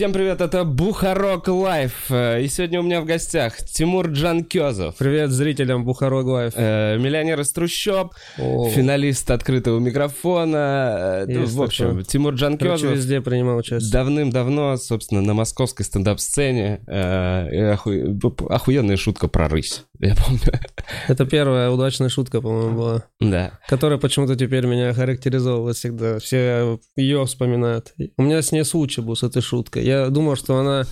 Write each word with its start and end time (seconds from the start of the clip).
Всем 0.00 0.14
привет, 0.14 0.40
это 0.40 0.64
Бухарог 0.64 1.48
Лайв. 1.48 2.10
И 2.10 2.46
сегодня 2.48 2.80
у 2.80 2.82
меня 2.82 3.02
в 3.02 3.04
гостях 3.04 3.58
Тимур 3.58 4.08
Джанкёзов. 4.08 4.96
Привет 4.96 5.28
зрителям 5.28 5.84
Бухарог 5.84 6.24
Лайв. 6.24 6.54
Э, 6.56 6.96
миллионер 6.96 7.38
из 7.40 7.52
трущоб, 7.52 8.14
финалист 8.38 9.30
открытого 9.30 9.78
микрофона. 9.78 11.26
Э, 11.28 11.44
в 11.44 11.62
общем, 11.62 11.88
такое. 11.88 12.04
Тимур 12.04 12.32
Джанкёзов. 12.32 12.80
Короче, 12.80 12.96
везде 12.96 13.20
принимал 13.20 13.58
участие. 13.58 13.92
Давным-давно, 13.92 14.78
собственно, 14.78 15.20
на 15.20 15.34
московской 15.34 15.84
стендап-сцене. 15.84 16.80
Э, 16.86 17.72
оху... 17.72 17.92
Охуенная 18.48 18.96
шутка 18.96 19.28
про 19.28 19.50
рысь, 19.50 19.84
я 19.98 20.14
помню. 20.14 20.40
Это 21.08 21.26
первая 21.26 21.70
удачная 21.70 22.08
шутка, 22.08 22.40
по-моему, 22.40 22.74
была. 22.74 23.04
Да. 23.20 23.58
Которая 23.68 23.98
почему-то 23.98 24.34
теперь 24.34 24.64
меня 24.64 24.94
характеризовывает 24.94 25.76
всегда. 25.76 26.18
Все 26.20 26.78
ее 26.96 27.26
вспоминают. 27.26 27.92
У 28.16 28.22
меня 28.22 28.40
с 28.40 28.50
ней 28.50 28.64
случай 28.64 29.02
был 29.02 29.14
с 29.14 29.24
этой 29.24 29.42
шуткой. 29.42 29.89
Я 29.90 30.08
думал, 30.08 30.36
что 30.36 30.56
она 30.56 30.84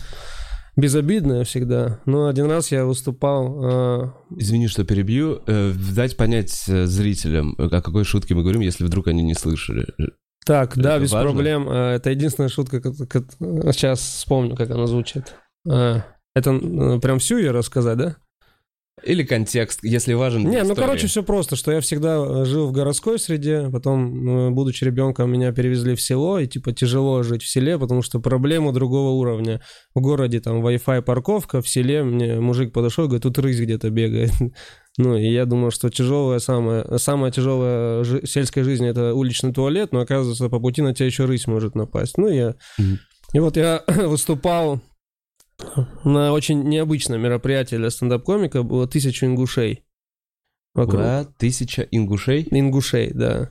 безобидная 0.76 1.44
всегда. 1.44 2.00
Но 2.04 2.26
один 2.26 2.50
раз 2.50 2.72
я 2.72 2.84
выступал... 2.84 3.64
Э... 3.64 4.10
Извини, 4.36 4.68
что 4.68 4.84
перебью. 4.84 5.42
Э, 5.46 5.72
дать 5.94 6.16
понять 6.16 6.64
э, 6.68 6.86
зрителям, 6.86 7.54
о 7.58 7.68
какой 7.68 8.04
шутке 8.04 8.34
мы 8.34 8.42
говорим, 8.42 8.60
если 8.60 8.84
вдруг 8.84 9.06
они 9.08 9.22
не 9.22 9.34
слышали. 9.34 9.86
Так, 10.44 10.72
это 10.72 10.82
да, 10.82 10.98
без 10.98 11.12
важно? 11.12 11.30
проблем. 11.32 11.68
Э, 11.68 11.94
это 11.94 12.10
единственная 12.10 12.48
шутка, 12.48 12.80
сейчас 12.80 14.00
вспомню, 14.00 14.56
как 14.56 14.70
она 14.70 14.86
звучит. 14.86 15.34
Э, 15.68 16.00
это 16.34 16.58
прям 17.00 17.18
всю 17.18 17.38
ее 17.38 17.50
рассказать, 17.52 17.98
да? 17.98 18.16
Или 19.02 19.22
контекст, 19.22 19.80
если 19.82 20.14
важен. 20.14 20.48
Не, 20.48 20.62
ну 20.64 20.74
короче, 20.74 21.06
все 21.06 21.22
просто, 21.22 21.56
что 21.56 21.72
я 21.72 21.80
всегда 21.80 22.16
э, 22.16 22.44
жил 22.44 22.68
в 22.68 22.72
городской 22.72 23.18
среде, 23.18 23.68
потом, 23.70 24.48
э, 24.48 24.50
будучи 24.50 24.84
ребенком, 24.84 25.30
меня 25.30 25.52
перевезли 25.52 25.94
в 25.94 26.00
село, 26.00 26.38
и 26.38 26.46
типа 26.46 26.72
тяжело 26.72 27.22
жить 27.22 27.42
в 27.42 27.48
селе, 27.48 27.78
потому 27.78 28.02
что 28.02 28.20
проблема 28.20 28.72
другого 28.72 29.10
уровня. 29.10 29.60
В 29.94 30.00
городе 30.00 30.40
там 30.40 30.64
Wi-Fi 30.64 31.02
парковка, 31.02 31.62
в 31.62 31.68
селе 31.68 32.02
мне 32.02 32.40
мужик 32.40 32.72
подошел 32.72 33.04
и 33.04 33.08
говорит, 33.08 33.22
тут 33.22 33.38
рысь 33.38 33.60
где-то 33.60 33.90
бегает. 33.90 34.32
Ну, 35.00 35.16
и 35.16 35.30
я 35.30 35.44
думал, 35.44 35.70
что 35.70 35.90
тяжелая 35.90 36.40
самая, 36.40 36.98
самая 36.98 37.30
тяжелая 37.30 38.02
жи- 38.02 38.26
сельская 38.26 38.64
жизнь 38.64 38.84
это 38.84 39.14
уличный 39.14 39.52
туалет, 39.52 39.92
но 39.92 40.00
оказывается, 40.00 40.48
по 40.48 40.58
пути 40.58 40.82
на 40.82 40.92
тебя 40.92 41.06
еще 41.06 41.24
рысь 41.24 41.46
может 41.46 41.76
напасть. 41.76 42.18
Ну, 42.18 42.26
я... 42.26 42.56
Mm-hmm. 42.80 42.96
И 43.34 43.38
вот 43.38 43.56
я 43.56 43.84
выступал 43.86 44.80
на 46.04 46.32
очень 46.32 46.62
необычное 46.64 47.18
мероприятие 47.18 47.78
для 47.78 47.90
стендап-комика 47.90 48.62
было 48.62 48.86
тысяча 48.86 49.26
ингушей. 49.26 49.84
Вокруг. 50.74 51.00
Была 51.00 51.26
тысяча 51.38 51.82
ингушей? 51.90 52.46
Ингушей, 52.50 53.10
да. 53.12 53.50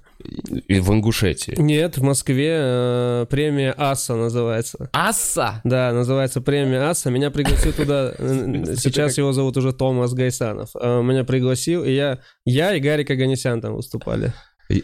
И 0.67 0.79
в 0.79 0.93
Ингушетии? 0.93 1.55
Нет, 1.57 1.97
в 1.97 2.03
Москве 2.03 2.55
э, 2.57 3.25
премия 3.29 3.71
АСА 3.71 4.15
называется. 4.15 4.89
АСА? 4.93 5.61
Да, 5.65 5.91
называется 5.91 6.39
премия 6.39 6.89
АСА. 6.89 7.09
Меня 7.09 7.29
пригласил 7.29 7.73
туда, 7.73 8.13
э, 8.17 8.75
сейчас 8.77 9.17
его 9.17 9.33
зовут 9.33 9.57
уже 9.57 9.73
Томас 9.73 10.13
Гайсанов. 10.13 10.69
Э, 10.79 11.01
меня 11.01 11.25
пригласил, 11.25 11.83
и 11.83 11.91
я, 11.91 12.19
я 12.45 12.73
и 12.75 12.79
Гарик 12.79 13.11
Аганесян 13.11 13.59
там 13.59 13.75
выступали. 13.75 14.33
Э, 14.69 14.75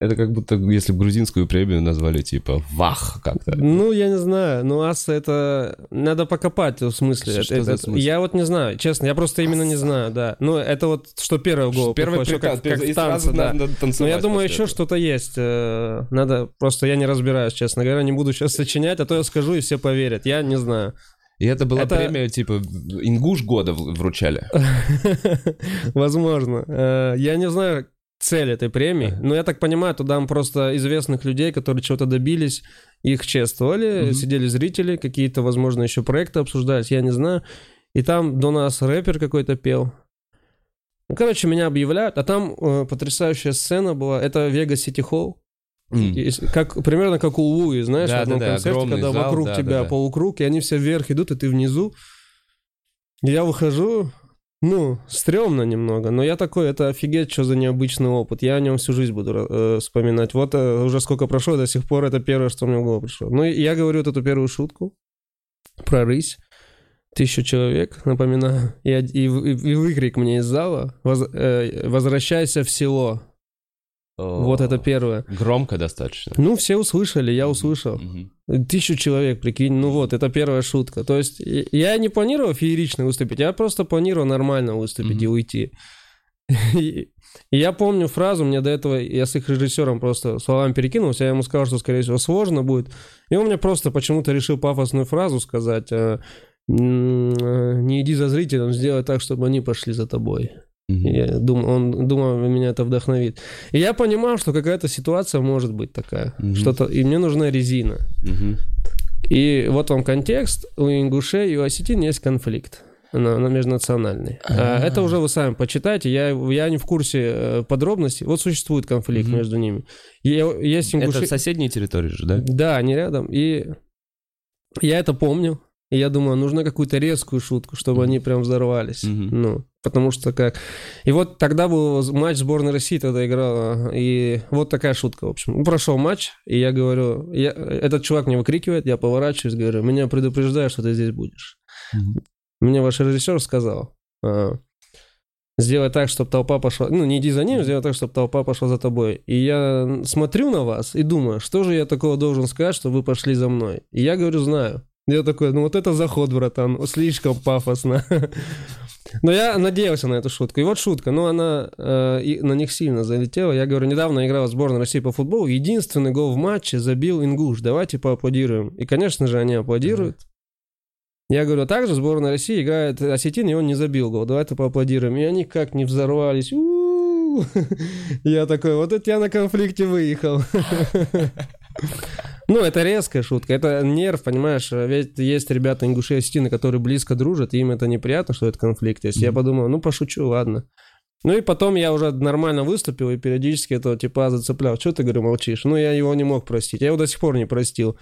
это 0.00 0.16
как 0.16 0.32
будто, 0.32 0.54
если 0.56 0.92
бы 0.92 1.00
грузинскую 1.00 1.46
премию 1.46 1.82
назвали, 1.82 2.22
типа, 2.22 2.62
вах 2.72 3.20
как-то. 3.22 3.56
Ну, 3.56 3.92
я 3.92 4.08
не 4.08 4.18
знаю. 4.18 4.64
Ну, 4.64 4.82
аса 4.82 5.12
это... 5.12 5.86
Надо 5.90 6.26
покопать, 6.26 6.80
в 6.80 6.90
смысле. 6.90 7.42
Что 7.42 7.54
это, 7.54 7.64
за 7.64 7.76
смысл? 7.76 7.98
Я 7.98 8.20
вот 8.20 8.34
не 8.34 8.44
знаю, 8.44 8.78
честно. 8.78 9.06
Я 9.06 9.14
просто 9.14 9.42
именно 9.42 9.62
не 9.62 9.76
знаю, 9.76 10.10
да. 10.10 10.36
Ну, 10.40 10.56
это 10.56 10.86
вот, 10.86 11.08
что 11.18 11.38
первое 11.38 11.68
в 11.68 11.74
голову 11.74 11.94
Первый 11.94 12.20
приходит, 12.20 12.40
как, 12.40 12.62
как 12.62 12.80
в 12.80 12.94
танце, 12.94 13.32
да. 13.32 13.52
Надо 13.52 13.70
Но 13.98 14.08
я 14.08 14.18
думаю, 14.18 14.44
еще 14.44 14.66
что-то 14.66 14.94
есть. 14.94 15.34
Э, 15.36 16.04
надо... 16.10 16.48
Просто 16.58 16.86
я 16.86 16.96
не 16.96 17.06
разбираюсь, 17.06 17.52
честно 17.52 17.84
говоря. 17.84 18.02
Не 18.02 18.12
буду 18.12 18.32
сейчас 18.32 18.52
сочинять, 18.52 19.00
а 19.00 19.06
то 19.06 19.16
я 19.16 19.22
скажу, 19.24 19.54
и 19.54 19.60
все 19.60 19.78
поверят. 19.78 20.26
Я 20.26 20.42
не 20.42 20.58
знаю. 20.58 20.94
И 21.38 21.46
это 21.46 21.66
была 21.66 21.82
это... 21.82 21.96
премия, 21.96 22.28
типа, 22.28 22.54
ингуш 23.00 23.44
года 23.44 23.72
вручали? 23.72 24.48
Возможно. 25.94 26.64
Э, 26.66 27.14
я 27.16 27.36
не 27.36 27.48
знаю, 27.48 27.86
цель 28.18 28.50
этой 28.50 28.68
премии. 28.68 29.14
Но 29.20 29.34
я 29.34 29.42
так 29.44 29.60
понимаю, 29.60 29.94
туда 29.94 30.20
просто 30.22 30.76
известных 30.76 31.24
людей, 31.24 31.52
которые 31.52 31.82
чего-то 31.82 32.06
добились, 32.06 32.62
их 33.02 33.26
чествовали, 33.26 34.08
mm-hmm. 34.08 34.12
сидели 34.12 34.46
зрители, 34.46 34.96
какие-то, 34.96 35.42
возможно, 35.42 35.82
еще 35.82 36.02
проекты 36.02 36.40
обсуждались, 36.40 36.90
я 36.90 37.00
не 37.00 37.12
знаю. 37.12 37.42
И 37.94 38.02
там 38.02 38.40
до 38.40 38.50
нас 38.50 38.82
рэпер 38.82 39.18
какой-то 39.18 39.56
пел. 39.56 39.92
Ну, 41.08 41.16
короче, 41.16 41.48
меня 41.48 41.66
объявляют, 41.66 42.18
а 42.18 42.24
там 42.24 42.54
э, 42.54 42.86
потрясающая 42.86 43.52
сцена 43.52 43.94
была. 43.94 44.20
Это 44.20 44.48
Вега 44.48 44.76
Сити 44.76 45.00
Холл. 45.00 45.40
Mm. 45.90 46.50
Как, 46.52 46.82
примерно 46.84 47.18
как 47.18 47.38
у 47.38 47.42
Луи, 47.42 47.80
знаешь, 47.80 48.10
да, 48.10 48.18
в 48.18 48.22
одном 48.22 48.38
да, 48.40 48.46
концерте, 48.48 48.88
когда 48.88 49.12
зал, 49.12 49.24
вокруг 49.24 49.46
да, 49.46 49.54
тебя 49.54 49.70
да, 49.70 49.82
да. 49.84 49.88
полукруг, 49.88 50.40
и 50.40 50.44
они 50.44 50.60
все 50.60 50.76
вверх 50.76 51.10
идут, 51.10 51.30
и 51.30 51.36
ты 51.36 51.48
внизу. 51.48 51.94
Я 53.22 53.44
выхожу, 53.44 54.12
ну, 54.60 54.98
стрёмно 55.06 55.62
немного, 55.62 56.10
но 56.10 56.24
я 56.24 56.36
такой, 56.36 56.68
это 56.68 56.88
офигеть, 56.88 57.32
что 57.32 57.44
за 57.44 57.54
необычный 57.54 58.08
опыт. 58.08 58.42
Я 58.42 58.56
о 58.56 58.60
нем 58.60 58.76
всю 58.76 58.92
жизнь 58.92 59.12
буду 59.12 59.46
э, 59.48 59.78
вспоминать. 59.80 60.34
Вот 60.34 60.54
э, 60.54 60.82
уже 60.84 61.00
сколько 61.00 61.28
прошло, 61.28 61.56
до 61.56 61.66
сих 61.66 61.86
пор 61.86 62.04
это 62.04 62.18
первое, 62.18 62.48
что 62.48 62.66
мне 62.66 62.78
в 62.78 62.82
голову 62.82 63.02
пришло. 63.02 63.30
Ну, 63.30 63.44
я 63.44 63.76
говорю 63.76 63.98
вот 63.98 64.08
эту 64.08 64.22
первую 64.22 64.48
шутку 64.48 64.94
про 65.86 66.04
рысь. 66.04 66.38
Тысячу 67.14 67.42
человек, 67.42 68.04
напоминаю, 68.04 68.74
и, 68.82 68.90
и, 68.90 69.24
и 69.24 69.74
выкрик 69.74 70.16
мне 70.16 70.38
из 70.38 70.44
зала 70.44 70.94
воз, 71.04 71.22
э, 71.32 71.88
«Возвращайся 71.88 72.64
в 72.64 72.70
село». 72.70 73.22
Вот 74.18 74.60
это 74.60 74.78
первое. 74.78 75.24
Громко 75.28 75.78
достаточно. 75.78 76.32
Ну, 76.36 76.56
все 76.56 76.76
услышали, 76.76 77.30
я 77.30 77.48
услышал. 77.48 77.94
Угу. 77.94 78.64
Тысячу 78.64 78.96
человек, 78.96 79.40
прикинь. 79.40 79.74
Ну 79.74 79.90
вот, 79.90 80.12
это 80.12 80.28
первая 80.28 80.62
шутка. 80.62 81.04
То 81.04 81.16
есть 81.16 81.40
я 81.40 81.96
не 81.98 82.08
планировал 82.08 82.52
феерично 82.52 83.04
выступить, 83.04 83.38
я 83.38 83.52
просто 83.52 83.84
планировал 83.84 84.26
нормально 84.26 84.74
выступить 84.74 85.16
угу. 85.16 85.24
и 85.24 85.26
уйти. 85.26 85.72
И, 86.74 87.10
я 87.50 87.72
помню 87.72 88.08
фразу, 88.08 88.44
мне 88.44 88.60
до 88.60 88.70
этого, 88.70 88.96
я 88.96 89.26
с 89.26 89.36
их 89.36 89.48
режиссером 89.48 90.00
просто 90.00 90.38
словами 90.38 90.72
перекинулся, 90.72 91.24
я 91.24 91.30
ему 91.30 91.42
сказал, 91.42 91.66
что, 91.66 91.78
скорее 91.78 92.00
всего, 92.02 92.18
сложно 92.18 92.62
будет. 92.62 92.90
И 93.30 93.36
он 93.36 93.46
мне 93.46 93.58
просто 93.58 93.90
почему-то 93.90 94.32
решил 94.32 94.58
пафосную 94.58 95.04
фразу 95.04 95.40
сказать, 95.40 95.92
«А, 95.92 96.20
не 96.66 98.02
иди 98.02 98.14
за 98.14 98.28
зрителем, 98.28 98.72
сделай 98.72 99.02
так, 99.02 99.20
чтобы 99.20 99.46
они 99.46 99.60
пошли 99.60 99.92
за 99.92 100.06
тобой. 100.06 100.50
Я 100.88 101.38
дум, 101.38 101.64
он 101.66 102.08
думал, 102.08 102.38
меня 102.38 102.70
это 102.70 102.84
вдохновит. 102.84 103.38
И 103.72 103.78
я 103.78 103.92
понимал, 103.92 104.38
что 104.38 104.54
какая-то 104.54 104.88
ситуация 104.88 105.42
может 105.42 105.74
быть 105.74 105.92
такая. 105.92 106.34
Mm-hmm. 106.38 106.54
Что-то, 106.54 106.86
и 106.86 107.04
мне 107.04 107.18
нужна 107.18 107.50
резина. 107.50 107.98
Mm-hmm. 108.24 108.58
И 109.28 109.68
вот 109.70 109.90
вам 109.90 110.02
контекст. 110.02 110.64
У 110.78 110.88
ингушей 110.88 111.52
и 111.52 111.56
у 111.56 111.62
осетин 111.62 112.00
есть 112.00 112.20
конфликт. 112.20 112.84
На, 113.12 113.38
на 113.38 113.48
межнациональный. 113.48 114.38
А-а-а. 114.44 114.84
Это 114.84 115.02
уже 115.02 115.18
вы 115.18 115.28
сами 115.28 115.54
почитайте. 115.54 116.10
Я, 116.10 116.30
я 116.30 116.68
не 116.68 116.76
в 116.76 116.84
курсе 116.84 117.32
э, 117.34 117.62
подробностей. 117.66 118.26
Вот 118.26 118.40
существует 118.40 118.86
конфликт 118.86 119.28
mm-hmm. 119.28 119.36
между 119.36 119.56
ними. 119.56 119.84
И, 120.22 120.30
есть 120.30 120.94
ингуши... 120.94 121.18
Это 121.18 121.26
соседние 121.26 121.68
территории 121.68 122.08
же, 122.08 122.26
да? 122.26 122.38
Да, 122.38 122.76
они 122.76 122.94
рядом. 122.94 123.26
И 123.26 123.66
я 124.80 124.98
это 124.98 125.14
помню. 125.14 125.60
И 125.90 125.98
я 125.98 126.10
думаю, 126.10 126.36
нужно 126.36 126.64
какую-то 126.64 126.98
резкую 126.98 127.40
шутку, 127.40 127.76
чтобы 127.76 128.04
они 128.04 128.20
прям 128.20 128.42
взорвались. 128.42 129.04
Mm-hmm. 129.04 129.28
Ну, 129.32 129.64
потому 129.82 130.10
что 130.10 130.32
как... 130.32 130.58
И 131.04 131.12
вот 131.12 131.38
тогда 131.38 131.68
был 131.68 132.02
матч 132.12 132.38
сборной 132.38 132.72
России, 132.72 132.98
тогда 132.98 133.26
играла, 133.26 133.90
и 133.94 134.40
вот 134.50 134.70
такая 134.70 134.94
шутка, 134.94 135.26
в 135.26 135.30
общем. 135.30 135.64
Прошел 135.64 135.98
матч, 135.98 136.32
и 136.46 136.58
я 136.58 136.72
говорю, 136.72 137.32
я... 137.32 137.50
этот 137.50 138.02
чувак 138.02 138.26
мне 138.26 138.38
выкрикивает, 138.38 138.86
я 138.86 138.96
поворачиваюсь, 138.96 139.56
говорю, 139.56 139.82
меня 139.82 140.08
предупреждаю, 140.08 140.70
что 140.70 140.82
ты 140.82 140.94
здесь 140.94 141.10
будешь. 141.10 141.58
Mm-hmm. 141.94 142.22
Мне 142.60 142.82
ваш 142.82 143.00
режиссер 143.00 143.40
сказал, 143.40 143.94
а, 144.24 144.58
сделай 145.58 145.90
так, 145.90 146.08
чтобы 146.08 146.30
толпа 146.30 146.58
пошла, 146.58 146.88
ну, 146.88 147.04
не 147.04 147.18
иди 147.18 147.30
за 147.30 147.44
ним, 147.44 147.62
сделай 147.62 147.82
так, 147.82 147.94
чтобы 147.94 148.12
толпа 148.12 148.44
пошла 148.44 148.68
за 148.68 148.78
тобой. 148.78 149.22
И 149.26 149.36
я 149.36 150.00
смотрю 150.04 150.50
на 150.50 150.64
вас 150.64 150.94
и 150.94 151.02
думаю, 151.02 151.40
что 151.40 151.64
же 151.64 151.74
я 151.74 151.86
такого 151.86 152.16
должен 152.16 152.46
сказать, 152.46 152.74
чтобы 152.74 152.96
вы 152.96 153.02
пошли 153.02 153.34
за 153.34 153.48
мной. 153.48 153.82
И 153.92 154.02
я 154.02 154.16
говорю, 154.16 154.40
знаю. 154.40 154.82
Я 155.06 155.22
такой, 155.22 155.54
ну 155.54 155.62
вот 155.62 155.74
это 155.74 155.94
заход, 155.94 156.30
братан, 156.32 156.86
слишком 156.86 157.34
пафосно. 157.34 158.04
Но 159.22 159.32
я 159.32 159.56
надеялся 159.58 160.08
на 160.08 160.14
эту 160.14 160.28
шутку. 160.28 160.60
И 160.60 160.64
вот 160.64 160.78
шутка, 160.78 161.10
ну 161.10 161.26
она 161.26 161.70
э, 161.76 162.20
и 162.22 162.40
на 162.40 162.52
них 162.52 162.72
сильно 162.72 163.04
залетела. 163.04 163.52
Я 163.52 163.66
говорю, 163.66 163.86
недавно 163.86 164.26
играла 164.26 164.46
в 164.46 164.50
сборной 164.50 164.78
России 164.78 165.00
по 165.00 165.12
футболу. 165.12 165.46
Единственный 165.46 166.10
гол 166.10 166.32
в 166.32 166.36
матче 166.36 166.78
забил 166.78 167.24
Ингуш. 167.24 167.60
Давайте 167.60 167.98
поаплодируем. 167.98 168.68
И, 168.76 168.86
конечно 168.86 169.26
же, 169.26 169.38
они 169.38 169.54
аплодируют. 169.54 170.26
Я 171.30 171.44
говорю, 171.44 171.66
также 171.66 171.94
сборная 171.94 172.30
России 172.30 172.62
играет 172.62 173.02
осетин, 173.02 173.48
и 173.48 173.54
он 173.54 173.66
не 173.66 173.74
забил 173.74 174.10
гол. 174.10 174.24
Давайте 174.24 174.56
поаплодируем. 174.56 175.16
И 175.16 175.22
они 175.24 175.44
как 175.44 175.74
не 175.74 175.84
взорвались. 175.84 176.52
Я 178.24 178.46
такой, 178.46 178.76
вот 178.76 178.92
это 178.92 179.10
я 179.10 179.20
на 179.20 179.28
конфликте 179.28 179.84
выехал. 179.86 180.42
Ну, 182.48 182.60
это 182.60 182.82
резкая 182.82 183.22
шутка, 183.22 183.52
это 183.52 183.82
нерв, 183.82 184.22
понимаешь, 184.22 184.72
ведь 184.72 185.18
есть 185.18 185.50
ребята 185.50 185.84
ингуши 185.84 186.14
и 186.14 186.18
осетины, 186.18 186.48
которые 186.48 186.80
близко 186.80 187.14
дружат, 187.14 187.52
и 187.52 187.58
им 187.58 187.70
это 187.70 187.86
неприятно, 187.86 188.32
что 188.32 188.46
это 188.46 188.58
конфликт 188.58 189.04
есть. 189.04 189.20
Mm-hmm. 189.20 189.26
Я 189.26 189.32
подумал, 189.32 189.68
ну, 189.68 189.80
пошучу, 189.82 190.26
ладно. 190.26 190.64
Ну 191.24 191.36
и 191.36 191.40
потом 191.40 191.74
я 191.74 191.92
уже 191.92 192.12
нормально 192.12 192.62
выступил 192.62 193.10
и 193.10 193.16
периодически 193.16 193.74
этого 193.74 193.96
типа 193.96 194.30
зацеплял. 194.30 194.78
Что 194.78 194.92
ты, 194.92 195.02
говорю, 195.02 195.22
молчишь? 195.22 195.64
Ну, 195.64 195.76
я 195.76 195.92
его 195.92 196.14
не 196.14 196.24
мог 196.24 196.46
простить. 196.46 196.80
Я 196.80 196.88
его 196.88 196.96
до 196.96 197.06
сих 197.06 197.18
пор 197.18 197.36
не 197.36 197.46
простил. 197.46 197.98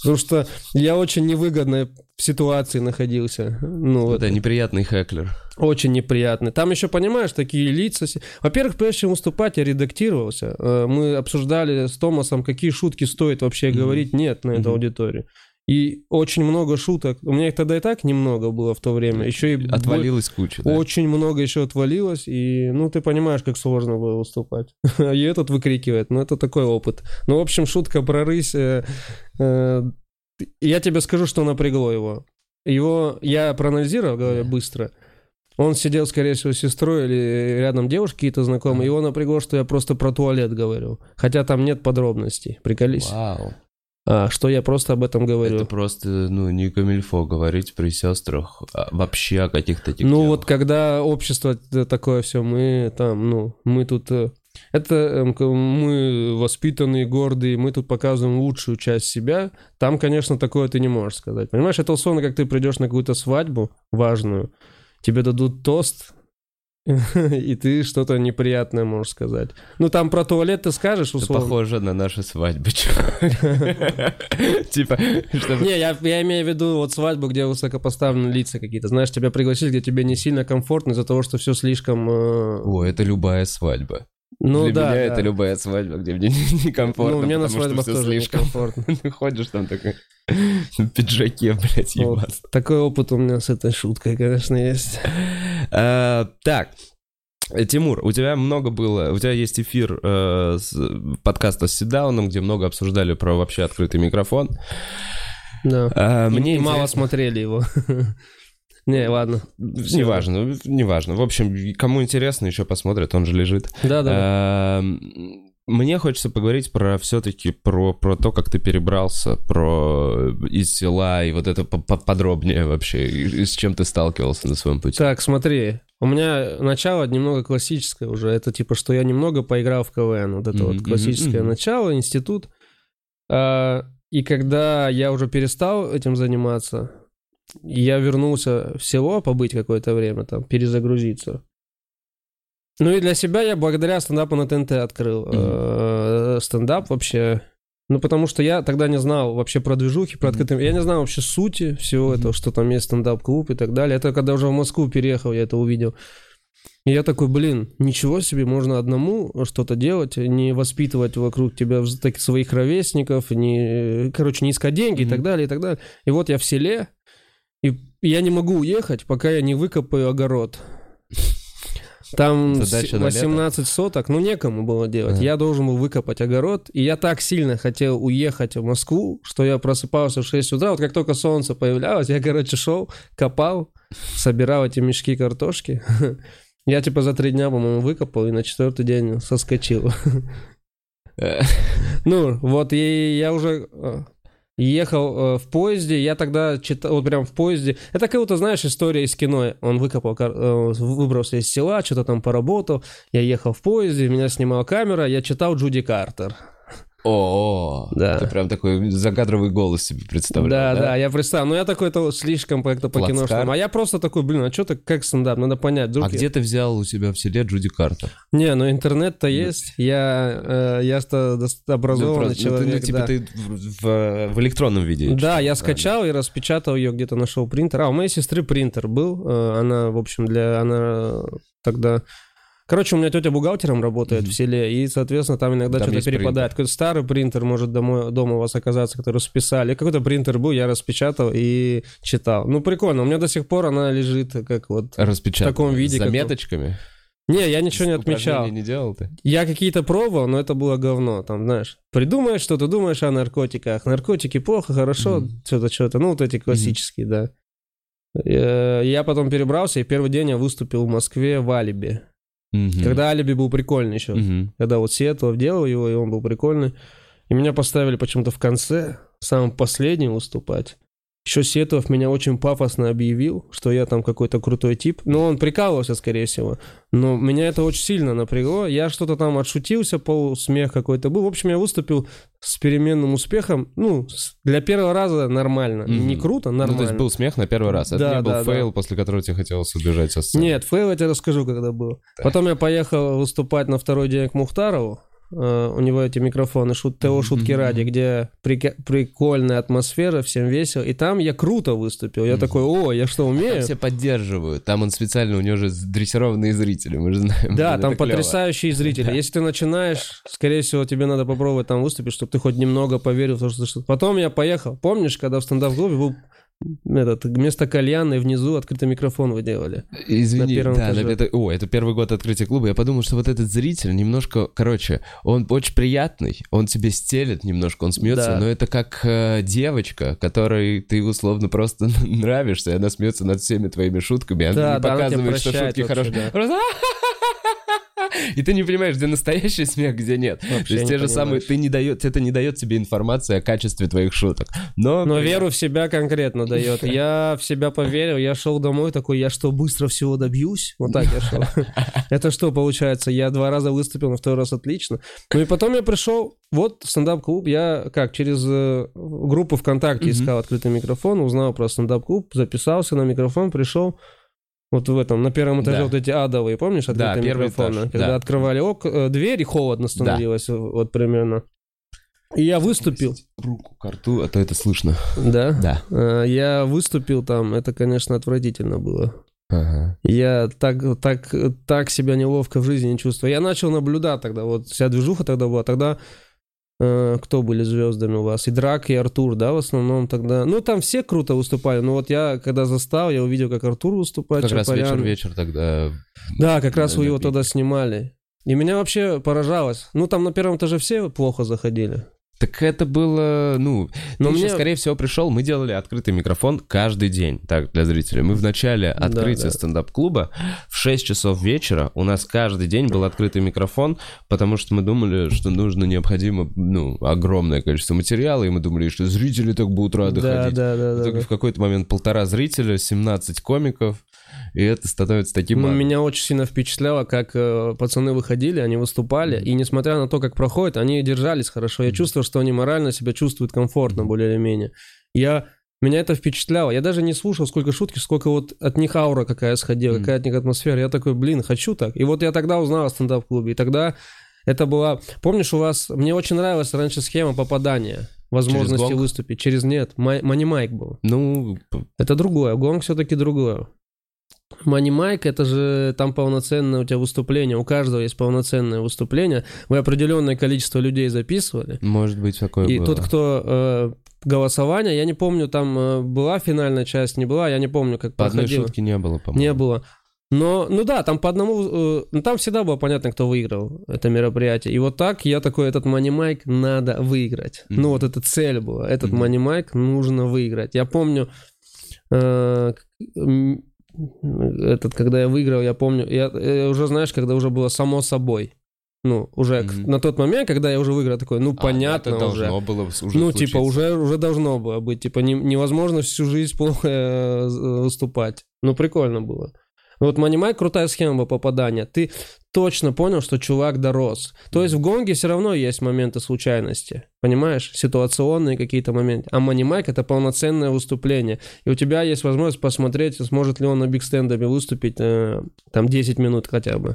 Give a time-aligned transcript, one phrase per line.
[0.00, 3.58] Потому что я очень невыгодной ситуации находился.
[3.62, 5.30] Ну, это неприятный хэклер.
[5.56, 6.52] Очень неприятный.
[6.52, 8.06] Там еще, понимаешь, такие лица.
[8.40, 10.54] Во-первых, прежде чем выступать, я редактировался.
[10.58, 13.76] Э, мы обсуждали с Томасом, какие шутки стоит вообще mm-hmm.
[13.76, 14.72] говорить нет на эту mm-hmm.
[14.72, 15.26] аудиторию.
[15.68, 17.18] И очень много шуток.
[17.22, 19.26] У меня их тогда и так немного было в то время.
[19.26, 20.62] Еще и отвалилось куча.
[20.62, 20.72] Да?
[20.72, 22.26] Очень много еще отвалилось.
[22.26, 24.74] И, ну, ты понимаешь, как сложно было выступать.
[24.98, 26.08] и этот выкрикивает.
[26.08, 27.02] Ну, это такой опыт.
[27.26, 28.54] Ну, в общем, шутка про рысь.
[28.54, 28.86] Э,
[29.38, 29.82] э,
[30.62, 32.24] я тебе скажу, что напрягло его.
[32.64, 34.90] Его я проанализировал говоря, быстро.
[35.58, 38.86] Он сидел, скорее всего, с сестрой или рядом девушки какие-то знакомые.
[38.86, 40.98] Его напрягло, что я просто про туалет говорю.
[41.16, 42.58] Хотя там нет подробностей.
[42.62, 43.10] Приколись.
[43.12, 43.52] Вау
[44.10, 45.56] а, что я просто об этом говорю.
[45.56, 50.46] Это просто, ну, не камильфо говорить при сестрах а вообще о каких-то таких Ну, вот
[50.46, 54.10] когда общество такое все, мы там, ну, мы тут...
[54.10, 54.30] Э,
[54.72, 59.50] это эм, мы воспитанные, гордые, мы тут показываем лучшую часть себя.
[59.76, 61.50] Там, конечно, такое ты не можешь сказать.
[61.50, 64.50] Понимаешь, это условно, как ты придешь на какую-то свадьбу важную,
[65.02, 66.14] тебе дадут тост,
[67.14, 69.50] и ты что-то неприятное можешь сказать.
[69.78, 71.42] Ну, там про туалет ты скажешь, условно.
[71.42, 72.70] Это похоже на наши свадьбы.
[74.70, 78.88] Типа, Не, я имею в виду вот свадьбу, где высокопоставленные лица какие-то.
[78.88, 82.08] Знаешь, тебя пригласили, где тебе не сильно комфортно из-за того, что все слишком...
[82.08, 84.06] Э, О, это любая свадьба.
[84.40, 85.12] Ну, Для да, меня да.
[85.14, 86.28] это любая свадьба, где мне
[86.64, 87.16] некомфортно.
[87.16, 88.40] Ну, мне на свадьбах тоже слишком.
[88.40, 88.84] некомфортно.
[89.02, 89.94] Ты ходишь там такой
[90.78, 92.42] в пиджаке, блядь, ебаться.
[92.42, 92.50] Вот.
[92.52, 95.00] Такой опыт у меня с этой шуткой, конечно, есть.
[95.72, 96.68] А, так,
[97.68, 100.76] Тимур, у тебя много было, у тебя есть эфир э, с,
[101.24, 104.50] подкаста с Сидауном, где много обсуждали про вообще открытый микрофон.
[105.64, 105.90] Да.
[105.96, 107.64] А, мне мало смотрели его.
[108.88, 109.42] Не, ладно.
[109.58, 111.14] Неважно, неважно.
[111.14, 113.68] В общем, кому интересно, еще посмотрят, он же лежит.
[113.82, 114.82] Да, да.
[115.66, 121.32] Мне хочется поговорить про все-таки про, про то, как ты перебрался, про из села и
[121.32, 124.96] вот это подробнее вообще, и, и с чем ты сталкивался на своем пути.
[124.96, 128.30] Так, смотри, у меня начало немного классическое уже.
[128.30, 130.36] Это типа, что я немного поиграл в КВН.
[130.36, 131.46] Вот это mm-hmm, вот классическое mm-hmm.
[131.46, 132.48] начало, институт.
[133.30, 136.92] А, и когда я уже перестал этим заниматься,
[137.62, 141.42] я вернулся в село побыть какое-то время, там, перезагрузиться.
[142.80, 146.40] Ну и для себя я благодаря стендапу на ТНТ открыл mm-hmm.
[146.40, 147.42] стендап вообще.
[147.88, 150.60] Ну, потому что я тогда не знал вообще про движухи, про открытые...
[150.60, 150.64] Mm-hmm.
[150.64, 152.18] Я не знал вообще сути всего mm-hmm.
[152.18, 153.96] этого, что там есть стендап-клуб и так далее.
[153.96, 155.94] Это когда уже в Москву переехал, я это увидел.
[156.84, 162.20] И я такой, блин, ничего себе, можно одному что-то делать, не воспитывать вокруг тебя таких
[162.20, 165.06] своих ровесников, не, короче, не искать деньги mm-hmm.
[165.06, 165.78] и так далее, и так далее.
[166.04, 166.88] И вот я в селе,
[167.62, 170.58] и я не могу уехать, пока я не выкопаю огород.
[172.16, 175.20] Там Задача 18 соток, ну некому было делать.
[175.20, 179.58] Я должен был выкопать огород, и я так сильно хотел уехать в Москву, что я
[179.58, 183.72] просыпался в 6 утра, вот как только солнце появлялось, я, короче, шел, копал,
[184.16, 185.82] собирал эти мешки картошки.
[186.66, 189.90] Я типа за три дня, по-моему, выкопал, и на четвертый день соскочил.
[192.04, 194.02] Ну, вот и я уже э,
[194.64, 198.64] ехал э, в поезде, я тогда читал, вот прям в поезде, это как будто, знаешь,
[198.64, 203.62] история из кино, он выкопал, э, выбрался из села, что-то там поработал, я ехал в
[203.62, 206.34] поезде, меня снимала камера, я читал Джуди Картер.
[207.10, 208.18] О, да.
[208.18, 210.50] Ты прям такой закадровый голос себе представляешь.
[210.50, 211.46] Да, да, да, я представил.
[211.46, 213.50] Но ну, я такой-то слишком как-то по киношному.
[213.50, 215.88] А я просто такой, блин, а что-то как стендап, надо понять.
[215.88, 216.16] Вдруг а я...
[216.16, 218.10] где ты взял у себя в селе Джуди Картер?
[218.30, 219.72] Не, ну интернет-то есть.
[219.78, 222.74] Я, э, я что образованный ну, человек.
[222.74, 223.06] Ну, ты, типа да.
[223.06, 225.14] ты в, в электронном виде.
[225.14, 227.80] Да, я скачал и распечатал ее, где-то нашел принтер.
[227.82, 229.26] А, у моей сестры принтер был.
[229.26, 230.60] Э, она, в общем, для...
[230.60, 231.22] Она
[231.62, 232.02] тогда
[232.68, 234.28] Короче, у меня тетя бухгалтером работает mm-hmm.
[234.28, 236.50] в селе, и, соответственно, там иногда там что-то перепадает.
[236.50, 239.72] Какой-то старый принтер может домой, дома у вас оказаться, который списали.
[239.72, 242.46] Какой-то принтер был, я распечатал и читал.
[242.46, 243.02] Ну, прикольно.
[243.02, 245.96] У меня до сих пор она лежит как вот в таком виде.
[245.96, 246.76] С заметочками?
[247.26, 248.46] Не, я ничего не отмечал.
[248.48, 249.08] не делал ты?
[249.22, 251.22] Я какие-то пробовал, но это было говно.
[251.22, 253.86] Там, знаешь, придумаешь что-то, думаешь о наркотиках.
[253.86, 255.46] Наркотики плохо, хорошо, mm-hmm.
[255.46, 255.98] что-то, что-то.
[255.98, 257.10] Ну, вот эти классические, mm-hmm.
[257.10, 257.30] да.
[258.24, 262.07] Э, я потом перебрался, и первый день я выступил в Москве в Алибе.
[262.52, 262.82] Угу.
[262.82, 264.14] Когда Алиби был прикольный еще.
[264.14, 264.52] Угу.
[264.58, 266.74] Когда вот Сиэтлов делал его, и он был прикольный.
[267.28, 270.78] И меня поставили почему-то в конце, самым последним выступать.
[271.28, 275.02] Еще Сетов меня очень пафосно объявил, что я там какой-то крутой тип.
[275.04, 276.56] Ну, он прикалывался, скорее всего.
[276.90, 278.66] Но меня это очень сильно напрягло.
[278.66, 281.24] Я что-то там отшутился, полусмех какой-то был.
[281.24, 282.08] В общем, я выступил
[282.40, 283.70] с переменным успехом.
[283.76, 284.08] Ну,
[284.42, 285.82] для первого раза нормально.
[285.82, 285.98] Mm-hmm.
[285.98, 286.72] Не круто, нормально.
[286.72, 287.88] Ну, то есть был смех на первый раз.
[287.88, 288.72] Это да, не был да, фейл, да.
[288.72, 290.44] после которого тебе хотелось убежать со сцены.
[290.44, 292.00] Нет, фейл я тебе расскажу, когда был.
[292.16, 292.24] Да.
[292.24, 295.00] Потом я поехал выступать на второй день к Мухтарову.
[295.30, 300.82] Э, у него эти микрофоны шут, ТО «Шутки ради», где при, прикольная атмосфера, всем весело.
[300.82, 302.24] И там я круто выступил.
[302.24, 303.56] Я такой, о, я что, умею?
[303.56, 304.64] Там все поддерживают.
[304.64, 307.56] Там он специально, у него же дрессированные зрители, мы же знаем.
[307.56, 308.82] Да, там потрясающие клево.
[308.82, 309.04] зрители.
[309.04, 309.12] Да.
[309.12, 313.36] Если ты начинаешь, скорее всего, тебе надо попробовать там выступить, чтобы ты хоть немного поверил
[313.36, 313.82] в то, что...
[313.82, 314.78] Потом я поехал.
[314.78, 316.16] Помнишь, когда в стендап-клубе был
[316.84, 319.84] этот, вместо кальяна внизу открытый микрофон вы делали.
[320.06, 322.68] Извини, да, это, о, это первый год открытия клуба.
[322.68, 327.84] Я подумал, что вот этот зритель немножко, короче, он очень приятный, он тебе стелет немножко,
[327.84, 328.40] он смеется, да.
[328.40, 333.68] но это как э, девочка, которой ты условно просто нравишься, и она смеется над всеми
[333.68, 336.30] твоими шутками, она да, не да, показывает, что шутки хорошие.
[336.32, 336.58] Да.
[338.36, 340.42] И ты не понимаешь, где настоящий смех, где нет.
[340.42, 343.40] Вообще То есть те же самые, ты не дает, это не дает тебе информации о
[343.40, 344.48] качестве твоих шуток.
[344.76, 346.82] Но, Но веру в себя конкретно дает.
[346.98, 350.74] Я в себя поверил, я шел домой такой, я что, быстро всего добьюсь?
[350.78, 351.44] Вот так я шел.
[352.10, 353.10] Это что получается?
[353.10, 355.00] Я два раза выступил, на второй раз отлично.
[355.32, 360.70] Ну и потом я пришел, вот стендап-клуб, я как, через э, группу ВКонтакте искал открытый
[360.70, 363.98] микрофон, узнал про стендап-клуб, записался на микрофон, пришел,
[364.70, 365.84] вот в этом, на первом этаже да.
[365.84, 367.78] вот эти адовые, помнишь, открытые да, микрофоны?
[367.80, 368.16] Этаж, Когда да.
[368.16, 370.56] открывали ок, э, дверь, и холодно становилось, да.
[370.56, 371.42] вот примерно.
[372.36, 373.16] И я выступил.
[373.42, 374.94] Руку к рту, а то это слышно.
[375.16, 375.52] Да?
[375.52, 375.82] Да.
[375.90, 379.14] Э, я выступил там, это, конечно, отвратительно было.
[379.48, 379.98] Ага.
[380.02, 381.34] Я так, так,
[381.66, 383.30] так себя неловко в жизни не чувствую.
[383.30, 385.62] Я начал наблюдать тогда, вот вся движуха тогда была.
[385.62, 385.98] Тогда Э,
[386.78, 388.46] кто были звездами у вас?
[388.46, 390.44] И Драк, и Артур, да, в основном тогда.
[390.44, 394.42] Ну, там все круто выступали, но вот я, когда застал, я увидел, как Артур выступает.
[394.42, 394.84] Как Чапарян.
[394.84, 395.90] раз вечер-вечер тогда.
[396.38, 398.14] Да, как раз вы его тогда снимали.
[398.44, 399.88] И меня вообще поражалось.
[399.92, 402.06] Ну, там на первом этаже все плохо заходили.
[402.38, 403.90] Так это было, ну,
[404.20, 404.44] Но ты мне...
[404.44, 408.22] еще, скорее всего, пришел, мы делали открытый микрофон каждый день, так, для зрителей.
[408.22, 409.54] Мы в начале открытия да, да.
[409.54, 410.30] стендап-клуба
[410.68, 415.30] в 6 часов вечера у нас каждый день был открытый микрофон, потому что мы думали,
[415.30, 420.20] что нужно необходимо, ну, огромное количество материала, и мы думали, что зрители так будут рады
[420.20, 420.54] да, ходить.
[420.54, 421.20] Да, да, да, да.
[421.20, 423.96] в какой-то момент полтора зрителя, 17 комиков,
[424.54, 425.62] и это становится таким...
[425.62, 430.20] Ну, меня очень сильно впечатляло, как э, пацаны выходили, они выступали, и несмотря на то,
[430.20, 431.84] как проходит, они держались хорошо.
[431.84, 434.72] Я чувствовал, что они морально себя чувствуют комфортно, более или менее.
[435.14, 435.46] Я
[435.80, 436.70] меня это впечатляло.
[436.72, 440.00] Я даже не слушал, сколько шутки, сколько вот от них аура какая сходила, mm.
[440.00, 440.80] какая от них атмосфера.
[440.80, 441.96] Я такой, блин, хочу так.
[441.96, 443.52] И вот я тогда узнал о стендап-клубе.
[443.52, 443.94] И тогда
[444.44, 445.00] это была...
[445.22, 445.88] Помнишь, у вас...
[445.88, 449.40] Мне очень нравилась раньше схема попадания возможности через выступить.
[449.40, 450.98] Через нет, Мани Майк был.
[451.02, 451.58] Ну,
[451.96, 452.54] это другое.
[452.56, 453.68] Гонг все-таки другое.
[454.64, 459.44] Money Майк, это же там полноценное у тебя выступление, у каждого есть полноценное выступление.
[459.68, 461.78] Вы определенное количество людей записывали.
[461.82, 462.86] Может быть, такое И было.
[462.86, 463.92] тот, кто э,
[464.24, 468.14] голосование, я не помню, там э, была финальная часть, не была, я не помню, как
[468.14, 468.44] По проходило.
[468.44, 469.40] одной шутке не было, по-моему.
[469.40, 469.84] Не было.
[470.30, 474.10] Но, ну да, там по одному, э, ну там всегда было понятно, кто выиграл это
[474.10, 474.74] мероприятие.
[474.74, 477.64] И вот так я такой, этот Money Майк надо выиграть.
[477.70, 477.80] Mm-hmm.
[477.80, 479.26] Ну вот эта цель была, этот mm-hmm.
[479.26, 480.74] Money Майк нужно выиграть.
[480.74, 481.30] Я помню,
[482.10, 482.74] э,
[484.32, 488.54] этот, когда я выиграл, я помню, я, я уже, знаешь, когда уже было само собой.
[489.04, 489.86] Ну, уже mm-hmm.
[489.86, 492.40] на тот момент, когда я уже выиграл, такой, ну, а, понятно это уже.
[492.40, 493.46] должно было уже Ну, случиться.
[493.46, 495.00] типа, уже, уже должно было быть.
[495.00, 497.48] Типа, не, невозможно всю жизнь плохо э,
[497.82, 498.44] выступать.
[498.62, 499.52] Ну, прикольно было.
[500.00, 501.84] Вот Манимай крутая схема попадания.
[501.84, 502.10] Ты
[502.52, 504.34] точно понял, что чувак дорос.
[504.50, 507.04] То есть в гонге все равно есть моменты случайности.
[507.20, 507.70] Понимаешь?
[507.74, 509.28] Ситуационные какие-то моменты.
[509.32, 511.40] А Манимайк это полноценное выступление.
[511.64, 516.18] И у тебя есть возможность посмотреть, сможет ли он на бигстендапе выступить э, там 10
[516.18, 516.94] минут хотя бы.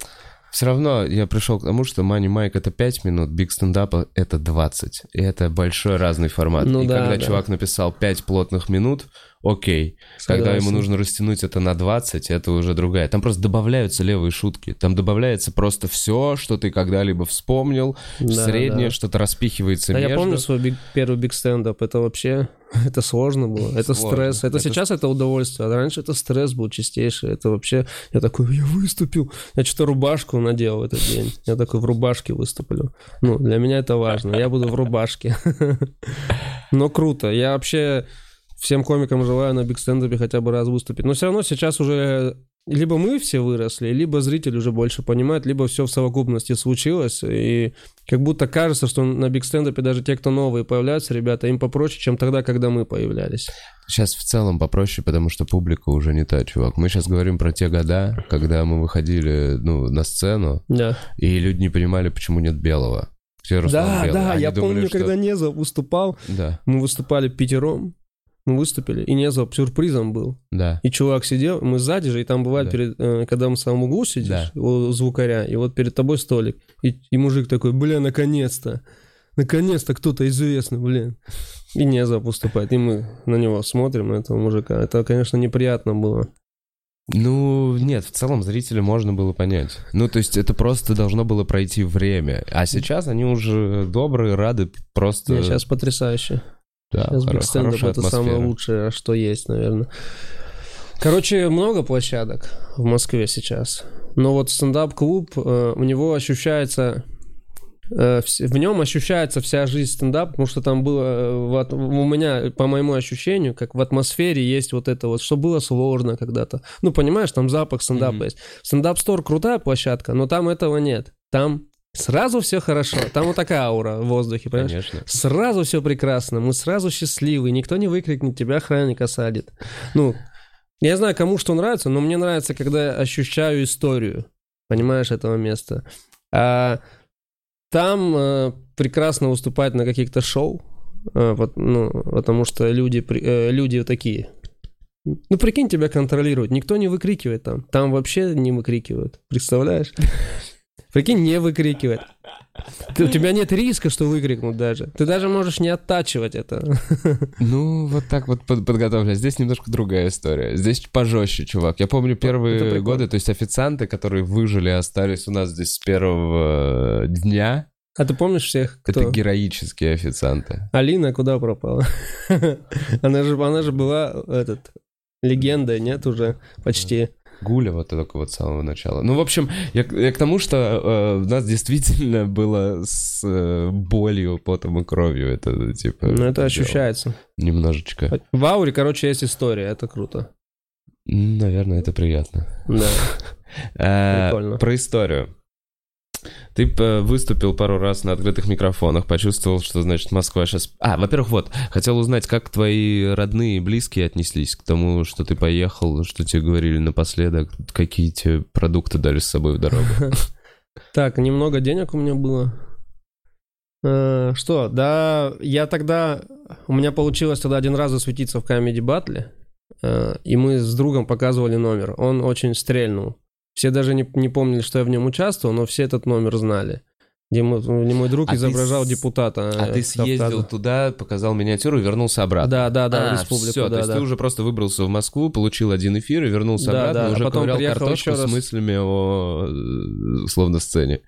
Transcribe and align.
Все 0.53 0.67
равно 0.67 1.03
я 1.03 1.25
пришел 1.25 1.59
к 1.59 1.63
тому, 1.63 1.83
что 1.83 2.03
Money 2.03 2.29
Майк 2.29 2.55
это 2.55 2.69
5 2.69 3.05
минут, 3.05 3.31
Биг 3.31 3.51
стендапа 3.51 4.07
это 4.13 4.37
20. 4.37 5.01
И 5.13 5.19
это 5.19 5.49
большой 5.49 5.95
разный 5.95 6.29
формат. 6.29 6.65
Ну, 6.65 6.83
и 6.83 6.87
да, 6.87 6.99
когда 6.99 7.15
да. 7.15 7.21
чувак 7.21 7.47
написал 7.47 7.91
5 7.91 8.23
плотных 8.25 8.69
минут, 8.69 9.05
окей. 9.43 9.97
Согласен. 10.17 10.43
Когда 10.43 10.55
ему 10.57 10.71
нужно 10.71 10.97
растянуть 10.97 11.43
это 11.43 11.59
на 11.59 11.75
20, 11.75 12.31
это 12.31 12.51
уже 12.51 12.73
другая. 12.73 13.07
Там 13.07 13.21
просто 13.21 13.41
добавляются 13.41 14.03
левые 14.03 14.31
шутки. 14.31 14.73
Там 14.73 14.95
добавляется 14.95 15.51
просто 15.51 15.87
все, 15.87 16.35
что 16.37 16.57
ты 16.57 16.71
когда-либо 16.71 17.25
вспомнил, 17.25 17.97
да, 18.19 18.45
среднее, 18.45 18.87
да. 18.87 18.93
что-то 18.93 19.17
распихивается 19.17 19.93
а 19.93 19.95
между. 19.95 20.09
Я 20.09 20.15
помню 20.15 20.37
свой 20.37 20.59
биг, 20.59 20.75
первый 20.93 21.17
биг 21.17 21.33
стендап. 21.33 21.81
Это 21.81 21.99
вообще 21.99 22.47
это 22.85 23.01
сложно 23.01 23.47
было. 23.47 23.77
Это 23.77 23.93
сложно. 23.93 24.17
стресс. 24.17 24.37
Это, 24.39 24.57
это 24.57 24.59
сейчас 24.59 24.91
это 24.91 25.07
удовольствие. 25.07 25.67
А 25.67 25.75
раньше 25.75 26.01
это 26.01 26.13
стресс 26.13 26.53
был 26.53 26.69
чистейший. 26.69 27.31
Это 27.31 27.49
вообще... 27.49 27.85
Я 28.11 28.19
такой, 28.19 28.55
я 28.55 28.65
выступил. 28.65 29.31
Я 29.55 29.63
что-то 29.63 29.85
рубашку 29.85 30.39
надел 30.39 30.79
в 30.79 30.83
этот 30.83 30.99
день. 30.99 31.33
Я 31.45 31.55
такой 31.55 31.79
в 31.79 31.85
рубашке 31.85 32.33
выступлю. 32.33 32.93
Ну, 33.21 33.37
для 33.39 33.57
меня 33.57 33.79
это 33.79 33.97
важно. 33.97 34.35
Я 34.35 34.49
буду 34.49 34.67
в 34.67 34.75
рубашке. 34.75 35.35
Но 36.71 36.89
круто. 36.89 37.31
Я 37.31 37.53
вообще 37.53 38.05
всем 38.63 38.83
комикам 38.85 39.25
желаю 39.25 39.53
на 39.53 39.65
биг 39.65 39.77
стендапе 39.77 40.17
хотя 40.17 40.39
бы 40.39 40.51
раз 40.51 40.69
выступить. 40.69 41.05
Но 41.05 41.13
все 41.13 41.25
равно 41.25 41.41
сейчас 41.41 41.81
уже 41.81 42.37
либо 42.65 42.97
мы 42.97 43.19
все 43.19 43.41
выросли, 43.41 43.89
либо 43.89 44.21
зритель 44.21 44.55
уже 44.55 44.71
больше 44.71 45.03
понимает, 45.03 45.45
либо 45.45 45.67
все 45.67 45.85
в 45.85 45.91
совокупности 45.91 46.53
случилось, 46.53 47.21
и 47.21 47.73
как 48.07 48.21
будто 48.21 48.47
кажется, 48.47 48.87
что 48.87 49.03
на 49.03 49.29
биг 49.29 49.43
стендапе 49.43 49.81
даже 49.81 50.01
те, 50.01 50.15
кто 50.15 50.31
новые 50.31 50.63
появляются, 50.63 51.13
ребята, 51.13 51.47
им 51.47 51.59
попроще, 51.59 51.99
чем 51.99 52.15
тогда, 52.15 52.41
когда 52.41 52.69
мы 52.69 52.85
появлялись. 52.85 53.49
Сейчас 53.89 54.15
в 54.15 54.23
целом 54.23 54.59
попроще, 54.59 55.03
потому 55.03 55.27
что 55.27 55.43
публика 55.43 55.89
уже 55.89 56.13
не 56.13 56.23
та, 56.23 56.45
чувак. 56.45 56.77
Мы 56.77 56.87
сейчас 56.87 57.09
говорим 57.09 57.37
про 57.37 57.51
те 57.51 57.67
года, 57.67 58.25
когда 58.29 58.63
мы 58.63 58.79
выходили 58.79 59.57
ну, 59.59 59.89
на 59.89 60.05
сцену, 60.05 60.63
да. 60.69 60.97
и 61.17 61.37
люди 61.39 61.59
не 61.59 61.69
понимали, 61.69 62.07
почему 62.07 62.39
нет 62.39 62.55
белого. 62.55 63.09
Все 63.41 63.61
да, 63.61 64.05
белый. 64.05 64.13
да, 64.13 64.31
Они 64.31 64.41
я 64.41 64.51
думали, 64.51 64.73
помню, 64.73 64.87
что... 64.87 64.99
когда 64.99 65.15
Неза 65.17 65.49
выступал, 65.49 66.17
да. 66.29 66.61
мы 66.65 66.79
выступали 66.79 67.27
пятером, 67.27 67.93
мы 68.45 68.57
выступили, 68.57 69.03
и 69.03 69.13
Неза 69.13 69.47
сюрпризом 69.51 70.11
был. 70.11 70.37
Да. 70.51 70.79
И 70.83 70.91
чувак 70.91 71.23
сидел, 71.25 71.61
мы 71.61 71.79
сзади 71.79 72.09
же, 72.09 72.21
и 72.21 72.25
там 72.25 72.43
бывает, 72.43 72.67
да. 72.67 72.71
перед, 72.71 72.99
э, 72.99 73.25
когда 73.25 73.49
мы 73.49 73.55
в 73.55 73.59
самом 73.59 73.83
углу 73.83 74.03
сидишь, 74.05 74.51
да. 74.53 74.61
у 74.61 74.91
звукаря, 74.91 75.45
и 75.45 75.55
вот 75.55 75.75
перед 75.75 75.95
тобой 75.95 76.17
столик, 76.17 76.57
и, 76.81 76.99
и 77.09 77.17
мужик 77.17 77.47
такой, 77.47 77.71
бля, 77.71 77.99
наконец-то, 77.99 78.81
наконец-то 79.37 79.93
кто-то 79.93 80.27
известный, 80.27 80.77
блин. 80.77 81.17
И 81.73 81.85
Неза 81.85 82.19
поступает, 82.19 82.71
и 82.73 82.77
мы 82.77 83.05
на 83.25 83.35
него 83.35 83.61
смотрим, 83.63 84.09
на 84.09 84.15
этого 84.15 84.37
мужика. 84.37 84.79
Это, 84.81 85.03
конечно, 85.03 85.37
неприятно 85.37 85.95
было. 85.95 86.27
Ну, 87.07 87.75
нет, 87.77 88.05
в 88.05 88.11
целом 88.11 88.43
зрителя 88.43 88.81
можно 88.81 89.13
было 89.13 89.33
понять. 89.33 89.79
Ну, 89.91 90.07
то 90.07 90.19
есть 90.19 90.37
это 90.37 90.53
просто 90.53 90.95
должно 90.95 91.25
было 91.25 91.43
пройти 91.43 91.83
время. 91.83 92.45
А 92.49 92.65
сейчас 92.65 93.07
они 93.07 93.25
уже 93.25 93.85
добрые, 93.85 94.35
рады, 94.35 94.71
просто... 94.93 95.33
Нет, 95.33 95.45
сейчас 95.45 95.65
потрясающе. 95.65 96.41
Да, 96.93 97.07
сейчас 97.09 97.25
хоро- 97.25 97.41
стендап 97.41 97.75
это 97.75 97.89
атмосфера. 97.89 98.09
самое 98.09 98.37
лучшее, 98.37 98.91
что 98.91 99.13
есть, 99.13 99.49
наверное. 99.49 99.87
Короче, 100.99 101.49
много 101.49 101.83
площадок 101.83 102.49
в 102.77 102.83
Москве 102.83 103.27
сейчас. 103.27 103.83
Но 104.15 104.33
вот 104.33 104.49
стендап-клуб, 104.49 105.31
э, 105.35 105.73
у 105.75 105.83
него 105.83 106.13
ощущается 106.13 107.03
Э, 107.91 108.21
в 108.21 108.57
нем 108.57 108.81
ощущается 108.81 109.41
вся 109.41 109.65
жизнь 109.67 109.91
стендап, 109.91 110.31
потому 110.31 110.47
что 110.47 110.61
там 110.61 110.83
было, 110.83 111.03
э, 111.03 111.75
у 111.75 112.05
меня, 112.05 112.51
по 112.55 112.67
моему 112.67 112.93
ощущению, 112.93 113.53
как 113.53 113.75
в 113.75 113.81
атмосфере 113.81 114.43
есть 114.43 114.73
вот 114.73 114.87
это 114.87 115.07
вот, 115.07 115.21
что 115.21 115.37
было 115.37 115.59
сложно 115.59 116.17
когда-то. 116.17 116.61
Ну, 116.81 116.91
понимаешь, 116.91 117.31
там 117.31 117.49
запах 117.49 117.81
стендапа 117.81 118.15
mm-hmm. 118.15 118.23
есть. 118.23 118.37
Стендап-стор 118.61 119.23
крутая 119.23 119.59
площадка, 119.59 120.13
но 120.13 120.27
там 120.27 120.49
этого 120.49 120.77
нет. 120.77 121.13
Там 121.31 121.63
Сразу 121.95 122.39
все 122.39 122.59
хорошо. 122.59 122.97
Там 123.13 123.27
вот 123.27 123.35
такая 123.35 123.61
аура 123.61 123.97
в 123.97 124.07
воздухе, 124.07 124.49
понимаешь? 124.49 124.71
Конечно. 124.71 125.01
Сразу 125.05 125.63
все 125.63 125.81
прекрасно. 125.81 126.39
Мы 126.39 126.53
сразу 126.53 126.89
счастливы. 126.89 127.51
Никто 127.51 127.77
не 127.77 127.87
выкрикнет, 127.87 128.37
тебя 128.37 128.57
охранник 128.57 129.01
осадит. 129.01 129.53
Ну, 129.93 130.15
я 130.81 130.97
знаю, 130.97 131.15
кому 131.15 131.37
что 131.37 131.53
нравится, 131.53 131.89
но 131.89 132.01
мне 132.01 132.17
нравится, 132.17 132.55
когда 132.55 132.85
я 132.85 132.91
ощущаю 132.93 133.63
историю. 133.63 134.25
Понимаешь, 134.67 135.11
этого 135.11 135.35
места. 135.35 135.85
А 136.33 136.79
там 137.69 138.15
э, 138.15 138.51
прекрасно 138.75 139.29
выступать 139.29 139.75
на 139.75 139.85
каких-то 139.85 140.21
шоу, 140.21 140.61
э, 141.13 141.33
вот, 141.33 141.57
ну, 141.57 141.91
потому 141.91 142.43
что 142.43 142.69
люди, 142.71 143.05
э, 143.07 143.51
люди 143.51 143.83
такие. 143.83 144.29
Ну, 145.05 145.37
прикинь, 145.37 145.69
тебя 145.69 145.89
контролируют. 145.89 146.49
Никто 146.49 146.75
не 146.77 146.87
выкрикивает 146.87 147.43
там. 147.43 147.63
Там 147.71 147.91
вообще 147.91 148.33
не 148.33 148.51
выкрикивают. 148.51 149.19
Представляешь? 149.27 149.93
Прикинь, 150.93 151.23
не 151.23 151.39
выкрикивает. 151.39 152.01
Ты, 152.95 153.05
у 153.05 153.07
тебя 153.07 153.31
нет 153.31 153.51
риска, 153.51 153.89
что 153.89 154.05
выкрикнут 154.05 154.57
даже. 154.57 154.91
Ты 154.95 155.07
даже 155.07 155.27
можешь 155.27 155.59
не 155.59 155.69
оттачивать 155.69 156.35
это. 156.35 156.77
Ну, 157.39 157.87
вот 157.87 158.05
так 158.09 158.27
вот 158.27 158.45
под, 158.45 158.65
подготовлю. 158.65 159.15
Здесь 159.15 159.39
немножко 159.39 159.71
другая 159.71 160.07
история. 160.07 160.55
Здесь 160.55 160.81
пожестче, 160.91 161.45
чувак. 161.45 161.79
Я 161.79 161.87
помню 161.87 162.15
первые 162.15 162.79
годы, 162.81 163.07
то 163.07 163.15
есть 163.15 163.29
официанты, 163.29 163.87
которые 163.87 164.23
выжили, 164.23 164.69
остались 164.69 165.27
у 165.27 165.31
нас 165.31 165.49
здесь 165.49 165.73
с 165.73 165.79
первого 165.79 167.07
дня. 167.07 167.69
А 167.97 168.05
ты 168.05 168.13
помнишь 168.13 168.45
всех, 168.45 168.79
кто? 168.83 169.01
Это 169.01 169.11
героические 169.11 169.93
официанты. 169.93 170.69
Алина 170.71 171.13
куда 171.13 171.39
пропала? 171.39 171.85
она, 173.01 173.23
же, 173.23 173.33
она 173.43 173.61
же 173.61 173.71
была 173.71 174.23
этот, 174.27 174.71
легендой, 175.23 175.79
нет, 175.79 176.05
уже 176.05 176.37
почти. 176.63 177.09
Гуля 177.41 177.71
вот 177.71 177.89
только 177.89 178.17
вот 178.17 178.31
с 178.31 178.35
самого 178.35 178.61
начала. 178.61 179.01
Ну, 179.01 179.15
в 179.15 179.19
общем, 179.19 179.49
я, 179.73 179.83
я 179.91 180.11
к 180.11 180.17
тому, 180.17 180.39
что 180.39 180.57
э, 180.57 181.23
у 181.23 181.29
нас 181.29 181.45
действительно 181.45 182.25
было 182.27 182.83
с 182.85 183.21
э, 183.23 183.69
болью, 183.71 184.39
потом 184.43 184.79
и 184.79 184.83
кровью 184.83 185.29
это, 185.29 185.73
типа... 185.73 186.07
Ну, 186.07 186.25
это 186.25 186.45
ощущается. 186.45 187.15
Немножечко. 187.37 188.19
В 188.31 188.45
ауре, 188.45 188.71
короче, 188.71 189.07
есть 189.07 189.23
история, 189.23 189.65
это 189.65 189.87
круто. 189.87 190.31
Наверное, 191.05 191.79
это 191.79 191.91
приятно. 191.91 192.47
Да. 192.67 192.87
Э, 193.75 194.29
Прикольно. 194.29 194.57
Про 194.57 194.73
историю. 194.73 195.35
Ты 196.53 196.73
э, 196.77 196.99
выступил 197.01 197.53
пару 197.53 197.79
раз 197.79 198.03
на 198.03 198.13
открытых 198.13 198.47
микрофонах, 198.47 199.05
почувствовал, 199.07 199.59
что, 199.59 199.81
значит, 199.81 200.11
Москва 200.11 200.45
сейчас... 200.45 200.73
А, 200.79 200.97
во-первых, 200.97 201.29
вот, 201.29 201.51
хотел 201.71 201.97
узнать, 201.97 202.27
как 202.27 202.49
твои 202.49 203.05
родные 203.05 203.57
и 203.57 203.59
близкие 203.59 204.05
отнеслись 204.05 204.55
к 204.55 204.63
тому, 204.63 205.03
что 205.03 205.23
ты 205.25 205.35
поехал, 205.35 206.03
что 206.03 206.23
тебе 206.23 206.41
говорили 206.41 206.77
напоследок, 206.77 207.51
какие 207.71 208.11
тебе 208.11 208.41
продукты 208.41 208.97
дали 208.97 209.19
с 209.19 209.27
собой 209.27 209.57
в 209.57 209.59
дорогу? 209.59 209.85
Так, 210.91 211.19
немного 211.19 211.59
денег 211.59 211.93
у 211.93 211.97
меня 211.99 212.15
было. 212.15 212.51
Э, 213.83 214.33
что, 214.35 214.69
да, 214.69 215.33
я 215.39 215.67
тогда... 215.67 216.21
У 216.67 216.73
меня 216.73 216.91
получилось 216.91 217.39
тогда 217.39 217.57
один 217.57 217.75
раз 217.75 217.91
засветиться 217.91 218.39
в 218.39 218.45
Comedy 218.49 218.79
Battle, 218.79 219.25
э, 219.81 220.15
и 220.23 220.35
мы 220.35 220.59
с 220.59 220.73
другом 220.75 221.05
показывали 221.05 221.57
номер. 221.57 221.93
Он 221.97 222.23
очень 222.23 222.55
стрельнул. 222.55 223.17
Все 223.53 223.69
даже 223.69 223.93
не, 223.93 224.09
не 224.15 224.29
помнили, 224.29 224.61
что 224.61 224.79
я 224.79 224.85
в 224.85 224.89
нем 224.89 225.05
участвовал, 225.05 225.53
но 225.53 225.65
все 225.65 225.83
этот 225.83 226.05
номер 226.05 226.35
знали. 226.37 226.81
Где 227.33 227.41
мой, 227.41 227.61
мой 227.61 228.09
друг 228.09 228.29
а 228.31 228.35
изображал 228.35 228.83
ты, 228.83 228.89
депутата. 228.89 229.49
А 229.57 229.73
ты 229.73 229.81
съездил 229.81 230.43
туда, 230.43 230.93
показал 230.95 231.33
миниатюру 231.33 231.79
и 231.79 231.81
вернулся 231.81 232.21
обратно? 232.21 232.51
Да, 232.51 232.69
да, 232.69 232.89
да, 232.89 233.11
а, 233.11 233.15
в 233.15 233.21
республику. 233.21 233.51
Все, 233.51 233.63
да, 233.63 233.69
то 233.69 233.77
есть 233.77 233.87
да. 233.87 233.95
ты 233.95 234.01
уже 234.01 234.17
просто 234.17 234.43
выбрался 234.43 234.83
в 234.83 234.89
Москву, 234.89 235.31
получил 235.31 235.71
один 235.71 235.97
эфир 235.97 236.25
и 236.25 236.29
вернулся 236.29 236.71
да, 236.71 236.89
обратно, 236.89 237.09
да. 237.09 237.15
уже 237.15 237.23
а 237.23 237.25
потом 237.25 237.47
ковырял 237.47 237.73
картошку 237.73 238.15
с 238.15 238.27
мыслями 238.27 238.75
о 238.77 239.47
э, 239.47 240.27
словно 240.27 240.59
сцене. 240.59 241.01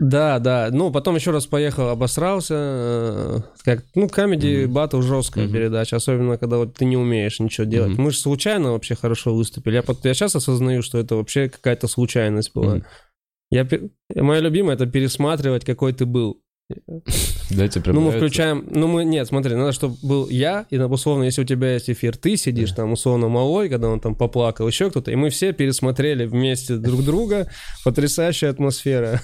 Да, 0.00 0.38
да. 0.38 0.70
Ну, 0.72 0.90
потом 0.90 1.14
еще 1.16 1.30
раз 1.30 1.46
поехал, 1.46 1.90
обосрался. 1.90 2.54
Э, 2.56 3.40
как, 3.62 3.84
ну, 3.94 4.08
комедий 4.08 4.64
mm-hmm. 4.64 4.68
батл 4.68 5.02
жесткая 5.02 5.46
mm-hmm. 5.46 5.52
передача, 5.52 5.96
особенно 5.96 6.38
когда 6.38 6.56
вот 6.56 6.74
ты 6.74 6.86
не 6.86 6.96
умеешь 6.96 7.38
ничего 7.38 7.66
делать. 7.66 7.92
Mm-hmm. 7.92 8.00
Мы 8.00 8.10
же 8.10 8.16
случайно 8.16 8.72
вообще 8.72 8.94
хорошо 8.94 9.34
выступили. 9.34 9.74
Я, 9.74 9.84
я 10.02 10.14
сейчас 10.14 10.34
осознаю, 10.34 10.80
что 10.82 10.96
это 10.96 11.16
вообще 11.16 11.50
какая-то 11.50 11.86
случайность 11.86 12.52
была. 12.54 12.78
Mm-hmm. 12.78 12.84
Я, 13.50 14.22
моя 14.22 14.40
любимая 14.40 14.74
это 14.74 14.86
пересматривать, 14.86 15.66
какой 15.66 15.92
ты 15.92 16.06
был. 16.06 16.40
Дайте 17.50 17.82
Ну, 17.86 18.00
мы 18.00 18.12
включаем... 18.12 18.66
Ну, 18.70 18.86
мы... 18.86 19.04
Нет, 19.04 19.26
смотри, 19.26 19.54
надо, 19.54 19.72
чтобы 19.72 19.96
был 20.02 20.28
я, 20.28 20.66
и, 20.70 20.78
условно, 20.78 21.24
если 21.24 21.42
у 21.42 21.44
тебя 21.44 21.74
есть 21.74 21.90
эфир, 21.90 22.16
ты 22.16 22.36
сидишь 22.36 22.72
там, 22.72 22.92
условно, 22.92 23.28
малой, 23.28 23.68
когда 23.68 23.88
он 23.88 24.00
там 24.00 24.14
поплакал, 24.14 24.66
еще 24.66 24.90
кто-то, 24.90 25.10
и 25.10 25.16
мы 25.16 25.30
все 25.30 25.52
пересмотрели 25.52 26.26
вместе 26.26 26.76
друг 26.76 27.02
друга. 27.02 27.48
Потрясающая 27.84 28.50
атмосфера. 28.50 29.20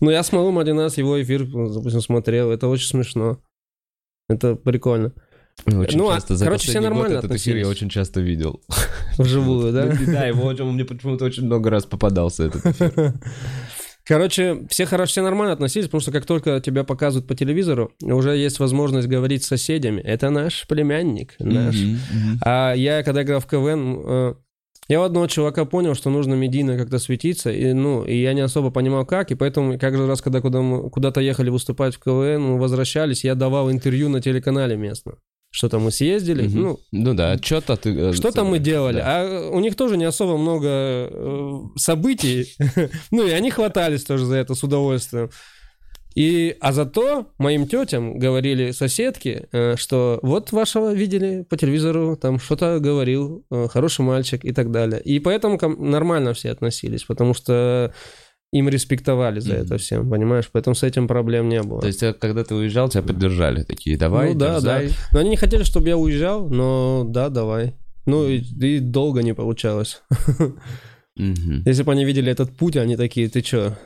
Ну, 0.00 0.10
я 0.10 0.22
с 0.22 0.30
малым 0.32 0.58
один 0.58 0.78
раз 0.78 0.96
его 0.96 1.20
эфир, 1.20 1.44
допустим, 1.44 2.00
смотрел. 2.00 2.50
Это 2.50 2.68
очень 2.68 2.86
смешно. 2.86 3.38
Это 4.28 4.54
прикольно. 4.54 5.12
Очень 5.66 5.98
ну, 5.98 6.10
а, 6.10 6.14
часто. 6.14 6.36
За 6.36 6.44
короче, 6.44 6.68
все 6.68 6.80
нормально 6.80 7.16
год 7.16 7.24
этот 7.24 7.36
эфир 7.36 7.56
я 7.56 7.68
очень 7.68 7.88
часто 7.88 8.20
видел. 8.20 8.60
Вживую, 9.18 9.72
да? 9.72 9.92
Да, 10.06 10.26
его 10.26 10.52
мне 10.72 10.84
почему-то 10.84 11.24
очень 11.24 11.46
много 11.46 11.70
раз 11.70 11.84
попадался 11.84 12.44
этот 12.44 12.66
эфир. 12.66 13.14
Короче, 14.08 14.66
все 14.70 14.86
хорошо, 14.86 15.10
все 15.10 15.22
нормально 15.22 15.52
относились, 15.52 15.84
потому 15.84 16.00
что 16.00 16.12
как 16.12 16.24
только 16.24 16.60
тебя 16.60 16.82
показывают 16.82 17.28
по 17.28 17.34
телевизору, 17.34 17.92
уже 18.00 18.34
есть 18.38 18.58
возможность 18.58 19.06
говорить 19.06 19.44
с 19.44 19.48
соседями. 19.48 20.00
Это 20.00 20.30
наш 20.30 20.66
племянник, 20.66 21.34
наш. 21.38 21.74
Mm-hmm, 21.76 21.92
mm-hmm. 21.92 22.36
А 22.42 22.72
я, 22.72 23.02
когда 23.02 23.22
играл 23.22 23.40
в 23.40 23.46
КВН, 23.46 24.00
э, 24.02 24.34
я 24.88 25.02
у 25.02 25.04
одного 25.04 25.26
чувака 25.26 25.66
понял, 25.66 25.94
что 25.94 26.08
нужно 26.08 26.32
медийно 26.32 26.78
как-то 26.78 26.98
светиться, 26.98 27.50
и, 27.50 27.74
ну, 27.74 28.02
и 28.02 28.16
я 28.16 28.32
не 28.32 28.40
особо 28.40 28.70
понимал, 28.70 29.04
как, 29.04 29.30
и 29.30 29.34
поэтому 29.34 29.78
каждый 29.78 30.06
раз, 30.06 30.22
когда 30.22 30.40
куда 30.40 30.62
мы, 30.62 30.88
куда-то 30.88 31.20
ехали 31.20 31.50
выступать 31.50 31.94
в 31.94 31.98
КВН, 31.98 32.40
мы 32.40 32.58
возвращались, 32.58 33.24
я 33.24 33.34
давал 33.34 33.70
интервью 33.70 34.08
на 34.08 34.22
телеканале 34.22 34.78
местно. 34.78 35.16
Что-то 35.50 35.78
мы 35.78 35.90
съездили, 35.90 36.46
угу. 36.46 36.58
ну... 36.58 36.80
Ну 36.92 37.14
да, 37.14 37.38
что-то 37.38 37.76
ты... 37.76 37.90
Э, 37.94 38.12
что-то 38.12 38.44
мы 38.44 38.58
делали, 38.58 38.98
да. 38.98 39.22
а 39.22 39.50
у 39.50 39.60
них 39.60 39.76
тоже 39.76 39.96
не 39.96 40.04
особо 40.04 40.36
много 40.36 40.68
э, 40.68 41.58
событий, 41.76 42.54
ну 43.10 43.26
и 43.26 43.30
они 43.30 43.50
хватались 43.50 44.04
тоже 44.04 44.26
за 44.26 44.36
это 44.36 44.54
с 44.54 44.62
удовольствием. 44.62 45.30
И, 46.14 46.56
а 46.60 46.72
зато 46.72 47.28
моим 47.38 47.66
тетям 47.66 48.18
говорили 48.18 48.72
соседки, 48.72 49.48
э, 49.52 49.76
что 49.76 50.18
вот 50.22 50.52
вашего 50.52 50.92
видели 50.92 51.46
по 51.48 51.56
телевизору, 51.56 52.16
там 52.16 52.38
что-то 52.38 52.78
говорил, 52.78 53.46
хороший 53.70 54.02
мальчик 54.02 54.44
и 54.44 54.52
так 54.52 54.70
далее. 54.70 55.00
И 55.00 55.18
поэтому 55.18 55.58
нормально 55.78 56.34
все 56.34 56.50
относились, 56.50 57.04
потому 57.04 57.32
что 57.32 57.94
им 58.52 58.68
респектовали 58.68 59.40
за 59.40 59.54
mm-hmm. 59.54 59.64
это 59.64 59.78
всем, 59.78 60.10
понимаешь? 60.10 60.48
Поэтому 60.50 60.74
с 60.74 60.82
этим 60.82 61.06
проблем 61.06 61.48
не 61.48 61.62
было. 61.62 61.80
То 61.80 61.86
есть, 61.86 62.02
когда 62.18 62.44
ты 62.44 62.54
уезжал, 62.54 62.88
тебя 62.88 63.02
поддержали 63.02 63.62
такие, 63.62 63.98
давай, 63.98 64.32
Ну 64.32 64.38
да, 64.38 64.54
дерзай. 64.54 64.88
да. 64.88 64.94
Но 65.12 65.18
они 65.20 65.30
не 65.30 65.36
хотели, 65.36 65.62
чтобы 65.64 65.88
я 65.88 65.96
уезжал, 65.96 66.48
но 66.48 67.04
да, 67.06 67.28
давай. 67.28 67.74
Ну, 68.06 68.26
и, 68.26 68.38
и 68.38 68.78
долго 68.80 69.22
не 69.22 69.34
получалось. 69.34 70.02
Если 71.16 71.82
бы 71.82 71.92
они 71.92 72.04
видели 72.04 72.30
этот 72.32 72.56
путь, 72.56 72.76
они 72.76 72.96
такие, 72.96 73.28
ты 73.28 73.42
чё? 73.42 73.76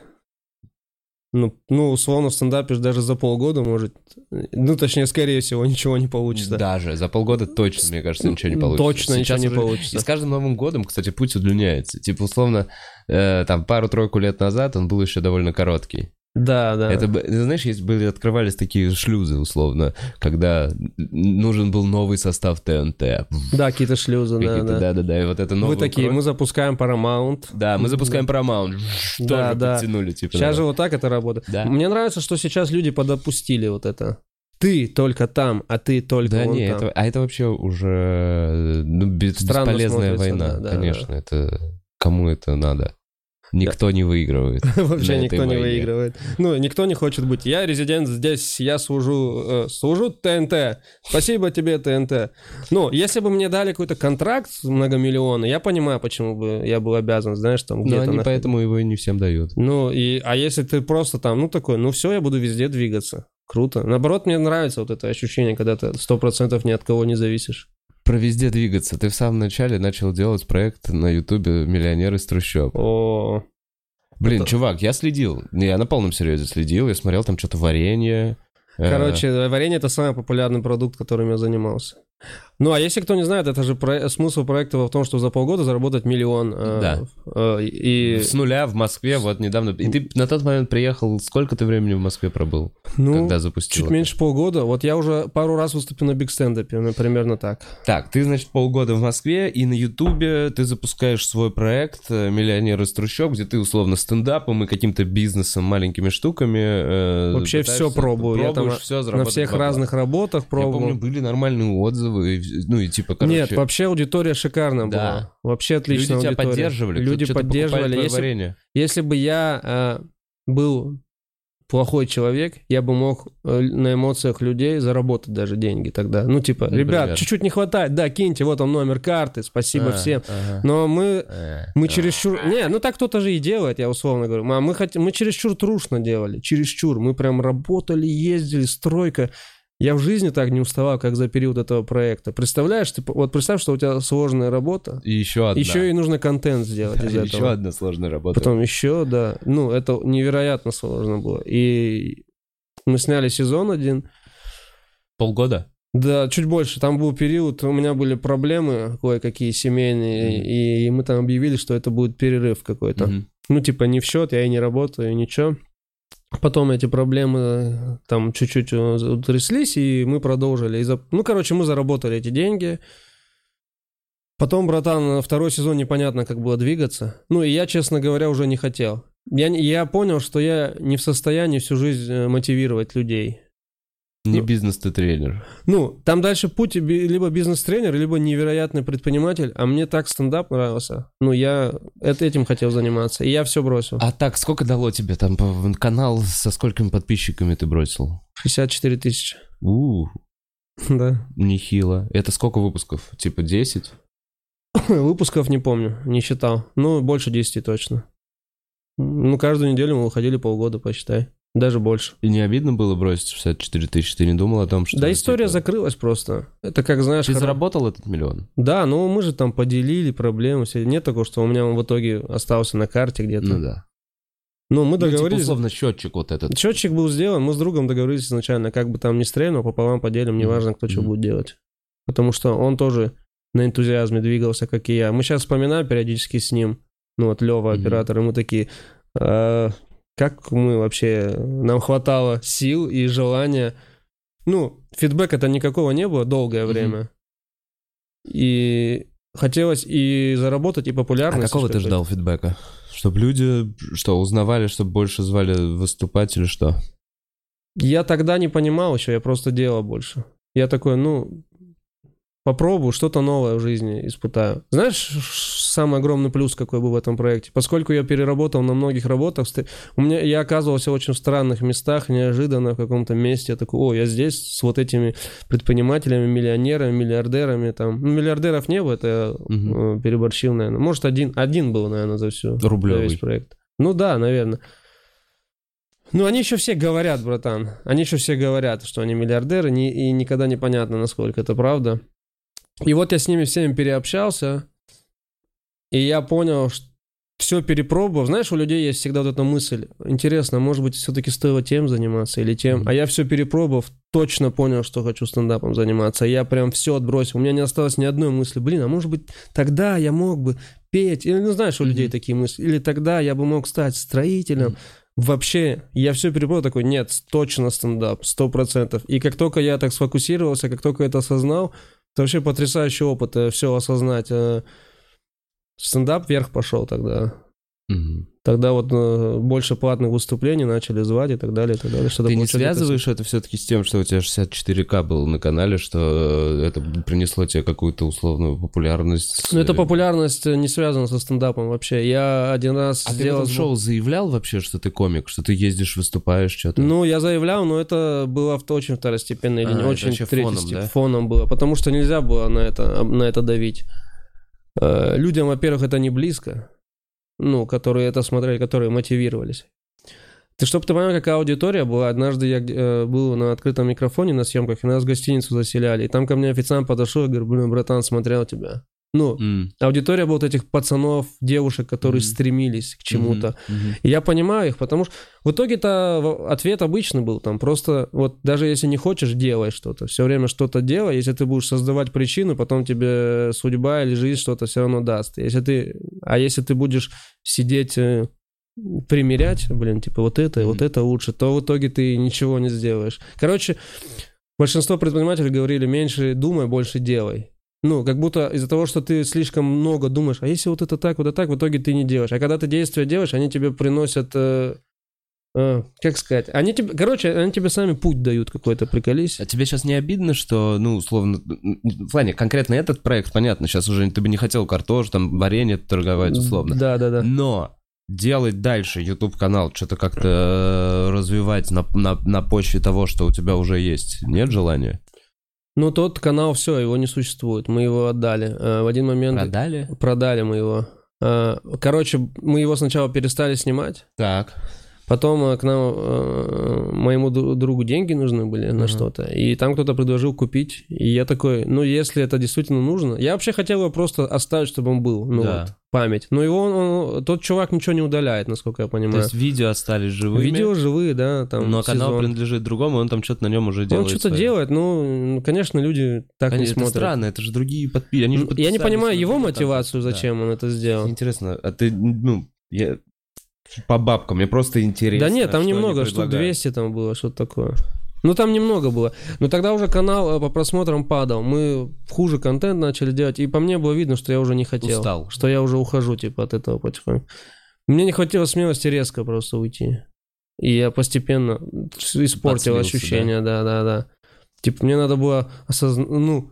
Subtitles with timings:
[1.33, 3.95] Ну, ну, условно, в стендапе даже за полгода может...
[4.29, 6.57] Ну, точнее, скорее всего, ничего не получится.
[6.57, 8.83] Даже за полгода точно, мне кажется, ничего не получится.
[8.83, 9.61] Точно Сейчас ничего не уже...
[9.61, 9.97] получится.
[9.97, 11.99] И с каждым Новым годом, кстати, путь удлиняется.
[11.99, 12.67] Типа, условно,
[13.07, 16.13] э, там, пару-тройку лет назад он был еще довольно короткий.
[16.35, 16.91] Да, да.
[16.91, 23.27] Это, знаешь, есть были, открывались такие шлюзы, условно, когда нужен был новый состав ТНТ.
[23.51, 24.79] Да, какие-то шлюзы, да, да.
[24.79, 25.75] Да, да, да, и вот это новое.
[25.75, 26.15] Вы такие, кровь.
[26.15, 27.45] мы запускаем Paramount.
[27.53, 28.79] Да, мы запускаем Paramount.
[29.19, 29.75] Да, да.
[29.75, 30.33] подтянули, типа.
[30.33, 30.61] Сейчас да.
[30.61, 31.45] же вот так это работает.
[31.49, 31.65] Да.
[31.65, 34.17] Мне нравится, что сейчас люди подопустили вот это.
[34.57, 36.77] Ты только там, а ты только да, не, там.
[36.77, 41.07] Это, а это вообще уже ну, бесполезная война, да, конечно.
[41.09, 41.15] Да.
[41.15, 41.59] Это
[41.99, 42.95] кому это надо?
[43.53, 44.63] Никто не выигрывает.
[44.75, 46.15] Вообще никто не выигрывает.
[46.39, 47.45] Ну, никто не хочет быть.
[47.45, 50.79] Я резидент здесь, я служу, э, служу ТНТ.
[51.07, 52.31] Спасибо тебе, ТНТ.
[52.71, 57.35] Ну, если бы мне дали какой-то контракт многомиллионный, я понимаю, почему бы я был обязан,
[57.35, 58.05] знаешь, там где-то...
[58.05, 59.51] Но они поэтому его и не всем дают.
[59.55, 63.27] Ну, и, а если ты просто там, ну, такой, ну, все, я буду везде двигаться.
[63.45, 63.85] Круто.
[63.85, 67.69] Наоборот, мне нравится вот это ощущение, когда ты сто процентов ни от кого не зависишь
[68.03, 68.97] про везде двигаться.
[68.97, 72.75] Ты в самом начале начал делать проект на Ютубе «Миллионер из трущоб».
[72.75, 73.43] О,
[74.19, 74.49] Блин, это...
[74.49, 75.43] чувак, я следил.
[75.51, 76.87] Я на полном серьезе следил.
[76.87, 78.37] Я смотрел там что-то варенье.
[78.77, 78.89] Э.
[78.89, 81.97] Короче, варенье это самый популярный продукт, которым я занимался.
[82.59, 84.07] Ну, а если кто не знает, это же про...
[84.09, 86.53] смысл проекта в том, что за полгода заработать миллион.
[86.55, 87.03] Э, да.
[87.35, 88.19] Э, и...
[88.21, 89.71] С нуля в Москве вот недавно.
[89.71, 92.71] И ты на тот момент приехал, сколько ты времени в Москве пробыл?
[92.95, 93.75] Ну, когда запустил?
[93.75, 93.93] Чуть это?
[93.93, 94.65] меньше полгода.
[94.65, 97.61] Вот я уже пару раз выступил на биг-стендапе, ну, примерно так.
[97.85, 102.81] Так, ты, значит, полгода в Москве, и на Ютубе ты запускаешь свой проект э, «Миллионер
[102.81, 108.41] из трущоб», где ты условно стендапом и каким-то бизнесом, маленькими штуками э, Вообще все пробую.
[108.41, 110.73] Я там все на всех разных работах пробовал.
[110.73, 113.35] Я помню, были нормальные отзывы, ну и типа, короче...
[113.35, 114.97] Нет, вообще аудитория шикарная да.
[114.97, 115.33] была.
[115.43, 116.35] Вообще отличная Люди аудитория.
[116.35, 116.99] тебя поддерживали.
[116.99, 117.97] Люди поддерживали.
[117.97, 120.03] Если, если бы я э,
[120.47, 120.99] был
[121.73, 126.23] плохой человек, я бы мог э, на эмоциях людей заработать даже деньги тогда.
[126.23, 126.85] Ну, типа, Например.
[126.85, 130.21] ребят, чуть-чуть не хватает, да, киньте, вот он номер карты, спасибо а, всем.
[130.27, 130.61] Ага.
[130.63, 132.39] Но мы, а, мы чересчур...
[132.43, 132.47] А.
[132.47, 134.47] Не, ну так кто-то же и делает, я условно говорю.
[134.51, 136.99] А мы, хотим, мы чересчур трушно делали, чересчур.
[136.99, 139.31] Мы прям работали, ездили, стройка.
[139.79, 142.31] Я в жизни так не уставал, как за период этого проекта.
[142.31, 145.01] Представляешь, ты, вот представь, что у тебя сложная работа.
[145.03, 145.59] И еще одна.
[145.59, 147.25] Еще и нужно контент сделать из этого.
[147.25, 148.39] Еще одна сложная работа.
[148.39, 149.37] Потом еще, да.
[149.45, 151.41] Ну, это невероятно сложно было.
[151.41, 152.23] И
[152.85, 154.09] мы сняли сезон один.
[155.17, 155.69] Полгода?
[155.93, 156.79] Да, чуть больше.
[156.79, 160.87] Там был период, у меня были проблемы кое-какие семейные, mm-hmm.
[160.87, 163.05] и мы там объявили, что это будет перерыв какой-то.
[163.05, 163.23] Mm-hmm.
[163.49, 165.55] Ну, типа, не в счет, я и не работаю, ничего.
[166.41, 170.79] Потом эти проблемы э, там чуть-чуть э, утряслись, и мы продолжили.
[170.79, 170.99] И за...
[171.11, 172.79] Ну, короче, мы заработали эти деньги.
[174.37, 177.21] Потом, братан, второй сезон непонятно, как было двигаться.
[177.29, 179.05] Ну, и я, честно говоря, уже не хотел.
[179.29, 183.41] Я, я понял, что я не в состоянии всю жизнь э, мотивировать людей.
[184.25, 185.45] Не ну, бизнес ты тренер.
[185.65, 191.09] Ну, там дальше путь либо бизнес-тренер, либо невероятный предприниматель, а мне так стендап нравился.
[191.19, 193.97] Ну, я этим хотел заниматься, и я все бросил.
[193.99, 195.35] А так, сколько дало тебе там
[195.75, 198.21] канал, со сколькими подписчиками ты бросил?
[198.35, 199.35] 64 тысячи.
[199.59, 200.07] У,
[200.89, 201.27] да.
[201.35, 202.07] Нехило.
[202.11, 203.11] Это сколько выпусков?
[203.17, 203.91] Типа 10?
[204.87, 206.65] Выпусков не помню, не считал.
[206.75, 208.05] Ну, больше 10 точно.
[208.97, 211.29] Ну, каждую неделю мы выходили полгода, посчитай.
[211.55, 212.13] Даже больше.
[212.21, 214.15] И не обидно было бросить 64 тысячи?
[214.15, 214.99] Ты не думал о том, что...
[214.99, 215.51] Да история типа...
[215.51, 216.47] закрылась просто.
[216.63, 217.27] Это как, знаешь...
[217.27, 217.41] Ты хор...
[217.41, 218.47] заработал этот миллион?
[218.55, 220.65] Да, ну мы же там поделили проблемы.
[220.65, 220.83] Все.
[220.83, 223.47] Нет такого, что у меня он в итоге остался на карте где-то.
[223.47, 223.85] Ну да.
[224.71, 225.21] Ну, мы договорились...
[225.21, 226.57] Ну, типа, условно, счетчик вот этот.
[226.57, 230.39] Счетчик был сделан, мы с другом договорились изначально, как бы там ни стрельнул, пополам поделим,
[230.39, 230.91] неважно, кто mm-hmm.
[230.91, 231.57] что будет делать.
[232.07, 233.13] Потому что он тоже
[233.53, 235.11] на энтузиазме двигался, как и я.
[235.11, 236.81] Мы сейчас вспоминаем периодически с ним,
[237.19, 238.21] ну вот Лева, оператор, mm-hmm.
[238.21, 238.69] и мы такие,
[239.19, 239.69] «А,
[240.15, 243.75] как мы вообще, нам хватало сил и желания.
[244.45, 247.09] Ну, фидбэка-то никакого не было долгое время.
[248.25, 251.45] И хотелось и заработать, и популярность.
[251.45, 252.57] А какого ты ждал фидбэка?
[252.91, 256.79] Чтобы люди, что, узнавали, чтобы больше звали выступать или что?
[257.75, 260.25] Я тогда не понимал еще, я просто делал больше.
[260.53, 261.43] Я такой, ну,
[262.43, 264.65] попробую что-то новое в жизни испытаю.
[264.69, 265.11] Знаешь,
[265.57, 267.51] самый огромный плюс какой был в этом проекте?
[267.53, 269.47] Поскольку я переработал на многих работах,
[269.95, 273.53] у меня я оказывался очень в странных местах, неожиданно в каком-то месте.
[273.53, 275.15] Я такой, о, я здесь с вот этими
[275.47, 277.71] предпринимателями, миллионерами, миллиардерами.
[277.71, 278.01] Там.
[278.01, 280.01] Ну, миллиардеров не было, это угу.
[280.01, 280.79] переборщил, наверное.
[280.79, 283.03] Может, один, один был, наверное, за всю Рублевый.
[283.03, 283.57] весь проект.
[283.79, 284.59] Ну да, наверное.
[286.11, 287.71] Ну, они еще все говорят, братан.
[287.85, 292.01] Они еще все говорят, что они миллиардеры, и никогда не понятно, насколько это правда.
[292.81, 294.67] И вот я с ними всеми переобщался,
[295.91, 296.87] и я понял, что
[297.37, 301.61] все перепробовав, знаешь, у людей есть всегда вот эта мысль, интересно, может быть, все-таки стоило
[301.61, 302.89] тем заниматься или тем, mm-hmm.
[302.89, 307.41] а я все перепробовав, точно понял, что хочу стендапом заниматься, я прям все отбросил, у
[307.41, 310.57] меня не осталось ни одной мысли, блин, а может быть, тогда я мог бы
[310.89, 311.87] петь, или, ну, знаешь, у mm-hmm.
[311.87, 314.77] людей такие мысли, или тогда я бы мог стать строителем, mm-hmm.
[315.15, 319.05] Вообще, я все перепробовал, такой, нет, точно стендап, сто процентов.
[319.05, 321.71] И как только я так сфокусировался, как только это осознал,
[322.13, 324.27] это вообще потрясающий опыт, э, все осознать.
[324.29, 324.63] Э,
[325.77, 327.33] стендап вверх пошел тогда.
[327.89, 328.27] Угу.
[328.43, 332.09] Тогда вот э, больше платных выступлений начали звать и так далее, и так далее.
[332.09, 333.23] Что Ты не связываешь это...
[333.23, 338.05] все-таки с тем, что у тебя 64к был на канале, что это принесло тебе какую-то
[338.05, 339.47] условную популярность?
[339.53, 342.05] Ну, эта популярность не связана со стендапом вообще.
[342.05, 343.45] Я один раз а сделал...
[343.45, 346.81] ты в шоу заявлял вообще, что ты комик, что ты ездишь, выступаешь, что-то?
[346.81, 350.81] Ну, я заявлял, но это было очень второстепенно или а, не очень третий фоном, да?
[350.87, 353.85] фоном было, потому что нельзя было на это, на это давить.
[354.81, 356.69] Э, людям, во-первых, это не близко,
[357.39, 359.65] ну, которые это смотрели, которые мотивировались.
[360.55, 364.43] Ты чтобы ты понял, какая аудитория была, однажды я э, был на открытом микрофоне на
[364.43, 367.69] съемках, и нас в гостиницу заселяли, и там ко мне официант подошел и говорит, блин,
[367.71, 368.83] братан, смотрел тебя.
[369.15, 369.69] Ну, mm.
[369.79, 372.25] аудитория была вот этих пацанов, девушек, которые mm.
[372.25, 373.55] стремились к чему-то.
[373.67, 373.73] Mm-hmm.
[373.73, 373.95] Mm-hmm.
[374.01, 377.59] И я понимаю их, потому что в итоге-то ответ обычный был там.
[377.59, 380.07] Просто вот даже если не хочешь, делай что-то.
[380.07, 381.15] Все время что-то делай.
[381.15, 385.37] Если ты будешь создавать причину, потом тебе судьба или жизнь что-то все равно даст.
[385.37, 387.11] Если ты, а если ты будешь
[387.43, 388.27] сидеть э,
[389.07, 390.65] примерять, блин, типа вот это, mm-hmm.
[390.65, 393.19] вот это лучше, то в итоге ты ничего не сделаешь.
[393.35, 393.75] Короче,
[394.57, 397.52] большинство предпринимателей говорили, меньше думай, больше делай.
[397.83, 401.17] Ну, как будто из-за того, что ты слишком много думаешь, а если вот это так,
[401.17, 402.31] вот это так, в итоге ты не делаешь.
[402.31, 404.75] А когда ты действия делаешь, они тебе приносят, э,
[405.53, 409.41] э, как сказать, они тебе, короче, они тебе сами путь дают какой-то, приколись.
[409.41, 413.89] А тебе сейчас не обидно, что, ну, условно, в плане конкретно этот проект, понятно, сейчас
[413.89, 416.75] уже ты бы не хотел картош, там, варенье торговать, условно.
[416.75, 417.21] Да, да, да.
[417.21, 423.25] Но делать дальше YouTube канал, что-то как-то э, развивать на, на, на почве того, что
[423.25, 425.01] у тебя уже есть, нет желания?
[425.75, 427.67] Ну, тот канал, все, его не существует.
[427.67, 428.47] Мы его отдали.
[428.47, 429.39] Э, в один момент...
[429.39, 429.89] Продали?
[429.99, 430.87] Продали мы его.
[431.19, 434.05] Э, короче, мы его сначала перестали снимать.
[434.15, 434.53] Так.
[435.07, 438.87] Потом э, к нам, э, моему другу деньги нужны были на uh-huh.
[438.87, 443.33] что-то, и там кто-то предложил купить, и я такой, ну, если это действительно нужно, я
[443.33, 445.61] вообще хотел его просто оставить, чтобы он был, ну, да.
[445.61, 446.27] вот, память.
[446.31, 449.13] Но его, он, он, тот чувак ничего не удаляет, насколько я понимаю.
[449.13, 450.43] То есть видео остались живыми?
[450.43, 451.99] Видео живые, да, там Но сезон.
[451.99, 454.05] канал принадлежит другому, он там что-то на нем уже делает.
[454.05, 456.95] Он что-то делает, ну, конечно, люди так Конечно, не это смотрят.
[456.95, 458.61] странно, это же другие подписчики.
[458.61, 460.43] Я не понимаю его мотивацию, зачем да.
[460.45, 461.09] он это сделал.
[461.09, 462.97] Интересно, а ты, ну, я,
[463.87, 465.27] по бабкам, мне просто интересно.
[465.27, 467.75] Да нет, там немного, штук 200 там было, что-то такое.
[468.23, 469.11] Ну, там немного было.
[469.39, 471.43] Но тогда уже канал э, по просмотрам падал.
[471.43, 474.99] Мы хуже контент начали делать, и по мне было видно, что я уже не хотел.
[474.99, 475.29] Устал.
[475.29, 477.27] Что я уже ухожу, типа, от этого потихоньку.
[477.85, 479.99] Мне не хватило смелости резко просто уйти.
[480.57, 481.59] И я постепенно
[481.97, 484.07] испортил Подслился, ощущение, да, да, да.
[484.61, 486.49] Типа, мне надо было осознать, ну,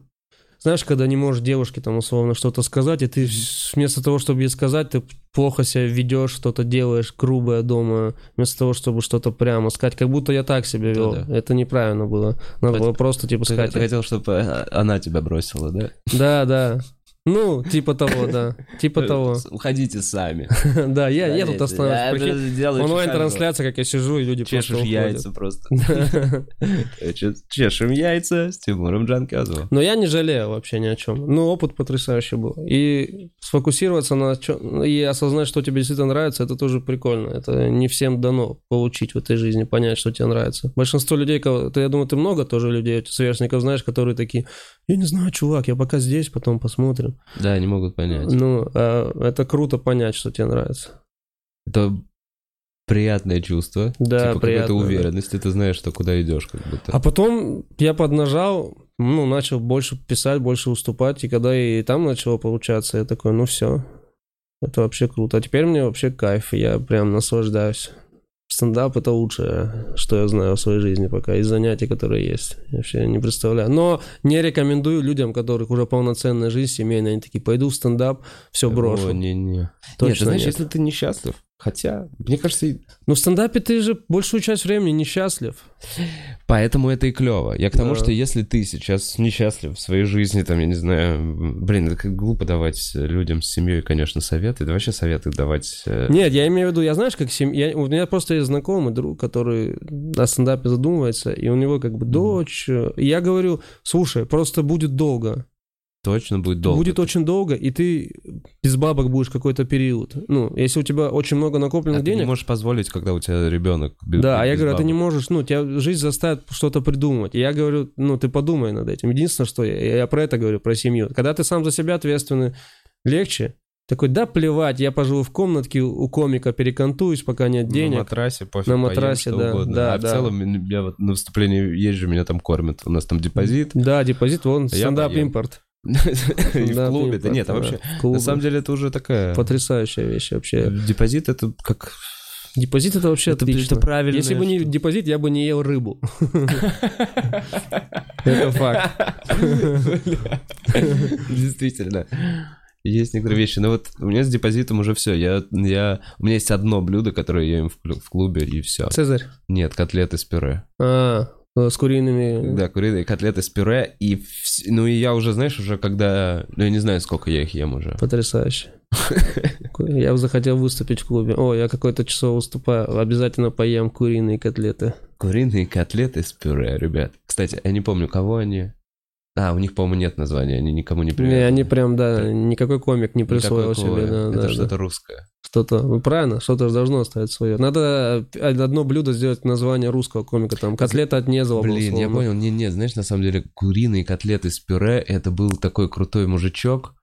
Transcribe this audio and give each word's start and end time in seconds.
знаешь, 0.61 0.83
когда 0.83 1.07
не 1.07 1.15
можешь 1.15 1.41
девушке 1.41 1.81
там 1.81 1.97
условно 1.97 2.35
что-то 2.35 2.61
сказать, 2.61 3.01
и 3.01 3.07
ты 3.07 3.27
вместо 3.73 4.03
того, 4.03 4.19
чтобы 4.19 4.41
ей 4.41 4.49
сказать, 4.49 4.91
ты 4.91 5.01
плохо 5.33 5.63
себя 5.63 5.85
ведешь, 5.85 6.31
что-то 6.31 6.63
делаешь 6.63 7.13
грубое 7.17 7.63
дома, 7.63 8.13
вместо 8.35 8.59
того, 8.59 8.73
чтобы 8.73 9.01
что-то 9.01 9.31
прямо 9.31 9.71
сказать, 9.71 9.95
как 9.95 10.09
будто 10.09 10.31
я 10.31 10.43
так 10.43 10.67
себя 10.67 10.93
вел. 10.93 11.13
Да, 11.13 11.23
да. 11.23 11.35
Это 11.35 11.55
неправильно 11.55 12.05
было. 12.05 12.37
Надо 12.61 12.73
Хоть, 12.73 12.81
было 12.81 12.93
просто 12.93 13.27
типа 13.27 13.45
сказать. 13.45 13.73
Ты 13.73 13.79
хотел, 13.79 14.03
чтобы 14.03 14.39
а, 14.39 14.67
она 14.71 14.99
тебя 14.99 15.21
бросила, 15.21 15.71
да? 15.71 15.91
Да, 16.13 16.45
да. 16.45 16.79
Ну, 17.25 17.63
типа 17.63 17.93
того, 17.93 18.25
да. 18.25 18.55
Типа 18.79 19.03
того. 19.03 19.37
Уходите 19.51 20.01
сами. 20.01 20.49
Да, 20.91 21.07
я, 21.09 21.35
я 21.35 21.45
тут 21.45 21.61
останусь. 21.61 22.21
Онлайн-трансляция, 22.63 23.67
как 23.67 23.77
я 23.77 23.83
сижу, 23.83 24.17
и 24.17 24.23
люди 24.23 24.43
Чешешь 24.43 24.79
яйца 24.79 25.31
просто. 25.31 25.69
Чешем 27.49 27.91
яйца 27.91 28.51
с 28.51 28.57
Тимуром 28.57 29.05
Джанказовым. 29.05 29.67
Но 29.69 29.81
я 29.81 29.95
не 29.95 30.07
жалею 30.07 30.49
вообще 30.49 30.79
ни 30.79 30.87
о 30.87 30.95
чем. 30.95 31.27
Ну, 31.27 31.45
опыт 31.45 31.75
потрясающий 31.75 32.37
был. 32.37 32.55
И 32.67 33.29
сфокусироваться 33.39 34.15
на 34.15 34.35
чем 34.35 34.83
и 34.83 35.01
осознать, 35.01 35.47
что 35.47 35.61
тебе 35.61 35.81
действительно 35.81 36.07
нравится, 36.07 36.43
это 36.43 36.55
тоже 36.55 36.79
прикольно. 36.81 37.29
Это 37.29 37.69
не 37.69 37.87
всем 37.87 38.19
дано 38.19 38.59
получить 38.67 39.13
в 39.13 39.17
этой 39.19 39.35
жизни, 39.35 39.63
понять, 39.63 39.99
что 39.99 40.11
тебе 40.11 40.27
нравится. 40.27 40.71
Большинство 40.75 41.15
людей, 41.15 41.41
я 41.43 41.89
думаю, 41.89 42.07
ты 42.07 42.15
много 42.15 42.45
тоже 42.45 42.71
людей, 42.71 43.05
сверстников 43.05 43.61
знаешь, 43.61 43.83
которые 43.83 44.15
такие, 44.15 44.47
я 44.87 44.95
не 44.95 45.05
знаю, 45.05 45.29
чувак, 45.31 45.67
я 45.67 45.75
пока 45.75 45.99
здесь, 45.99 46.29
потом 46.29 46.59
посмотрим. 46.59 47.10
Да, 47.39 47.57
не 47.59 47.67
могут 47.67 47.95
понять. 47.95 48.31
Ну, 48.31 48.67
а 48.73 49.11
это 49.19 49.45
круто 49.45 49.77
понять, 49.77 50.15
что 50.15 50.31
тебе 50.31 50.45
нравится. 50.45 51.01
Это 51.65 51.95
приятное 52.87 53.41
чувство. 53.41 53.93
Да, 53.99 54.33
типа 54.33 54.39
приятно. 54.39 54.67
какая-то 54.67 54.73
уверенность, 54.73 55.31
да. 55.31 55.39
ты 55.39 55.49
знаешь, 55.51 55.77
что 55.77 55.91
куда 55.91 56.21
идешь, 56.21 56.47
как 56.47 56.61
будто. 56.69 56.91
А 56.91 56.99
потом 56.99 57.65
я 57.77 57.93
поднажал, 57.93 58.77
ну, 58.97 59.25
начал 59.25 59.59
больше 59.59 59.97
писать, 59.97 60.41
больше 60.41 60.69
уступать, 60.69 61.23
и 61.23 61.29
когда 61.29 61.55
и 61.55 61.83
там 61.83 62.05
начало 62.05 62.37
получаться, 62.37 62.97
я 62.97 63.05
такой, 63.05 63.31
ну 63.31 63.45
все, 63.45 63.85
это 64.61 64.81
вообще 64.81 65.07
круто. 65.07 65.37
А 65.37 65.41
теперь 65.41 65.65
мне 65.65 65.85
вообще 65.85 66.11
кайф, 66.11 66.53
я 66.53 66.79
прям 66.79 67.13
наслаждаюсь 67.13 67.91
стендап 68.51 68.97
это 68.97 69.11
лучшее, 69.11 69.93
что 69.95 70.17
я 70.21 70.27
знаю 70.27 70.55
в 70.55 70.59
своей 70.59 70.79
жизни 70.79 71.07
пока, 71.07 71.35
из 71.35 71.47
занятий, 71.47 71.87
которые 71.87 72.27
есть. 72.27 72.57
Я 72.67 72.77
вообще 72.77 73.07
не 73.07 73.19
представляю. 73.19 73.69
Но 73.71 74.01
не 74.23 74.41
рекомендую 74.41 75.01
людям, 75.01 75.33
которых 75.33 75.69
уже 75.69 75.85
полноценная 75.85 76.49
жизнь 76.49 76.73
семейная, 76.73 77.13
они 77.13 77.21
такие, 77.21 77.41
пойду 77.41 77.69
в 77.69 77.75
стендап, 77.75 78.23
все 78.51 78.69
брошу. 78.69 79.07
О, 79.09 79.13
не-не. 79.13 79.71
Точно 79.97 80.05
нет, 80.07 80.17
ты 80.17 80.25
знаешь, 80.25 80.41
нет. 80.41 80.47
если 80.47 80.65
ты 80.65 80.79
несчастлив, 80.79 81.35
Хотя, 81.63 82.07
мне 82.17 82.39
кажется... 82.39 82.79
Ну, 83.05 83.13
в 83.13 83.19
стендапе 83.19 83.59
ты 83.59 83.81
же 83.81 83.95
большую 84.07 84.41
часть 84.41 84.65
времени 84.65 84.93
несчастлив. 84.93 85.63
Поэтому 86.47 86.89
это 86.89 87.05
и 87.05 87.11
клево. 87.11 87.53
Я 87.55 87.69
к 87.69 87.73
тому, 87.73 87.93
да. 87.93 87.99
что 87.99 88.11
если 88.11 88.41
ты 88.41 88.63
сейчас 88.63 89.19
несчастлив 89.19 89.77
в 89.77 89.79
своей 89.79 90.05
жизни, 90.05 90.41
там, 90.41 90.57
я 90.57 90.65
не 90.65 90.73
знаю, 90.73 91.35
блин, 91.61 91.85
это 91.85 91.97
как 91.97 92.15
глупо 92.15 92.45
давать 92.45 92.93
людям 92.95 93.43
с 93.43 93.51
семьей, 93.51 93.83
конечно, 93.83 94.21
советы. 94.21 94.65
Да 94.65 94.73
вообще 94.73 94.91
советы 94.91 95.29
давать... 95.29 95.83
Э, 95.85 96.07
Нет, 96.09 96.33
я 96.33 96.47
имею 96.47 96.69
в 96.69 96.71
виду, 96.71 96.81
я 96.81 96.95
знаешь, 96.95 97.15
как 97.15 97.31
семья... 97.31 97.77
У 97.77 97.85
меня 97.85 98.07
просто 98.07 98.33
есть 98.33 98.47
знакомый 98.47 98.91
друг, 98.91 99.19
который 99.19 99.77
о 100.17 100.25
стендапе 100.25 100.67
задумывается, 100.67 101.31
и 101.31 101.47
у 101.47 101.55
него 101.55 101.79
как 101.79 101.95
бы 101.95 102.07
дочь. 102.07 102.67
И 102.69 103.05
я 103.05 103.21
говорю, 103.21 103.61
слушай, 103.83 104.25
просто 104.25 104.63
будет 104.63 104.95
долго. 104.95 105.45
Точно 106.03 106.39
будет 106.39 106.61
долго. 106.61 106.77
Будет 106.77 106.99
очень 106.99 107.25
долго, 107.25 107.55
и 107.55 107.71
ты 107.71 108.13
без 108.63 108.75
бабок 108.75 109.09
будешь 109.09 109.29
какой-то 109.29 109.65
период. 109.65 110.15
Ну, 110.27 110.55
если 110.55 110.79
у 110.79 110.83
тебя 110.83 111.09
очень 111.09 111.37
много 111.37 111.59
накопленных 111.59 112.01
а 112.01 112.03
денег... 112.03 112.19
ты 112.19 112.23
не 112.23 112.27
можешь 112.27 112.45
позволить, 112.45 112.89
когда 112.89 113.13
у 113.13 113.19
тебя 113.19 113.49
ребенок 113.49 113.95
без 114.05 114.21
Да, 114.21 114.41
а 114.41 114.45
я 114.45 114.53
без 114.53 114.59
говорю, 114.59 114.75
а 114.75 114.77
ты 114.77 114.83
не 114.83 114.93
бабок. 114.93 115.05
можешь, 115.05 115.29
ну, 115.29 115.43
тебя 115.43 115.63
жизнь 115.79 115.99
заставит 115.99 116.43
что-то 116.49 116.81
придумать. 116.81 117.35
И 117.35 117.39
я 117.39 117.53
говорю, 117.53 117.91
ну, 117.97 118.17
ты 118.17 118.29
подумай 118.29 118.71
над 118.71 118.89
этим. 118.89 119.09
Единственное, 119.11 119.47
что 119.47 119.63
я, 119.63 119.97
я 119.97 120.07
про 120.07 120.23
это 120.23 120.37
говорю, 120.37 120.59
про 120.59 120.75
семью. 120.75 121.09
Когда 121.15 121.33
ты 121.33 121.43
сам 121.43 121.63
за 121.63 121.71
себя 121.71 121.95
ответственный, 121.95 122.55
легче. 123.05 123.55
Такой, 123.87 124.07
да 124.07 124.25
плевать, 124.25 124.79
я 124.79 124.91
поживу 124.93 125.21
в 125.21 125.31
комнатке 125.31 125.81
у 125.81 126.07
комика, 126.07 126.53
перекантуюсь, 126.53 127.23
пока 127.23 127.49
нет 127.49 127.67
денег. 127.67 127.91
На 127.91 127.99
матрасе, 127.99 128.45
пофиг, 128.45 128.67
На 128.67 128.75
поем, 128.75 128.79
матрасе, 128.83 129.31
что 129.31 129.37
да, 129.37 129.49
угодно. 129.51 129.75
да, 129.75 129.93
а 129.93 129.97
в 129.97 130.01
да. 130.01 130.09
целом 130.09 130.65
я 130.65 130.81
вот 130.81 130.99
на 130.99 131.11
выступлении 131.11 131.77
езжу, 131.77 132.07
меня 132.07 132.23
там 132.23 132.39
кормят. 132.39 132.83
У 132.85 132.89
нас 132.89 133.05
там 133.05 133.19
депозит. 133.19 133.71
Да, 133.73 134.01
депозит, 134.05 134.45
вон, 134.45 134.69
А 134.71 135.70
в 135.83 136.89
клубе. 136.89 137.17
Да 137.17 137.29
нет, 137.29 137.49
а 137.49 137.53
вообще, 137.53 137.79
на 138.03 138.19
самом 138.19 138.41
деле 138.41 138.59
это 138.59 138.71
уже 138.71 138.91
такая... 138.91 139.33
Потрясающая 139.35 140.05
вещь 140.05 140.31
вообще. 140.31 140.69
Депозит 140.69 141.29
это 141.29 141.51
как... 141.63 141.93
Депозит 142.55 142.95
это 142.97 143.09
вообще 143.09 143.31
Это- 143.31 143.45
отлично. 143.45 143.75
это 143.75 143.81
правильная 143.81 144.17
Если 144.21 144.35
бы 144.35 144.45
не 144.45 144.59
депозит, 144.59 145.07
я 145.07 145.17
бы 145.17 145.29
не 145.29 145.45
ел 145.45 145.61
рыбу. 145.63 146.01
Это 148.25 148.51
факт. 148.51 148.91
Действительно. 151.29 152.05
Есть 152.83 153.13
некоторые 153.13 153.39
вещи. 153.39 153.59
Но 153.59 153.69
вот 153.69 153.91
у 153.99 154.05
меня 154.05 154.23
с 154.23 154.29
депозитом 154.29 154.79
уже 154.79 154.93
все. 154.95 155.13
Я, 155.13 155.43
я, 155.51 156.01
у 156.19 156.25
меня 156.25 156.33
есть 156.35 156.51
одно 156.51 156.81
блюдо, 156.81 157.11
которое 157.11 157.45
я 157.45 157.57
ем 157.59 157.69
в, 157.69 157.77
в 157.83 158.09
клубе, 158.09 158.43
и 158.45 158.61
все. 158.61 158.89
Цезарь. 158.89 159.23
Нет, 159.47 159.75
котлеты 159.75 160.17
с 160.17 160.25
пюре. 160.25 160.63
А, 160.79 161.27
с 161.55 161.77
куриными. 161.77 162.55
Да, 162.55 162.69
куриные 162.69 163.03
котлеты 163.05 163.41
с 163.41 163.49
пюре. 163.49 163.95
И 163.99 164.15
вс- 164.15 164.63
ну 164.67 164.87
и 164.87 164.93
я 164.93 165.13
уже, 165.13 165.33
знаешь, 165.33 165.59
уже 165.59 165.77
когда... 165.77 166.45
Ну 166.55 166.63
я 166.63 166.69
не 166.69 166.79
знаю, 166.79 167.01
сколько 167.01 167.29
я 167.29 167.41
их 167.43 167.53
ем 167.53 167.73
уже. 167.73 167.97
Потрясающе. 167.99 168.69
Я 169.79 170.11
бы 170.11 170.17
захотел 170.17 170.57
выступить 170.57 170.99
в 170.99 171.07
клубе. 171.07 171.33
О, 171.35 171.53
я 171.53 171.69
какое-то 171.69 172.03
число 172.03 172.35
выступаю. 172.35 172.99
Обязательно 172.99 173.49
поем 173.49 173.89
куриные 173.89 174.37
котлеты. 174.37 174.93
Куриные 175.17 175.65
котлеты 175.65 176.23
с 176.23 176.33
пюре, 176.33 176.77
ребят. 176.77 177.13
Кстати, 177.25 177.59
я 177.63 177.71
не 177.71 177.79
помню, 177.81 178.07
кого 178.09 178.35
они. 178.37 178.73
А, 179.37 179.53
у 179.53 179.59
них, 179.59 179.73
по-моему, 179.75 179.95
нет 179.95 180.17
названия, 180.17 180.57
они 180.57 180.73
никому 180.73 181.03
не 181.03 181.11
Не, 181.11 181.15
привязаны. 181.15 181.43
они 181.45 181.63
прям, 181.63 181.95
да, 181.95 182.17
Да. 182.17 182.31
никакой 182.33 182.81
комик 182.81 183.15
не 183.15 183.23
присвоил 183.23 183.73
себе. 183.73 184.05
Да, 184.05 184.29
Это 184.29 184.41
да, 184.41 184.49
что-то 184.49 184.69
да. 184.71 184.77
русское. 184.77 185.27
Что-то, 185.45 185.81
ну 185.81 186.01
правильно, 186.01 186.41
что-то 186.41 186.67
же 186.67 186.73
должно 186.73 186.99
оставить 186.99 187.31
свое. 187.31 187.57
Надо 187.57 188.27
э, 188.35 188.39
одно 188.61 188.83
блюдо 188.83 189.13
сделать 189.13 189.45
название 189.45 189.89
русского 189.89 190.23
комика, 190.23 190.57
там, 190.57 190.75
котлета 190.75 191.15
от 191.17 191.27
Незова 191.29 191.61
Блин, 191.61 191.95
я 191.95 192.09
понял. 192.09 192.33
Не, 192.33 192.49
не, 192.49 192.69
знаешь, 192.71 192.95
на 192.95 193.03
самом 193.03 193.23
деле, 193.23 193.45
куриные 193.53 194.03
котлеты 194.03 194.49
с 194.49 194.59
пюре, 194.59 194.99
это 194.99 195.31
был 195.31 195.51
такой 195.51 195.89
крутой 195.89 196.27
мужичок 196.27 196.93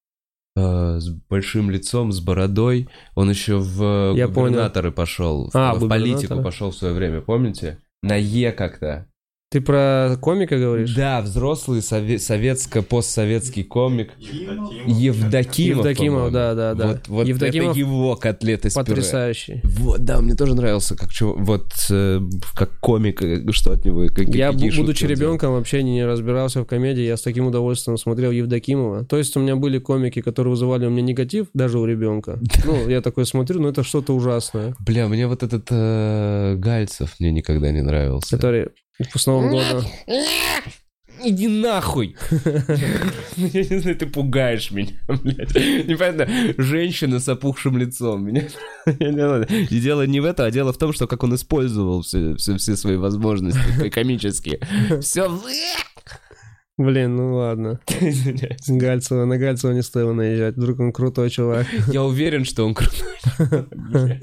э, 0.56 0.98
с 1.00 1.08
большим 1.30 1.70
лицом, 1.70 2.12
с 2.12 2.20
бородой. 2.20 2.88
Он 3.14 3.30
еще 3.30 3.56
в 3.56 4.12
Я 4.14 4.28
губернаторы 4.28 4.92
пошел, 4.92 5.50
в, 5.50 5.56
А, 5.56 5.74
в 5.74 5.80
губернаторы. 5.80 5.88
политику 6.12 6.42
пошел 6.42 6.70
в 6.72 6.76
свое 6.76 6.92
время, 6.92 7.22
помните? 7.22 7.78
На 8.02 8.16
Е 8.16 8.52
как-то. 8.52 9.06
Ты 9.50 9.62
про 9.62 10.18
комика 10.20 10.58
говоришь? 10.58 10.94
Да, 10.94 11.22
взрослый 11.22 11.80
сове- 11.80 12.18
советско-постсоветский 12.18 13.64
комик. 13.64 14.10
Евдокимов, 14.18 15.78
Евдокимов, 15.78 16.16
по-моему. 16.18 16.30
да, 16.30 16.54
да, 16.54 16.74
да. 16.74 16.86
Вот, 16.88 17.08
вот 17.08 17.26
Евдокимов 17.26 17.70
это 17.70 17.78
его 17.78 18.16
котлеты 18.16 18.68
с 18.68 18.74
пюре. 18.74 18.84
Потрясающий. 18.84 19.62
Вот, 19.64 20.04
да, 20.04 20.20
мне 20.20 20.34
тоже 20.34 20.54
нравился, 20.54 20.96
как 20.96 21.08
вот 21.20 21.72
э, 21.90 22.20
как 22.54 22.78
комик, 22.80 23.22
э, 23.22 23.50
что 23.52 23.72
от 23.72 23.86
него, 23.86 24.06
какие, 24.08 24.36
Я, 24.36 24.52
будучи 24.52 24.80
он 24.80 24.86
делал. 24.92 25.10
ребенком, 25.10 25.52
вообще 25.52 25.82
не 25.82 26.04
разбирался 26.04 26.60
в 26.60 26.66
комедии. 26.66 27.04
Я 27.04 27.16
с 27.16 27.22
таким 27.22 27.46
удовольствием 27.46 27.96
смотрел 27.96 28.30
Евдокимова. 28.30 29.06
То 29.06 29.16
есть 29.16 29.34
у 29.38 29.40
меня 29.40 29.56
были 29.56 29.78
комики, 29.78 30.20
которые 30.20 30.50
вызывали 30.50 30.84
у 30.84 30.90
меня 30.90 31.00
негатив, 31.00 31.46
даже 31.54 31.78
у 31.78 31.86
ребенка. 31.86 32.38
Ну, 32.66 32.86
я 32.86 33.00
такой 33.00 33.24
смотрю, 33.24 33.62
ну 33.62 33.68
это 33.68 33.82
что-то 33.82 34.14
ужасное. 34.14 34.74
Бля, 34.80 35.08
мне 35.08 35.26
вот 35.26 35.42
этот 35.42 35.68
э, 35.70 36.56
Гальцев 36.56 37.14
мне 37.18 37.32
никогда 37.32 37.70
не 37.72 37.80
нравился. 37.80 38.36
Который 38.36 38.68
с 38.98 39.26
Новым 39.26 39.50
годом... 39.50 39.84
Иди 41.24 41.48
нахуй! 41.48 42.16
Я 43.36 43.64
не 43.64 43.78
знаю, 43.80 43.96
ты 43.96 44.06
пугаешь 44.06 44.70
меня, 44.70 44.92
блядь. 45.08 45.54
Непонятно, 45.86 46.28
женщина 46.58 47.18
с 47.18 47.28
опухшим 47.28 47.76
лицом. 47.76 48.24
Меня... 48.24 48.42
И 49.70 49.80
дело 49.80 50.06
не 50.06 50.20
в 50.20 50.24
этом, 50.24 50.46
а 50.46 50.50
дело 50.50 50.72
в 50.72 50.78
том, 50.78 50.92
что 50.92 51.06
как 51.06 51.24
он 51.24 51.34
использовал 51.34 52.02
все, 52.02 52.36
все, 52.36 52.56
все 52.56 52.76
свои 52.76 52.96
возможности 52.96 53.90
комические. 53.90 54.60
Все... 55.00 55.28
Блин, 56.76 57.16
ну 57.16 57.34
ладно. 57.34 57.80
Гальцева, 58.68 59.24
на 59.24 59.36
Гальцева 59.36 59.72
не 59.72 59.82
стоило 59.82 60.12
наезжать. 60.12 60.56
Вдруг 60.56 60.78
он 60.78 60.92
крутой 60.92 61.28
чувак. 61.28 61.66
Я 61.88 62.04
уверен, 62.04 62.44
что 62.44 62.64
он 62.64 62.74
крутой. 62.74 64.22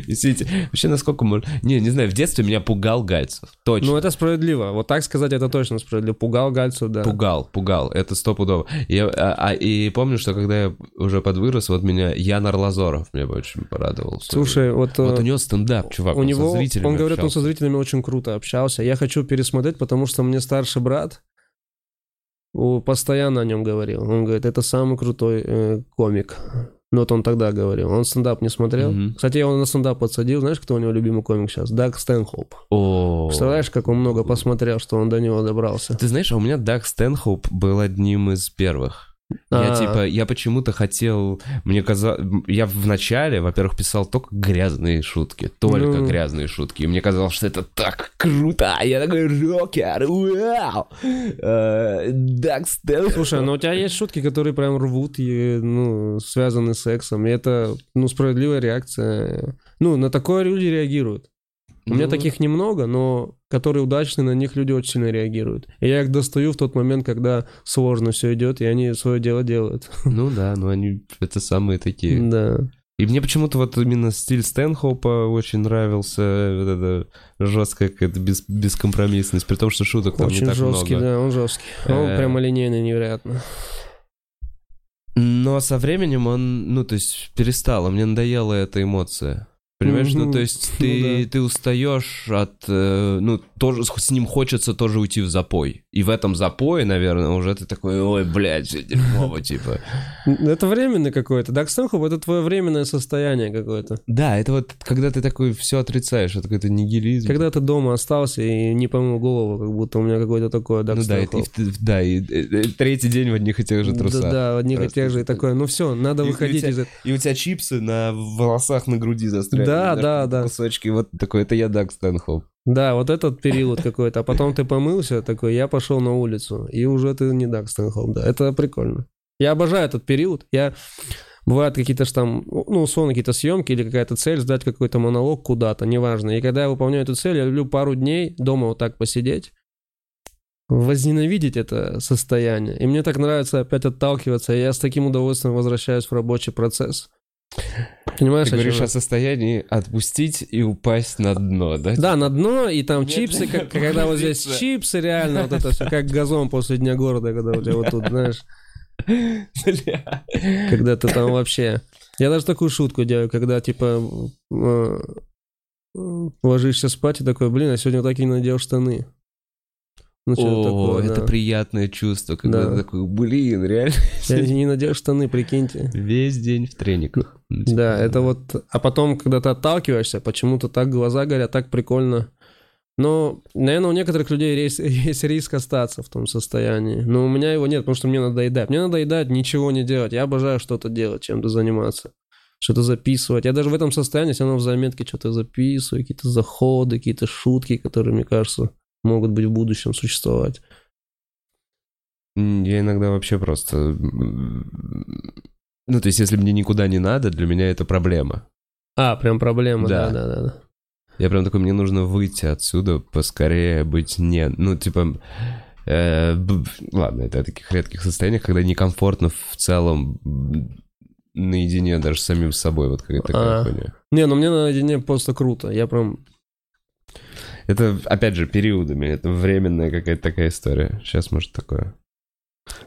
Действительно, 0.06 0.50
вообще 0.66 0.88
насколько 0.88 1.24
можно... 1.24 1.46
Не, 1.62 1.80
не 1.80 1.90
знаю, 1.90 2.10
в 2.10 2.12
детстве 2.12 2.44
меня 2.44 2.60
пугал 2.60 3.02
Гальцев. 3.02 3.48
Точно. 3.64 3.90
Ну, 3.90 3.96
это 3.96 4.10
справедливо. 4.10 4.72
Вот 4.72 4.86
так 4.86 5.02
сказать, 5.02 5.32
это 5.32 5.48
точно 5.48 5.78
справедливо. 5.78 6.14
Пугал 6.14 6.50
Гальцев, 6.50 6.90
да. 6.90 7.02
Пугал, 7.02 7.48
пугал, 7.52 7.90
это 7.90 8.14
стопудово. 8.14 8.66
Я, 8.88 9.06
а, 9.06 9.34
а, 9.38 9.54
и 9.54 9.90
помню, 9.90 10.18
что 10.18 10.34
когда 10.34 10.64
я 10.64 10.76
уже 10.96 11.20
подвырос, 11.20 11.68
вот 11.68 11.82
меня 11.82 12.12
Ян 12.14 12.46
Арлазоров 12.46 13.08
мне 13.12 13.26
очень 13.26 13.64
порадовал. 13.64 14.20
Слушай, 14.20 14.72
вот... 14.72 14.98
вот 14.98 15.18
э, 15.18 15.22
у 15.22 15.24
него 15.24 15.38
стендап, 15.38 15.92
чувак, 15.92 16.16
у 16.16 16.20
он 16.20 16.26
него, 16.26 16.52
со 16.52 16.58
зрителями 16.58 16.86
он 16.86 16.96
говорит, 16.96 17.18
он 17.18 17.30
со 17.30 17.38
общался. 17.38 17.46
зрителями 17.46 17.76
очень 17.76 18.02
круто 18.02 18.34
общался. 18.34 18.82
Я 18.82 18.96
хочу 18.96 19.24
пересмотреть, 19.24 19.78
потому 19.78 20.06
что 20.06 20.22
мне 20.22 20.40
старший 20.40 20.82
брат 20.82 21.22
постоянно 22.84 23.42
о 23.42 23.44
нем 23.44 23.62
говорил. 23.62 24.02
Он 24.02 24.24
говорит, 24.24 24.46
это 24.46 24.62
самый 24.62 24.96
крутой 24.96 25.42
э, 25.44 25.82
комик. 25.94 26.36
Ну 26.96 27.02
вот 27.02 27.12
он 27.12 27.22
тогда 27.22 27.52
говорил. 27.52 27.92
Он 27.92 28.06
стендап 28.06 28.40
не 28.40 28.48
смотрел. 28.48 28.90
Мгм. 28.90 29.16
Кстати, 29.16 29.36
я 29.36 29.40
его 29.40 29.54
на 29.54 29.66
стендап 29.66 29.98
подсадил. 29.98 30.40
Знаешь, 30.40 30.58
кто 30.58 30.76
у 30.76 30.78
него 30.78 30.92
любимый 30.92 31.22
комик 31.22 31.50
сейчас? 31.50 31.70
Даг 31.70 31.98
Стэнхоуп. 31.98 32.54
О. 32.70 33.26
Представляешь, 33.28 33.68
как 33.68 33.88
он 33.88 33.98
много 33.98 34.24
посмотрел, 34.24 34.78
что 34.78 34.96
он 34.96 35.10
до 35.10 35.20
него 35.20 35.42
добрался. 35.42 35.94
Ты 35.94 36.08
знаешь, 36.08 36.32
а 36.32 36.36
у 36.36 36.40
меня 36.40 36.56
Даг 36.56 36.86
Стэнхоуп 36.86 37.48
был 37.50 37.80
одним 37.80 38.30
из 38.30 38.48
первых. 38.48 39.14
Я 39.50 39.72
А. 39.72 39.76
типа, 39.76 40.06
я 40.06 40.24
почему-то 40.24 40.70
хотел, 40.70 41.40
мне 41.64 41.82
казалось, 41.82 42.20
я 42.46 42.64
в 42.66 42.86
начале, 42.86 43.40
во-первых, 43.40 43.76
писал 43.76 44.06
только 44.06 44.28
грязные 44.30 45.02
шутки, 45.02 45.50
только 45.58 45.86
Ну. 45.98 46.06
грязные 46.06 46.46
шутки, 46.46 46.82
и 46.82 46.86
мне 46.86 47.00
казалось, 47.00 47.32
что 47.34 47.48
это 47.48 47.64
так 47.64 48.12
круто, 48.16 48.76
я 48.84 49.00
такой 49.00 49.26
рокер, 49.26 50.06
вау, 50.06 50.88
Э, 51.02 52.10
Даг 52.12 52.68
Стэнхоуп. 52.68 53.12
Слушай, 53.14 53.40
ну 53.42 53.52
у 53.54 53.58
тебя 53.58 53.72
есть 53.72 53.96
шутки, 53.96 54.22
которые 54.22 54.54
прям 54.54 54.76
рвут, 54.78 55.18
и, 55.18 55.58
ну, 55.60 56.20
связаны 56.20 56.74
с 56.74 56.80
сексом. 56.80 57.26
И 57.26 57.30
это, 57.30 57.74
ну, 57.94 58.06
справедливая 58.08 58.60
реакция. 58.60 59.56
Ну, 59.80 59.96
на 59.96 60.08
такое 60.10 60.44
люди 60.44 60.66
реагируют. 60.66 61.26
У 61.88 61.94
меня 61.94 62.08
таких 62.08 62.40
немного, 62.40 62.86
но 62.86 63.36
которые 63.48 63.84
удачные, 63.84 64.24
на 64.24 64.34
них 64.34 64.56
люди 64.56 64.72
очень 64.72 64.92
сильно 64.92 65.10
реагируют. 65.10 65.68
И 65.80 65.86
я 65.88 66.02
их 66.02 66.10
достаю 66.10 66.52
в 66.52 66.56
тот 66.56 66.74
момент, 66.74 67.06
когда 67.06 67.46
сложно 67.64 68.10
все 68.10 68.34
идет, 68.34 68.60
и 68.60 68.64
они 68.64 68.92
свое 68.94 69.20
дело 69.20 69.42
делают. 69.44 69.88
Ну 70.04 70.30
да, 70.30 70.54
ну 70.56 70.68
они, 70.68 71.04
это 71.20 71.38
самые 71.40 71.78
такие. 71.78 72.20
Да. 72.20 72.58
И 72.98 73.04
мне 73.06 73.20
почему-то 73.20 73.58
вот 73.58 73.76
именно 73.76 74.10
стиль 74.10 74.42
Стэнхоупа 74.42 75.26
очень 75.28 75.58
нравился, 75.60 76.22
вот 76.58 76.68
эта 76.68 77.08
жесткая 77.38 77.90
какая-то 77.90 78.18
бес, 78.18 78.42
бескомпромиссность, 78.48 79.46
при 79.46 79.56
том, 79.56 79.68
что 79.70 79.84
шуток 79.84 80.16
там 80.16 80.28
не 80.28 80.36
Очень 80.36 80.46
так 80.46 80.54
жесткий, 80.56 80.94
много. 80.96 81.06
да, 81.10 81.20
он 81.20 81.30
жесткий. 81.30 81.64
Он 81.86 82.08
Э. 82.08 82.16
прямо 82.16 82.40
линейный 82.40 82.80
невероятно. 82.80 83.42
Но 85.14 85.60
со 85.60 85.78
временем 85.78 86.26
он, 86.26 86.74
ну, 86.74 86.84
то 86.84 86.94
есть, 86.94 87.32
перестал, 87.36 87.86
а 87.86 87.90
мне 87.90 88.04
надоела 88.04 88.52
эта 88.54 88.82
эмоция. 88.82 89.46
Понимаешь, 89.78 90.14
ну 90.14 90.22
Мгм. 90.24 90.32
то 90.32 90.38
есть 90.38 90.70
Ну 90.78 90.86
ты, 90.86 91.24
да. 91.24 91.30
ты 91.32 91.40
устаешь 91.42 92.24
от, 92.30 92.64
э, 92.66 93.18
ну, 93.20 93.42
тоже 93.60 93.82
с 93.84 94.10
ним 94.10 94.24
хочется 94.24 94.72
тоже 94.72 94.98
уйти 95.00 95.20
в 95.20 95.28
запой. 95.28 95.84
И 95.92 96.02
в 96.02 96.08
этом 96.08 96.34
запое, 96.34 96.86
наверное, 96.86 97.28
уже 97.28 97.54
ты 97.54 97.66
такой, 97.66 98.00
ой, 98.00 98.24
блядь, 98.24 98.68
всё 98.68 98.82
дерьмово, 98.82 99.42
типа. 99.42 99.78
Это 100.26 100.66
временный 100.66 101.10
какой-то. 101.12 101.52
Дак 101.52 101.68
Стэнхоп— 101.68 102.02
это 102.04 102.18
твое 102.18 102.40
временное 102.40 102.86
состояние 102.86 103.50
какое-то. 103.52 103.96
Да, 104.06 104.38
это 104.38 104.52
вот, 104.52 104.72
когда 104.80 105.10
ты 105.10 105.20
такой 105.20 105.52
все 105.52 105.78
отрицаешь, 105.78 106.32
это 106.36 106.44
какой-то 106.44 106.70
нигилизм. 106.70 107.26
Когда 107.26 107.50
ты 107.50 107.60
дома 107.60 107.92
остался 107.92 108.40
и 108.40 108.72
не 108.72 108.88
помыл 108.88 109.18
голову, 109.18 109.58
как 109.58 109.72
будто 109.74 109.98
у 109.98 110.02
меня 110.02 110.18
какой-то 110.18 110.48
такой 110.48 110.84
Дак 110.84 110.96
Ну 110.96 111.04
да, 111.04 111.20
и, 111.20 111.24
и- 111.26 111.72
да, 111.80 112.02
и, 112.02 112.20
третий 112.78 113.08
день 113.08 113.30
в 113.30 113.34
одних 113.34 113.60
и 113.60 113.64
тех 113.64 113.84
же 113.84 113.92
трусах. 113.92 114.22
Да, 114.22 114.30
да, 114.30 114.54
в 114.54 114.58
одних 114.58 114.78
и 114.78 114.80
Просто 114.84 114.94
тех 114.94 115.10
же. 115.10 115.20
И 115.20 115.24
такое, 115.24 115.52
ну 115.52 115.66
все, 115.66 115.94
надо 115.94 116.22
И- 116.22 116.26
и 116.28 116.30
выходить 116.30 116.56
у 116.56 116.60
тебя- 116.60 116.70
из 116.70 116.78
этого. 116.78 116.94
И 117.04 117.12
у 117.12 117.16
тебя 117.18 117.34
чипсы 117.34 117.80
на 117.82 118.12
волосах 118.14 118.86
на 118.86 118.96
груди 118.96 119.28
застряли. 119.28 119.65
Да, 119.66 119.96
да, 119.96 120.26
да. 120.26 120.42
Кусочки, 120.42 120.88
вот 120.88 121.08
такой, 121.18 121.42
это 121.42 121.54
я 121.54 121.68
Даг 121.68 121.92
Стэнхоуп. 121.92 122.44
Да, 122.64 122.94
вот 122.94 123.10
этот 123.10 123.40
период 123.40 123.82
какой-то. 123.82 124.20
А 124.20 124.22
потом 124.24 124.54
ты 124.54 124.64
помылся, 124.64 125.22
такой, 125.22 125.54
я 125.54 125.68
пошел 125.68 126.00
на 126.00 126.14
улицу. 126.14 126.66
И 126.72 126.84
уже 126.84 127.14
ты 127.14 127.26
не 127.26 127.46
Дак 127.46 127.68
Стэнхоуп, 127.68 128.14
да. 128.14 128.26
Это 128.26 128.52
прикольно. 128.52 129.06
Я 129.38 129.52
обожаю 129.52 129.84
этот 129.86 130.04
период. 130.04 130.46
Я... 130.52 130.74
Бывают 131.46 131.76
какие-то 131.76 132.04
ж 132.04 132.10
там, 132.10 132.42
ну, 132.46 132.82
условно, 132.82 133.12
какие-то 133.12 133.32
съемки 133.32 133.70
или 133.70 133.84
какая-то 133.84 134.16
цель, 134.16 134.40
сдать 134.40 134.64
какой-то 134.64 134.98
монолог 134.98 135.44
куда-то, 135.44 135.86
неважно. 135.86 136.36
И 136.36 136.40
когда 136.40 136.62
я 136.62 136.68
выполняю 136.68 137.04
эту 137.04 137.14
цель, 137.14 137.36
я 137.36 137.44
люблю 137.44 137.66
пару 137.66 137.94
дней 137.94 138.34
дома 138.36 138.66
вот 138.66 138.78
так 138.78 138.98
посидеть, 138.98 139.52
возненавидеть 140.68 141.56
это 141.56 142.00
состояние. 142.00 142.76
И 142.78 142.86
мне 142.86 143.04
так 143.04 143.16
нравится 143.16 143.60
опять 143.60 143.84
отталкиваться, 143.84 144.54
и 144.54 144.60
я 144.60 144.72
с 144.72 144.80
таким 144.80 145.06
удовольствием 145.06 145.54
возвращаюсь 145.54 146.06
в 146.06 146.12
рабочий 146.12 146.52
процесс. 146.52 147.10
Понимаешь, 148.18 148.48
Ты 148.48 148.56
говоришь 148.56 148.80
о, 148.80 148.84
о 148.84 148.88
состоянии 148.88 149.64
отпустить 149.68 150.46
и 150.50 150.62
упасть 150.62 151.18
на 151.18 151.34
дно, 151.34 151.76
да? 151.76 151.94
Да, 151.96 152.16
на 152.16 152.30
дно, 152.30 152.68
и 152.68 152.82
там 152.82 153.02
Нет, 153.02 153.10
чипсы, 153.10 153.46
как, 153.46 153.68
когда 153.68 154.06
вот 154.06 154.16
здесь 154.16 154.42
чипсы, 154.58 155.00
реально, 155.00 155.42
вот 155.42 155.52
это 155.52 155.70
все, 155.70 155.88
как 155.88 156.06
газон 156.06 156.48
после 156.48 156.78
Дня 156.78 156.94
города, 156.94 157.32
когда 157.32 157.52
у 157.58 157.62
тебя 157.62 157.74
вот 157.74 157.90
тут, 157.90 158.08
знаешь... 158.08 158.42
Когда 160.70 160.96
ты 160.96 161.08
там 161.08 161.32
вообще... 161.32 161.82
Я 162.18 162.30
даже 162.30 162.46
такую 162.46 162.70
шутку 162.70 163.04
делаю, 163.04 163.28
когда, 163.28 163.60
типа, 163.60 164.02
э, 164.50 164.98
ложишься 166.42 166.88
спать 166.88 167.20
и 167.20 167.24
такой, 167.24 167.50
блин, 167.50 167.70
я 167.70 167.76
сегодня 167.76 168.02
так 168.02 168.18
и 168.18 168.24
надел 168.24 168.58
штаны. 168.58 169.06
Ну, 170.26 170.34
О, 170.36 170.64
такое, 170.64 171.04
это 171.04 171.20
да. 171.20 171.26
приятное 171.26 171.86
чувство, 171.86 172.34
когда 172.34 172.64
да. 172.64 172.70
ты 172.70 172.82
такой, 172.82 173.06
блин, 173.06 173.64
реально. 173.64 173.94
Я 174.28 174.40
не 174.40 174.66
надел 174.66 174.92
штаны, 174.92 175.28
прикиньте. 175.28 175.88
Весь 175.94 176.36
день 176.38 176.66
в 176.66 176.74
трениках. 176.74 177.40
Ну, 177.48 177.64
типа, 177.64 177.76
да, 177.76 177.98
это 178.00 178.20
вот... 178.20 178.64
А 178.68 178.78
потом, 178.80 179.18
когда 179.18 179.40
ты 179.40 179.50
отталкиваешься, 179.50 180.20
почему-то 180.20 180.68
так 180.68 180.90
глаза 180.90 181.26
горят, 181.26 181.52
так 181.52 181.70
прикольно. 181.70 182.28
Но, 182.98 183.42
наверное, 183.54 183.90
у 183.90 183.92
некоторых 183.92 184.30
людей 184.30 184.56
есть, 184.56 184.78
есть 184.80 185.22
риск 185.22 185.54
остаться 185.54 186.02
в 186.02 186.08
том 186.08 186.26
состоянии. 186.26 187.02
Но 187.02 187.24
у 187.24 187.28
меня 187.28 187.52
его 187.52 187.68
нет, 187.68 187.82
потому 187.82 187.94
что 187.94 188.08
мне 188.08 188.20
надо 188.20 188.40
едать. 188.42 188.68
Мне 188.68 188.80
надо 188.80 188.98
едать, 188.98 189.28
ничего 189.28 189.70
не 189.70 189.84
делать. 189.84 190.12
Я 190.12 190.24
обожаю 190.24 190.58
что-то 190.58 190.88
делать, 190.88 191.22
чем-то 191.22 191.48
заниматься. 191.48 192.10
Что-то 192.58 192.82
записывать. 192.82 193.44
Я 193.44 193.52
даже 193.52 193.68
в 193.70 193.74
этом 193.74 193.92
состоянии 193.92 194.32
все 194.32 194.42
равно 194.42 194.58
в 194.58 194.62
заметке 194.62 195.06
что-то 195.06 195.30
записываю, 195.30 196.02
какие-то 196.02 196.28
заходы, 196.28 196.96
какие-то 196.96 197.28
шутки, 197.28 197.76
которые, 197.76 198.12
мне 198.12 198.24
кажется, 198.24 198.70
могут 199.06 199.30
быть 199.30 199.46
в 199.46 199.50
будущем 199.50 199.94
существовать. 199.94 200.60
Я 202.36 202.80
иногда 202.80 203.10
вообще 203.10 203.38
просто... 203.38 203.96
Ну, 205.88 206.00
то 206.00 206.06
есть, 206.08 206.18
если 206.18 206.36
мне 206.36 206.52
никуда 206.52 206.86
не 206.88 206.98
надо, 206.98 207.30
для 207.30 207.46
меня 207.46 207.70
это 207.70 207.84
проблема. 207.84 208.46
А, 208.96 209.16
прям 209.16 209.38
проблема, 209.38 209.88
да, 209.88 210.10
да, 210.10 210.26
да. 210.26 210.42
да. 210.42 210.54
Я 211.18 211.30
прям 211.30 211.44
такой, 211.44 211.60
мне 211.60 211.72
нужно 211.72 212.04
выйти 212.04 212.44
отсюда, 212.46 212.98
поскорее 212.98 213.84
быть 213.84 214.18
не... 214.18 214.48
Ну, 214.48 214.76
типа... 214.76 215.18
Э, 215.86 216.34
ладно, 216.92 217.22
это 217.22 217.40
о 217.40 217.44
таких 217.44 217.70
редких 217.70 218.02
состояниях, 218.02 218.42
когда 218.42 218.62
некомфортно 218.62 219.28
в 219.28 219.56
целом 219.56 220.20
наедине 221.36 221.98
даже 221.98 222.20
с 222.20 222.24
самим 222.24 222.50
собой, 222.52 222.88
вот 222.88 223.02
какая-то 223.02 223.26
такая 223.28 223.62
а, 223.62 223.94
Не, 224.10 224.26
ну 224.26 224.34
мне 224.34 224.50
наедине 224.50 224.98
просто 224.98 225.32
круто, 225.32 225.70
я 225.70 225.86
прям 225.86 226.24
это, 227.66 227.98
опять 228.04 228.34
же, 228.34 228.46
периодами. 228.46 229.06
Это 229.06 229.30
временная 229.30 229.90
какая-то 229.90 230.22
такая 230.22 230.48
история. 230.48 231.00
Сейчас, 231.04 231.30
может, 231.30 231.52
такое. 231.52 231.94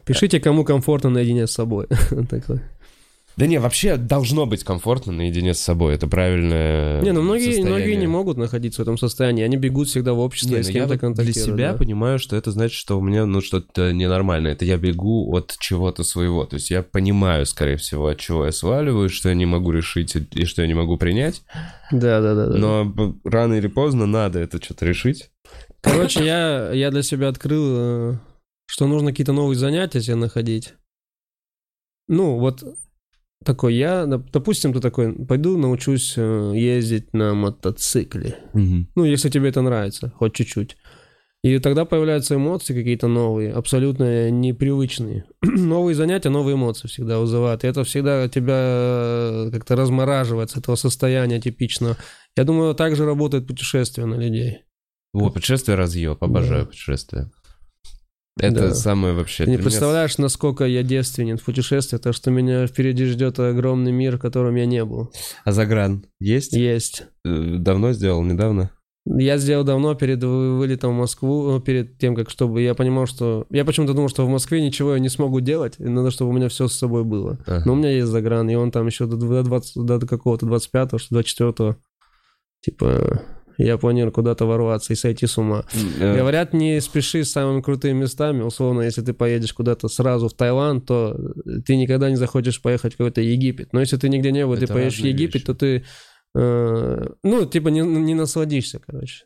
Пишите, 0.05 0.39
кому 0.39 0.63
комфортно 0.63 1.09
наедине 1.09 1.47
с 1.47 1.51
собой. 1.51 1.87
Да 3.39 3.47
не, 3.47 3.57
вообще 3.57 3.95
должно 3.95 4.45
быть 4.45 4.65
комфортно 4.65 5.13
наедине 5.13 5.53
с 5.53 5.61
собой, 5.61 5.95
это 5.95 6.07
правильное 6.07 7.01
Не, 7.01 7.13
ну 7.13 7.21
многие, 7.21 7.63
многие 7.63 7.95
не 7.95 8.05
могут 8.05 8.35
находиться 8.35 8.81
в 8.81 8.83
этом 8.83 8.97
состоянии, 8.97 9.45
они 9.45 9.55
бегут 9.55 9.87
всегда 9.87 10.11
в 10.11 10.19
обществе, 10.19 10.57
не, 10.57 10.63
с 10.63 10.67
ну 10.67 10.73
кем-то 10.73 11.21
я 11.21 11.23
для 11.23 11.31
себя 11.31 11.71
да? 11.71 11.77
понимаю, 11.77 12.19
что 12.19 12.35
это 12.35 12.51
значит, 12.51 12.75
что 12.75 12.99
у 12.99 13.01
меня 13.01 13.25
ну 13.25 13.39
что-то 13.39 13.93
ненормальное, 13.93 14.51
это 14.51 14.65
я 14.65 14.75
бегу 14.75 15.33
от 15.33 15.55
чего-то 15.57 16.03
своего, 16.03 16.43
то 16.43 16.55
есть 16.55 16.69
я 16.69 16.83
понимаю, 16.83 17.45
скорее 17.45 17.77
всего, 17.77 18.07
от 18.07 18.19
чего 18.19 18.45
я 18.45 18.51
сваливаю, 18.51 19.07
что 19.07 19.29
я 19.29 19.35
не 19.35 19.45
могу 19.45 19.71
решить 19.71 20.17
и 20.17 20.43
что 20.43 20.61
я 20.61 20.67
не 20.67 20.73
могу 20.73 20.97
принять. 20.97 21.41
Да, 21.93 22.19
да, 22.19 22.35
да. 22.35 22.47
да. 22.47 22.57
Но 22.57 23.15
рано 23.23 23.53
или 23.53 23.67
поздно 23.67 24.05
надо 24.05 24.39
это 24.39 24.61
что-то 24.61 24.85
решить. 24.85 25.31
Короче, 25.79 26.25
я, 26.25 26.73
я 26.73 26.91
для 26.91 27.03
себя 27.03 27.29
открыл, 27.29 27.63
э, 27.69 28.17
что 28.65 28.85
нужно 28.85 29.11
какие-то 29.11 29.31
новые 29.31 29.57
занятия 29.57 30.01
себе 30.01 30.15
находить. 30.15 30.73
Ну, 32.09 32.37
вот 32.37 32.65
такой, 33.43 33.75
я, 33.75 34.05
допустим, 34.05 34.73
ты 34.73 34.79
такой, 34.79 35.13
пойду 35.13 35.57
научусь 35.57 36.13
э, 36.17 36.51
ездить 36.55 37.13
на 37.13 37.33
мотоцикле. 37.33 38.37
Угу. 38.53 38.87
Ну, 38.95 39.03
если 39.05 39.29
тебе 39.29 39.49
это 39.49 39.61
нравится, 39.61 40.11
хоть 40.17 40.33
чуть-чуть. 40.33 40.77
И 41.41 41.57
тогда 41.59 41.85
появляются 41.85 42.35
эмоции 42.35 42.73
какие-то 42.73 43.07
новые, 43.07 43.53
абсолютно 43.53 44.29
непривычные. 44.29 45.23
новые 45.41 45.95
занятия, 45.95 46.29
новые 46.29 46.55
эмоции 46.55 46.89
всегда 46.89 47.19
вызывают. 47.19 47.63
И 47.63 47.67
это 47.67 47.85
всегда 47.85 48.27
тебя 48.27 48.57
э, 48.57 49.49
как-то 49.53 49.77
размораживает 49.77 50.51
с 50.51 50.57
этого 50.57 50.75
состояния 50.75 51.39
типичного. 51.39 51.95
Я 52.35 52.43
думаю, 52.43 52.75
так 52.75 52.97
же 52.97 53.05
работает 53.05 53.47
путешествие 53.47 54.05
на 54.05 54.15
людей. 54.15 54.63
О, 55.13 55.29
путешествие 55.29 55.77
разъеб, 55.77 56.21
обожаю 56.21 56.63
да. 56.63 56.67
путешествия. 56.67 57.31
Это 58.37 58.69
да. 58.69 58.73
самое 58.73 59.13
вообще... 59.13 59.45
Ты 59.45 59.51
не 59.51 59.57
представляешь, 59.57 60.17
меня... 60.17 60.25
насколько 60.25 60.65
я 60.65 60.83
девственен 60.83 61.37
в 61.37 61.43
путешествиях, 61.43 62.01
то 62.01 62.13
что 62.13 62.31
меня 62.31 62.67
впереди 62.67 63.05
ждет 63.05 63.39
огромный 63.39 63.91
мир, 63.91 64.17
в 64.17 64.19
котором 64.19 64.55
я 64.55 64.65
не 64.65 64.83
был. 64.85 65.11
А 65.43 65.51
загран 65.51 66.05
есть? 66.19 66.53
Есть. 66.53 67.03
Э, 67.25 67.55
давно 67.57 67.91
сделал, 67.91 68.23
недавно? 68.23 68.71
Я 69.05 69.37
сделал 69.37 69.63
давно 69.63 69.95
перед 69.95 70.23
вылетом 70.23 70.93
в 70.93 70.99
Москву, 70.99 71.51
ну, 71.51 71.59
перед 71.59 71.97
тем, 71.97 72.15
как 72.15 72.29
чтобы 72.29 72.61
я 72.61 72.75
понимал, 72.75 73.07
что... 73.07 73.47
Я 73.49 73.65
почему-то 73.65 73.93
думал, 73.93 74.09
что 74.09 74.25
в 74.25 74.29
Москве 74.29 74.61
ничего 74.61 74.93
я 74.93 74.99
не 74.99 75.09
смогу 75.09 75.39
делать, 75.39 75.75
и 75.79 75.83
надо, 75.85 76.11
чтобы 76.11 76.31
у 76.31 76.33
меня 76.33 76.47
все 76.47 76.67
с 76.67 76.73
собой 76.73 77.03
было. 77.03 77.39
Ага. 77.47 77.63
Но 77.65 77.73
у 77.73 77.75
меня 77.75 77.91
есть 77.91 78.07
загран, 78.07 78.49
и 78.49 78.55
он 78.55 78.71
там 78.71 78.85
еще 78.85 79.07
до, 79.07 79.17
20, 79.17 79.85
до 79.85 79.99
какого-то 80.05 80.45
25-го, 80.45 80.97
24-го, 81.17 81.77
типа, 82.61 83.23
я 83.63 83.77
планирую 83.77 84.13
куда-то 84.13 84.45
ворваться 84.45 84.93
и 84.93 84.95
сойти 84.95 85.27
с 85.27 85.37
ума. 85.37 85.65
Yeah. 85.73 86.17
Говорят, 86.17 86.53
не 86.53 86.79
спеши 86.79 87.23
с 87.25 87.31
самыми 87.31 87.61
крутыми 87.61 87.99
местами. 88.01 88.41
Условно, 88.41 88.81
если 88.81 89.01
ты 89.01 89.13
поедешь 89.13 89.53
куда-то 89.53 89.89
сразу 89.89 90.29
в 90.29 90.33
Таиланд, 90.33 90.85
то 90.85 91.17
ты 91.65 91.75
никогда 91.75 92.09
не 92.09 92.15
захочешь 92.15 92.61
поехать 92.61 92.93
в 92.93 92.97
какой-то 92.97 93.21
Египет. 93.21 93.73
Но 93.73 93.81
если 93.81 93.97
ты 93.97 94.07
нигде 94.07 94.31
не 94.31 94.45
был, 94.45 94.53
Это 94.53 94.67
ты 94.67 94.73
поедешь 94.73 94.99
в 94.99 95.03
Египет, 95.03 95.35
вещи. 95.35 95.45
то 95.45 95.53
ты, 95.55 95.85
э, 96.35 97.07
ну, 97.23 97.45
типа, 97.45 97.67
не, 97.67 97.81
не 97.81 98.15
насладишься, 98.15 98.79
короче. 98.79 99.25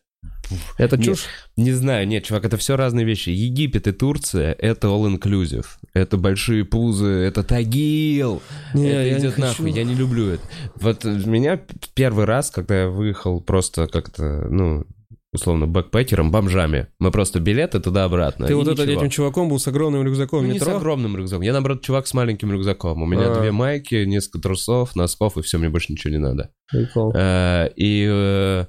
Это 0.78 1.01
чушь? 1.01 1.26
Не, 1.56 1.72
знаю, 1.72 2.08
нет, 2.08 2.24
чувак, 2.24 2.45
это 2.45 2.58
все 2.58 2.76
разные 2.76 3.06
вещи. 3.06 3.30
Египет 3.30 3.88
и 3.88 3.91
Турция— 3.91 4.54
это 4.60 4.88
all-inclusive. 4.88 5.66
Это 5.93 6.18
большие 6.18 6.66
пузы, 6.66 7.08
это 7.08 7.43
Тагил. 7.43 8.41
Не, 8.74 8.89
это 8.89 9.04
я 9.04 9.20
идет 9.20 9.38
не 9.38 9.41
нахуй, 9.43 9.66
хочу. 9.66 9.78
я 9.78 9.84
не 9.84 9.95
люблю 9.95 10.30
это. 10.30 10.43
Вот 10.76 11.04
меня 11.04 11.62
первый 11.93 12.26
раз, 12.26 12.51
когда 12.51 12.82
я 12.82 12.88
выехал 12.89 13.41
просто 13.41 13.88
как-то, 13.88 14.47
ну, 14.49 14.86
условно, 15.34 15.68
бэкпекером, 15.68 16.32
бомжами. 16.32 16.88
Мы 16.99 17.12
просто 17.12 17.39
билеты 17.39 17.80
туда-обратно. 17.80 18.47
Ты 18.47 18.56
вот 18.56 18.68
ничего. 18.68 18.84
этим 18.84 19.10
чуваком 19.10 19.49
был 19.49 19.60
с 19.60 19.68
огромным 19.68 20.04
рюкзаком 20.04 20.47
ну, 20.47 20.54
метро? 20.54 20.68
не 20.68 20.74
с 20.74 20.78
огромным 20.78 21.18
рюкзаком. 21.18 21.41
Я, 21.41 21.54
наоборот, 21.54 21.82
чувак 21.82 22.08
с 22.08 22.14
маленьким 22.14 22.51
рюкзаком. 22.51 23.01
У 23.01 23.06
меня 23.06 23.32
а. 23.32 23.39
две 23.39 23.51
майки, 23.51 24.06
несколько 24.06 24.39
трусов, 24.39 24.95
носков, 24.95 25.38
и 25.38 25.41
все, 25.41 25.58
мне 25.58 25.70
больше 25.70 25.91
ничего 25.91 26.12
не 26.12 26.20
надо. 26.20 26.51
Прикол. 26.72 27.12
А, 27.16 27.66
и 27.76 28.08
э, 28.10 28.66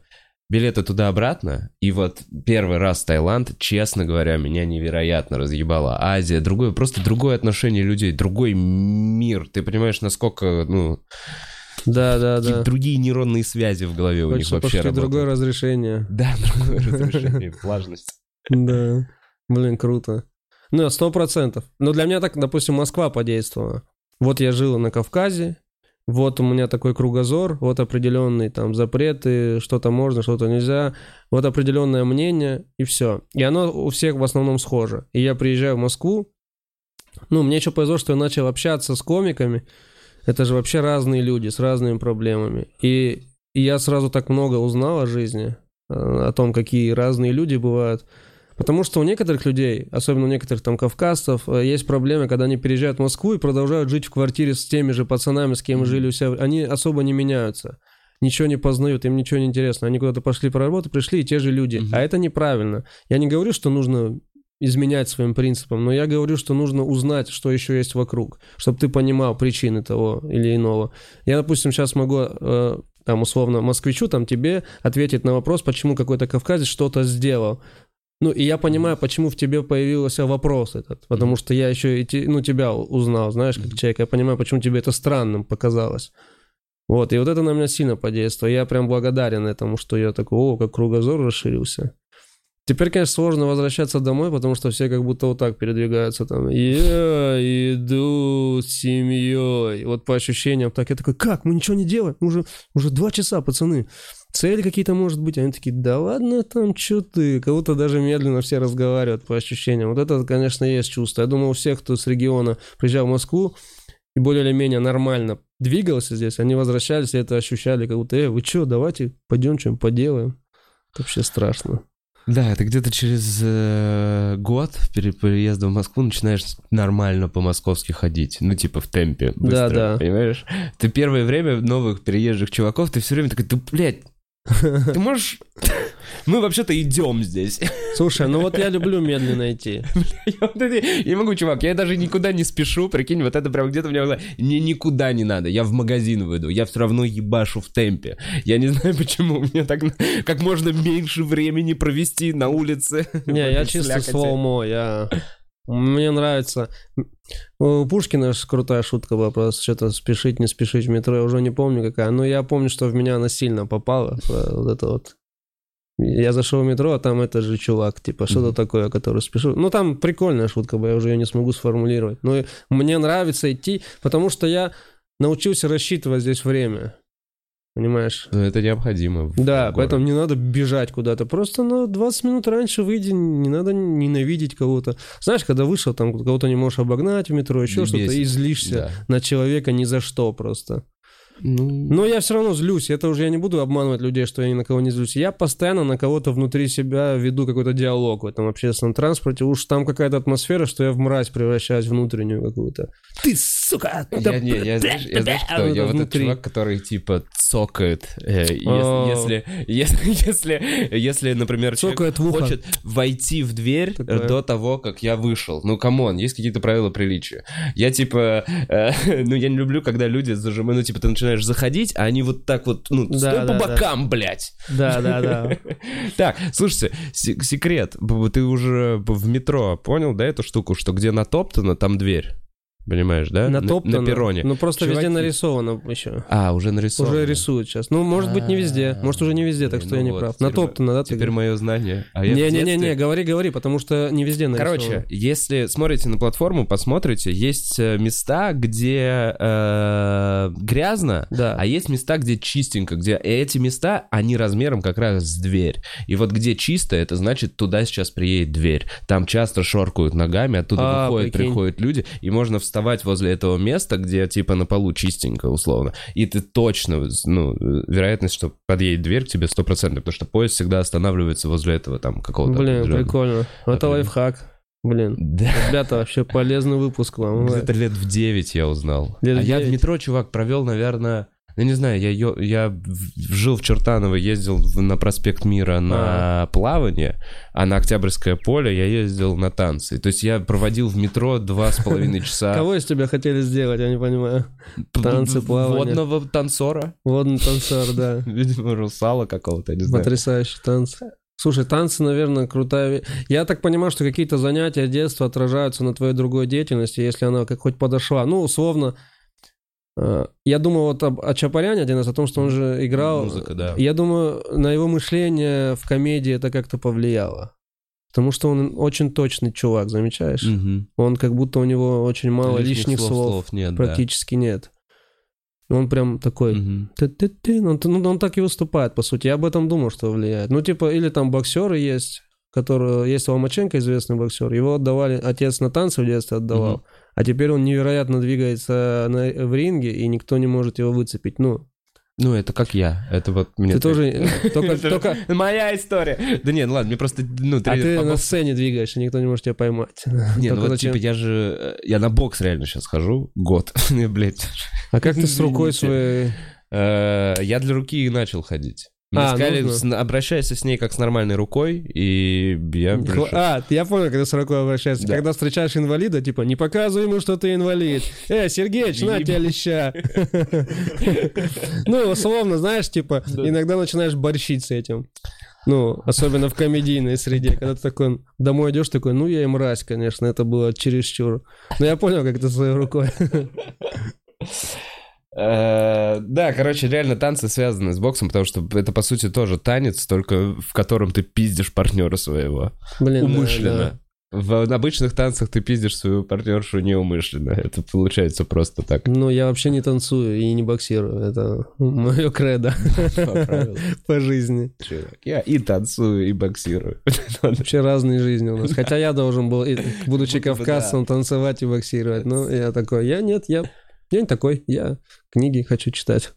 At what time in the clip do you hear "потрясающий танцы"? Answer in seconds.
300.02-301.12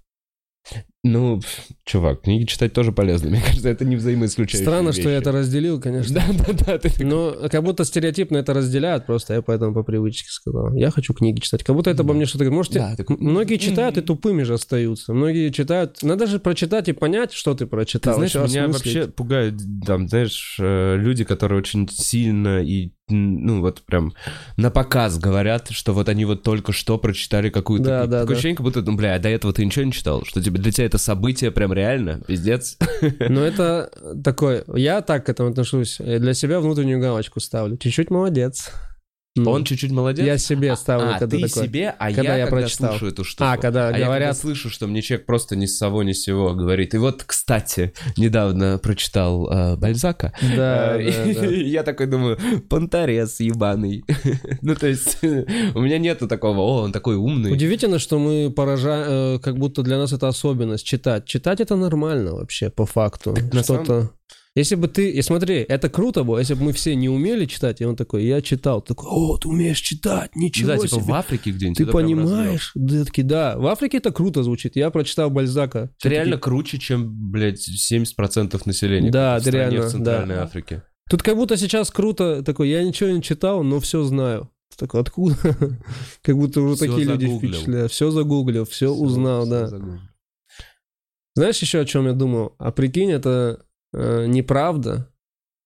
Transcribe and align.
Ну, 1.08 1.42
чувак, 1.86 2.22
книги 2.22 2.46
читать 2.46 2.74
тоже 2.74 2.92
полезно. 2.92 3.30
Мне 3.32 3.42
кажется, 3.42 3.70
это 3.70 3.86
не 3.86 3.96
взаимоисключающие 3.96 4.68
Странно, 4.68 4.90
вещи. 4.90 5.02
что 5.02 5.10
я 5.10 5.18
это 5.18 5.32
разделил, 5.32 5.80
конечно. 5.80 6.16
Да, 6.16 6.54
да, 6.54 6.78
да. 6.78 6.90
Но 7.00 7.36
как 7.50 7.64
будто 7.64 7.86
стереотипно 7.86 8.38
это 8.38 8.54
разделяют, 8.54 9.06
просто 9.06 9.36
я 9.36 9.42
поэтому 9.42 9.74
по 9.74 9.84
привычке 9.84 10.30
сказал. 10.30 10.74
Я 10.74 10.92
хочу 10.92 11.14
книги 11.14 11.40
читать. 11.40 11.64
Как 11.64 11.76
будто 11.76 11.90
это 11.90 12.04
обо 12.04 12.14
мне 12.14 12.26
что-то 12.26 12.46
говорит. 12.46 12.58
Может, 12.58 12.74
да, 12.74 12.96
так... 12.96 13.10
многие 13.10 13.58
читают 13.58 13.98
и 13.98 14.02
тупыми 14.02 14.44
же 14.44 14.56
остаются. 14.56 15.14
Многие 15.14 15.50
читают... 15.52 16.02
Надо 16.04 16.28
же 16.28 16.40
прочитать 16.40 16.90
и 16.90 16.94
понять, 16.94 17.32
что 17.34 17.54
ты 17.56 17.66
прочитал. 17.66 18.20
Ты 18.20 18.28
знаешь, 18.28 18.50
меня 18.50 18.68
вообще 18.68 19.08
пугают, 19.08 19.56
там, 19.86 20.08
знаешь, 20.08 20.58
э, 20.60 20.98
люди, 20.98 21.24
которые 21.24 21.60
очень 21.60 21.88
сильно 21.90 22.62
и 22.64 22.92
ну, 23.10 23.62
вот 23.62 23.84
прям 23.84 24.14
на 24.58 24.70
показ 24.70 25.18
говорят, 25.18 25.70
что 25.72 25.94
вот 25.94 26.10
они 26.10 26.26
вот 26.26 26.44
только 26.44 26.74
что 26.74 26.98
прочитали 26.98 27.50
какую-то... 27.50 27.86
Да, 27.86 28.06
да, 28.06 28.22
Такое 28.22 28.28
да. 28.28 28.34
ощущение, 28.34 28.58
как 28.58 28.66
будто, 28.66 28.82
ну, 28.82 28.98
бля, 28.98 29.18
до 29.18 29.30
этого 29.30 29.54
ты 29.54 29.64
ничего 29.64 29.86
не 29.86 29.94
читал? 29.94 30.26
Что 30.26 30.42
тебе, 30.42 30.60
для 30.60 30.72
тебя 30.72 30.86
это 30.86 30.97
событие 30.98 31.52
прям 31.52 31.74
реально? 31.74 32.22
Пиздец. 32.28 32.78
Ну, 33.20 33.42
это 33.42 33.92
такое... 34.24 34.64
Я 34.74 35.02
так 35.02 35.26
к 35.26 35.30
этому 35.30 35.50
отношусь. 35.50 35.98
Для 36.00 36.34
себя 36.34 36.60
внутреннюю 36.60 37.00
галочку 37.00 37.40
ставлю. 37.40 37.78
Чуть-чуть 37.78 38.10
молодец. 38.10 38.72
Ну, 39.44 39.52
Он 39.52 39.64
чуть-чуть 39.64 39.92
молодец? 39.92 40.26
Я 40.26 40.38
себе 40.38 40.76
ставлю, 40.76 41.16
а, 41.16 41.20
когда 41.20 41.38
ты 41.38 41.48
такой, 41.48 41.64
себе, 41.64 41.96
а 41.98 42.08
когда 42.12 42.34
я, 42.34 42.38
я 42.38 42.46
когда 42.46 42.62
прочитал. 42.62 42.90
слушаю 42.92 43.12
эту 43.12 43.24
штуку. 43.24 43.50
А, 43.50 43.58
когда 43.58 43.88
а 43.88 43.92
говорят... 43.92 44.00
я 44.00 44.08
когда 44.08 44.34
слышу, 44.34 44.70
что 44.70 44.88
мне 44.88 45.02
человек 45.02 45.26
просто 45.26 45.56
ни 45.56 45.66
с 45.66 45.78
того 45.78 46.04
ни 46.04 46.14
с 46.14 46.24
сего 46.24 46.54
говорит. 46.54 46.94
И 46.94 46.98
вот, 46.98 47.24
кстати, 47.24 47.94
недавно 48.18 48.78
прочитал 48.78 49.50
э, 49.50 49.78
Бальзака. 49.78 50.34
Да, 50.56 51.00
э, 51.00 51.34
да, 51.34 51.42
да. 51.42 51.48
Я 51.56 51.84
такой 51.84 52.08
думаю, 52.08 52.38
понторез 52.70 53.40
ебаный. 53.40 54.04
ну, 54.62 54.76
то 54.76 54.88
есть, 54.88 55.20
у 55.24 55.82
меня 55.82 55.98
нету 55.98 56.28
такого, 56.28 56.60
о, 56.60 56.84
он 56.84 56.92
такой 56.92 57.16
умный. 57.16 57.52
Удивительно, 57.52 58.00
что 58.00 58.20
мы 58.20 58.52
поражаем, 58.52 59.36
э, 59.36 59.40
как 59.40 59.58
будто 59.58 59.84
для 59.84 59.98
нас 59.98 60.14
это 60.14 60.28
особенность, 60.28 60.86
читать. 60.86 61.26
Читать 61.26 61.62
это 61.62 61.76
нормально 61.76 62.34
вообще, 62.34 62.70
по 62.70 62.86
факту. 62.86 63.36
Что-то... 63.54 64.12
Если 64.58 64.74
бы 64.74 64.88
ты... 64.88 65.12
И 65.12 65.22
смотри, 65.22 65.58
это 65.58 65.88
круто 65.88 66.24
было, 66.24 66.40
если 66.40 66.56
бы 66.56 66.64
мы 66.64 66.74
все 66.74 66.96
не 66.96 67.10
умели 67.10 67.46
читать, 67.46 67.80
и 67.80 67.86
он 67.86 67.96
такой, 67.96 68.26
я 68.26 68.42
читал. 68.42 68.82
Такой, 68.82 69.08
о, 69.08 69.38
ты 69.38 69.48
умеешь 69.50 69.80
читать, 69.80 70.36
ничего 70.36 70.70
да, 70.70 70.78
типа 70.78 70.88
себе. 70.88 71.02
в 71.02 71.14
Африке 71.14 71.52
где-нибудь. 71.52 71.78
Ты 71.78 71.86
понимаешь? 71.86 72.72
Да, 72.74 73.06
таки, 73.06 73.22
да, 73.22 73.56
в 73.56 73.68
Африке 73.68 73.98
это 73.98 74.12
круто 74.12 74.42
звучит. 74.42 74.76
Я 74.76 74.90
прочитал 74.90 75.30
Бальзака. 75.30 75.92
Это 76.00 76.10
реально 76.10 76.40
круче, 76.40 76.80
чем, 76.80 77.32
блядь, 77.32 77.60
70% 77.70 78.60
населения. 78.66 79.12
Да, 79.12 79.38
это 79.38 79.52
реально, 79.52 79.82
в 79.84 79.92
Центральной 79.92 80.36
да. 80.38 80.44
Африке. 80.46 80.82
Тут 81.08 81.22
как 81.22 81.36
будто 81.36 81.56
сейчас 81.56 81.92
круто, 81.92 82.42
такой, 82.42 82.70
я 82.70 82.84
ничего 82.84 83.12
не 83.12 83.22
читал, 83.22 83.62
но 83.62 83.80
все 83.80 84.02
знаю. 84.02 84.50
Так 84.76 84.96
откуда? 84.96 85.36
как 86.24 86.36
будто 86.36 86.62
уже 86.62 86.78
все 86.78 86.88
такие 86.88 87.06
загуглил. 87.06 87.32
люди 87.32 87.38
впечатляют. 87.38 87.92
Все 87.92 88.10
загуглил, 88.10 88.66
все, 88.66 88.88
все 88.88 88.90
узнал, 88.90 89.42
все 89.44 89.52
да. 89.52 89.68
Загуглил. 89.68 90.00
Знаешь 91.36 91.60
еще 91.60 91.80
о 91.80 91.86
чем 91.86 92.08
я 92.08 92.14
думал? 92.14 92.56
А 92.58 92.72
прикинь, 92.72 93.12
это 93.12 93.67
э, 93.94 94.26
неправда, 94.28 95.10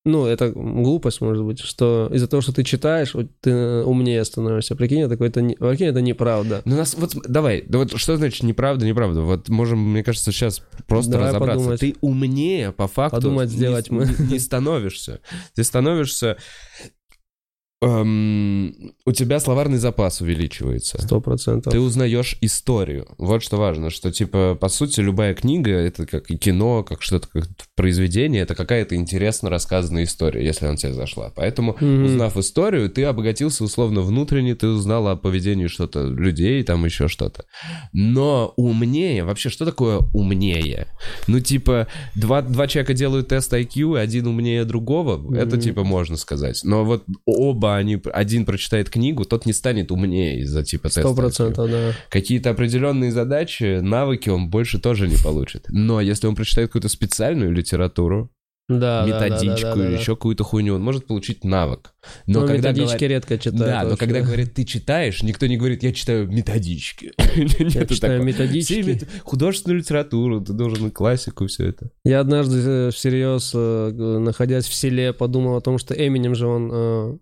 ну, 0.03 0.25
это 0.25 0.49
глупость, 0.49 1.21
может 1.21 1.43
быть, 1.43 1.59
что 1.59 2.09
из-за 2.11 2.27
того, 2.27 2.41
что 2.41 2.51
ты 2.51 2.63
читаешь, 2.63 3.15
ты 3.39 3.83
умнее 3.83 4.25
становишься. 4.25 4.75
Прикинь, 4.75 5.01
это 5.01 5.11
какой-то... 5.11 5.41
Не... 5.41 5.53
Прикинь, 5.55 5.87
это 5.87 6.01
неправда. 6.01 6.63
Ну, 6.65 6.75
нас... 6.75 6.95
Вот, 6.95 7.13
давай, 7.27 7.63
да 7.67 7.77
вот 7.77 7.95
что 7.97 8.17
значит 8.17 8.41
неправда, 8.41 8.87
неправда? 8.87 9.21
Вот 9.21 9.49
можем, 9.49 9.91
мне 9.91 10.03
кажется, 10.03 10.31
сейчас 10.31 10.63
просто 10.87 11.11
давай 11.11 11.27
разобраться. 11.27 11.59
Подумать. 11.59 11.79
Ты 11.79 11.95
умнее, 12.01 12.71
по 12.71 12.87
факту, 12.87 13.17
Подумать, 13.17 13.51
сделать 13.51 13.91
не, 13.91 13.97
мы. 13.97 14.07
не 14.31 14.39
становишься. 14.39 15.19
Ты 15.53 15.63
становишься 15.63 16.37
эм, 17.81 18.93
у 19.05 19.11
тебя 19.11 19.39
словарный 19.39 19.77
запас 19.77 20.21
увеличивается. 20.21 21.01
Сто 21.01 21.19
процентов. 21.19 21.73
Ты 21.73 21.79
узнаешь 21.79 22.37
историю. 22.41 23.07
Вот 23.17 23.41
что 23.43 23.57
важно, 23.57 23.89
что, 23.89 24.11
типа, 24.11 24.55
по 24.59 24.69
сути, 24.69 24.99
любая 25.01 25.33
книга, 25.33 25.71
это 25.71 26.05
как 26.05 26.29
и 26.29 26.37
кино, 26.37 26.83
как 26.83 27.01
что-то, 27.01 27.27
как 27.27 27.47
произведение, 27.75 28.43
это 28.43 28.55
какая-то 28.55 28.95
интересно 28.95 29.49
рассказанная 29.49 30.03
история, 30.03 30.45
если 30.45 30.65
она 30.65 30.75
тебе 30.75 30.93
зашла. 30.93 31.31
Поэтому, 31.35 31.73
mm-hmm. 31.73 32.05
узнав 32.05 32.37
историю, 32.37 32.89
ты 32.89 33.03
обогатился 33.03 33.63
условно 33.63 34.01
внутренне, 34.01 34.55
ты 34.55 34.67
узнал 34.67 35.07
о 35.07 35.15
поведении 35.15 35.67
что-то 35.67 36.05
людей, 36.05 36.63
там 36.63 36.85
еще 36.85 37.07
что-то. 37.07 37.45
Но 37.93 38.53
умнее, 38.57 39.23
вообще, 39.23 39.49
что 39.49 39.65
такое 39.65 39.99
умнее? 40.13 40.87
Ну, 41.27 41.39
типа, 41.39 41.87
два, 42.15 42.41
два 42.41 42.67
человека 42.67 42.93
делают 42.93 43.29
тест 43.29 43.51
IQ, 43.51 43.99
один 43.99 44.27
умнее 44.27 44.65
другого, 44.65 45.17
mm-hmm. 45.17 45.39
это, 45.39 45.59
типа, 45.59 45.83
можно 45.83 46.17
сказать. 46.17 46.61
Но 46.63 46.85
вот 46.85 47.05
оба 47.25 47.70
они, 47.75 48.01
один 48.13 48.45
прочитает 48.45 48.89
книгу, 48.89 49.25
тот 49.25 49.45
не 49.45 49.53
станет 49.53 49.91
умнее 49.91 50.41
из-за 50.41 50.63
типа 50.63 50.89
теста. 50.89 51.01
Сто 51.01 51.15
процентов, 51.15 51.69
да. 51.69 51.93
Какие-то 52.09 52.49
определенные 52.51 53.11
задачи, 53.11 53.79
навыки 53.79 54.29
он 54.29 54.49
больше 54.49 54.79
тоже 54.79 55.07
не 55.07 55.17
получит. 55.17 55.65
Но 55.69 56.01
если 56.01 56.27
он 56.27 56.35
прочитает 56.35 56.69
какую-то 56.69 56.89
специальную 56.89 57.51
литературу, 57.51 58.31
да, 58.79 59.05
методичку 59.05 59.61
да, 59.61 59.69
да, 59.69 59.75
да, 59.75 59.83
или 59.83 59.95
да, 59.95 59.99
еще 59.99 60.15
какую-то 60.15 60.43
хуйню, 60.43 60.75
он 60.75 60.83
может 60.83 61.05
получить 61.05 61.43
навык. 61.43 61.93
Но, 62.25 62.41
но 62.41 62.47
когда 62.47 62.69
методички 62.69 62.99
говор... 62.99 63.09
редко 63.09 63.37
читают. 63.37 63.57
Да, 63.57 63.83
но 63.83 63.97
когда 63.97 64.21
говорят, 64.21 64.53
ты 64.53 64.63
читаешь, 64.63 65.23
никто 65.23 65.47
не 65.47 65.57
говорит, 65.57 65.83
я 65.83 65.91
читаю 65.91 66.27
методички. 66.27 67.11
Я 67.59 67.85
читаю 67.85 68.23
методички. 68.23 69.01
Художественную 69.23 69.79
литературу, 69.79 70.41
ты 70.41 70.53
должен 70.53 70.91
классику, 70.91 71.47
все 71.47 71.67
это. 71.67 71.91
Я 72.03 72.19
однажды 72.19 72.59
э, 72.59 72.91
всерьез, 72.91 73.51
э, 73.53 73.91
находясь 74.19 74.65
в 74.65 74.73
селе, 74.73 75.13
подумал 75.13 75.57
о 75.57 75.61
том, 75.61 75.77
что 75.77 75.93
Эминем 75.93 76.35
же 76.35 76.47
он 76.47 76.69
э, 76.71 77.17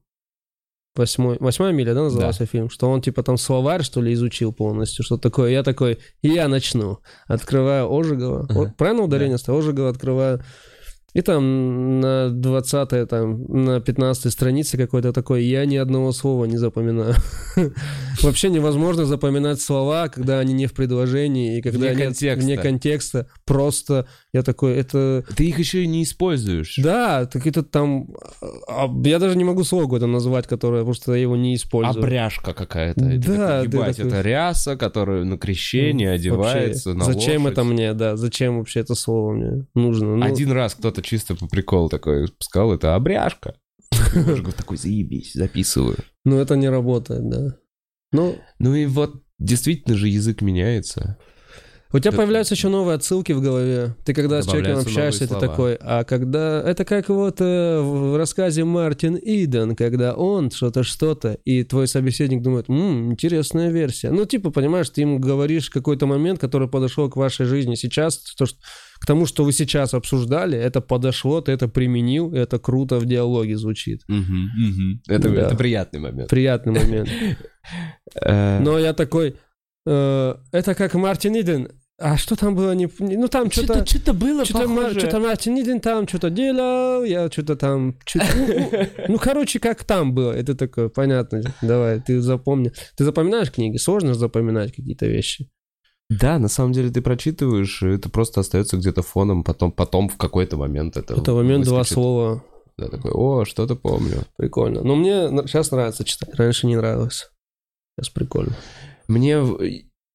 Восьмой, 0.99 1.37
восьмая 1.39 1.71
миля, 1.71 1.93
да, 1.93 2.03
назывался 2.03 2.39
да. 2.39 2.45
фильм? 2.45 2.69
Что 2.69 2.89
он, 2.89 3.01
типа, 3.01 3.23
там 3.23 3.37
словарь, 3.37 3.83
что 3.83 4.01
ли, 4.01 4.11
изучил 4.11 4.51
полностью, 4.51 5.05
что 5.05 5.17
такое. 5.17 5.49
Я 5.51 5.63
такой, 5.63 5.99
я 6.21 6.49
начну. 6.49 6.99
Открываю 7.25 7.89
Ожегова. 7.89 8.45
Uh-huh. 8.47 8.73
Правильно 8.77 9.03
ударение 9.03 9.37
да. 9.37 9.57
Ожегова 9.57 9.87
открываю. 9.87 10.43
И 11.13 11.21
там 11.21 11.99
на 11.99 12.29
20 12.29 13.09
там, 13.09 13.43
на 13.47 13.79
15 13.79 14.31
странице 14.31 14.77
какой-то 14.77 15.11
такой, 15.11 15.43
я 15.43 15.65
ни 15.65 15.75
одного 15.75 16.11
слова 16.11 16.45
не 16.45 16.57
запоминаю. 16.57 17.15
Вообще 18.21 18.49
невозможно 18.49 19.05
запоминать 19.05 19.61
слова, 19.61 20.09
когда 20.09 20.39
они 20.39 20.53
не 20.53 20.67
в 20.67 20.73
предложении, 20.73 21.57
и 21.57 21.61
когда 21.61 21.89
вне 21.89 22.07
нет 22.07 22.37
вне 22.37 22.57
контекста. 22.57 23.27
Просто 23.45 24.07
я 24.33 24.43
такой, 24.43 24.73
это... 24.73 25.25
Ты 25.35 25.47
их 25.49 25.57
еще 25.59 25.83
и 25.83 25.87
не 25.87 26.03
используешь. 26.03 26.75
Да, 26.77 27.25
так 27.25 27.47
это 27.47 27.63
там... 27.63 28.09
А, 28.67 28.87
я 29.03 29.17
даже 29.17 29.35
не 29.35 29.43
могу 29.43 29.63
слово 29.63 29.97
это 29.97 30.05
назвать, 30.05 30.45
которое, 30.47 30.79
потому 30.79 30.93
что 30.93 31.15
я 31.15 31.21
его 31.21 31.35
не 31.35 31.55
использую. 31.55 32.03
Обряжка 32.03 32.53
какая-то. 32.53 33.01
Да, 33.01 33.61
ебать, 33.61 33.97
такой... 33.97 34.11
это 34.11 34.21
ряса, 34.21 34.77
которая 34.77 35.23
на 35.23 35.37
крещение 35.37 36.11
одевается, 36.11 36.89
вообще, 36.89 36.99
на 36.99 37.13
Зачем 37.13 37.43
лошадь. 37.43 37.53
это 37.53 37.63
мне, 37.63 37.93
да, 37.93 38.15
зачем 38.17 38.59
вообще 38.59 38.81
это 38.81 38.93
слово 38.93 39.33
мне 39.33 39.65
нужно? 39.73 40.15
Ну... 40.15 40.25
Один 40.25 40.51
раз 40.51 40.75
кто-то 40.75 40.98
чисто 41.01 41.35
по 41.35 41.47
приколу 41.47 41.89
такой 41.89 42.27
сказал, 42.39 42.73
это 42.73 42.95
обряжка. 42.95 43.55
Такой, 44.57 44.77
заебись, 44.77 45.33
записываю. 45.33 45.97
Ну, 46.25 46.37
это 46.37 46.55
не 46.55 46.69
работает, 46.69 47.27
да. 47.29 47.57
Ну, 48.11 48.37
ну 48.59 48.75
и 48.75 48.85
вот 48.85 49.23
действительно 49.37 49.97
же 49.97 50.07
язык 50.07 50.41
меняется. 50.41 51.17
У 51.91 51.97
тебя 51.97 52.11
появляются 52.11 52.53
еще 52.53 52.69
новые 52.69 52.95
отсылки 52.95 53.31
в 53.31 53.41
голове. 53.41 53.95
Ты 54.05 54.13
когда 54.13 54.43
с 54.43 54.45
человеком 54.45 54.81
общаешься, 54.81 55.27
ты 55.27 55.39
такой, 55.39 55.75
а 55.81 56.03
когда... 56.03 56.61
Это 56.61 56.85
как 56.85 57.09
вот 57.09 57.41
э, 57.41 57.79
в 57.79 58.15
рассказе 58.15 58.63
Мартин 58.63 59.17
Иден, 59.19 59.75
когда 59.75 60.13
он 60.13 60.51
что-то, 60.51 60.83
что-то, 60.83 61.39
и 61.45 61.63
твой 61.63 61.87
собеседник 61.87 62.43
думает, 62.43 62.69
ммм, 62.69 63.13
интересная 63.13 63.71
версия. 63.71 64.11
Ну, 64.11 64.25
типа, 64.25 64.51
понимаешь, 64.51 64.87
ты 64.91 65.01
ему 65.01 65.17
говоришь 65.17 65.71
какой-то 65.71 66.05
момент, 66.05 66.39
который 66.39 66.67
подошел 66.67 67.09
к 67.09 67.15
вашей 67.15 67.47
жизни 67.47 67.73
сейчас, 67.73 68.19
то, 68.37 68.45
что, 68.45 68.59
к 68.99 69.07
тому, 69.07 69.25
что 69.25 69.43
вы 69.43 69.51
сейчас 69.51 69.95
обсуждали, 69.95 70.59
это 70.59 70.81
подошло, 70.81 71.41
ты 71.41 71.53
это 71.53 71.67
применил, 71.67 72.31
и 72.35 72.37
это 72.37 72.59
круто 72.59 72.99
в 72.99 73.05
диалоге 73.07 73.57
звучит. 73.57 74.03
Угу, 74.07 74.17
угу. 74.17 74.99
Это, 75.07 75.29
да. 75.29 75.41
это 75.41 75.55
приятный 75.55 75.99
момент. 76.01 76.29
Приятный 76.29 76.73
момент. 76.73 77.09
Э. 78.15 78.59
Но 78.59 78.79
я 78.79 78.93
такой... 78.93 79.35
Э, 79.85 80.35
это 80.51 80.73
как 80.73 80.95
Мартин 80.95 81.39
Иден 81.39 81.69
А 81.99 82.15
что 82.15 82.37
там 82.37 82.55
было? 82.55 82.71
Не, 82.73 82.89
ну 82.99 83.27
там 83.27 83.51
что-то... 83.51 83.85
Что-то 83.85 84.13
было 84.13 84.45
что-то, 84.45 84.69
похоже. 84.69 84.99
Что-то 84.99 85.19
Мартин 85.19 85.81
там 85.81 86.07
что-то 86.07 86.29
делал, 86.29 87.03
я 87.03 87.29
что-то 87.29 87.57
там... 87.57 87.97
Что 88.05 88.19
ну, 88.19 88.71
ну, 89.09 89.17
короче, 89.17 89.59
как 89.59 89.83
там 89.83 90.13
было. 90.13 90.31
Это 90.31 90.55
такое, 90.55 90.87
понятно. 90.87 91.41
Давай, 91.61 91.99
ты 91.99 92.21
запомни. 92.21 92.71
Ты 92.95 93.03
запоминаешь 93.03 93.51
книги? 93.51 93.75
Сложно 93.75 94.13
запоминать 94.13 94.73
какие-то 94.73 95.07
вещи. 95.07 95.49
Да, 96.09 96.39
на 96.39 96.47
самом 96.47 96.71
деле 96.71 96.89
ты 96.89 97.01
прочитываешь, 97.01 97.83
и 97.83 97.87
это 97.89 98.09
просто 98.09 98.39
остается 98.39 98.77
где-то 98.77 99.03
фоном, 99.03 99.43
потом, 99.43 99.71
потом 99.71 100.07
в 100.07 100.17
какой-то 100.17 100.55
момент 100.57 100.95
это... 100.95 101.15
Это 101.15 101.33
момент 101.33 101.65
два 101.65 101.83
слова. 101.83 102.43
Да, 102.77 102.87
такой, 102.87 103.11
о, 103.11 103.43
что-то 103.43 103.75
помню. 103.75 104.23
Прикольно. 104.37 104.81
Но 104.83 104.95
мне 104.95 105.27
сейчас 105.47 105.69
нравится 105.71 106.05
читать. 106.05 106.33
Раньше 106.35 106.65
не 106.65 106.77
нравилось. 106.77 107.29
Сейчас 107.97 108.09
прикольно. 108.09 108.55
Мне 109.09 109.37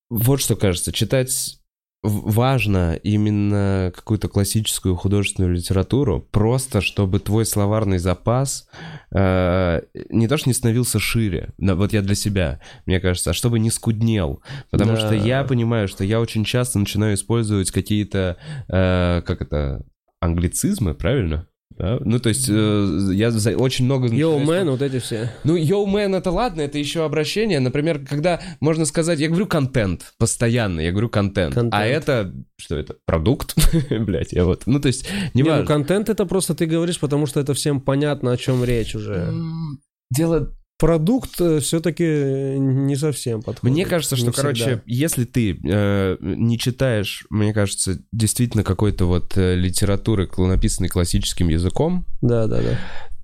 вот 0.09 0.41
что 0.41 0.57
кажется, 0.57 0.91
читать 0.91 1.61
важно 2.05 2.95
именно 3.03 3.91
какую-то 3.95 4.29
классическую 4.29 4.95
художественную 4.95 5.55
литературу, 5.55 6.27
просто 6.31 6.83
чтобы 6.83 7.19
твой 7.19 7.47
словарный 7.47 7.99
запас 7.99 8.69
э, 9.11 9.81
не 10.11 10.29
то 10.29 10.37
что 10.37 10.51
не 10.51 10.55
становился 10.55 11.01
шире, 11.01 11.55
но 11.57 11.75
вот 11.75 11.95
я 11.95 12.03
для 12.03 12.15
себя, 12.15 12.61
мне 12.85 13.01
кажется, 13.01 13.31
а 13.31 13.35
чтобы 13.35 13.59
не 13.59 13.71
скуднел. 13.71 14.43
Потому 14.71 14.93
да. 14.93 14.99
что 14.99 15.15
я 15.15 15.45
понимаю, 15.45 15.89
что 15.89 16.05
я 16.05 16.21
очень 16.21 16.45
часто 16.45 16.79
начинаю 16.79 17.15
использовать 17.15 17.71
какие-то, 17.71 18.37
э, 18.69 19.23
как 19.25 19.41
это, 19.41 19.83
англицизмы, 20.21 20.95
правильно? 20.95 21.49
Да? 21.77 21.99
Ну, 22.05 22.19
то 22.21 22.29
есть, 22.29 22.49
э, 22.49 23.11
я 23.13 23.31
за, 23.31 23.57
очень 23.57 23.85
много... 23.85 24.07
Йоу, 24.07 24.39
мэн, 24.39 24.71
вот 24.71 24.81
эти 24.81 25.01
все. 25.01 25.33
Ну, 25.43 25.57
йоу, 25.57 25.87
мэн, 25.87 26.15
это 26.15 26.31
ладно, 26.31 26.61
это 26.61 26.79
еще 26.79 27.05
обращение. 27.05 27.59
Например, 27.59 27.99
когда 27.99 28.41
можно 28.61 28.85
сказать, 28.85 29.19
я 29.19 29.29
говорю 29.29 29.47
контент 29.47 30.15
постоянно, 30.19 30.81
я 30.81 30.93
говорю 30.93 31.09
контент. 31.09 31.55
контент. 31.55 31.75
А 31.75 31.85
это, 31.85 32.33
что 32.57 32.77
это, 32.77 32.97
продукт? 33.07 33.57
Блять, 33.91 34.33
я 34.33 34.45
вот, 34.45 34.63
ну, 34.67 34.81
то 34.81 34.87
есть, 34.87 35.09
не, 35.35 35.43
не 35.43 35.51
ну, 35.51 35.67
контент 35.67 36.09
это 36.09 36.27
просто 36.27 36.55
ты 36.55 36.67
говоришь, 36.67 37.01
потому 37.01 37.27
что 37.27 37.41
это 37.41 37.55
всем 37.55 37.81
понятно, 37.81 38.31
о 38.31 38.37
чем 38.37 38.63
речь 38.63 38.95
уже. 38.95 39.35
Дело 40.11 40.55
продукт 40.79 41.41
э, 41.41 41.61
все-таки 41.61 42.05
не 42.59 42.97
совсем 42.97 43.43
подходит. 43.43 43.75
Мне 43.75 43.87
кажется, 43.87 44.17
что, 44.17 44.33
короче, 44.33 44.83
если 44.87 45.25
ты 45.25 45.59
э, 45.65 46.17
не 46.21 46.59
читаешь, 46.59 47.27
мне 47.31 47.53
кажется, 47.53 48.01
действительно 48.13 48.65
какой-то 48.65 49.07
вот 49.07 49.37
э, 49.37 49.55
литературы, 49.55 50.29
написанной 50.37 50.89
классическим 50.89 51.49
языком, 51.49 52.07
да, 52.21 52.47
да, 52.47 52.61
да, 52.61 52.79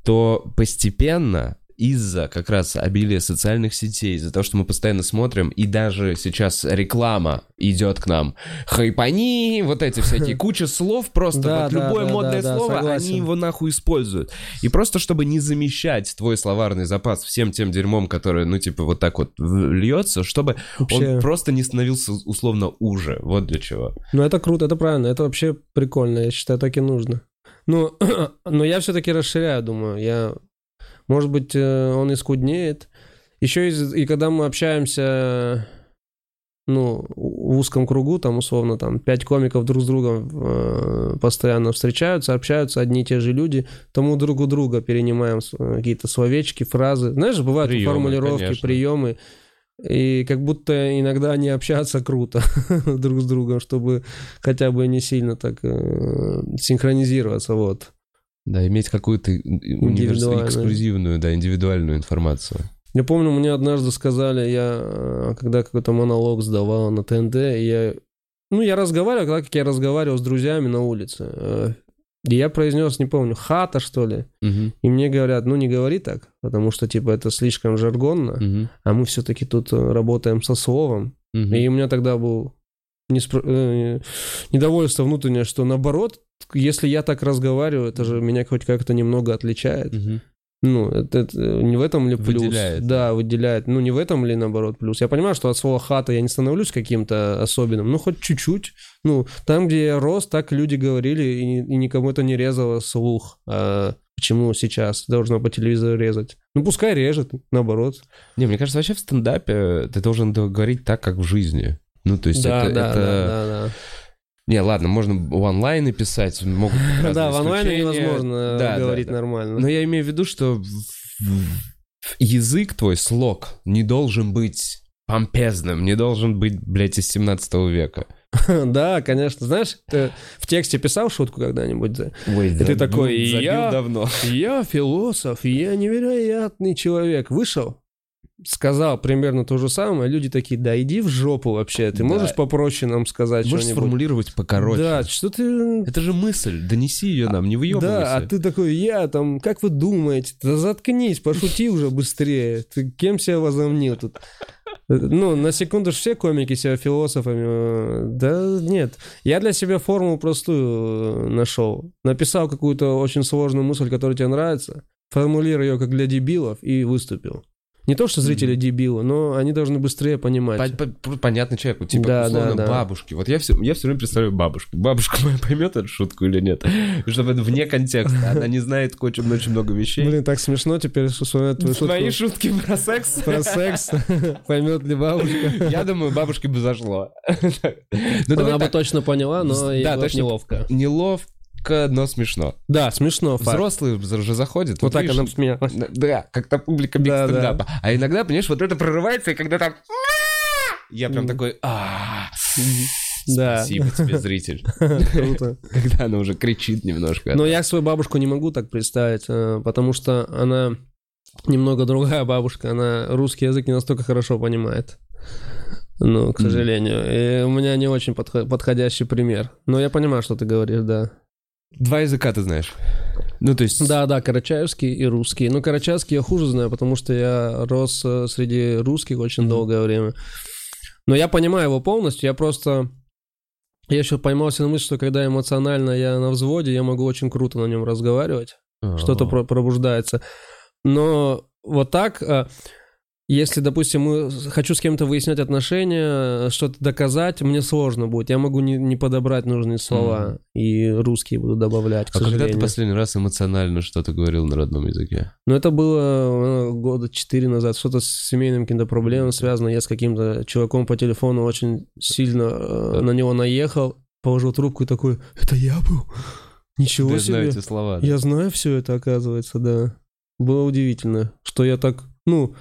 то 0.05 0.53
постепенно 0.57 1.57
из-за 1.81 2.29
как 2.29 2.51
раз 2.51 2.77
обилия 2.77 3.21
социальных 3.21 3.73
сетей, 3.73 4.17
из-за 4.17 4.31
того, 4.31 4.45
что 4.45 4.59
мы 4.59 4.67
постоянно 4.67 5.03
смотрим, 5.03 5.49
и 5.49 5.65
даже 5.65 6.15
сейчас 6.15 6.65
реклама 6.65 7.45
идет 7.57 7.99
к 8.01 8.07
нам. 8.07 8.35
Хайпани, 8.67 9.63
вот 9.65 9.83
эти 9.83 10.01
всякие, 10.01 10.37
куча 10.39 10.67
слов 10.67 11.11
просто, 11.11 11.41
да, 11.41 11.63
вот 11.65 11.73
да, 11.73 11.87
любое 11.87 12.05
да, 12.05 12.13
модное 12.13 12.43
да, 12.43 12.57
слово, 12.59 12.75
согласен. 12.75 13.07
они 13.09 13.17
его 13.17 13.35
нахуй 13.35 13.71
используют. 13.71 14.31
И 14.61 14.69
просто 14.69 14.99
чтобы 14.99 15.25
не 15.25 15.41
замещать 15.41 16.15
твой 16.19 16.37
словарный 16.37 16.85
запас 16.85 17.25
всем 17.25 17.51
тем 17.51 17.71
дерьмом, 17.71 18.09
которое, 18.09 18.45
ну, 18.45 18.59
типа, 18.59 18.85
вот 18.85 19.01
так 19.01 19.19
вот 19.19 19.33
льется, 19.39 20.23
чтобы 20.23 20.57
вообще... 20.79 21.15
он 21.15 21.21
просто 21.23 21.51
не 21.51 21.63
становился 21.63 22.13
условно 22.13 22.73
уже. 22.79 23.19
Вот 23.23 23.47
для 23.47 23.59
чего. 23.59 23.95
Ну, 24.13 24.23
это 24.23 24.39
круто, 24.39 24.67
это 24.67 24.77
правильно, 24.77 25.07
это 25.07 25.23
вообще 25.23 25.57
прикольно, 25.73 26.19
я 26.19 26.31
считаю, 26.31 26.59
так 26.59 26.77
и 26.77 26.81
нужно. 26.83 27.23
Ну, 27.67 27.97
но 28.45 28.65
я 28.65 28.81
все-таки 28.81 29.13
расширяю, 29.13 29.63
думаю, 29.63 29.97
я 29.97 30.35
может 31.11 31.29
быть, 31.29 31.57
э, 31.57 31.93
он 31.93 32.13
и 32.13 32.15
скуднеет. 32.15 32.89
Еще 33.41 33.69
и, 33.69 34.03
и 34.03 34.07
когда 34.07 34.31
мы 34.31 34.47
общаемся, 34.47 35.67
ну, 36.69 37.05
в 37.17 37.59
узком 37.59 37.85
кругу, 37.85 38.21
там, 38.21 38.39
условно, 38.39 38.79
там, 38.79 39.01
пять 39.01 39.25
комиков 39.25 39.65
друг 39.65 39.83
с 39.83 39.87
другом 39.87 40.31
э, 40.33 41.17
постоянно 41.21 41.73
встречаются, 41.73 42.33
общаются, 42.33 42.81
одни 42.81 43.01
и 43.01 43.05
те 43.05 43.19
же 43.19 43.33
люди, 43.33 43.67
тому 43.91 44.15
друг 44.15 44.39
у 44.39 44.47
друга 44.47 44.81
перенимаем 44.83 45.41
какие-то 45.59 46.07
словечки, 46.07 46.63
фразы. 46.63 47.11
Знаешь, 47.11 47.41
бывают 47.41 47.73
приемы, 47.73 47.93
формулировки, 47.93 48.45
конечно. 48.45 48.69
приемы, 48.69 49.19
и 49.83 50.25
как 50.29 50.45
будто 50.45 51.01
иногда 51.01 51.33
они 51.33 51.49
общаться 51.49 52.05
круто 52.05 52.41
друг 52.87 53.21
с 53.21 53.27
другом, 53.27 53.59
чтобы 53.59 54.05
хотя 54.41 54.71
бы 54.71 54.87
не 54.87 55.01
сильно 55.01 55.35
так 55.35 55.59
э, 55.65 56.43
синхронизироваться, 56.57 57.55
вот. 57.55 57.93
Да, 58.51 58.67
иметь 58.67 58.89
какую-то 58.89 59.31
универсальную, 59.31 60.45
эксклюзивную, 60.45 61.19
да, 61.21 61.33
индивидуальную 61.33 61.99
информацию. 61.99 62.61
Я 62.95 63.05
помню, 63.05 63.31
мне 63.31 63.53
однажды 63.53 63.93
сказали, 63.93 64.51
я 64.51 64.81
э, 64.83 65.35
когда 65.39 65.63
какой-то 65.63 65.93
монолог 65.93 66.43
сдавал 66.43 66.91
на 66.91 67.05
ТНТ, 67.05 67.37
я, 67.37 67.95
ну, 68.51 68.61
я 68.61 68.75
разговаривал, 68.75 69.27
когда 69.27 69.43
как 69.43 69.55
я 69.55 69.63
разговаривал 69.63 70.19
с 70.19 70.23
друзьями 70.23 70.67
на 70.67 70.81
улице. 70.81 71.31
Э, 71.33 71.75
и 72.29 72.35
я 72.35 72.49
произнес, 72.49 72.99
не 72.99 73.07
помню, 73.07 73.37
хата, 73.37 73.79
что 73.79 74.05
ли. 74.05 74.25
Угу. 74.43 74.73
И 74.83 74.91
мне 74.91 75.09
говорят, 75.09 75.47
ну, 75.47 75.55
не 75.55 75.69
говори 75.69 76.01
так, 76.01 76.31
потому 76.43 76.73
что, 76.73 76.89
типа, 76.89 77.11
это 77.11 77.31
слишком 77.31 77.79
жаргонно, 77.79 78.33
угу. 78.33 78.69
а 78.83 78.93
мы 78.93 79.05
все-таки 79.05 79.45
тут 79.45 79.73
э, 79.73 79.93
работаем 79.93 80.43
со 80.43 80.57
словом. 80.57 81.15
Угу. 81.35 81.55
И 81.55 81.69
у 81.69 81.71
меня 81.71 81.87
тогда 81.87 82.19
был 82.19 82.55
неспро... 83.09 83.41
недовольство 84.51 85.05
внутреннее, 85.05 85.45
что 85.45 85.65
наоборот, 85.65 86.21
если 86.55 86.89
я 86.89 87.03
так 87.03 87.23
разговариваю, 87.23 87.89
это 87.89 88.05
же 88.05 88.21
меня 88.21 88.45
хоть 88.45 88.65
как-то 88.65 88.95
немного 88.95 89.35
отличает. 89.35 89.95
Угу. 89.95 90.21
Ну, 90.63 90.91
это, 90.91 91.21
это 91.21 91.39
не 91.39 91.79
в 91.79 91.81
этом 91.81 92.09
ли 92.09 92.17
плюс? 92.17 92.43
Выделяет. 92.43 92.87
Да, 92.87 93.15
выделяет. 93.15 93.67
Ну, 93.67 93.81
не 93.81 93.91
в 93.91 93.97
этом 93.97 94.27
ли, 94.27 94.37
наоборот, 94.37 94.79
плюс? 94.79 95.01
Я 95.01 95.09
понимаю, 95.09 95.35
что 95.35 95.49
от 95.49 95.57
слова 95.57 95.79
хата 95.79 96.13
я 96.13 96.21
не 96.21 96.29
становлюсь 96.29 96.71
каким-то 96.71 97.41
особенным, 97.41 97.91
ну, 97.91 97.99
хоть 97.99 98.21
чуть-чуть. 98.21 98.73
Ну, 99.03 99.27
там, 99.47 99.69
где 99.69 99.87
я 99.87 99.99
рос, 99.99 100.27
так 100.27 100.53
люди 100.53 100.75
говорили, 100.75 101.23
и, 101.23 101.59
и 101.61 101.77
никому 101.77 102.11
это 102.11 102.23
не 102.23 102.37
резало 102.37 102.81
слух. 102.81 103.39
А 103.47 103.95
почему 104.17 104.53
сейчас 104.53 105.07
должно 105.09 105.41
по 105.41 105.49
телевизору 105.49 105.99
резать? 105.99 106.37
Ну, 106.55 106.63
пускай 106.63 106.95
режет, 106.95 107.31
наоборот. 107.51 107.95
Не, 108.37 108.47
мне 108.47 108.59
кажется, 108.59 108.79
вообще 108.79 108.93
в 108.93 108.99
стендапе 108.99 109.89
ты 109.91 110.01
должен 110.01 110.35
говорить 110.35 110.85
так, 110.85 111.03
как 111.03 111.17
в 111.17 111.23
жизни. 111.23 111.79
Ну, 112.05 112.19
то 112.19 112.29
есть 112.29 112.43
да, 112.43 112.65
это... 112.65 112.75
Да, 112.75 112.91
это... 112.91 113.01
Да, 113.01 113.27
да, 113.27 113.67
да. 113.67 113.73
Не, 114.51 114.61
ладно, 114.63 114.89
можно 114.89 115.15
в 115.15 115.45
онлайне 115.45 115.93
писать, 115.93 116.43
могут 116.43 116.77
Да, 117.15 117.31
в 117.31 117.37
онлайне 117.37 117.79
невозможно 117.79 118.59
да, 118.59 118.81
говорить 118.81 119.07
да, 119.07 119.13
да. 119.13 119.19
нормально. 119.19 119.61
Но 119.61 119.69
я 119.69 119.85
имею 119.85 120.05
в 120.05 120.09
виду, 120.09 120.25
что 120.25 120.61
язык 122.19 122.75
твой, 122.75 122.97
слог, 122.97 123.61
не 123.65 123.85
должен 123.85 124.33
быть 124.33 124.83
помпезным, 125.07 125.85
не 125.85 125.95
должен 125.95 126.41
быть, 126.41 126.59
блядь, 126.61 126.99
из 126.99 127.09
17 127.09 127.55
века. 127.71 128.07
Да, 128.67 129.01
конечно. 129.03 129.47
Знаешь, 129.47 129.79
ты 129.89 130.11
в 130.39 130.49
тексте 130.49 130.79
писал 130.79 131.11
шутку 131.11 131.41
когда-нибудь? 131.41 132.01
Ой, 132.27 132.53
и 132.53 132.59
ты 132.59 132.75
такой, 132.75 133.21
я, 133.21 133.71
давно. 133.71 134.09
я 134.25 134.65
философ, 134.65 135.45
я 135.45 135.77
невероятный 135.77 136.75
человек. 136.75 137.31
Вышел, 137.31 137.80
сказал 138.47 138.99
примерно 138.99 139.45
то 139.45 139.59
же 139.59 139.69
самое, 139.69 140.11
люди 140.11 140.29
такие, 140.29 140.61
да 140.61 140.81
иди 140.81 141.01
в 141.01 141.09
жопу 141.09 141.53
вообще, 141.53 141.91
ты 141.91 141.99
да. 141.99 142.05
можешь 142.05 142.35
попроще 142.35 142.91
нам 142.91 143.07
сказать 143.07 143.47
Можешь 143.47 143.61
что-нибудь? 143.67 143.83
сформулировать 143.83 144.35
покороче. 144.35 144.83
Да, 144.83 145.03
что 145.05 145.31
ты... 145.31 145.83
Это 145.87 146.01
же 146.01 146.13
мысль, 146.13 146.67
донеси 146.67 147.09
ее 147.09 147.29
нам, 147.29 147.49
не 147.49 147.57
выебывайся. 147.57 147.91
Да, 147.91 148.17
а 148.17 148.21
ты 148.23 148.39
такой, 148.39 148.75
я 148.75 149.09
там, 149.09 149.41
как 149.41 149.63
вы 149.63 149.69
думаете? 149.69 150.35
Да 150.43 150.57
заткнись, 150.57 151.21
пошути 151.21 151.69
уже 151.69 151.91
быстрее. 151.91 152.63
Ты 152.63 152.91
кем 152.91 153.19
себя 153.19 153.39
возомнил 153.39 153.97
тут? 153.97 154.19
Ну, 154.89 155.37
на 155.37 155.53
секунду 155.53 155.93
все 155.93 156.15
комики 156.17 156.55
себя 156.55 156.77
философами. 156.77 158.17
Да 158.17 158.59
нет. 158.61 158.95
Я 159.23 159.39
для 159.39 159.53
себя 159.53 159.79
формулу 159.79 160.19
простую 160.19 161.31
нашел. 161.31 161.93
Написал 162.03 162.49
какую-то 162.49 162.99
очень 162.99 163.23
сложную 163.23 163.65
мысль, 163.65 163.89
которая 163.89 164.17
тебе 164.17 164.29
нравится, 164.29 164.83
формулировал 165.11 165.65
ее 165.65 165.79
как 165.79 165.91
для 165.91 166.07
дебилов 166.07 166.59
и 166.63 166.83
выступил. 166.83 167.45
Не 167.91 167.97
то, 167.97 168.07
что 168.07 168.21
зрители 168.21 168.55
mm-hmm. 168.55 168.57
дебилы, 168.57 169.03
но 169.03 169.35
они 169.35 169.51
должны 169.51 169.81
быстрее 169.81 170.17
понимать. 170.17 170.75
Понятный 171.21 171.59
человек. 171.59 171.89
Типа, 171.89 172.07
да, 172.07 172.27
условно, 172.27 172.55
да, 172.55 172.65
да. 172.65 172.71
бабушки. 172.71 173.15
Вот 173.15 173.27
я 173.29 173.41
все, 173.41 173.61
я 173.61 173.75
все 173.75 173.89
время 173.89 173.99
представляю 173.99 174.31
бабушку. 174.31 174.77
Бабушка 174.77 175.19
моя 175.25 175.39
поймет 175.39 175.75
эту 175.75 175.89
шутку 175.89 176.25
или 176.27 176.39
нет? 176.39 176.63
Чтобы 177.09 177.33
это 177.33 177.43
вне 177.43 177.67
контекста. 177.67 178.31
Она 178.31 178.47
не 178.47 178.61
знает 178.61 178.95
очень, 179.01 179.29
очень 179.29 179.51
много 179.51 179.75
вещей. 179.75 180.07
Блин, 180.07 180.23
так 180.23 180.39
смешно 180.39 180.79
теперь 180.79 181.09
вспоминать 181.09 181.59
твою 181.59 181.75
шутку. 181.75 181.87
Твои 181.87 182.11
шутки 182.11 182.53
про 182.65 182.77
секс? 182.77 183.23
Про 183.25 183.43
секс. 183.43 183.91
Поймет 184.47 184.85
ли 184.85 184.95
бабушка? 184.95 185.37
Я 185.69 185.83
думаю, 185.83 186.13
бабушке 186.13 186.47
бы 186.47 186.61
зашло. 186.61 187.13
Ну, 188.29 188.41
Она 188.41 188.59
бы 188.59 188.69
точно 188.69 189.03
поняла, 189.03 189.43
но 189.43 189.55
да, 189.83 189.97
точно 189.97 190.19
неловко. 190.19 190.65
Неловко 190.69 191.27
но 191.69 192.07
смешно. 192.07 192.55
Да, 192.69 192.91
смешно. 192.91 193.37
Факт. 193.37 193.49
Взрослые 193.49 194.01
же 194.01 194.35
заходят. 194.35 194.83
Вот, 194.83 194.93
вот 194.95 195.01
так 195.01 195.11
она 195.11 195.27
смеялась. 195.27 195.73
Да, 195.91 196.27
как-то 196.33 196.59
публика 196.59 196.99
биг 196.99 197.13
да, 197.13 197.29
стендапа. 197.29 197.65
Да. 197.65 197.81
А 197.83 197.95
иногда, 197.95 198.25
понимаешь, 198.25 198.49
вот 198.49 198.63
это 198.63 198.77
прорывается, 198.77 199.33
и 199.33 199.35
когда 199.35 199.59
там... 199.59 199.75
Я 200.91 201.11
прям 201.11 201.27
такой... 201.27 201.59
Да. 203.27 203.65
Спасибо 203.65 203.91
тебе, 203.91 204.19
зритель. 204.19 204.65
Круто. 205.13 205.57
Когда 205.71 206.07
она 206.07 206.19
уже 206.19 206.35
кричит 206.35 206.85
немножко. 206.85 207.35
Но 207.35 207.47
я 207.47 207.63
свою 207.63 207.83
бабушку 207.83 208.19
не 208.19 208.27
могу 208.27 208.51
так 208.51 208.71
представить, 208.71 209.25
э, 209.29 209.61
потому 209.65 209.93
что 209.93 210.27
она 210.33 210.77
немного 211.47 211.85
другая 211.85 212.25
бабушка. 212.25 212.71
Она 212.71 213.07
русский 213.09 213.45
язык 213.45 213.67
не 213.67 213.75
настолько 213.75 214.03
хорошо 214.03 214.39
понимает. 214.39 214.99
Ну, 216.01 216.33
к 216.33 216.41
сожалению. 216.41 217.05
И 217.07 217.45
у 217.45 217.51
меня 217.51 217.77
не 217.77 217.87
очень 217.87 218.15
подходящий 218.15 219.05
пример. 219.05 219.51
Но 219.67 219.79
я 219.79 219.91
понимаю, 219.91 220.23
что 220.23 220.35
ты 220.35 220.47
говоришь, 220.47 220.83
да. 220.83 221.11
Два 221.79 222.01
языка 222.01 222.33
ты 222.33 222.43
знаешь. 222.43 222.73
Ну, 223.41 223.55
то 223.55 223.65
есть... 223.65 223.87
Да, 223.87 224.07
да, 224.07 224.21
карачаевский 224.21 224.93
и 224.93 225.07
русский. 225.07 225.49
Ну, 225.49 225.63
карачаевский 225.63 226.17
я 226.17 226.23
хуже 226.23 226.47
знаю, 226.47 226.71
потому 226.71 226.97
что 226.97 227.13
я 227.13 227.65
рос 227.67 228.03
э, 228.05 228.27
среди 228.29 228.77
русских 228.77 229.19
очень 229.19 229.45
mm-hmm. 229.45 229.49
долгое 229.49 229.81
время. 229.83 230.13
Но 231.07 231.15
я 231.15 231.29
понимаю 231.29 231.65
его 231.65 231.81
полностью, 231.81 232.27
я 232.27 232.35
просто... 232.35 232.91
Я 233.89 233.99
еще 233.99 234.19
поймался 234.19 234.63
на 234.63 234.69
мысли, 234.69 234.85
что 234.85 234.99
когда 234.99 235.27
эмоционально 235.27 235.91
я 235.91 236.19
на 236.21 236.31
взводе, 236.31 236.73
я 236.73 236.83
могу 236.83 237.05
очень 237.05 237.31
круто 237.31 237.59
на 237.59 237.67
нем 237.67 237.83
разговаривать. 237.83 238.57
Oh. 238.85 238.99
Что-то 238.99 239.27
пробуждается. 239.27 240.23
Но 240.85 241.47
вот 241.65 241.91
так 241.91 242.23
э, 242.23 242.47
если, 243.33 243.61
допустим, 243.61 244.01
мы, 244.01 244.31
хочу 244.51 244.75
с 244.75 244.81
кем-то 244.81 245.07
выяснять 245.07 245.39
отношения, 245.39 246.51
что-то 246.51 246.77
доказать, 246.81 247.41
мне 247.43 247.63
сложно 247.63 248.09
будет. 248.09 248.29
Я 248.29 248.39
могу 248.39 248.59
не, 248.59 248.77
не 248.77 248.97
подобрать 248.97 249.47
нужные 249.47 249.79
слова, 249.79 250.41
mm. 250.57 250.61
и 250.61 250.91
русские 250.91 251.39
буду 251.39 251.55
добавлять, 251.55 252.09
к 252.09 252.17
а 252.17 252.19
сожалению. 252.19 252.41
когда 252.41 252.59
ты 252.59 252.61
последний 252.61 252.95
раз 252.95 253.15
эмоционально 253.15 253.83
что-то 253.83 254.13
говорил 254.13 254.47
на 254.47 254.57
родном 254.57 254.85
языке? 254.89 255.33
Ну, 255.47 255.55
это 255.55 255.71
было 255.71 256.01
э, 256.01 256.71
года 256.73 257.09
четыре 257.09 257.47
назад. 257.47 257.77
Что-то 257.77 258.01
с 258.01 258.07
семейным 258.07 258.63
каким-то 258.63 258.87
проблемами 258.87 259.31
связано. 259.31 259.69
Я 259.69 259.81
с 259.81 259.87
каким-то 259.87 260.43
чуваком 260.45 260.85
по 260.85 260.97
телефону 260.97 261.45
очень 261.45 261.87
сильно 262.01 262.43
э, 262.43 263.01
на 263.01 263.13
него 263.13 263.33
наехал, 263.33 264.03
положил 264.23 264.53
трубку 264.53 264.83
и 264.83 264.87
такой, 264.87 265.19
это 265.41 265.55
я 265.55 265.79
был? 265.89 266.13
Ничего 266.79 267.13
я 267.13 267.19
себе. 267.21 267.35
знаю 267.35 267.49
эти 267.49 267.61
слова. 267.61 268.01
Да? 268.01 268.07
Я 268.09 268.19
знаю 268.19 268.51
все 268.51 268.75
это, 268.75 268.95
оказывается, 268.95 269.61
да. 269.61 269.97
Было 270.41 270.65
удивительно, 270.65 271.33
что 271.45 271.65
я 271.65 271.77
так, 271.77 272.03
ну, 272.27 272.57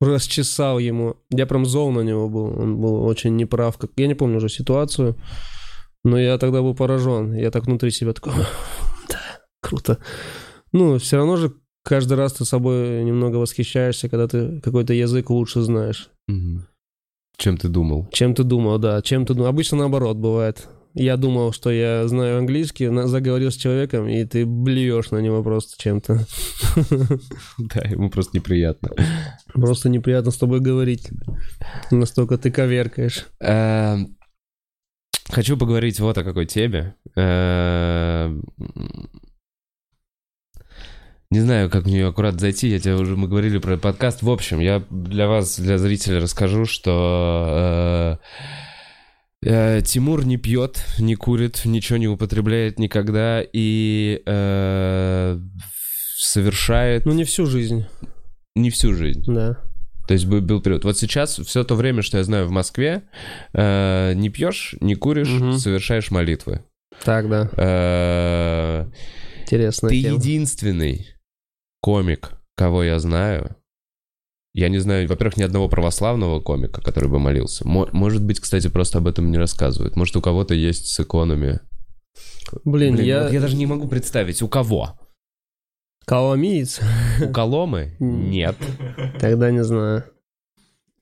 расчесал 0.00 0.78
ему. 0.78 1.16
Я 1.30 1.46
прям 1.46 1.66
зол 1.66 1.92
на 1.92 2.00
него 2.00 2.28
был. 2.28 2.58
Он 2.58 2.80
был 2.80 3.04
очень 3.04 3.36
неправ. 3.36 3.78
Как... 3.78 3.90
Я 3.96 4.06
не 4.06 4.14
помню 4.14 4.38
уже 4.38 4.48
ситуацию. 4.48 5.16
Но 6.04 6.18
я 6.18 6.38
тогда 6.38 6.62
был 6.62 6.74
поражен. 6.74 7.34
Я 7.34 7.50
так 7.50 7.66
внутри 7.66 7.90
себя 7.90 8.12
такой... 8.12 8.32
Да, 9.08 9.20
круто. 9.60 9.98
Ну, 10.72 10.98
все 10.98 11.16
равно 11.16 11.36
же 11.36 11.52
каждый 11.84 12.16
раз 12.16 12.32
ты 12.32 12.44
собой 12.44 13.04
немного 13.04 13.36
восхищаешься, 13.36 14.08
когда 14.08 14.28
ты 14.28 14.60
какой-то 14.60 14.94
язык 14.94 15.30
лучше 15.30 15.62
знаешь. 15.62 16.10
Чем 17.36 17.56
ты 17.56 17.68
думал? 17.68 18.08
Чем 18.12 18.34
ты 18.34 18.44
думал, 18.44 18.78
да. 18.78 19.02
Чем 19.02 19.26
ты 19.26 19.34
думал. 19.34 19.48
Обычно 19.48 19.78
наоборот 19.78 20.16
бывает 20.16 20.68
я 20.94 21.16
думал, 21.16 21.52
что 21.52 21.70
я 21.70 22.06
знаю 22.08 22.38
английский, 22.38 22.88
заговорил 23.06 23.50
с 23.50 23.56
человеком, 23.56 24.08
и 24.08 24.24
ты 24.24 24.44
блюешь 24.44 25.10
на 25.10 25.18
него 25.18 25.42
просто 25.42 25.80
чем-то. 25.80 26.26
Да, 27.58 27.82
ему 27.88 28.10
просто 28.10 28.36
неприятно. 28.36 28.90
Просто 29.52 29.88
неприятно 29.88 30.30
с 30.30 30.36
тобой 30.36 30.60
говорить. 30.60 31.10
Настолько 31.90 32.38
ты 32.38 32.50
коверкаешь. 32.50 33.26
Эм, 33.40 34.16
хочу 35.28 35.56
поговорить 35.56 36.00
вот 36.00 36.16
о 36.18 36.24
какой 36.24 36.46
теме. 36.46 36.94
Эм, 37.16 38.44
не 41.30 41.40
знаю, 41.40 41.70
как 41.70 41.84
мне 41.84 42.04
аккурат 42.04 42.40
зайти, 42.40 42.68
я 42.68 42.80
тебе 42.80 42.96
уже, 42.96 43.16
мы 43.16 43.28
говорили 43.28 43.58
про 43.58 43.76
подкаст. 43.76 44.22
В 44.22 44.30
общем, 44.30 44.58
я 44.58 44.82
для 44.90 45.28
вас, 45.28 45.58
для 45.60 45.78
зрителей 45.78 46.18
расскажу, 46.18 46.64
что 46.64 48.18
Э, 48.20 48.69
Тимур 49.42 50.26
не 50.26 50.36
пьет, 50.36 50.84
не 50.98 51.14
курит, 51.14 51.62
ничего 51.64 51.96
не 51.96 52.08
употребляет 52.08 52.78
никогда 52.78 53.42
и 53.42 54.22
э, 54.26 55.40
совершает... 56.18 57.06
Ну, 57.06 57.12
не 57.12 57.24
всю 57.24 57.46
жизнь. 57.46 57.86
Не 58.54 58.70
всю 58.70 58.94
жизнь. 58.94 59.24
Да. 59.26 59.58
То 60.06 60.14
есть 60.14 60.26
был, 60.26 60.40
был 60.40 60.60
период. 60.60 60.84
Вот 60.84 60.98
сейчас 60.98 61.38
все 61.38 61.64
то 61.64 61.74
время, 61.74 62.02
что 62.02 62.18
я 62.18 62.24
знаю 62.24 62.46
в 62.46 62.50
Москве, 62.50 63.04
э, 63.54 64.12
не 64.14 64.28
пьешь, 64.28 64.74
не 64.80 64.94
куришь, 64.94 65.30
угу. 65.30 65.52
совершаешь 65.52 66.10
молитвы. 66.10 66.64
Так, 67.04 67.28
да. 67.30 67.48
Э, 67.56 68.86
Интересно. 69.42 69.88
Ты 69.88 70.02
тема. 70.02 70.18
единственный 70.18 71.06
комик, 71.80 72.32
кого 72.56 72.82
я 72.82 72.98
знаю, 72.98 73.56
я 74.52 74.68
не 74.68 74.78
знаю, 74.78 75.08
во-первых, 75.08 75.36
ни 75.36 75.42
одного 75.42 75.68
православного 75.68 76.40
комика, 76.40 76.80
который 76.80 77.08
бы 77.08 77.18
молился. 77.18 77.66
Может 77.66 78.24
быть, 78.24 78.40
кстати, 78.40 78.68
просто 78.68 78.98
об 78.98 79.06
этом 79.06 79.30
не 79.30 79.38
рассказывают. 79.38 79.96
Может, 79.96 80.16
у 80.16 80.20
кого-то 80.20 80.54
есть 80.54 80.86
с 80.86 81.00
иконами. 81.00 81.60
Блин, 82.64 82.96
Блин 82.96 83.06
я... 83.06 83.22
Вот 83.24 83.32
я 83.32 83.40
даже 83.40 83.56
не 83.56 83.66
могу 83.66 83.86
представить, 83.86 84.42
у 84.42 84.48
кого? 84.48 84.98
Коломиец? 86.04 86.80
У 87.22 87.32
Коломы? 87.32 87.94
Нет. 88.00 88.56
Тогда 89.20 89.52
не 89.52 89.62
знаю. 89.62 90.04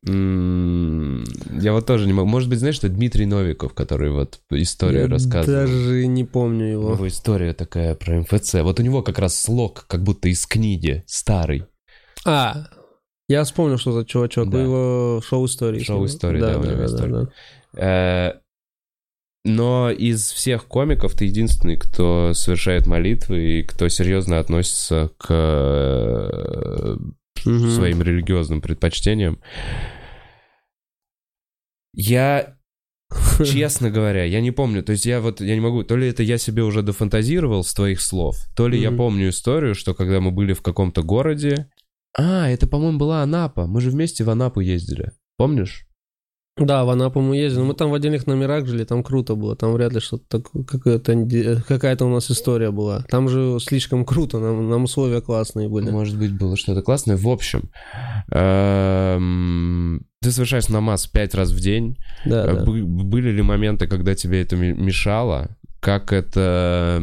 Я 0.05 1.73
вот 1.73 1.87
тоже 1.87 2.07
не 2.07 2.13
могу. 2.13 2.29
Может 2.29 2.49
быть, 2.49 2.59
знаешь, 2.61 2.77
что 2.77 2.89
Дмитрий 2.89 3.27
Новиков, 3.27 3.75
который 3.75 4.11
вот 4.11 4.41
историю 4.51 5.03
Я 5.03 5.09
рассказывал. 5.09 5.67
даже 5.67 6.07
не 6.07 6.25
помню 6.25 6.67
его. 6.67 6.93
Его 6.93 7.09
история 7.09 7.53
такая 7.53 7.95
про 7.95 8.21
МФЦ. 8.21 8.55
Вот 8.63 8.79
у 8.79 8.83
него 8.83 9.03
как 9.03 9.19
раз 9.19 9.41
слог, 9.41 9.87
как 9.89 10.03
будто 10.03 10.29
из 10.29 10.47
книги, 10.47 11.03
старый. 11.07 11.65
А, 12.25 12.67
я 13.29 13.45
вспомнил, 13.45 13.79
что 13.79 13.93
за 13.93 14.05
чувачок. 14.05 14.49
Да. 14.51 14.61
его 14.61 15.23
шоу-истории. 15.25 15.83
Шоу-истории, 15.83 16.41
да, 16.41 16.55
да, 16.55 16.59
у 16.59 16.65
него 16.65 16.77
да, 16.77 16.87
история. 16.87 17.13
Да, 17.13 17.31
да. 17.73 17.81
Э, 17.81 18.41
но 19.45 19.91
из 19.91 20.31
всех 20.31 20.67
комиков 20.67 21.15
ты 21.15 21.27
единственный, 21.27 21.77
кто 21.77 22.33
совершает 22.35 22.87
молитвы 22.87 23.61
и 23.61 23.63
кто 23.63 23.89
серьезно 23.89 24.39
относится 24.39 25.11
к 25.19 26.99
угу. 27.45 27.69
своим 27.69 28.03
религиозным 28.03 28.61
предпочтениям. 28.61 29.41
Я 31.95 32.59
Честно 33.45 33.91
говоря, 33.91 34.25
я 34.25 34.41
не 34.41 34.51
помню. 34.51 34.83
То 34.83 34.93
есть 34.93 35.07
я 35.07 35.21
вот, 35.21 35.41
я 35.41 35.55
не 35.55 35.61
могу, 35.61 35.83
то 35.83 35.97
ли 35.97 36.09
это 36.09 36.23
я 36.23 36.39
себе 36.39 36.63
уже 36.63 36.83
дофантазировал 36.83 37.65
с 37.65 37.73
твоих 37.73 38.01
слов, 38.01 38.37
то 38.55 38.69
ли 38.69 38.79
mm-hmm. 38.79 38.83
я 38.83 38.93
помню 38.93 39.29
историю, 39.31 39.75
что 39.75 39.95
когда 39.95 40.21
мы 40.21 40.31
были 40.31 40.53
в 40.53 40.61
каком-то 40.63 41.03
городе, 41.03 41.71
а, 42.19 42.49
это, 42.49 42.67
по-моему, 42.67 42.99
была 42.99 43.23
Анапа. 43.23 43.67
Мы 43.67 43.81
же 43.81 43.91
вместе 43.91 44.25
в 44.25 44.31
Анапу 44.31 44.61
ездили. 44.61 45.13
Помнишь? 45.37 45.87
Да, 46.57 46.85
в 46.85 46.91
Анапу 46.91 47.21
мы 47.21 47.37
ездили. 47.37 47.63
Мы 47.63 47.75
там 47.75 47.91
в 47.91 47.95
отдельных 47.95 48.27
номерах 48.27 48.67
жили, 48.67 48.83
там 48.83 49.05
круто 49.05 49.37
было. 49.37 49.55
Там 49.55 49.73
вряд 49.73 49.93
ли 49.93 50.01
что-то 50.01 50.25
такое, 50.41 50.65
какая-то, 50.65 51.63
какая-то 51.67 52.05
у 52.07 52.09
нас 52.09 52.31
история 52.31 52.73
была. 52.73 53.05
Там 53.09 53.29
же 53.29 53.59
слишком 53.61 54.05
круто, 54.05 54.41
нам, 54.41 54.69
нам 54.69 54.85
условия 54.85 55.21
классные 55.21 55.69
были. 55.69 55.91
Может 55.91 56.19
быть, 56.19 56.37
было 56.37 56.57
что-то 56.57 56.83
классное. 56.83 57.17
В 57.17 57.29
общем, 57.29 57.71
эм, 58.33 60.07
ты 60.21 60.33
совершаешь 60.33 60.69
намаз 60.69 61.07
пять 61.07 61.35
раз 61.35 61.53
в 61.53 61.61
день. 61.61 61.97
Да, 62.27 62.47
да. 62.47 62.65
Были 62.65 63.31
ли 63.31 63.43
моменты, 63.43 63.87
когда 63.87 64.17
тебе 64.17 64.43
это 64.43 64.57
мешало? 64.57 65.57
Как 65.81 66.13
это, 66.13 67.01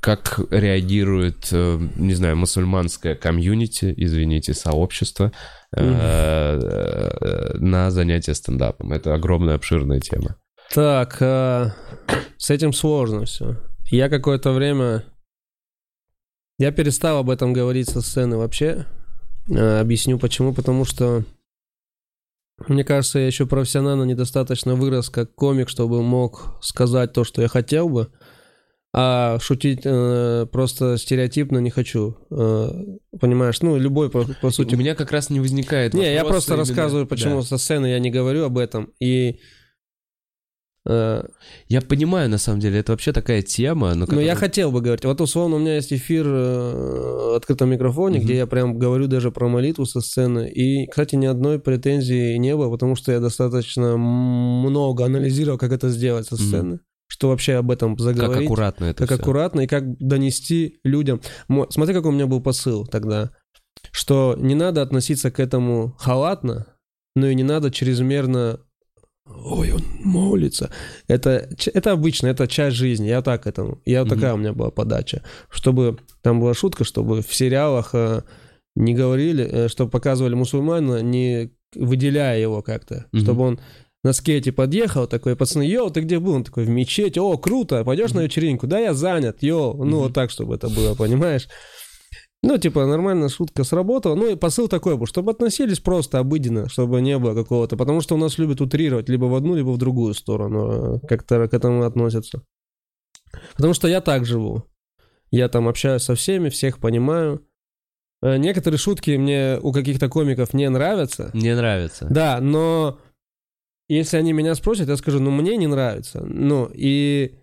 как 0.00 0.40
реагирует, 0.50 1.48
э, 1.52 1.78
не 1.96 2.14
знаю, 2.14 2.36
мусульманское 2.36 3.14
комьюнити, 3.14 3.92
извините, 3.96 4.54
сообщество 4.54 5.32
mm. 5.76 7.58
на 7.58 7.90
занятия 7.90 8.34
стендапом. 8.34 8.92
Это 8.92 9.14
огромная, 9.14 9.56
обширная 9.56 10.00
тема. 10.00 10.36
Так, 10.72 11.16
с 11.18 12.50
этим 12.50 12.72
сложно 12.72 13.24
все. 13.24 13.56
Я 13.90 14.08
какое-то 14.08 14.52
время... 14.52 15.04
Я 16.58 16.72
перестал 16.72 17.18
об 17.18 17.30
этом 17.30 17.52
говорить 17.52 17.90
со 17.90 18.00
сцены 18.00 18.36
вообще. 18.36 18.86
Объясню 19.48 20.18
почему. 20.18 20.54
Потому 20.54 20.84
что 20.84 21.24
мне 22.68 22.84
кажется, 22.84 23.18
я 23.18 23.26
еще 23.26 23.46
профессионально 23.46 24.04
недостаточно 24.04 24.74
вырос 24.74 25.10
как 25.10 25.34
комик, 25.34 25.68
чтобы 25.68 26.02
мог 26.02 26.56
сказать 26.62 27.12
то, 27.12 27.24
что 27.24 27.42
я 27.42 27.48
хотел 27.48 27.88
бы. 27.88 28.08
А 28.98 29.38
шутить 29.40 29.82
э, 29.84 30.46
просто 30.50 30.96
стереотипно 30.96 31.58
не 31.58 31.68
хочу. 31.68 32.16
Э, 32.30 32.70
понимаешь, 33.20 33.60
ну, 33.60 33.76
любой, 33.76 34.08
по, 34.08 34.24
по 34.40 34.50
сути... 34.50 34.74
У 34.74 34.78
меня 34.78 34.94
как 34.94 35.12
раз 35.12 35.28
не 35.28 35.38
возникает 35.38 35.92
Не, 35.92 36.14
я 36.14 36.24
просто 36.24 36.54
именно... 36.54 36.66
рассказываю, 36.66 37.06
почему 37.06 37.40
да. 37.40 37.42
со 37.42 37.58
сцены 37.58 37.88
я 37.88 37.98
не 37.98 38.10
говорю 38.10 38.44
об 38.44 38.56
этом. 38.56 38.94
И 38.98 39.38
я 40.88 41.80
понимаю, 41.80 42.30
на 42.30 42.38
самом 42.38 42.60
деле, 42.60 42.78
это 42.78 42.92
вообще 42.92 43.12
такая 43.12 43.42
тема. 43.42 43.94
Но, 43.94 44.06
но 44.08 44.20
я 44.20 44.36
хотел 44.36 44.70
бы 44.70 44.80
говорить. 44.80 45.04
Вот, 45.04 45.20
условно, 45.20 45.56
у 45.56 45.58
меня 45.58 45.76
есть 45.76 45.92
эфир 45.92 46.26
э, 46.26 47.30
в 47.32 47.36
открытом 47.36 47.70
микрофоне, 47.70 48.18
угу. 48.18 48.24
где 48.24 48.36
я 48.36 48.46
прям 48.46 48.78
говорю 48.78 49.08
даже 49.08 49.32
про 49.32 49.48
молитву 49.48 49.84
со 49.84 50.00
сцены. 50.00 50.48
И, 50.48 50.86
кстати, 50.86 51.16
ни 51.16 51.26
одной 51.26 51.58
претензии 51.58 52.36
не 52.36 52.54
было, 52.54 52.70
потому 52.70 52.94
что 52.94 53.10
я 53.10 53.18
достаточно 53.18 53.96
много 53.96 55.04
анализировал, 55.04 55.58
как 55.58 55.72
это 55.72 55.88
сделать 55.88 56.26
со 56.26 56.36
сцены. 56.36 56.74
Угу. 56.74 56.80
Что 57.08 57.28
вообще 57.30 57.54
об 57.54 57.70
этом 57.70 57.98
заговорить. 57.98 58.36
Как 58.36 58.44
аккуратно 58.44 58.84
это 58.84 59.06
Как 59.06 59.16
все. 59.16 59.22
аккуратно 59.22 59.60
и 59.62 59.66
как 59.66 59.98
донести 59.98 60.78
людям. 60.84 61.20
Смотри, 61.70 61.94
какой 61.94 62.10
у 62.10 62.14
меня 62.14 62.26
был 62.26 62.40
посыл 62.40 62.86
тогда. 62.86 63.30
Что 63.92 64.36
не 64.38 64.54
надо 64.54 64.82
относиться 64.82 65.30
к 65.30 65.40
этому 65.40 65.94
халатно, 65.98 66.66
но 67.14 67.28
и 67.28 67.34
не 67.34 67.44
надо 67.44 67.70
чрезмерно 67.70 68.60
ой, 69.26 69.72
он 69.72 69.82
молится. 70.02 70.70
Это, 71.08 71.48
это 71.72 71.92
обычно, 71.92 72.28
это 72.28 72.46
часть 72.46 72.76
жизни. 72.76 73.08
Я 73.08 73.22
так 73.22 73.46
этому. 73.46 73.80
Я 73.84 74.02
mm-hmm. 74.02 74.08
такая 74.08 74.34
у 74.34 74.36
меня 74.36 74.52
была 74.52 74.70
подача. 74.70 75.22
Чтобы 75.50 75.98
там 76.22 76.40
была 76.40 76.54
шутка, 76.54 76.84
чтобы 76.84 77.22
в 77.22 77.34
сериалах 77.34 77.90
э, 77.94 78.22
не 78.74 78.94
говорили, 78.94 79.44
э, 79.44 79.68
чтобы 79.68 79.90
показывали 79.90 80.34
мусульмана 80.34 81.02
не 81.02 81.50
выделяя 81.74 82.38
его 82.38 82.62
как-то, 82.62 83.06
mm-hmm. 83.12 83.20
чтобы 83.20 83.42
он 83.42 83.60
на 84.02 84.12
скейте 84.12 84.52
подъехал, 84.52 85.06
такой, 85.08 85.34
пацаны, 85.34 85.64
йоу, 85.64 85.90
ты 85.90 86.00
где 86.00 86.20
был? 86.20 86.34
Он 86.34 86.44
такой, 86.44 86.64
в 86.64 86.68
мечеть, 86.68 87.18
о, 87.18 87.36
круто, 87.38 87.84
пойдешь 87.84 88.10
mm-hmm. 88.10 88.16
на 88.16 88.20
вечеринку? 88.20 88.66
Да, 88.66 88.78
я 88.78 88.94
занят, 88.94 89.42
йоу, 89.42 89.84
ну, 89.84 89.84
mm-hmm. 89.84 90.02
вот 90.04 90.14
так, 90.14 90.30
чтобы 90.30 90.54
это 90.54 90.68
было, 90.68 90.94
понимаешь? 90.94 91.48
Ну, 92.46 92.58
типа, 92.58 92.86
нормальная 92.86 93.28
шутка 93.28 93.64
сработала. 93.64 94.14
Ну, 94.14 94.30
и 94.30 94.36
посыл 94.36 94.68
такой 94.68 94.96
был, 94.96 95.06
чтобы 95.06 95.32
относились 95.32 95.80
просто 95.80 96.20
обыденно, 96.20 96.68
чтобы 96.68 97.00
не 97.00 97.18
было 97.18 97.34
какого-то... 97.34 97.76
Потому 97.76 98.00
что 98.00 98.14
у 98.14 98.18
нас 98.18 98.38
любят 98.38 98.60
утрировать 98.60 99.08
либо 99.08 99.24
в 99.24 99.34
одну, 99.34 99.56
либо 99.56 99.70
в 99.70 99.78
другую 99.78 100.14
сторону. 100.14 100.98
Э, 101.02 101.06
как-то 101.08 101.48
к 101.48 101.54
этому 101.54 101.82
относятся. 101.82 102.42
Потому 103.56 103.74
что 103.74 103.88
я 103.88 104.00
так 104.00 104.24
живу. 104.24 104.62
Я 105.32 105.48
там 105.48 105.66
общаюсь 105.66 106.02
со 106.02 106.14
всеми, 106.14 106.48
всех 106.48 106.78
понимаю. 106.78 107.44
Э, 108.22 108.36
некоторые 108.36 108.78
шутки 108.78 109.10
мне 109.16 109.58
у 109.60 109.72
каких-то 109.72 110.08
комиков 110.08 110.54
не 110.54 110.70
нравятся. 110.70 111.32
Не 111.34 111.56
нравятся. 111.56 112.06
Да, 112.08 112.38
но 112.40 113.00
если 113.88 114.18
они 114.18 114.32
меня 114.32 114.54
спросят, 114.54 114.88
я 114.88 114.96
скажу, 114.96 115.18
ну, 115.18 115.32
мне 115.32 115.56
не 115.56 115.66
нравится. 115.66 116.20
Ну, 116.24 116.70
и 116.72 117.40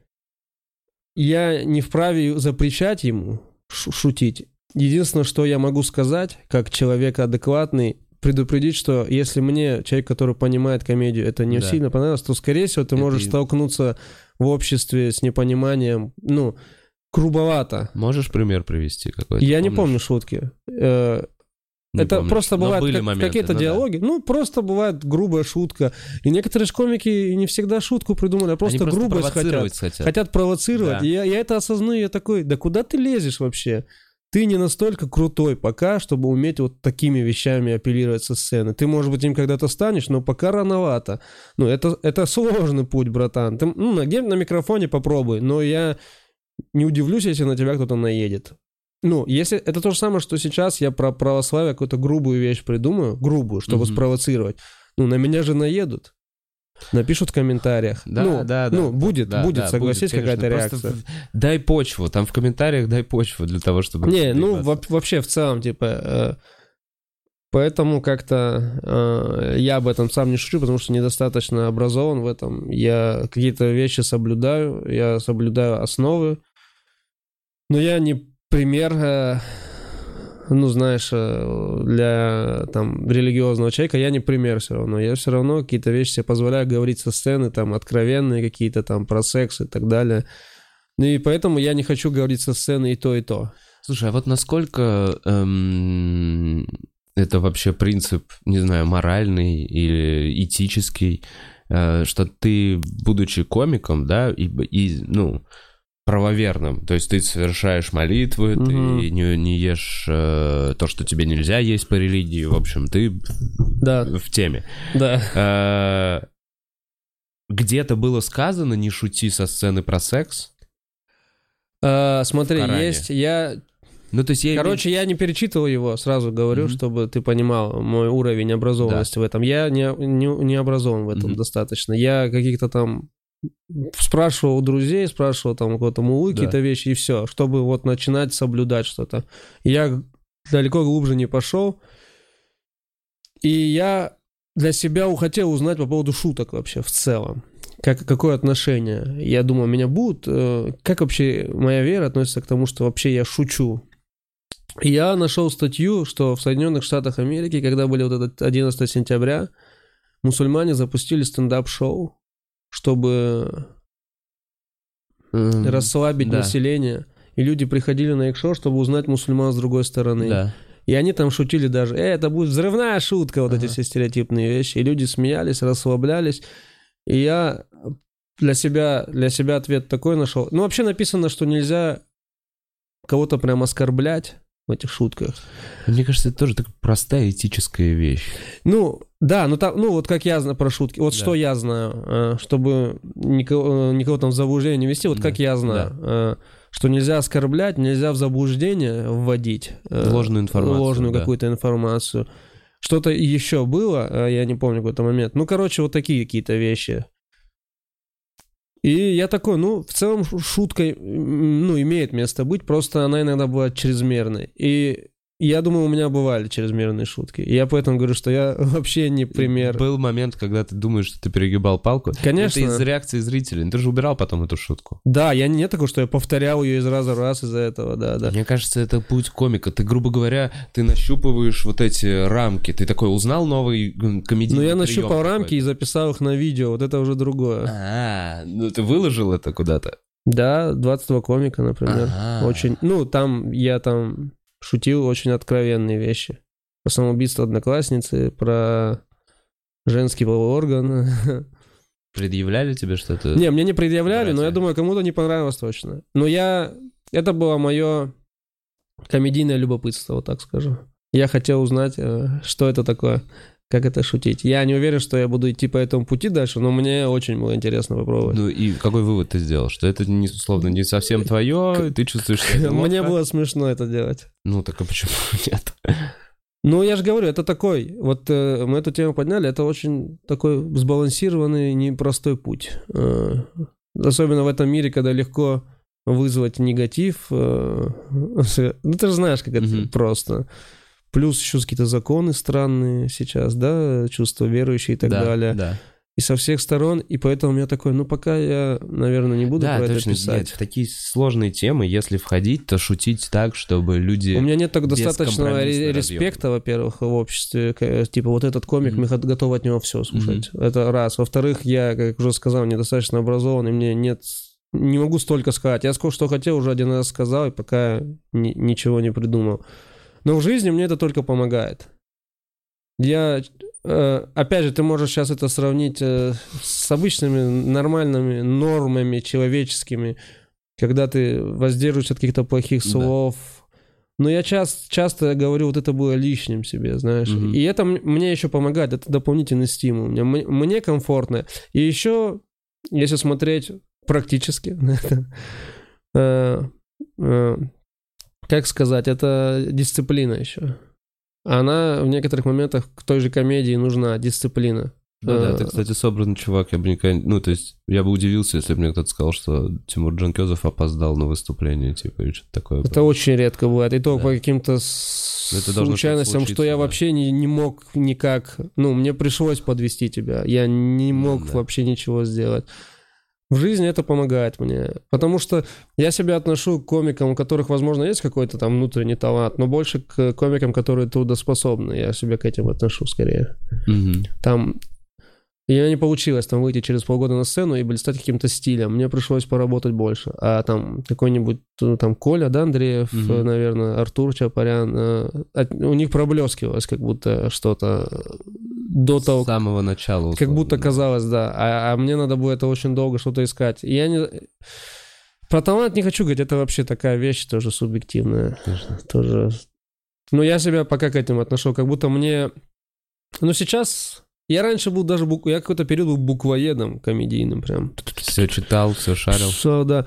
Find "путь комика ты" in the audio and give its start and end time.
229.02-229.84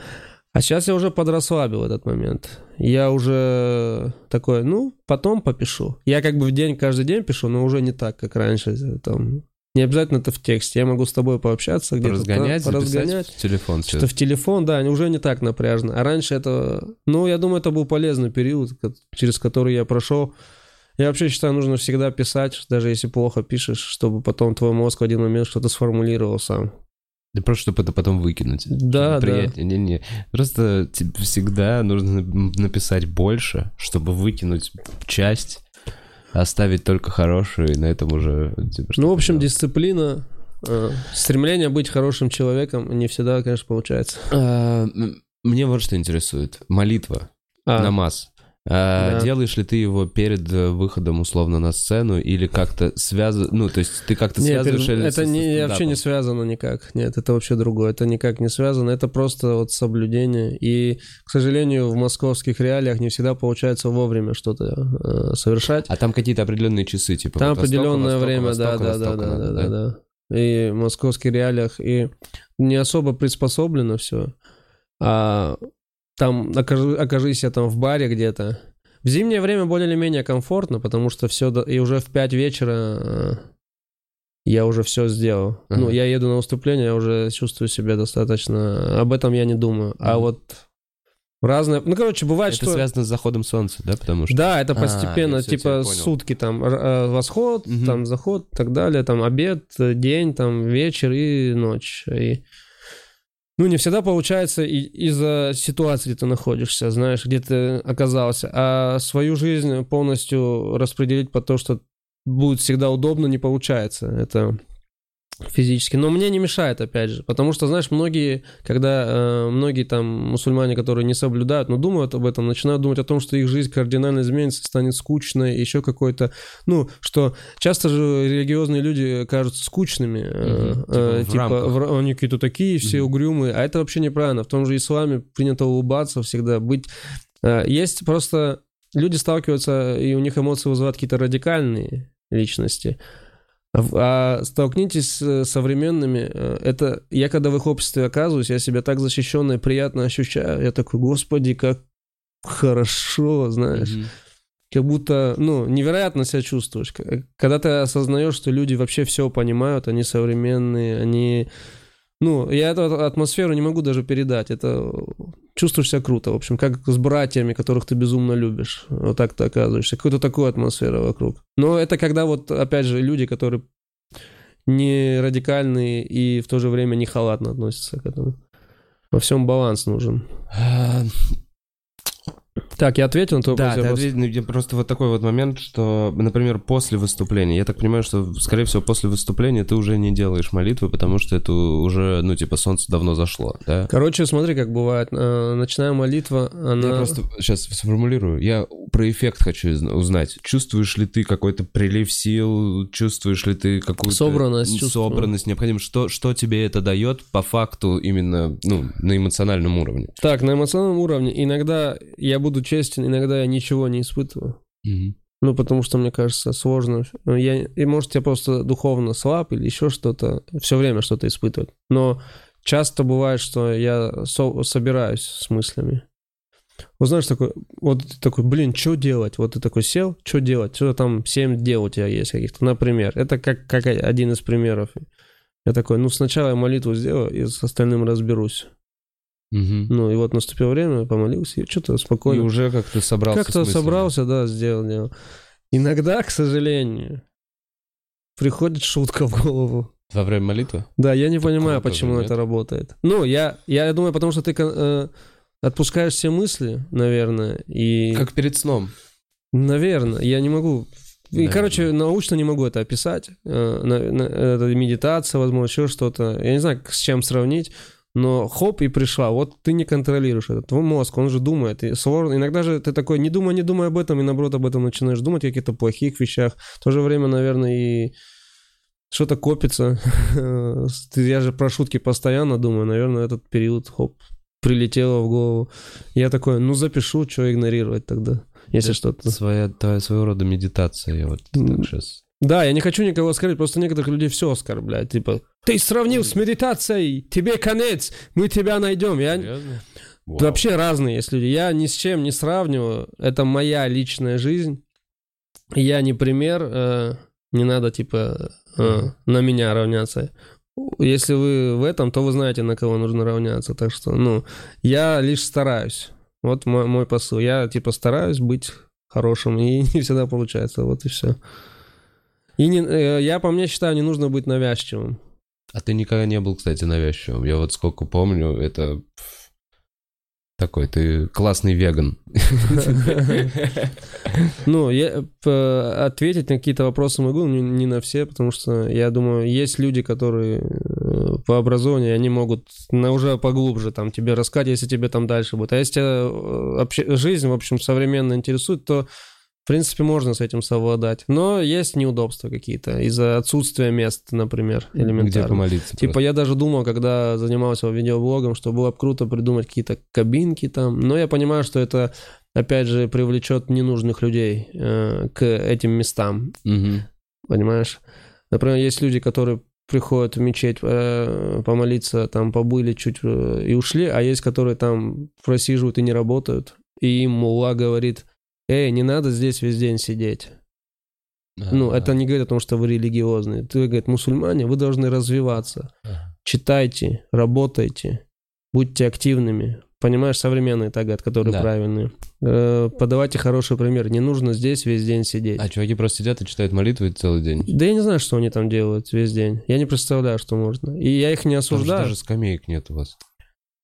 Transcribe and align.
А 0.52 0.62
сейчас 0.62 0.88
я 0.88 0.94
уже 0.94 1.10
подрасслабил 1.10 1.84
этот 1.84 2.06
момент. 2.06 2.60
Я 2.78 3.10
уже 3.10 4.14
такой, 4.30 4.64
ну, 4.64 4.96
потом 5.06 5.42
попишу. 5.42 5.98
Я 6.06 6.22
как 6.22 6.38
бы 6.38 6.46
в 6.46 6.50
день, 6.50 6.76
каждый 6.76 7.04
день 7.04 7.24
пишу, 7.24 7.48
но 7.48 7.62
уже 7.62 7.82
не 7.82 7.92
так, 7.92 8.16
как 8.16 8.36
раньше. 8.36 8.98
Там, 9.00 9.42
не 9.74 9.82
обязательно 9.82 10.16
это 10.16 10.30
в 10.30 10.40
тексте. 10.40 10.78
Я 10.78 10.86
могу 10.86 11.04
с 11.04 11.12
тобой 11.12 11.38
пообщаться 11.38 11.96
где-то. 11.96 12.14
Разгонять, 12.14 12.64
поразгонять. 12.64 13.26
В 13.26 13.36
телефон. 13.36 13.82
Что 13.82 14.06
в 14.06 14.14
телефон, 14.14 14.64
да, 14.64 14.80
уже 14.80 15.10
не 15.10 15.18
так 15.18 15.42
напряжно. 15.42 16.00
А 16.00 16.02
раньше 16.02 16.34
это... 16.34 16.88
Ну, 17.04 17.26
я 17.26 17.36
думаю, 17.36 17.60
это 17.60 17.70
был 17.70 17.84
полезный 17.84 18.30
период, 18.30 18.70
через 19.14 19.38
который 19.38 19.74
я 19.74 19.84
прошел. 19.84 20.32
Я 20.98 21.08
вообще 21.08 21.28
считаю, 21.28 21.52
нужно 21.52 21.76
всегда 21.76 22.10
писать, 22.10 22.60
даже 22.70 22.88
если 22.88 23.06
плохо 23.06 23.42
пишешь, 23.42 23.80
чтобы 23.80 24.22
потом 24.22 24.54
твой 24.54 24.72
мозг 24.72 25.00
в 25.00 25.04
один 25.04 25.20
момент 25.20 25.46
что-то 25.46 25.68
сформулировал 25.68 26.38
сам. 26.38 26.72
Да 27.34 27.42
просто, 27.42 27.62
чтобы 27.62 27.82
это 27.82 27.92
потом 27.92 28.20
выкинуть. 28.20 28.66
Да, 28.66 29.20
приятнее. 29.20 29.68
да. 29.68 29.76
Не-не. 29.76 30.02
Просто 30.30 30.88
тебе 30.90 31.12
всегда 31.18 31.82
нужно 31.82 32.22
написать 32.22 33.04
больше, 33.04 33.72
чтобы 33.76 34.14
выкинуть 34.14 34.72
часть, 35.06 35.62
оставить 36.32 36.84
только 36.84 37.10
хорошую, 37.10 37.74
и 37.74 37.76
на 37.76 37.86
этом 37.86 38.10
уже... 38.12 38.54
Типа, 38.72 38.94
ну, 38.96 39.10
в 39.10 39.12
общем, 39.12 39.34
делать. 39.34 39.52
дисциплина, 39.52 40.26
э, 40.66 40.90
стремление 41.12 41.68
быть 41.68 41.90
хорошим 41.90 42.30
человеком 42.30 42.98
не 42.98 43.06
всегда, 43.06 43.42
конечно, 43.42 43.66
получается. 43.66 44.16
А, 44.32 44.86
мне 45.44 45.66
вот 45.66 45.82
что 45.82 45.94
интересует. 45.94 46.60
Молитва, 46.68 47.28
а. 47.66 47.82
намаз. 47.82 48.30
А, 48.68 49.12
да. 49.12 49.20
Делаешь 49.20 49.56
ли 49.56 49.62
ты 49.62 49.76
его 49.76 50.06
перед 50.06 50.52
э, 50.52 50.70
выходом 50.70 51.20
условно 51.20 51.60
на 51.60 51.70
сцену 51.70 52.18
или 52.18 52.48
как-то 52.48 52.92
связано, 52.96 53.48
ну 53.52 53.68
то 53.68 53.78
есть 53.78 53.92
ты 54.08 54.16
как-то 54.16 54.40
Нет, 54.40 54.62
связываешь? 54.62 54.86
Перед... 54.86 55.04
Это 55.04 55.24
не, 55.24 55.66
вообще 55.66 55.86
не 55.86 55.94
связано 55.94 56.42
никак. 56.42 56.92
Нет, 56.94 57.16
это 57.16 57.32
вообще 57.32 57.54
другое. 57.54 57.90
Это 57.90 58.06
никак 58.06 58.40
не 58.40 58.48
связано. 58.48 58.90
Это 58.90 59.06
просто 59.06 59.54
вот 59.54 59.70
соблюдение. 59.70 60.56
И, 60.58 60.98
к 61.24 61.30
сожалению, 61.30 61.88
в 61.88 61.94
московских 61.94 62.58
реалиях 62.58 62.98
не 62.98 63.08
всегда 63.08 63.36
получается 63.36 63.88
вовремя 63.88 64.34
что-то 64.34 64.64
э, 64.64 65.34
совершать. 65.34 65.86
А 65.88 65.96
там 65.96 66.12
какие-то 66.12 66.42
определенные 66.42 66.86
часы, 66.86 67.16
типа. 67.16 67.38
Там 67.38 67.52
определенное 67.52 68.18
время, 68.18 68.52
да, 68.54 68.76
да, 68.78 68.98
да, 68.98 69.14
да, 69.14 69.36
да, 69.36 69.52
да, 69.52 69.68
да. 69.68 70.36
И 70.36 70.70
в 70.72 70.74
московских 70.74 71.30
реалиях 71.30 71.78
и 71.78 72.08
не 72.58 72.74
особо 72.74 73.12
приспособлено 73.12 73.96
все. 73.96 74.32
А 75.00 75.56
там 76.16 76.52
окажи, 76.56 76.96
окажись 76.96 77.42
я 77.42 77.50
там 77.50 77.68
в 77.68 77.76
баре 77.76 78.08
где-то. 78.08 78.60
В 79.02 79.08
зимнее 79.08 79.40
время 79.40 79.66
более 79.66 79.88
или 79.88 79.94
менее 79.94 80.24
комфортно, 80.24 80.80
потому 80.80 81.10
что 81.10 81.28
все, 81.28 81.50
и 81.62 81.78
уже 81.78 82.00
в 82.00 82.06
5 82.06 82.32
вечера 82.32 82.72
э, 82.72 83.32
я 84.44 84.66
уже 84.66 84.82
все 84.82 85.08
сделал. 85.08 85.60
Ага. 85.68 85.80
Ну, 85.80 85.90
я 85.90 86.04
еду 86.06 86.28
на 86.28 86.36
выступление, 86.36 86.86
я 86.86 86.94
уже 86.94 87.30
чувствую 87.30 87.68
себя 87.68 87.96
достаточно... 87.96 89.00
Об 89.00 89.12
этом 89.12 89.32
я 89.32 89.44
не 89.44 89.54
думаю. 89.54 89.94
Ага. 89.98 90.12
А 90.14 90.18
вот 90.18 90.56
разное... 91.42 91.82
Ну, 91.84 91.94
короче, 91.94 92.26
бывает, 92.26 92.54
это 92.54 92.62
что... 92.62 92.66
Это 92.66 92.74
связано 92.74 93.04
с 93.04 93.08
заходом 93.08 93.44
солнца, 93.44 93.82
да? 93.84 93.96
Потому 93.96 94.26
что... 94.26 94.36
Да, 94.36 94.60
это 94.60 94.72
а, 94.72 94.76
постепенно, 94.76 95.38
а, 95.38 95.42
типа 95.42 95.84
сутки 95.84 96.34
там, 96.34 96.64
э, 96.64 97.08
восход, 97.08 97.66
угу. 97.66 97.84
там 97.84 98.06
заход 98.06 98.48
и 98.52 98.56
так 98.56 98.72
далее, 98.72 99.02
там 99.02 99.22
обед, 99.22 99.66
день, 99.78 100.34
там 100.34 100.62
вечер 100.62 101.12
и 101.12 101.52
ночь. 101.54 102.04
И 102.08 102.44
ну, 103.58 103.66
не 103.66 103.78
всегда 103.78 104.02
получается 104.02 104.64
из-за 104.64 105.52
ситуации, 105.54 106.10
где 106.10 106.18
ты 106.18 106.26
находишься, 106.26 106.90
знаешь, 106.90 107.24
где 107.24 107.40
ты 107.40 107.76
оказался. 107.76 108.50
А 108.52 108.98
свою 108.98 109.34
жизнь 109.36 109.82
полностью 109.84 110.76
распределить 110.76 111.32
по 111.32 111.40
то, 111.40 111.56
что 111.56 111.80
будет 112.26 112.60
всегда 112.60 112.90
удобно, 112.90 113.26
не 113.26 113.38
получается. 113.38 114.08
Это 114.08 114.58
физически. 115.48 115.96
Но 115.96 116.10
мне 116.10 116.30
не 116.30 116.38
мешает, 116.38 116.80
опять 116.80 117.10
же, 117.10 117.22
потому 117.22 117.52
что, 117.52 117.66
знаешь, 117.66 117.90
многие, 117.90 118.44
когда 118.62 119.04
э, 119.06 119.50
многие 119.50 119.84
там 119.84 120.06
мусульмане, 120.06 120.74
которые 120.74 121.04
не 121.04 121.12
соблюдают, 121.12 121.68
но 121.68 121.76
думают 121.76 122.14
об 122.14 122.24
этом, 122.24 122.46
начинают 122.46 122.80
думать 122.80 122.98
о 122.98 123.04
том, 123.04 123.20
что 123.20 123.36
их 123.36 123.48
жизнь 123.48 123.70
кардинально 123.70 124.20
изменится, 124.20 124.64
станет 124.64 124.94
скучной, 124.94 125.56
еще 125.56 125.82
какой-то, 125.82 126.32
ну, 126.64 126.88
что 127.00 127.36
часто 127.58 127.90
же 127.90 128.28
религиозные 128.28 128.80
люди 128.80 129.26
кажутся 129.26 129.62
скучными, 129.62 130.20
э, 130.20 130.72
угу, 130.72 130.84
э, 130.88 131.24
типа, 131.24 131.32
типа 131.32 131.68
в, 131.68 131.98
они 131.98 132.14
какие-то 132.14 132.38
такие, 132.38 132.78
все 132.78 133.02
угу. 133.02 133.10
угрюмые, 133.10 133.52
а 133.52 133.62
это 133.62 133.80
вообще 133.80 134.00
неправильно. 134.00 134.42
В 134.42 134.48
том 134.48 134.64
же 134.64 134.76
исламе 134.76 135.20
принято 135.20 135.66
улыбаться 135.66 136.22
всегда, 136.22 136.60
быть... 136.60 136.86
Э, 137.42 137.62
есть 137.66 138.06
просто 138.06 138.62
люди 138.94 139.16
сталкиваются, 139.16 139.96
и 139.98 140.14
у 140.14 140.20
них 140.20 140.38
эмоции 140.38 140.70
вызывают 140.70 140.96
какие-то 140.96 141.18
радикальные 141.18 142.10
личности, 142.30 142.98
А 143.92 144.40
столкнитесь 144.42 145.16
с 145.16 145.44
современными, 145.44 146.30
э, 146.32 146.58
это 146.62 147.02
я 147.10 147.28
когда 147.28 147.50
в 147.50 147.56
их 147.56 147.66
обществе 147.66 148.04
оказываюсь, 148.04 148.50
я 148.50 148.58
себя 148.58 148.82
так 148.82 149.00
защищенно 149.00 149.52
и 149.52 149.58
приятно 149.58 150.04
ощущаю, 150.04 150.62
я 150.62 150.72
такой, 150.72 150.98
господи, 151.00 151.54
как 151.54 151.82
хорошо, 152.42 153.50
знаешь. 153.50 153.90
Mm-hmm. 153.90 154.06
Как 154.72 154.84
будто, 154.84 155.34
ну, 155.36 155.66
невероятно 155.66 156.24
себя 156.24 156.42
чувствуешь. 156.42 156.92
Когда 157.36 157.58
ты 157.58 157.68
осознаешь, 157.68 158.34
что 158.34 158.50
люди 158.50 158.74
вообще 158.74 159.04
все 159.04 159.30
понимают, 159.30 159.88
они 159.88 160.02
современные, 160.02 161.00
они... 161.00 161.48
Ну, 162.20 162.50
я 162.50 162.70
эту 162.70 163.04
атмосферу 163.04 163.52
не 163.52 163.60
могу 163.60 163.82
даже 163.82 164.02
передать. 164.02 164.50
Это 164.50 164.90
чувствуешь 165.54 165.90
себя 165.90 166.00
круто, 166.00 166.32
в 166.32 166.36
общем, 166.36 166.56
как 166.56 166.78
с 166.86 166.96
братьями, 166.96 167.52
которых 167.52 167.84
ты 167.84 167.94
безумно 167.94 168.32
любишь. 168.32 168.86
Вот 168.88 169.16
так 169.18 169.34
ты 169.34 169.44
оказываешься. 169.44 169.96
Какую-то 169.96 170.18
такую 170.18 170.48
атмосферу 170.48 171.02
вокруг. 171.02 171.44
Но 171.56 171.78
это 171.78 171.98
когда 171.98 172.24
вот, 172.24 172.50
опять 172.50 172.86
же, 172.86 173.02
люди, 173.02 173.26
которые 173.26 173.62
не 174.66 175.20
радикальные 175.20 176.04
и 176.04 176.40
в 176.40 176.48
то 176.48 176.58
же 176.58 176.70
время 176.70 176.94
не 176.96 177.06
халатно 177.06 177.50
относятся 177.50 178.00
к 178.00 178.06
этому. 178.06 178.34
Во 179.10 179.20
всем 179.20 179.46
баланс 179.46 179.86
нужен. 179.86 180.26
Так, 182.78 182.98
я 182.98 183.06
ответил 183.06 183.38
на 183.38 183.42
твой 183.42 183.56
да, 183.56 183.68
вопрос. 183.68 184.00
Да, 184.00 184.08
ответил, 184.08 184.44
просто 184.44 184.76
вот 184.76 184.86
такой 184.86 185.08
вот 185.08 185.22
момент, 185.22 185.58
что, 185.58 186.12
например, 186.16 186.58
после 186.58 186.98
выступления, 186.98 187.56
я 187.56 187.64
так 187.64 187.78
понимаю, 187.78 188.02
что, 188.02 188.32
скорее 188.34 188.64
всего, 188.64 188.82
после 188.82 189.08
выступления 189.08 189.64
ты 189.64 189.74
уже 189.74 189.96
не 189.98 190.12
делаешь 190.12 190.52
молитвы, 190.52 190.88
потому 190.88 191.18
что 191.18 191.36
это 191.36 191.52
уже, 191.52 192.20
ну, 192.22 192.34
типа, 192.34 192.56
солнце 192.56 192.90
давно 192.90 193.14
зашло, 193.14 193.56
да? 193.66 193.86
Короче, 193.88 194.26
смотри, 194.26 194.54
как 194.54 194.72
бывает. 194.72 195.08
Э, 195.12 195.54
ночная 195.54 195.92
молитва, 195.92 196.50
она... 196.52 196.88
Я 196.88 196.96
просто 196.96 197.22
сейчас 197.38 197.62
сформулирую. 197.62 198.40
Я 198.40 198.66
про 198.92 199.10
эффект 199.10 199.42
хочу 199.42 199.70
узнать. 199.94 200.38
Чувствуешь 200.42 200.96
ли 200.96 201.06
ты 201.06 201.24
какой-то 201.24 201.64
прилив 201.64 202.10
сил? 202.12 202.88
Чувствуешь 202.90 203.44
ли 203.46 203.54
ты 203.54 203.80
какую-то... 203.80 204.16
Собранность. 204.16 204.90
Собранность, 204.90 205.46
необходимо. 205.46 205.78
Что, 205.78 206.08
что 206.08 206.34
тебе 206.34 206.64
это 206.64 206.80
дает 206.80 207.24
по 207.24 207.42
факту 207.42 207.98
именно, 207.98 208.56
ну, 208.64 208.86
на 209.00 209.16
эмоциональном 209.16 209.78
уровне? 209.78 210.08
Так, 210.20 210.42
на 210.42 210.52
эмоциональном 210.52 210.98
уровне 210.98 211.42
иногда 211.44 211.96
я 212.16 212.38
буду 212.38 212.62
честен, 212.66 213.06
иногда 213.06 213.40
я 213.40 213.46
ничего 213.46 213.88
не 213.88 214.00
испытываю. 214.00 214.60
Mm-hmm. 214.86 215.14
Ну, 215.42 215.54
потому 215.54 215.82
что, 215.82 215.98
мне 215.98 216.10
кажется, 216.10 216.52
сложно. 216.52 217.04
Я, 217.26 217.64
и 217.64 217.84
может, 217.84 218.14
я 218.14 218.22
просто 218.22 218.62
духовно 218.64 219.12
слаб 219.12 219.52
или 219.52 219.64
еще 219.64 219.90
что-то, 219.90 220.44
все 220.60 220.76
время 220.76 221.02
что-то 221.02 221.26
испытывать. 221.26 221.70
Но 221.90 222.22
часто 222.64 223.04
бывает, 223.04 223.40
что 223.40 223.72
я 223.72 224.24
со- 224.24 224.62
собираюсь 224.62 225.22
с 225.22 225.50
мыслями. 225.50 226.02
Вот 226.98 227.08
знаешь, 227.08 227.26
такой, 227.26 227.52
вот 227.80 228.02
ты 228.02 228.20
такой, 228.20 228.44
блин, 228.44 228.74
что 228.74 228.94
делать? 228.96 229.38
Вот 229.38 229.54
ты 229.54 229.60
такой 229.60 229.82
сел, 229.82 230.16
что 230.24 230.40
делать? 230.40 230.76
Что 230.76 230.92
там 230.94 231.24
7 231.24 231.62
дел 231.62 231.84
у 231.84 231.88
тебя 231.88 232.06
есть 232.06 232.32
каких-то, 232.32 232.64
например. 232.64 233.12
Это 233.14 233.38
как, 233.38 233.66
как 233.66 233.86
один 233.86 234.32
из 234.32 234.40
примеров. 234.40 234.90
Я 235.64 235.72
такой, 235.72 235.98
ну, 235.98 236.08
сначала 236.08 236.50
я 236.50 236.54
молитву 236.54 236.94
сделаю 236.94 237.30
и 237.30 237.46
с 237.46 237.62
остальным 237.62 238.04
разберусь. 238.04 238.68
Угу. 239.52 239.86
Ну, 239.88 240.10
и 240.10 240.16
вот 240.16 240.34
наступило 240.34 240.70
время, 240.70 241.06
помолился, 241.06 241.60
и 241.60 241.66
что-то 241.66 241.96
спокойно. 241.98 242.40
И 242.40 242.44
уже 242.44 242.70
как-то 242.70 243.00
собрался. 243.00 243.44
Как-то 243.44 243.64
собрался, 243.64 244.24
да, 244.24 244.46
сделал, 244.46 244.86
делал. 244.86 245.12
Иногда, 245.70 246.22
к 246.22 246.30
сожалению, 246.30 247.22
приходит 248.36 248.82
шутка 248.82 249.26
в 249.26 249.42
голову. 249.42 249.92
Во 250.12 250.24
время 250.24 250.46
молитвы? 250.46 250.84
Да, 250.96 251.12
я 251.12 251.28
не 251.28 251.38
Такого 251.38 251.52
понимаю, 251.52 251.80
почему 251.80 252.20
это 252.20 252.36
работает. 252.36 252.96
Ну, 253.02 253.24
я, 253.24 253.58
я 253.66 253.92
думаю, 253.92 254.12
потому 254.12 254.32
что 254.32 254.42
ты 254.42 254.54
э, 254.56 255.08
отпускаешь 255.62 256.14
все 256.14 256.30
мысли, 256.30 256.84
наверное, 256.90 257.56
и... 257.66 258.14
Как 258.14 258.32
перед 258.32 258.56
сном. 258.56 258.90
Наверное, 259.52 260.22
я 260.22 260.40
не 260.40 260.48
могу... 260.48 260.86
И, 261.30 261.48
короче, 261.48 261.90
научно 261.90 262.36
не 262.36 262.44
могу 262.44 262.64
это 262.64 262.80
описать. 262.80 263.30
Э, 263.44 263.80
на, 263.82 263.98
на, 263.98 264.22
это 264.22 264.72
медитация, 264.74 265.40
возможно, 265.40 265.66
еще 265.66 265.88
что-то. 265.88 266.40
Я 266.40 266.52
не 266.52 266.60
знаю, 266.60 266.82
с 266.88 267.00
чем 267.00 267.22
сравнить 267.22 267.72
но 268.16 268.48
хоп, 268.48 268.80
и 268.80 268.88
пришла. 268.88 269.30
Вот 269.30 269.62
ты 269.62 269.74
не 269.74 269.84
контролируешь 269.84 270.48
это. 270.48 270.62
Твой 270.62 270.80
мозг, 270.80 271.18
он 271.18 271.28
же 271.28 271.38
думает. 271.38 271.84
И 271.84 271.94
сложно. 271.94 272.34
Иногда 272.34 272.62
же 272.62 272.80
ты 272.80 272.92
такой, 272.92 273.18
не 273.18 273.28
думай, 273.28 273.54
не 273.54 273.62
думай 273.62 273.88
об 273.88 273.98
этом, 273.98 274.18
и 274.20 274.22
наоборот 274.22 274.54
об 274.54 274.64
этом 274.64 274.84
начинаешь 274.84 275.20
думать, 275.20 275.44
о 275.44 275.48
каких-то 275.48 275.74
плохих 275.74 276.18
вещах. 276.18 276.56
В 276.56 276.80
то 276.82 276.90
же 276.90 277.02
время, 277.02 277.26
наверное, 277.26 277.76
и 277.76 278.14
что-то 279.10 279.36
копится. 279.36 280.00
Я 281.14 281.40
же 281.42 281.52
про 281.52 281.68
шутки 281.68 281.98
постоянно 281.98 282.56
думаю. 282.56 282.86
Наверное, 282.86 283.26
этот 283.26 283.50
период, 283.50 283.90
хоп, 283.90 284.16
прилетело 284.62 285.20
в 285.20 285.28
голову. 285.28 285.70
Я 286.14 286.30
такой, 286.30 286.58
ну 286.58 286.72
запишу, 286.72 287.28
что 287.28 287.52
игнорировать 287.52 288.06
тогда, 288.06 288.42
если 288.68 288.94
что-то. 288.94 289.30
Своя, 289.30 289.68
твоя, 289.68 290.00
своего 290.00 290.24
рода 290.24 290.46
медитация, 290.46 291.16
я 291.16 291.26
вот 291.28 291.42
так 291.52 291.62
сейчас 291.84 292.25
да, 292.40 292.64
я 292.64 292.72
не 292.72 292.80
хочу 292.80 293.02
никого 293.02 293.30
оскорбить, 293.30 293.56
просто 293.56 293.80
некоторых 293.80 294.08
людей 294.08 294.28
все 294.28 294.50
оскорбляют. 294.50 295.10
Типа, 295.10 295.40
ты 295.64 295.78
сравнил 295.78 296.22
с 296.22 296.34
медитацией, 296.34 297.22
тебе 297.22 297.56
конец, 297.56 298.12
мы 298.34 298.48
тебя 298.48 298.78
найдем. 298.78 299.18
Я... 299.18 299.58
Вообще 300.26 300.74
разные 300.74 301.16
есть 301.16 301.32
люди. 301.32 301.44
Я 301.44 301.72
ни 301.72 301.86
с 301.86 301.94
чем 301.94 302.24
не 302.24 302.32
сравниваю. 302.32 303.08
Это 303.18 303.44
моя 303.44 303.86
личная 303.86 304.38
жизнь. 304.38 304.84
Я 305.74 306.00
не 306.02 306.14
пример. 306.14 306.62
Э, 306.64 307.14
не 307.52 307.64
надо, 307.64 307.92
типа, 307.92 308.50
э, 308.76 309.02
на 309.24 309.40
меня 309.40 309.72
равняться. 309.72 310.32
Если 310.98 311.32
вы 311.32 311.76
в 311.76 311.84
этом, 311.84 312.10
то 312.10 312.22
вы 312.22 312.32
знаете, 312.32 312.62
на 312.62 312.74
кого 312.74 312.98
нужно 312.98 313.24
равняться. 313.24 313.74
Так 313.74 313.92
что, 313.92 314.12
ну, 314.12 314.44
я 314.82 315.20
лишь 315.20 315.44
стараюсь. 315.44 316.10
Вот 316.42 316.66
мой, 316.66 316.86
мой 316.86 317.06
посыл. 317.06 317.38
Я, 317.38 317.68
типа, 317.68 317.92
стараюсь 317.92 318.40
быть 318.40 318.72
хорошим, 319.08 319.58
и 319.58 319.80
не 319.94 320.00
всегда 320.00 320.26
получается. 320.26 320.82
Вот 320.82 321.04
и 321.04 321.08
все. 321.08 321.36
И 322.56 322.66
не, 322.68 322.80
э, 322.80 323.22
я 323.22 323.40
по 323.40 323.50
мне 323.50 323.66
считаю, 323.66 323.94
не 323.94 324.02
нужно 324.02 324.28
быть 324.28 324.46
навязчивым. 324.46 325.20
А 325.72 325.80
ты 325.80 325.94
никогда 325.94 326.26
не 326.26 326.40
был, 326.40 326.56
кстати, 326.56 326.84
навязчивым. 326.84 327.44
Я 327.44 327.56
вот 327.56 327.72
сколько 327.72 328.04
помню, 328.06 328.56
это 328.56 329.02
такой, 330.56 330.88
ты 330.88 331.26
классный 331.28 331.74
веган. 331.74 332.18
Ну, 334.66 334.90
я 334.90 335.24
ответить 335.44 336.50
на 336.50 336.58
какие-то 336.58 336.84
вопросы 336.84 337.22
могу, 337.22 337.46
но 337.46 337.56
не 337.56 337.86
на 337.86 338.00
все, 338.00 338.26
потому 338.26 338.50
что 338.50 338.86
я 338.88 339.10
думаю, 339.10 339.48
есть 339.48 339.78
люди, 339.78 340.02
которые 340.02 340.58
э, 340.60 341.38
по 341.46 341.56
образованию, 341.58 342.14
они 342.14 342.28
могут 342.28 342.68
на 342.90 343.12
уже 343.12 343.38
поглубже 343.38 343.92
там 343.92 344.10
тебе 344.10 344.34
рассказать, 344.34 344.68
если 344.68 344.86
тебе 344.86 345.08
там 345.08 345.26
дальше 345.26 345.56
будет. 345.56 345.72
А 345.72 345.78
если 345.78 345.92
тебя 345.92 346.28
э, 346.28 347.16
жизнь, 347.16 347.48
в 347.48 347.52
общем, 347.52 347.80
современно 347.80 348.34
интересует, 348.34 348.84
то 348.84 349.06
в 349.66 349.68
принципе, 349.68 350.04
можно 350.04 350.32
с 350.32 350.40
этим 350.40 350.62
совладать. 350.62 351.24
Но 351.26 351.60
есть 351.60 351.96
неудобства 351.96 352.48
какие-то 352.48 353.00
из-за 353.00 353.36
отсутствия 353.36 353.90
мест, 353.90 354.30
например, 354.30 354.86
элементарно. 354.94 355.28
Где 355.28 355.42
помолиться. 355.42 355.96
Типа 355.96 356.20
я 356.20 356.32
даже 356.32 356.54
думал, 356.54 356.84
когда 356.84 357.36
занимался 357.36 357.88
видеоблогом, 357.88 358.54
что 358.54 358.72
было 358.72 358.92
бы 358.92 358.96
круто 358.96 359.26
придумать 359.26 359.66
какие-то 359.66 359.98
кабинки 360.12 360.68
там. 360.68 361.00
Но 361.00 361.18
я 361.18 361.26
понимаю, 361.26 361.64
что 361.64 361.80
это, 361.80 362.14
опять 362.54 362.86
же, 362.86 363.08
привлечет 363.08 363.68
ненужных 363.68 364.22
людей 364.22 364.68
э, 364.72 365.30
к 365.34 365.44
этим 365.44 365.90
местам. 365.90 366.52
Угу. 366.64 367.02
Понимаешь? 367.48 367.98
Например, 368.52 368.76
есть 368.76 369.02
люди, 369.02 369.18
которые 369.18 369.62
приходят 369.88 370.36
в 370.36 370.40
мечеть 370.40 370.78
э, 370.80 371.62
помолиться, 371.66 372.28
там 372.28 372.52
побыли 372.52 372.92
чуть 372.92 373.18
э, 373.24 373.64
и 373.66 373.74
ушли, 373.74 374.06
а 374.06 374.20
есть, 374.20 374.42
которые 374.42 374.76
там 374.76 375.30
просиживают 375.44 375.98
и 375.98 376.02
не 376.02 376.12
работают. 376.12 376.76
И 377.00 377.24
им 377.24 377.32
мулла 377.32 377.74
говорит– 377.74 378.26
эй, 378.68 378.90
не 378.90 379.02
надо 379.02 379.30
здесь 379.30 379.62
весь 379.62 379.78
день 379.78 379.98
сидеть. 379.98 380.48
А-а-а. 381.58 381.74
Ну, 381.74 381.90
это 381.90 382.14
не 382.14 382.26
говорит 382.26 382.46
о 382.46 382.48
том, 382.48 382.60
что 382.60 382.76
вы 382.76 382.88
религиозные. 382.88 383.62
Ты, 383.62 383.86
говорит, 383.86 384.08
мусульмане, 384.08 384.66
вы 384.66 384.76
должны 384.76 385.08
развиваться. 385.08 385.92
А-а-а. 386.04 386.36
Читайте, 386.44 387.24
работайте, 387.32 388.26
будьте 388.72 389.06
активными. 389.06 389.82
Понимаешь, 389.98 390.38
современные 390.38 390.90
тагат, 390.90 391.22
которые 391.22 391.52
да. 391.52 391.62
правильные. 391.62 392.12
Э, 392.42 392.90
подавайте 392.98 393.38
хороший 393.38 393.78
пример. 393.78 394.10
Не 394.10 394.20
нужно 394.20 394.52
здесь 394.52 394.84
весь 394.84 395.04
день 395.06 395.24
сидеть. 395.24 395.58
А 395.58 395.68
чуваки 395.70 395.94
просто 395.94 396.18
сидят 396.18 396.40
и 396.42 396.46
читают 396.46 396.72
молитвы 396.72 397.10
целый 397.10 397.40
день? 397.42 397.64
Да 397.66 397.86
я 397.86 397.94
не 397.94 398.00
знаю, 398.00 398.20
что 398.20 398.36
они 398.36 398.50
там 398.50 398.68
делают 398.68 399.10
весь 399.12 399.32
день. 399.32 399.62
Я 399.66 399.78
не 399.78 399.86
представляю, 399.86 400.38
что 400.38 400.54
можно. 400.54 400.90
И 400.96 401.08
я 401.08 401.32
их 401.32 401.46
не 401.46 401.54
осуждаю. 401.54 402.00
Там 402.00 402.08
даже 402.08 402.16
скамеек 402.16 402.68
нет 402.68 402.90
у 402.90 402.94
вас. 402.94 403.16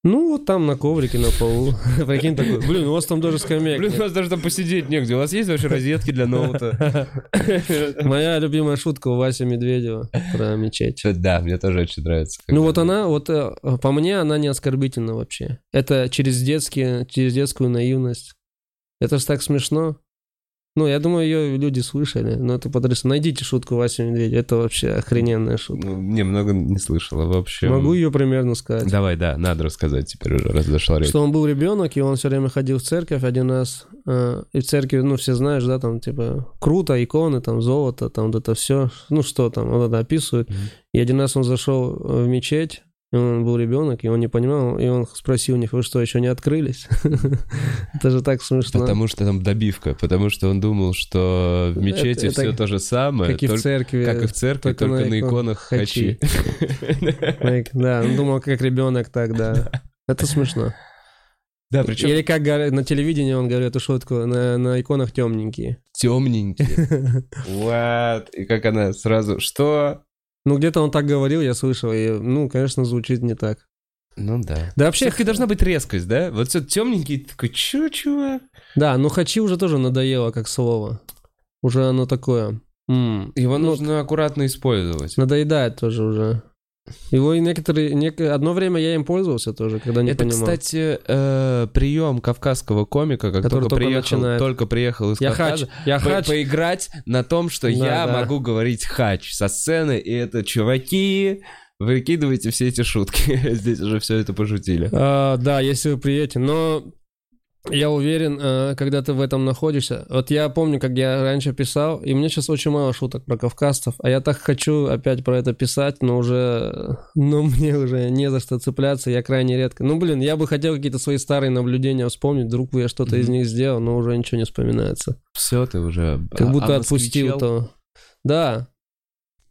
Ну, 0.05 0.31
вот 0.31 0.47
там 0.47 0.67
на 0.67 0.77
коврике, 0.77 1.19
на 1.19 1.29
полу. 1.39 1.75
Прикинь 2.07 2.35
такой, 2.35 2.59
блин, 2.59 2.89
у 2.89 2.93
вас 2.93 3.07
там 3.07 3.21
даже 3.21 3.39
скамейка. 3.39 3.81
Блин, 3.81 3.95
у 3.95 3.99
вас 3.99 4.13
даже 4.13 4.29
там 4.29 4.41
посидеть 4.41 4.89
негде. 4.89 5.15
У 5.15 5.19
вас 5.19 5.33
есть 5.33 5.49
вообще 5.49 5.69
розетки 5.69 6.11
для 6.11 6.27
ноута? 6.27 7.09
Моя 8.03 8.41
любимая 8.41 8.77
шутка 8.77 9.09
у 9.09 9.17
Вася 9.17 9.45
Медведева 9.45 10.11
про 10.33 10.57
мечеть. 10.57 11.03
Да, 11.05 11.41
мне 11.41 11.57
тоже 11.57 11.83
очень 11.83 12.03
нравится. 12.03 12.41
Ну 12.49 12.63
вот 12.63 12.79
она, 12.79 13.07
вот 13.07 13.31
э, 13.31 13.53
по 13.81 13.93
мне, 13.93 14.19
она 14.19 14.39
не 14.39 14.49
оскорбительна 14.49 15.15
вообще. 15.15 15.61
Это 15.73 16.09
через 16.11 16.43
детские, 16.43 17.07
через 17.09 17.35
детскую 17.35 17.71
наивность. 17.71 18.33
Это 19.01 19.19
же 19.19 19.27
так 19.27 19.41
смешно. 19.41 19.99
Ну, 20.75 20.87
я 20.87 20.99
думаю, 21.01 21.27
ее 21.27 21.59
люди 21.59 21.81
слышали, 21.81 22.35
но 22.35 22.55
это 22.55 22.71
потрясающе. 22.71 23.09
Найдите 23.09 23.45
шутку 23.45 23.77
Вася 23.77 24.05
Медведя, 24.05 24.39
это 24.39 24.57
вообще 24.57 24.89
охрененная 24.93 25.59
шутка. 25.59 25.87
Ну, 25.87 26.01
не, 26.01 26.23
много 26.23 26.55
не 26.55 26.79
слышала 26.79 27.27
вообще. 27.27 27.69
Могу 27.69 27.93
ее 27.93 28.11
примерно 28.11 28.55
сказать. 28.55 28.91
Давай, 28.91 29.17
да, 29.17 29.37
надо 29.37 29.65
рассказать 29.65 30.07
теперь 30.07 30.37
уже, 30.37 30.49
раз 30.49 30.65
зашла 30.65 30.99
речь. 30.99 31.09
Что 31.09 31.23
он 31.23 31.31
был 31.31 31.47
ребенок, 31.47 31.95
и 31.97 32.01
он 32.01 32.17
все 32.17 32.31
время 32.31 32.49
ходил 32.49 32.79
в 32.79 32.83
церковь 32.83 33.23
один 33.23 33.51
раз, 33.51 33.87
э, 34.07 34.45
и 34.55 34.61
в 34.61 34.65
церкви, 34.65 35.01
ну, 35.01 35.17
все 35.17 35.35
знаешь, 35.35 35.65
да, 35.65 35.79
там, 35.79 36.01
типа, 36.01 36.49
круто, 36.59 37.03
иконы, 37.05 37.43
там, 37.43 37.61
золото, 37.61 38.09
там, 38.09 38.33
вот 38.33 38.37
это 38.37 38.55
все, 38.55 38.91
ну, 39.11 39.23
что 39.23 39.51
там, 39.51 39.69
вот 39.69 39.89
это 39.89 39.99
описывают. 39.99 40.49
Mm-hmm. 40.49 40.71
И 40.95 41.01
один 41.01 41.21
раз 41.21 41.37
он 41.37 41.45
зашел 41.45 41.99
в 41.99 42.27
мечеть, 42.27 42.83
он 43.19 43.45
был 43.45 43.59
ребенок, 43.59 44.05
и 44.05 44.09
он 44.09 44.21
не 44.21 44.29
понимал, 44.29 44.79
и 44.79 44.87
он 44.87 45.07
спросил 45.07 45.57
у 45.57 45.59
них, 45.59 45.73
вы 45.73 45.83
что, 45.83 46.01
еще 46.01 46.21
не 46.21 46.29
открылись? 46.29 46.89
Это 47.95 48.11
же 48.11 48.23
так 48.23 48.43
смешно. 48.43 48.81
Потому 48.81 49.07
что 49.07 49.25
там 49.25 49.43
добивка, 49.43 49.95
потому 49.95 50.31
что 50.31 50.49
он 50.49 50.61
думал, 50.61 50.95
что 50.95 51.73
в 51.75 51.83
мечети 51.83 52.31
все 52.31 52.53
то 52.53 52.67
же 52.67 52.79
самое. 52.79 53.33
Как 53.33 53.43
и 53.43 53.47
в 53.47 53.61
церкви. 53.61 54.05
Как 54.05 54.23
и 54.23 54.27
в 54.27 54.33
церкви, 54.33 54.73
только 54.73 54.87
на 54.87 55.21
иконах 55.21 55.59
хачи. 55.59 56.19
Да, 57.73 58.03
он 58.05 58.17
думал, 58.17 58.41
как 58.41 58.61
ребенок 58.61 59.09
так, 59.09 59.37
да. 59.37 59.71
Это 60.09 60.27
смешно. 60.27 60.73
Да, 61.73 61.85
причем... 61.85 62.09
Или 62.09 62.21
как 62.23 62.43
на 62.43 62.85
телевидении 62.85 63.33
он 63.33 63.49
говорит 63.49 63.71
эту 63.71 63.81
шутку, 63.81 64.27
на, 64.27 64.59
на 64.59 64.81
иконах 64.81 65.11
темненькие. 65.11 65.79
Темненькие. 65.93 67.25
Вот. 67.49 68.29
И 68.35 68.45
как 68.45 68.67
она 68.67 68.93
сразу, 68.93 69.41
что? 69.41 70.03
Ну, 70.45 70.59
где-то 70.59 70.81
он 70.81 70.91
так 70.91 71.07
говорил, 71.07 71.41
я 71.41 71.55
слышал, 71.55 71.93
и, 71.93 72.11
ну, 72.11 72.49
конечно, 72.49 72.85
звучит 72.85 73.23
не 73.23 73.35
так. 73.35 73.67
Ну 74.17 74.41
да. 74.43 74.73
Да 74.77 74.87
вообще... 74.87 75.07
Все-таки 75.07 75.25
должна 75.25 75.47
быть 75.47 75.63
резкость, 75.63 76.07
да? 76.07 76.31
Вот 76.31 76.49
все 76.49 76.61
темненький, 76.61 77.21
такой, 77.21 77.49
чё, 77.49 77.89
чувак? 77.89 78.43
Да, 78.77 78.97
ну 78.99 79.09
хачи 79.09 79.41
уже 79.41 79.57
тоже 79.57 79.79
надоело 79.79 80.31
как 80.33 80.49
слово. 80.49 81.01
Уже 81.63 81.85
оно 81.87 82.07
такое... 82.07 82.61
М-м. 82.89 83.33
Его 83.37 83.59
ну, 83.59 83.67
нужно 83.69 84.01
аккуратно 84.01 84.47
использовать. 84.47 85.17
Надоедает 85.17 85.77
тоже 85.77 86.03
уже. 86.03 86.43
Его 87.11 87.35
и 87.35 87.41
некоторые, 87.41 87.95
нек... 87.95 88.21
одно 88.21 88.53
время 88.55 88.81
я 88.81 88.95
им 88.95 89.05
пользовался 89.05 89.53
тоже, 89.53 89.79
когда 89.79 90.03
не 90.03 90.11
Это, 90.11 90.25
понимал. 90.25 90.41
кстати, 90.41 90.99
э, 91.07 91.69
прием 91.73 92.21
кавказского 92.21 92.85
комика, 92.87 93.31
как 93.31 93.43
только, 93.43 93.69
только 93.69 93.77
приехал, 93.77 94.17
начинает. 94.17 94.39
только 94.41 94.67
приехал 94.67 95.13
из 95.13 95.21
я 95.21 95.31
Кавказа, 95.31 95.67
хач, 95.67 95.87
я 95.87 95.99
по- 96.01 96.11
хач. 96.11 96.27
поиграть 96.27 96.91
на 97.07 97.23
том, 97.23 97.51
что 97.51 97.69
да, 97.69 97.73
я 97.73 98.07
да. 98.07 98.21
могу 98.21 98.41
говорить 98.41 98.85
хач 98.85 99.33
со 99.33 99.47
сцены, 99.47 99.97
и 99.99 100.13
это 100.13 100.45
чуваки, 100.45 101.43
выкидывайте 101.79 102.51
все 102.51 102.67
эти 102.69 102.83
шутки. 102.83 103.41
Здесь 103.53 103.81
уже 103.81 104.01
все 104.01 104.17
это 104.17 104.33
пошутили. 104.33 104.89
А, 104.93 105.37
да, 105.37 105.61
если 105.61 105.91
вы 105.91 105.99
приедете, 105.99 106.41
но 106.41 106.85
я 107.71 107.91
уверен, 107.91 108.39
э, 108.41 108.75
когда 108.77 109.03
ты 109.03 109.13
в 109.13 109.21
этом 109.21 109.45
находишься. 109.45 110.05
Вот 110.09 110.31
я 110.31 110.49
помню, 110.49 110.81
как 110.81 110.93
я 110.93 111.23
раньше 111.23 111.53
писал, 111.53 112.01
и 112.01 112.13
мне 112.13 112.29
сейчас 112.29 112.51
очень 112.51 112.71
мало 112.71 112.93
шуток 112.93 113.25
про 113.25 113.37
кавказцев, 113.37 113.95
а 114.03 114.11
я 114.11 114.21
так 114.21 114.39
хочу 114.39 114.87
опять 114.87 115.25
про 115.25 115.39
это 115.39 115.53
писать, 115.53 116.03
но 116.03 116.19
уже, 116.19 116.99
ну, 117.15 117.43
мне 117.59 117.77
уже 117.77 118.11
не 118.11 118.31
за 118.31 118.41
что 118.41 118.59
цепляться, 118.59 119.11
я 119.11 119.23
крайне 119.23 119.57
редко. 119.57 119.85
Ну, 119.85 119.99
блин, 119.99 120.21
я 120.21 120.37
бы 120.37 120.47
хотел 120.47 120.75
какие-то 120.75 120.99
свои 120.99 121.19
старые 121.19 121.51
наблюдения 121.51 122.09
вспомнить, 122.09 122.47
вдруг 122.47 122.71
бы 122.71 122.81
я 122.81 122.89
что-то 122.89 123.17
mm-hmm. 123.17 123.21
из 123.21 123.29
них 123.29 123.47
сделал, 123.47 123.81
но 123.81 123.97
уже 123.97 124.17
ничего 124.17 124.39
не 124.39 124.45
вспоминается. 124.45 125.17
Все, 125.33 125.65
ты 125.67 125.79
уже... 125.79 126.21
Как 126.33 126.51
будто 126.51 126.75
а 126.75 126.79
отпустил 126.79 127.39
то. 127.39 127.71
Да, 128.25 128.69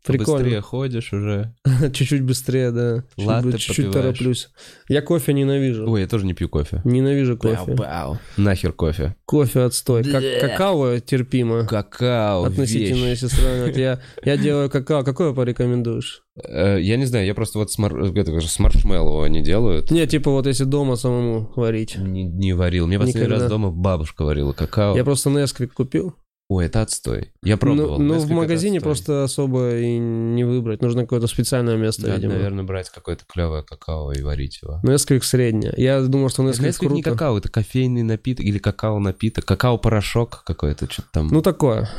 Прикольно. 0.06 0.44
Быстрее 0.44 0.62
ходишь 0.62 1.14
уже. 1.14 1.54
Чуть-чуть 1.94 2.24
быстрее, 2.24 2.72
да. 2.72 3.04
Латте 3.18 3.58
Чуть-чуть 3.58 3.92
тороплюсь. 3.92 4.50
Я 4.88 5.02
кофе 5.02 5.34
ненавижу. 5.34 5.90
Ой, 5.90 6.02
я 6.02 6.08
тоже 6.08 6.26
не 6.26 6.34
пью 6.34 6.50
кофе. 6.50 6.82
Ненавижу 6.84 7.38
кофе. 7.38 7.74
Бау, 7.74 7.76
бау. 7.76 8.20
Нахер 8.38 8.74
кофе. 8.74 9.16
Кофе 9.26 9.62
отстой. 9.62 10.04
Как 10.04 10.24
какао 10.42 11.00
терпимо. 11.00 11.68
Какао, 11.68 12.46
Относительно, 12.46 13.06
вещь. 13.06 13.22
если 13.22 13.28
сравнивать. 13.28 13.78
Я, 13.78 14.00
я 14.24 14.38
делаю 14.38 14.70
какао. 14.70 15.04
Какое 15.04 15.34
порекомендуешь? 15.34 16.24
Э, 16.44 16.80
я 16.80 16.98
не 16.98 17.06
знаю, 17.06 17.26
я 17.26 17.36
просто 17.36 17.60
вот 17.60 17.72
с, 17.72 17.78
мар... 17.78 17.96
это 17.96 18.42
с 18.42 18.60
маршмеллоу 18.60 19.22
они 19.22 19.44
делают. 19.44 19.92
Не, 19.92 20.08
типа 20.08 20.32
вот 20.32 20.48
если 20.48 20.64
дома 20.64 20.96
самому 20.96 21.52
варить. 21.56 21.98
Не, 21.98 22.24
не 22.24 22.54
варил. 22.54 22.88
Мне 22.88 22.98
последний 22.98 23.30
раз 23.30 23.48
дома 23.48 23.70
бабушка 23.72 24.24
варила 24.24 24.54
какао. 24.54 24.96
Я 24.96 25.04
просто 25.04 25.30
Несквик 25.30 25.74
купил. 25.74 26.16
Ой, 26.52 26.66
это 26.66 26.82
отстой. 26.82 27.32
Я 27.44 27.56
пробовал. 27.56 27.98
Ну, 27.98 28.16
ну 28.16 28.20
в 28.20 28.30
магазине 28.30 28.82
просто 28.82 29.24
особо 29.24 29.78
и 29.78 29.98
не 29.98 30.44
выбрать. 30.44 30.82
Нужно 30.82 31.04
какое-то 31.04 31.28
специальное 31.28 31.78
место, 31.78 32.02
Надо, 32.02 32.16
видимо. 32.16 32.34
наверное, 32.34 32.66
брать 32.66 32.90
какое-то 32.90 33.24
клевое 33.26 33.64
какао 33.64 34.12
и 34.12 34.22
варить 34.22 34.60
его. 34.62 34.82
Несквик 34.84 35.24
среднее. 35.24 35.74
Я 35.78 36.02
думал, 36.02 36.28
что 36.28 36.44
Несквик 36.44 36.66
Несквик 36.68 36.90
круто. 36.90 36.96
не 36.96 37.04
какао, 37.04 37.38
это 37.38 37.48
кофейный 37.48 38.04
напиток 38.04 38.46
или 38.46 38.58
какао-напиток. 38.58 39.46
Какао-порошок 39.46 40.44
какой-то, 40.44 40.92
что-то 40.92 41.08
там. 41.14 41.28
Ну, 41.30 41.42
такое. 41.42 41.90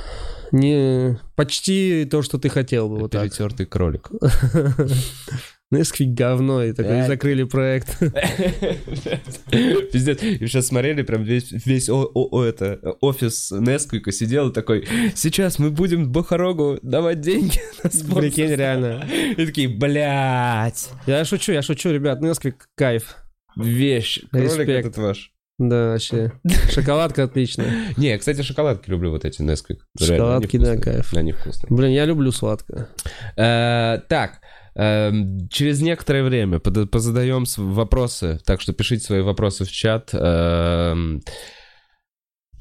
Не... 0.51 1.19
Почти 1.35 2.07
то, 2.11 2.21
что 2.21 2.37
ты 2.37 2.51
хотел 2.51 2.91
бы. 2.91 2.99
Вот 2.99 3.13
Перетертый 3.13 3.65
так. 3.65 3.73
кролик. 3.73 4.11
Несквик 5.73 6.11
говно, 6.11 6.63
и 6.63 6.73
такой 6.73 7.03
закрыли 7.03 7.45
проект. 7.45 7.99
Пиздец. 9.51 10.23
И 10.23 10.47
сейчас 10.47 10.67
смотрели 10.67 11.01
прям 11.01 11.23
весь, 11.23 11.51
весь 11.51 11.89
о, 11.89 12.11
о, 12.15 12.45
это, 12.45 12.79
офис 13.01 13.51
Несквика 13.51 14.13
сидел 14.13 14.51
и 14.51 14.53
такой, 14.53 14.87
сейчас 15.15 15.59
мы 15.59 15.71
будем 15.71 16.13
Бахарогу 16.13 16.79
давать 16.83 17.21
деньги 17.21 17.59
на 17.83 17.91
Прикинь, 18.15 18.55
реально. 18.55 19.03
И 19.37 19.47
такие, 19.47 19.69
блядь. 19.69 20.91
Я 21.07 21.25
шучу, 21.25 21.53
я 21.53 21.63
шучу, 21.63 21.91
ребят, 21.91 22.21
Несквик 22.21 22.69
кайф. 22.77 23.17
Вещь. 23.57 24.21
Кролик 24.31 24.69
этот 24.69 24.99
ваш. 24.99 25.33
Да, 25.59 25.93
вообще. 25.93 26.33
Шоколадка 26.71 27.25
отличная. 27.25 27.95
Не, 27.97 28.17
кстати, 28.19 28.43
шоколадки 28.43 28.91
люблю 28.91 29.11
вот 29.11 29.25
эти 29.25 29.43
Nesquik. 29.43 29.79
Шоколадки, 29.99 30.57
да, 30.57 30.77
кайф. 30.77 31.15
Они 31.15 31.33
вкусные. 31.33 31.69
Блин, 31.71 31.91
я 31.91 32.05
люблю 32.05 32.33
сладкое. 32.33 32.89
Э, 33.37 34.01
так, 34.09 34.41
через 34.75 35.81
некоторое 35.83 36.23
время 36.23 36.59
позадаем 36.59 37.45
вопросы, 37.57 38.41
так 38.45 38.61
что 38.61 38.73
пишите 38.73 39.05
свои 39.05 39.21
вопросы 39.21 39.65
в 39.65 39.71
чат. 39.71 40.11
Эм, 40.13 41.23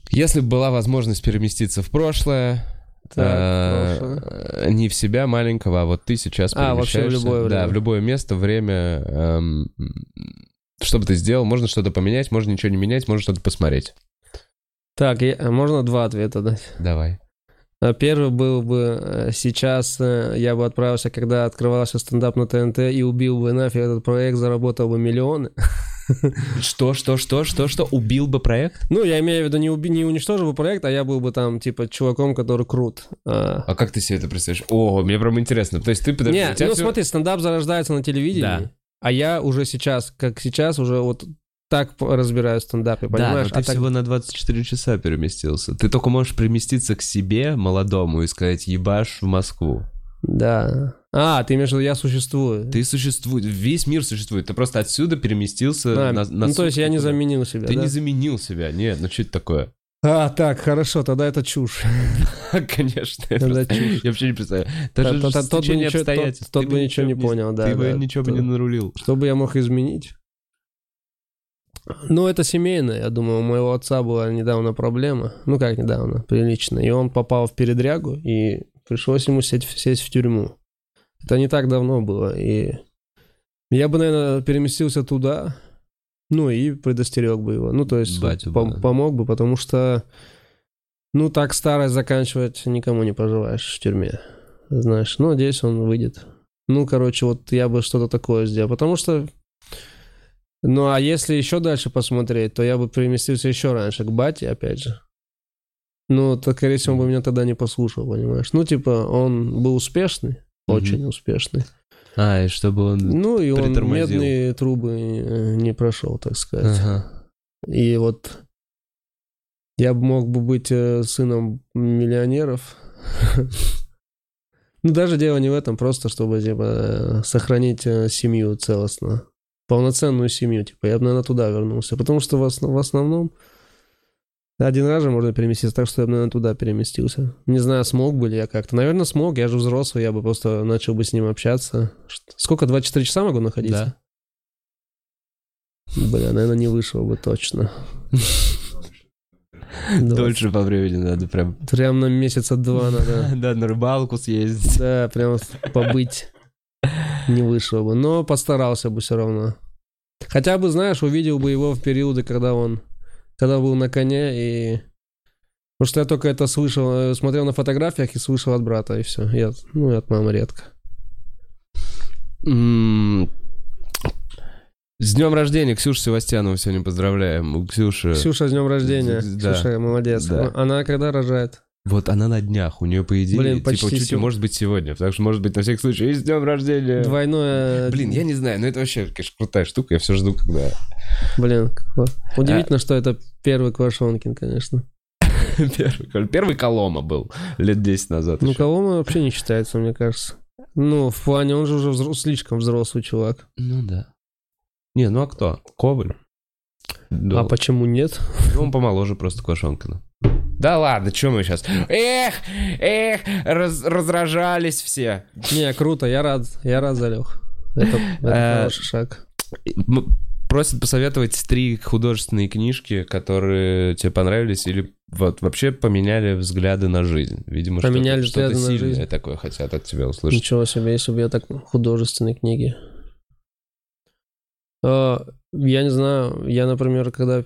если 0.10 0.42
бы 0.42 0.48
была 0.48 0.72
возможность 0.72 1.24
переместиться 1.24 1.82
в 1.82 1.90
прошлое, 1.90 2.66
так, 3.14 4.02
э, 4.02 4.70
не 4.72 4.90
в 4.90 4.94
себя 4.94 5.26
маленького, 5.26 5.84
а 5.84 5.86
вот 5.86 6.04
ты 6.04 6.18
сейчас 6.18 6.54
а, 6.56 6.76
вообще 6.76 7.08
в 7.08 7.12
любое 7.12 7.44
время. 7.44 7.62
Да, 7.62 7.68
в 7.68 7.74
любое 7.74 8.02
место, 8.02 8.36
время. 8.36 9.04
Эм, 9.06 9.68
что 10.82 11.00
бы 11.00 11.06
ты 11.06 11.16
сделал? 11.16 11.46
Можно 11.46 11.68
что-то 11.68 11.92
поменять, 11.92 12.32
можно 12.32 12.52
ничего 12.52 12.70
не 12.70 12.78
менять, 12.78 13.08
можно 13.08 13.22
что-то 13.22 13.40
посмотреть. 13.40 13.94
Так, 14.96 15.22
я, 15.22 15.50
можно 15.50 15.84
два 15.84 16.06
ответа 16.06 16.42
дать? 16.42 16.62
Давай. 16.78 17.20
А 17.82 17.94
первый 17.94 18.30
был 18.30 18.62
бы 18.62 18.99
э, 19.02 19.30
сейчас, 19.34 19.98
э, 19.99 20.36
я 20.38 20.56
бы 20.56 20.66
отправился, 20.66 21.10
когда 21.10 21.45
открывался 21.45 21.98
стендап 21.98 22.36
на 22.36 22.45
ТНТ 22.45 22.78
и 22.78 23.02
убил 23.02 23.40
бы 23.40 23.53
нафиг 23.53 23.82
этот 23.82 24.03
проект, 24.03 24.38
заработал 24.38 24.88
бы 24.88 24.99
миллионы. 24.99 25.49
Что, 26.60 26.94
что, 26.94 27.16
что, 27.16 27.45
что, 27.45 27.70
что? 27.70 27.88
Убил 27.90 28.28
бы 28.28 28.41
проект? 28.41 28.82
Ну, 28.90 29.03
я 29.06 29.20
имею 29.20 29.44
в 29.44 29.48
виду, 29.48 29.58
не, 29.58 29.70
уби, 29.70 29.90
не 29.90 30.03
уничтожил 30.03 30.48
бы 30.48 30.53
проект, 30.53 30.84
а 30.84 30.91
я 30.91 31.06
был 31.06 31.22
бы 31.22 31.32
там, 31.32 31.62
типа, 31.62 31.88
чуваком, 31.88 32.36
который 32.36 32.66
крут. 32.66 33.08
А, 33.26 33.64
а 33.66 33.76
как 33.76 33.91
ты 33.91 34.02
себе 34.02 34.18
это 34.18 34.28
представляешь? 34.28 34.66
О, 34.70 35.03
мне 35.03 35.18
прям 35.18 35.40
интересно. 35.40 35.80
То 35.80 35.90
есть 35.90 36.03
ты... 36.03 36.14
Подожди, 36.14 36.38
Нет, 36.38 36.60
ну 36.60 36.74
все... 36.74 36.76
смотри, 36.76 37.03
стендап 37.03 37.40
зарождается 37.40 37.94
на 37.94 38.03
телевидении, 38.03 38.41
да. 38.41 38.72
а 38.99 39.12
я 39.12 39.41
уже 39.41 39.64
сейчас, 39.64 40.12
как 40.12 40.41
сейчас, 40.41 40.80
уже 40.80 40.99
вот 40.99 41.24
так 41.72 41.93
разбираюсь 42.02 42.64
в 42.64 42.68
стендапе, 42.68 43.07
понимаешь? 43.07 43.49
Да, 43.49 43.61
ты 43.61 43.72
а 43.72 43.72
всего 43.72 43.85
так... 43.85 43.93
на 43.93 44.03
24 44.03 44.64
часа 44.65 44.98
переместился. 44.98 45.73
Ты 45.73 45.88
только 45.88 46.10
можешь 46.10 46.35
переместиться 46.35 46.98
к 46.98 47.02
себе, 47.02 47.56
молодому, 47.56 48.23
и 48.23 48.27
сказать 48.27 48.68
«ебашь 48.68 49.19
в 49.22 49.26
Москву». 49.26 49.84
Да. 50.22 50.95
А, 51.14 51.43
ты 51.45 51.53
имеешь 51.53 51.69
в 51.69 51.72
виду, 51.72 51.81
я 51.81 51.95
существую? 51.95 52.69
Ты 52.69 52.84
существуешь, 52.84 53.45
весь 53.45 53.88
мир 53.88 54.03
существует. 54.03 54.48
Ты 54.48 54.53
просто 54.53 54.80
отсюда 54.80 55.15
переместился 55.15 56.10
а, 56.10 56.11
на, 56.11 56.26
на 56.26 56.48
Ну, 56.48 56.53
то 56.53 56.65
есть 56.65 56.76
я 56.76 56.89
не 56.89 56.99
заменил 56.99 57.45
себя, 57.45 57.68
Ты 57.68 57.76
да? 57.76 57.81
не 57.81 57.88
заменил 57.88 58.38
себя, 58.38 58.72
нет, 58.72 58.98
ну 58.99 59.07
что 59.07 59.22
это 59.22 59.31
такое? 59.31 59.73
А, 60.03 60.27
так, 60.30 60.60
хорошо, 60.60 61.03
тогда 61.03 61.26
это 61.26 61.41
чушь. 61.41 61.84
Конечно. 62.52 63.26
Тогда 63.30 63.65
чушь. 63.65 63.99
Я 64.03 64.10
вообще 64.10 64.27
не 64.27 64.34
представляю. 64.34 64.69
Это 64.93 65.14
же 65.14 65.22
тот 65.22 65.65
бы 65.65 65.76
ничего, 65.76 66.03
тот, 66.03 66.52
тот 66.52 66.65
бы 66.65 66.81
ничего 66.81 67.06
не 67.06 67.15
понял, 67.15 67.53
да. 67.53 67.68
Ты 67.68 67.76
бы 67.76 67.93
ничего 67.98 68.26
бы 68.26 68.31
не 68.31 68.41
нарулил. 68.41 68.93
Что 68.98 69.15
бы 69.15 69.27
я 69.27 69.35
мог 69.35 69.56
изменить? 69.56 70.15
Ну, 72.10 72.28
это 72.28 72.44
семейное, 72.44 72.99
я 72.99 73.10
думаю. 73.10 73.40
У 73.40 73.44
моего 73.44 73.74
отца 73.74 74.03
была 74.03 74.32
недавно 74.32 74.74
проблема. 74.74 75.34
Ну, 75.45 75.58
как 75.58 75.78
недавно, 75.78 76.24
прилично. 76.28 76.80
И 76.80 76.90
он 76.90 77.10
попал 77.10 77.48
в 77.48 77.56
передрягу, 77.56 78.16
и 78.16 78.64
пришлось 78.88 79.28
ему 79.28 79.41
сесть, 79.41 79.68
сесть 79.78 80.02
в 80.02 80.10
тюрьму. 80.10 80.58
Это 81.24 81.38
не 81.38 81.48
так 81.48 81.68
давно 81.68 82.02
было. 82.02 82.38
И 82.38 82.74
я 83.70 83.88
бы, 83.88 83.98
наверное, 83.98 84.41
переместился 84.41 85.03
туда, 85.03 85.56
ну, 86.30 86.49
и 86.49 86.72
предостерег 86.74 87.40
бы 87.40 87.53
его. 87.53 87.72
Ну, 87.72 87.86
то 87.86 87.99
есть 87.99 88.22
Батю, 88.22 88.52
пом- 88.52 88.76
да. 88.76 88.82
помог 88.82 89.16
бы, 89.16 89.26
потому 89.26 89.56
что, 89.56 90.03
ну, 91.14 91.30
так 91.30 91.53
старость 91.53 91.94
заканчивать 91.94 92.66
никому 92.66 93.03
не 93.03 93.14
пожелаешь 93.14 93.76
в 93.76 93.80
тюрьме. 93.80 94.20
Знаешь, 94.70 95.18
ну, 95.20 95.30
надеюсь, 95.30 95.64
он 95.64 95.82
выйдет. 95.86 96.26
Ну, 96.68 96.86
короче, 96.86 97.26
вот 97.26 97.52
я 97.52 97.68
бы 97.68 97.82
что-то 97.82 98.08
такое 98.08 98.45
сделал. 98.45 98.70
Потому 98.70 98.95
что 98.95 99.28
ну, 100.64 100.92
а 100.92 101.00
если 101.00 101.34
еще 101.34 101.60
дальше 101.60 101.90
посмотреть, 101.90 102.54
то 102.54 102.64
я 102.64 102.78
бы 102.78 102.88
переместился 102.88 103.48
еще 103.48 103.74
раньше, 103.74 104.04
к 104.04 104.12
бате, 104.12 104.50
опять 104.50 104.80
же. 104.80 105.02
Ну, 106.08 106.38
то, 106.38 106.52
скорее 106.52 106.78
всего, 106.78 106.96
он 106.96 107.00
бы 107.00 107.08
меня 107.08 107.22
тогда 107.22 107.46
не 107.46 107.56
послушал, 107.56 108.08
понимаешь? 108.08 108.54
Ну, 108.54 108.64
типа, 108.64 108.90
он 108.90 109.64
был 109.64 109.76
успешный, 109.76 110.38
очень 110.68 111.06
успешный. 111.06 111.64
А, 112.16 112.44
и 112.44 112.48
чтобы 112.48 112.84
он 112.84 112.98
Ну, 113.00 113.40
и 113.40 113.52
он 113.52 113.72
медные 113.90 114.54
трубы 114.54 114.92
э, 114.92 115.56
не 115.56 115.74
прошел, 115.74 116.18
так 116.18 116.36
сказать. 116.36 116.80
Ага. 116.80 117.28
И 117.68 117.96
вот 117.98 118.40
я 119.78 119.94
мог 119.94 120.28
бы 120.28 120.42
быть 120.42 120.72
э, 120.72 121.04
сыном 121.04 121.62
миллионеров. 121.74 122.76
Ну, 124.84 124.94
даже 124.94 125.18
дело 125.18 125.38
не 125.38 125.48
в 125.48 125.54
этом, 125.54 125.78
просто 125.78 126.10
чтобы, 126.10 126.42
типа, 126.42 126.64
э, 126.64 127.24
сохранить 127.24 127.82
семью 127.82 128.56
целостно. 128.56 129.28
Полноценную 129.72 130.27
семью, 130.27 130.65
типа, 130.65 130.88
я 130.88 130.98
бы, 130.98 131.06
наверное, 131.06 131.23
туда 131.23 131.49
вернулся. 131.49 131.95
Потому 131.95 132.19
что 132.19 132.38
в, 132.38 132.43
основ- 132.43 132.73
в 132.73 132.77
основном 132.77 133.31
один 134.60 134.85
раз 134.85 135.02
же 135.02 135.10
можно 135.10 135.31
переместиться, 135.31 135.73
так 135.73 135.88
что 135.88 136.02
я 136.02 136.07
бы, 136.07 136.11
наверное, 136.11 136.30
туда 136.30 136.53
переместился. 136.56 137.34
Не 137.45 137.60
знаю, 137.60 137.85
смог 137.85 138.15
бы 138.15 138.27
ли 138.27 138.35
я 138.35 138.48
как-то. 138.48 138.76
Наверное, 138.76 139.06
смог, 139.06 139.38
я 139.38 139.48
же 139.48 139.56
взрослый, 139.56 140.03
я 140.03 140.11
бы 140.11 140.22
просто 140.22 140.65
начал 140.65 140.93
бы 140.93 141.06
с 141.06 141.14
ним 141.14 141.26
общаться. 141.26 141.93
Сколько, 142.35 142.65
24 142.65 143.06
часа 143.06 143.23
могу 143.23 143.39
находиться? 143.39 143.95
Да. 145.95 146.02
Бля, 146.18 146.34
наверное, 146.34 146.57
не 146.57 146.68
вышел 146.68 147.06
бы 147.06 147.15
точно. 147.15 147.72
Дольше 150.02 150.52
по 150.52 150.64
времени 150.64 150.98
надо 150.98 151.30
прям. 151.30 151.53
Прям 151.72 152.02
на 152.02 152.07
месяца 152.07 152.57
два 152.57 152.91
надо. 152.91 153.30
Да, 153.38 153.56
на 153.56 153.68
рыбалку 153.69 154.18
съездить. 154.18 154.80
Да, 154.80 155.10
прям 155.14 155.38
побыть. 155.73 156.27
Не 157.27 157.41
вышел 157.41 157.84
бы. 157.84 157.95
Но 157.95 158.23
постарался 158.23 158.89
бы 158.89 159.02
все 159.02 159.15
равно. 159.15 159.56
Хотя 160.27 160.57
бы, 160.57 160.69
знаешь, 160.69 161.03
увидел 161.03 161.39
бы 161.39 161.52
его 161.52 161.73
в 161.73 161.81
периоды, 161.81 162.23
когда 162.23 162.53
он 162.53 162.81
когда 163.41 163.57
был 163.57 163.73
на 163.73 163.89
коне, 163.89 164.31
и... 164.35 164.81
Потому 165.80 165.89
что 165.89 165.99
я 166.02 166.06
только 166.06 166.27
это 166.27 166.45
слышал, 166.45 166.93
э, 166.93 167.15
смотрел 167.15 167.43
на 167.43 167.53
фотографиях 167.53 168.14
и 168.14 168.19
слышал 168.19 168.53
от 168.53 168.61
брата, 168.61 168.99
и 168.99 169.02
все. 169.02 169.27
Я, 169.30 169.52
ну, 169.73 169.91
и 169.91 169.95
от 169.95 170.11
мамы 170.11 170.31
редко. 170.31 170.65
С 172.43 172.48
днем 175.15 175.34
рождения, 175.34 175.76
Ксюша 175.76 176.02
Севастьянова 176.02 176.56
сегодня 176.56 176.84
поздравляем. 176.84 177.65
Ксюша... 177.65 178.14
Ксюша, 178.14 178.48
с 178.48 178.52
днем 178.52 178.68
рождения. 178.68 179.23
Да. 179.23 179.53
Ксюша, 179.53 179.80
молодец. 179.80 180.23
Да. 180.26 180.52
Она 180.53 180.84
когда 180.84 181.11
рожает? 181.11 181.64
Вот 181.84 182.10
она 182.10 182.28
на 182.28 182.41
днях, 182.41 182.82
у 182.82 182.86
нее 182.86 183.03
по 183.03 183.24
идее, 183.24 183.40
Блин, 183.40 183.58
типа 183.58 183.76
чуть 183.76 184.06
сем... 184.06 184.20
может 184.20 184.40
быть 184.40 184.53
сегодня, 184.53 184.94
потому 184.94 185.12
что 185.12 185.24
может 185.24 185.41
быть 185.41 185.56
на 185.56 185.64
всякий 185.64 185.80
случай 185.80 186.12
и 186.12 186.14
с 186.14 186.22
днем 186.22 186.44
рождения. 186.44 187.02
Двойное. 187.02 187.90
Блин, 187.90 188.12
я 188.12 188.24
не 188.24 188.36
знаю, 188.36 188.60
но 188.60 188.68
это 188.68 188.80
вообще, 188.80 189.08
конечно, 189.08 189.36
крутая 189.36 189.66
штука, 189.66 189.95
я 189.95 189.99
все 189.99 190.14
жду, 190.14 190.36
когда. 190.36 190.70
Блин, 191.40 191.72
удивительно, 192.38 192.76
а... 192.76 192.80
что 192.80 192.94
это 192.94 193.18
первый 193.41 193.74
Квашонкин, 193.74 194.36
конечно. 194.36 194.84
первый, 195.58 196.28
первый 196.28 196.56
Колома 196.56 197.02
был 197.02 197.32
лет 197.58 197.82
10 197.82 198.12
назад. 198.12 198.41
Ну, 198.44 198.49
еще. 198.49 198.58
Колома 198.58 198.98
вообще 198.98 199.24
не 199.24 199.32
считается, 199.32 199.80
мне 199.80 199.95
кажется. 199.95 200.36
Ну, 200.76 201.10
в 201.10 201.20
плане, 201.24 201.56
он 201.56 201.66
же 201.66 201.76
уже 201.76 201.90
взрос, 201.90 202.22
слишком 202.22 202.60
взрослый 202.60 203.03
чувак. 203.03 203.48
Ну 203.58 203.82
да. 203.82 204.14
Не, 204.94 205.10
ну 205.10 205.22
а 205.24 205.28
кто? 205.28 205.62
Коваль. 205.78 206.14
Да. 207.10 207.41
А 207.41 207.44
почему 207.44 207.86
нет? 207.86 208.20
Ну, 208.53 208.64
он 208.64 208.72
помоложе 208.72 209.16
просто 209.16 209.44
Квашонкина. 209.44 210.02
Да 210.62 210.78
ладно, 210.78 211.12
что 211.12 211.32
мы 211.32 211.44
сейчас? 211.44 211.64
Эх, 211.90 212.36
эх, 212.80 213.22
раз, 213.46 213.84
разражались 213.84 214.80
все. 214.80 215.26
Не, 215.52 215.74
круто, 215.74 216.06
я 216.06 216.22
рад, 216.22 216.44
я 216.64 216.80
рад 216.80 216.98
за 216.98 217.10
Лех. 217.10 217.42
Это, 217.76 217.98
это 218.20 218.28
э, 218.28 218.58
хороший 218.58 218.84
шаг. 218.84 219.28
Просят 220.48 220.80
посоветовать 220.80 221.46
три 221.48 221.78
художественные 221.78 222.48
книжки, 222.48 223.02
которые 223.06 223.96
тебе 223.96 224.12
понравились 224.12 224.68
или 224.68 224.94
вот 225.12 225.42
вообще 225.42 225.72
поменяли 225.72 226.36
взгляды 226.36 226.90
на 226.90 227.06
жизнь. 227.06 227.42
Видимо, 227.48 227.82
поменяли 227.82 228.22
что-то, 228.22 228.50
что-то 228.52 228.68
сильное 228.68 228.78
жизнь. 228.78 229.06
такое 229.08 229.38
хотят 229.38 229.74
от 229.74 229.86
тебя 229.86 230.08
услышать. 230.08 230.38
Ничего 230.38 230.66
себе, 230.66 230.92
если 230.92 231.12
бы 231.12 231.22
я 231.22 231.30
так 231.30 231.46
художественные 231.66 232.36
книги. 232.36 232.76
А, 234.86 235.26
я 235.54 235.82
не 235.82 235.90
знаю, 235.90 236.46
я, 236.48 236.68
например, 236.68 237.10
когда 237.10 237.46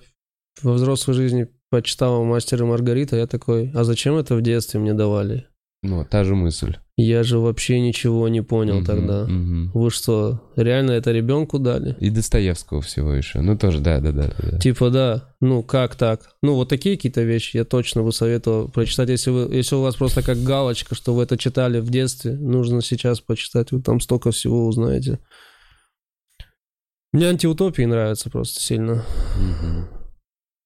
во 0.62 0.74
взрослой 0.74 1.14
жизни 1.14 1.48
почитал 1.70 2.24
«Мастер 2.24 2.62
и 2.62 2.66
Маргарита», 2.66 3.16
я 3.16 3.26
такой, 3.26 3.70
а 3.74 3.84
зачем 3.84 4.16
это 4.16 4.34
в 4.34 4.42
детстве 4.42 4.80
мне 4.80 4.94
давали? 4.94 5.46
Ну, 5.82 6.04
та 6.04 6.24
же 6.24 6.34
мысль. 6.34 6.76
Я 6.96 7.22
же 7.22 7.38
вообще 7.38 7.78
ничего 7.78 8.26
не 8.28 8.42
понял 8.42 8.78
угу, 8.78 8.86
тогда. 8.86 9.24
Угу. 9.24 9.78
Вы 9.78 9.90
что, 9.90 10.42
реально 10.56 10.92
это 10.92 11.12
ребенку 11.12 11.58
дали? 11.58 11.94
И 12.00 12.08
Достоевского 12.08 12.80
всего 12.80 13.12
еще. 13.12 13.40
Ну, 13.40 13.56
тоже, 13.56 13.80
да, 13.80 14.00
да, 14.00 14.12
да. 14.12 14.32
да. 14.38 14.58
Типа, 14.58 14.88
да. 14.90 15.34
Ну, 15.40 15.62
как 15.62 15.94
так? 15.94 16.36
Ну, 16.42 16.54
вот 16.54 16.70
такие 16.70 16.96
какие-то 16.96 17.22
вещи 17.22 17.58
я 17.58 17.64
точно 17.64 18.02
бы 18.02 18.12
советовал 18.12 18.68
прочитать. 18.68 19.10
Если, 19.10 19.30
вы, 19.30 19.54
если 19.54 19.76
у 19.76 19.82
вас 19.82 19.94
просто 19.96 20.22
как 20.22 20.38
галочка, 20.42 20.94
что 20.94 21.14
вы 21.14 21.24
это 21.24 21.36
читали 21.36 21.80
в 21.80 21.90
детстве, 21.90 22.32
нужно 22.32 22.80
сейчас 22.80 23.20
почитать. 23.20 23.72
Вы 23.72 23.82
там 23.82 24.00
столько 24.00 24.30
всего 24.30 24.66
узнаете. 24.66 25.18
Мне 27.12 27.26
антиутопии 27.26 27.82
нравятся 27.82 28.30
просто 28.30 28.60
сильно. 28.60 29.04
Угу. 29.36 29.95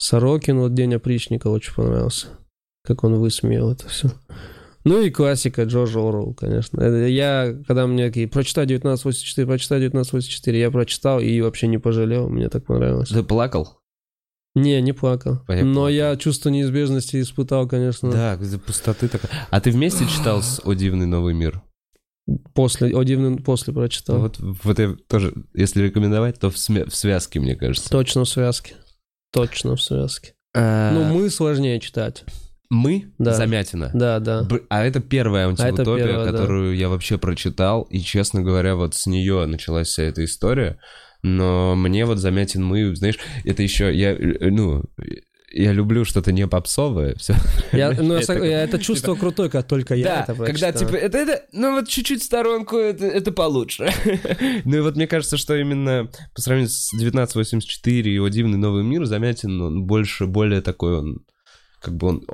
Сорокин, 0.01 0.59
вот 0.59 0.75
День 0.75 0.95
опричника 0.95 1.49
очень 1.49 1.75
понравился. 1.75 2.29
Как 2.85 3.05
он 3.05 3.17
высмеял 3.17 3.71
это 3.71 3.87
все. 3.89 4.11
Ну 4.85 5.03
и 5.03 5.11
классика 5.11 5.65
Джорджа 5.65 6.01
Орвелл, 6.01 6.33
конечно. 6.33 6.83
Я, 6.83 7.55
когда 7.69 7.87
мне 7.87 8.07
такие, 8.07 8.27
прочитай 8.27 8.65
1984, 8.65 9.47
прочитай 9.47 9.79
1984, 9.79 10.59
я 10.59 10.71
прочитал 10.71 11.21
и 11.21 11.39
вообще 11.43 11.67
не 11.67 11.77
пожалел, 11.77 12.31
мне 12.31 12.49
так 12.49 12.65
понравилось. 12.65 13.11
Ты 13.11 13.23
плакал? 13.23 13.79
Не, 14.55 14.81
не 14.81 14.93
плакал. 14.95 15.41
Понятно. 15.47 15.71
Но 15.71 15.89
я 15.91 16.17
чувство 16.17 16.49
неизбежности 16.49 17.21
испытал, 17.21 17.69
конечно. 17.69 18.11
Да, 18.11 18.39
пустоты 18.67 19.09
такая. 19.09 19.31
А 19.51 19.61
ты 19.61 19.71
вместе 19.71 20.07
читал 20.07 20.43
с 20.43 20.63
«О 20.65 20.73
дивный 20.73 21.07
новый 21.07 21.35
мир»? 21.35 21.63
После, 22.55 22.97
«О 22.97 23.03
дивный» 23.05 23.37
после 23.37 23.75
прочитал. 23.75 24.19
Вот, 24.19 24.39
вот 24.39 24.79
я 24.79 24.97
тоже, 25.09 25.35
если 25.53 25.83
рекомендовать, 25.83 26.41
то 26.41 26.51
в, 26.51 26.55
сме- 26.55 26.89
в 26.89 26.97
связке, 26.97 27.39
мне 27.39 27.55
кажется. 27.55 27.91
Точно 27.91 28.25
в 28.25 28.29
связке. 28.29 28.77
Точно 29.33 29.77
в 29.77 29.83
связке. 29.83 30.35
А... 30.55 30.93
Ну, 30.93 31.05
мы 31.05 31.31
сложнее 31.31 31.81
читать. 31.81 32.25
Мы? 32.71 33.13
Да. 33.19 33.35
Замятина. 33.35 33.91
Да, 33.93 34.21
да. 34.21 34.47
А 34.69 34.85
это 34.85 35.01
первая 35.01 35.49
антиутопия, 35.49 36.23
а 36.23 36.25
которую 36.25 36.71
да. 36.73 36.77
я 36.77 36.89
вообще 36.89 37.19
прочитал. 37.19 37.83
И, 37.83 38.01
честно 38.01 38.43
говоря, 38.43 38.77
вот 38.77 38.95
с 38.95 39.07
нее 39.07 39.47
началась 39.47 39.89
вся 39.89 40.05
эта 40.05 40.25
история. 40.25 40.79
Но 41.23 41.75
мне 41.75 42.07
вот 42.07 42.19
Замятин 42.19 42.65
мы, 42.65 42.95
знаешь, 42.95 43.19
это 43.45 43.63
еще 43.63 43.95
я, 43.95 44.17
ну, 44.41 44.85
я 45.51 45.73
люблю 45.73 46.05
что-то 46.05 46.33
не 46.33 46.47
попсовое. 46.47 47.15
Все. 47.17 47.35
Я, 47.73 47.93
ну, 47.93 48.19
я, 48.19 48.45
я, 48.45 48.63
это 48.63 48.79
чувство 48.79 49.15
типа, 49.15 49.21
крутое, 49.21 49.51
как 49.51 49.67
только 49.67 49.95
я 49.95 50.05
да, 50.05 50.23
это 50.23 50.35
прочитал. 50.35 50.47
когда 50.47 50.73
типа 50.73 50.97
это, 50.97 51.19
это, 51.19 51.45
ну 51.53 51.73
вот 51.73 51.89
чуть-чуть 51.89 52.23
в 52.23 52.25
сторонку, 52.25 52.77
это, 52.77 53.07
это 53.07 53.33
получше. 53.33 53.91
ну 54.65 54.77
и 54.77 54.81
вот 54.81 54.97
мне 54.97 55.07
кажется, 55.07 55.37
что 55.37 55.57
именно 55.57 56.11
по 56.35 56.41
сравнению 56.41 56.71
с 56.71 56.93
1984 56.93 58.11
и 58.11 58.15
его 58.15 58.29
дивный 58.29 58.59
новый 58.59 58.85
мир, 58.85 59.05
Замятин, 59.05 59.61
он 59.61 59.85
больше, 59.85 60.27
более 60.27 60.61
такой, 60.61 60.99
он 60.99 61.25
как 61.81 61.97
бы 61.97 62.09
он 62.09 62.27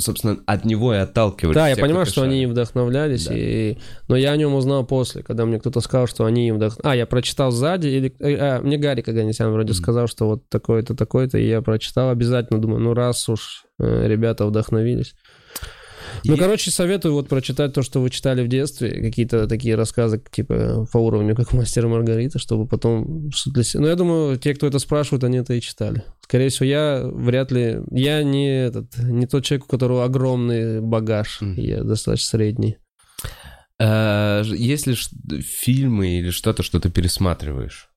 собственно, 0.00 0.38
от 0.46 0.64
него 0.64 0.94
и 0.94 0.98
отталкивались. 0.98 1.56
Да, 1.56 1.68
я 1.68 1.76
понимаю, 1.76 2.06
что 2.06 2.22
они 2.22 2.42
им 2.42 2.50
вдохновлялись, 2.50 3.26
да. 3.26 3.34
и... 3.36 3.78
но 4.06 4.16
я 4.16 4.30
о 4.30 4.36
нем 4.36 4.54
узнал 4.54 4.86
после, 4.86 5.24
когда 5.24 5.44
мне 5.44 5.58
кто-то 5.58 5.80
сказал, 5.80 6.06
что 6.06 6.24
они 6.24 6.48
им 6.48 6.56
вдохновлялись. 6.56 6.92
А, 6.92 6.96
я 6.96 7.06
прочитал 7.06 7.50
сзади, 7.50 7.88
или... 7.88 8.16
а, 8.20 8.60
мне 8.62 8.78
Гарри 8.78 9.02
Каганесян 9.02 9.50
вроде 9.50 9.72
mm-hmm. 9.72 9.76
сказал, 9.76 10.06
что 10.06 10.26
вот 10.26 10.48
такой-то, 10.48 10.94
такой-то, 10.94 11.38
и 11.38 11.48
я 11.48 11.62
прочитал 11.62 12.10
обязательно, 12.10 12.60
думаю, 12.60 12.80
ну 12.80 12.94
раз 12.94 13.28
уж 13.28 13.64
э, 13.80 14.06
ребята 14.06 14.46
вдохновились. 14.46 15.14
Ну, 16.24 16.36
короче, 16.36 16.70
советую 16.70 17.14
вот 17.14 17.28
прочитать 17.28 17.72
то, 17.72 17.82
что 17.82 18.00
вы 18.00 18.10
читали 18.10 18.42
в 18.42 18.48
детстве, 18.48 19.00
какие-то 19.00 19.46
такие 19.46 19.74
рассказы, 19.74 20.22
типа, 20.30 20.86
по 20.92 20.98
уровню, 20.98 21.34
как 21.34 21.52
«Мастер 21.52 21.86
и 21.86 21.88
Маргарита», 21.88 22.38
чтобы 22.38 22.66
потом... 22.66 23.30
Для. 23.46 23.62
Ну, 23.74 23.86
я 23.86 23.94
думаю, 23.94 24.38
те, 24.38 24.54
кто 24.54 24.66
это 24.66 24.78
спрашивает, 24.78 25.24
они 25.24 25.38
это 25.38 25.54
и 25.54 25.60
читали. 25.60 26.02
Скорее 26.20 26.48
всего, 26.48 26.66
я 26.66 27.02
вряд 27.04 27.52
ли... 27.52 27.80
Я 27.90 28.22
не, 28.22 28.66
этот, 28.66 28.96
не 28.98 29.26
тот 29.26 29.44
человек, 29.44 29.66
у 29.66 29.70
которого 29.70 30.04
огромный 30.04 30.80
багаж, 30.80 31.40
mm. 31.42 31.54
я 31.60 31.82
достаточно 31.84 32.28
средний. 32.28 32.76
А, 33.80 34.42
есть 34.42 34.86
ли 34.86 34.94
фильмы 34.94 36.18
или 36.18 36.30
что-то, 36.30 36.62
что 36.62 36.80
ты 36.80 36.90
пересматриваешь? 36.90 37.90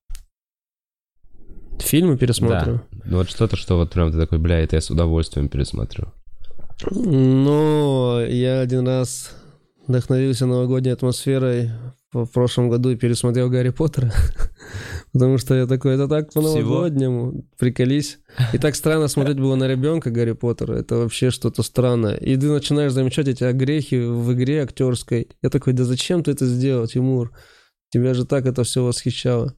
Фильмы 1.78 2.16
пересматриваю? 2.16 2.86
Да. 2.90 2.98
Ну, 3.04 3.16
вот 3.18 3.30
что-то, 3.30 3.56
что 3.56 3.76
вот 3.76 3.92
прям 3.92 4.12
ты 4.12 4.18
такой, 4.18 4.38
бля, 4.38 4.60
это 4.60 4.76
я 4.76 4.80
с 4.80 4.90
удовольствием 4.90 5.48
пересматриваю. 5.48 6.14
Ну, 6.90 8.24
я 8.26 8.60
один 8.60 8.86
раз 8.86 9.32
вдохновился 9.86 10.46
новогодней 10.46 10.92
атмосферой 10.92 11.70
в 12.12 12.26
прошлом 12.26 12.68
году 12.68 12.90
и 12.90 12.96
пересмотрел 12.96 13.48
Гарри 13.48 13.70
Поттера. 13.70 14.12
Потому 15.12 15.38
что 15.38 15.54
я 15.54 15.66
такой, 15.66 15.94
это 15.94 16.08
так 16.08 16.32
по-новогоднему, 16.32 17.44
приколись. 17.58 18.18
И 18.52 18.58
так 18.58 18.74
странно 18.74 19.08
смотреть 19.08 19.38
было 19.38 19.54
на 19.56 19.66
ребенка 19.68 20.10
Гарри 20.10 20.32
Поттера. 20.32 20.74
Это 20.74 20.96
вообще 20.96 21.30
что-то 21.30 21.62
странное. 21.62 22.16
И 22.16 22.36
ты 22.36 22.48
начинаешь 22.48 22.92
замечать 22.92 23.28
эти 23.28 23.44
огрехи 23.44 23.96
в 23.96 24.32
игре 24.32 24.62
актерской. 24.62 25.28
Я 25.42 25.50
такой, 25.50 25.72
да 25.72 25.84
зачем 25.84 26.22
ты 26.22 26.32
это 26.32 26.46
сделал, 26.46 26.86
Тимур? 26.86 27.32
Тебя 27.90 28.14
же 28.14 28.24
так 28.24 28.46
это 28.46 28.64
все 28.64 28.84
восхищало. 28.84 29.54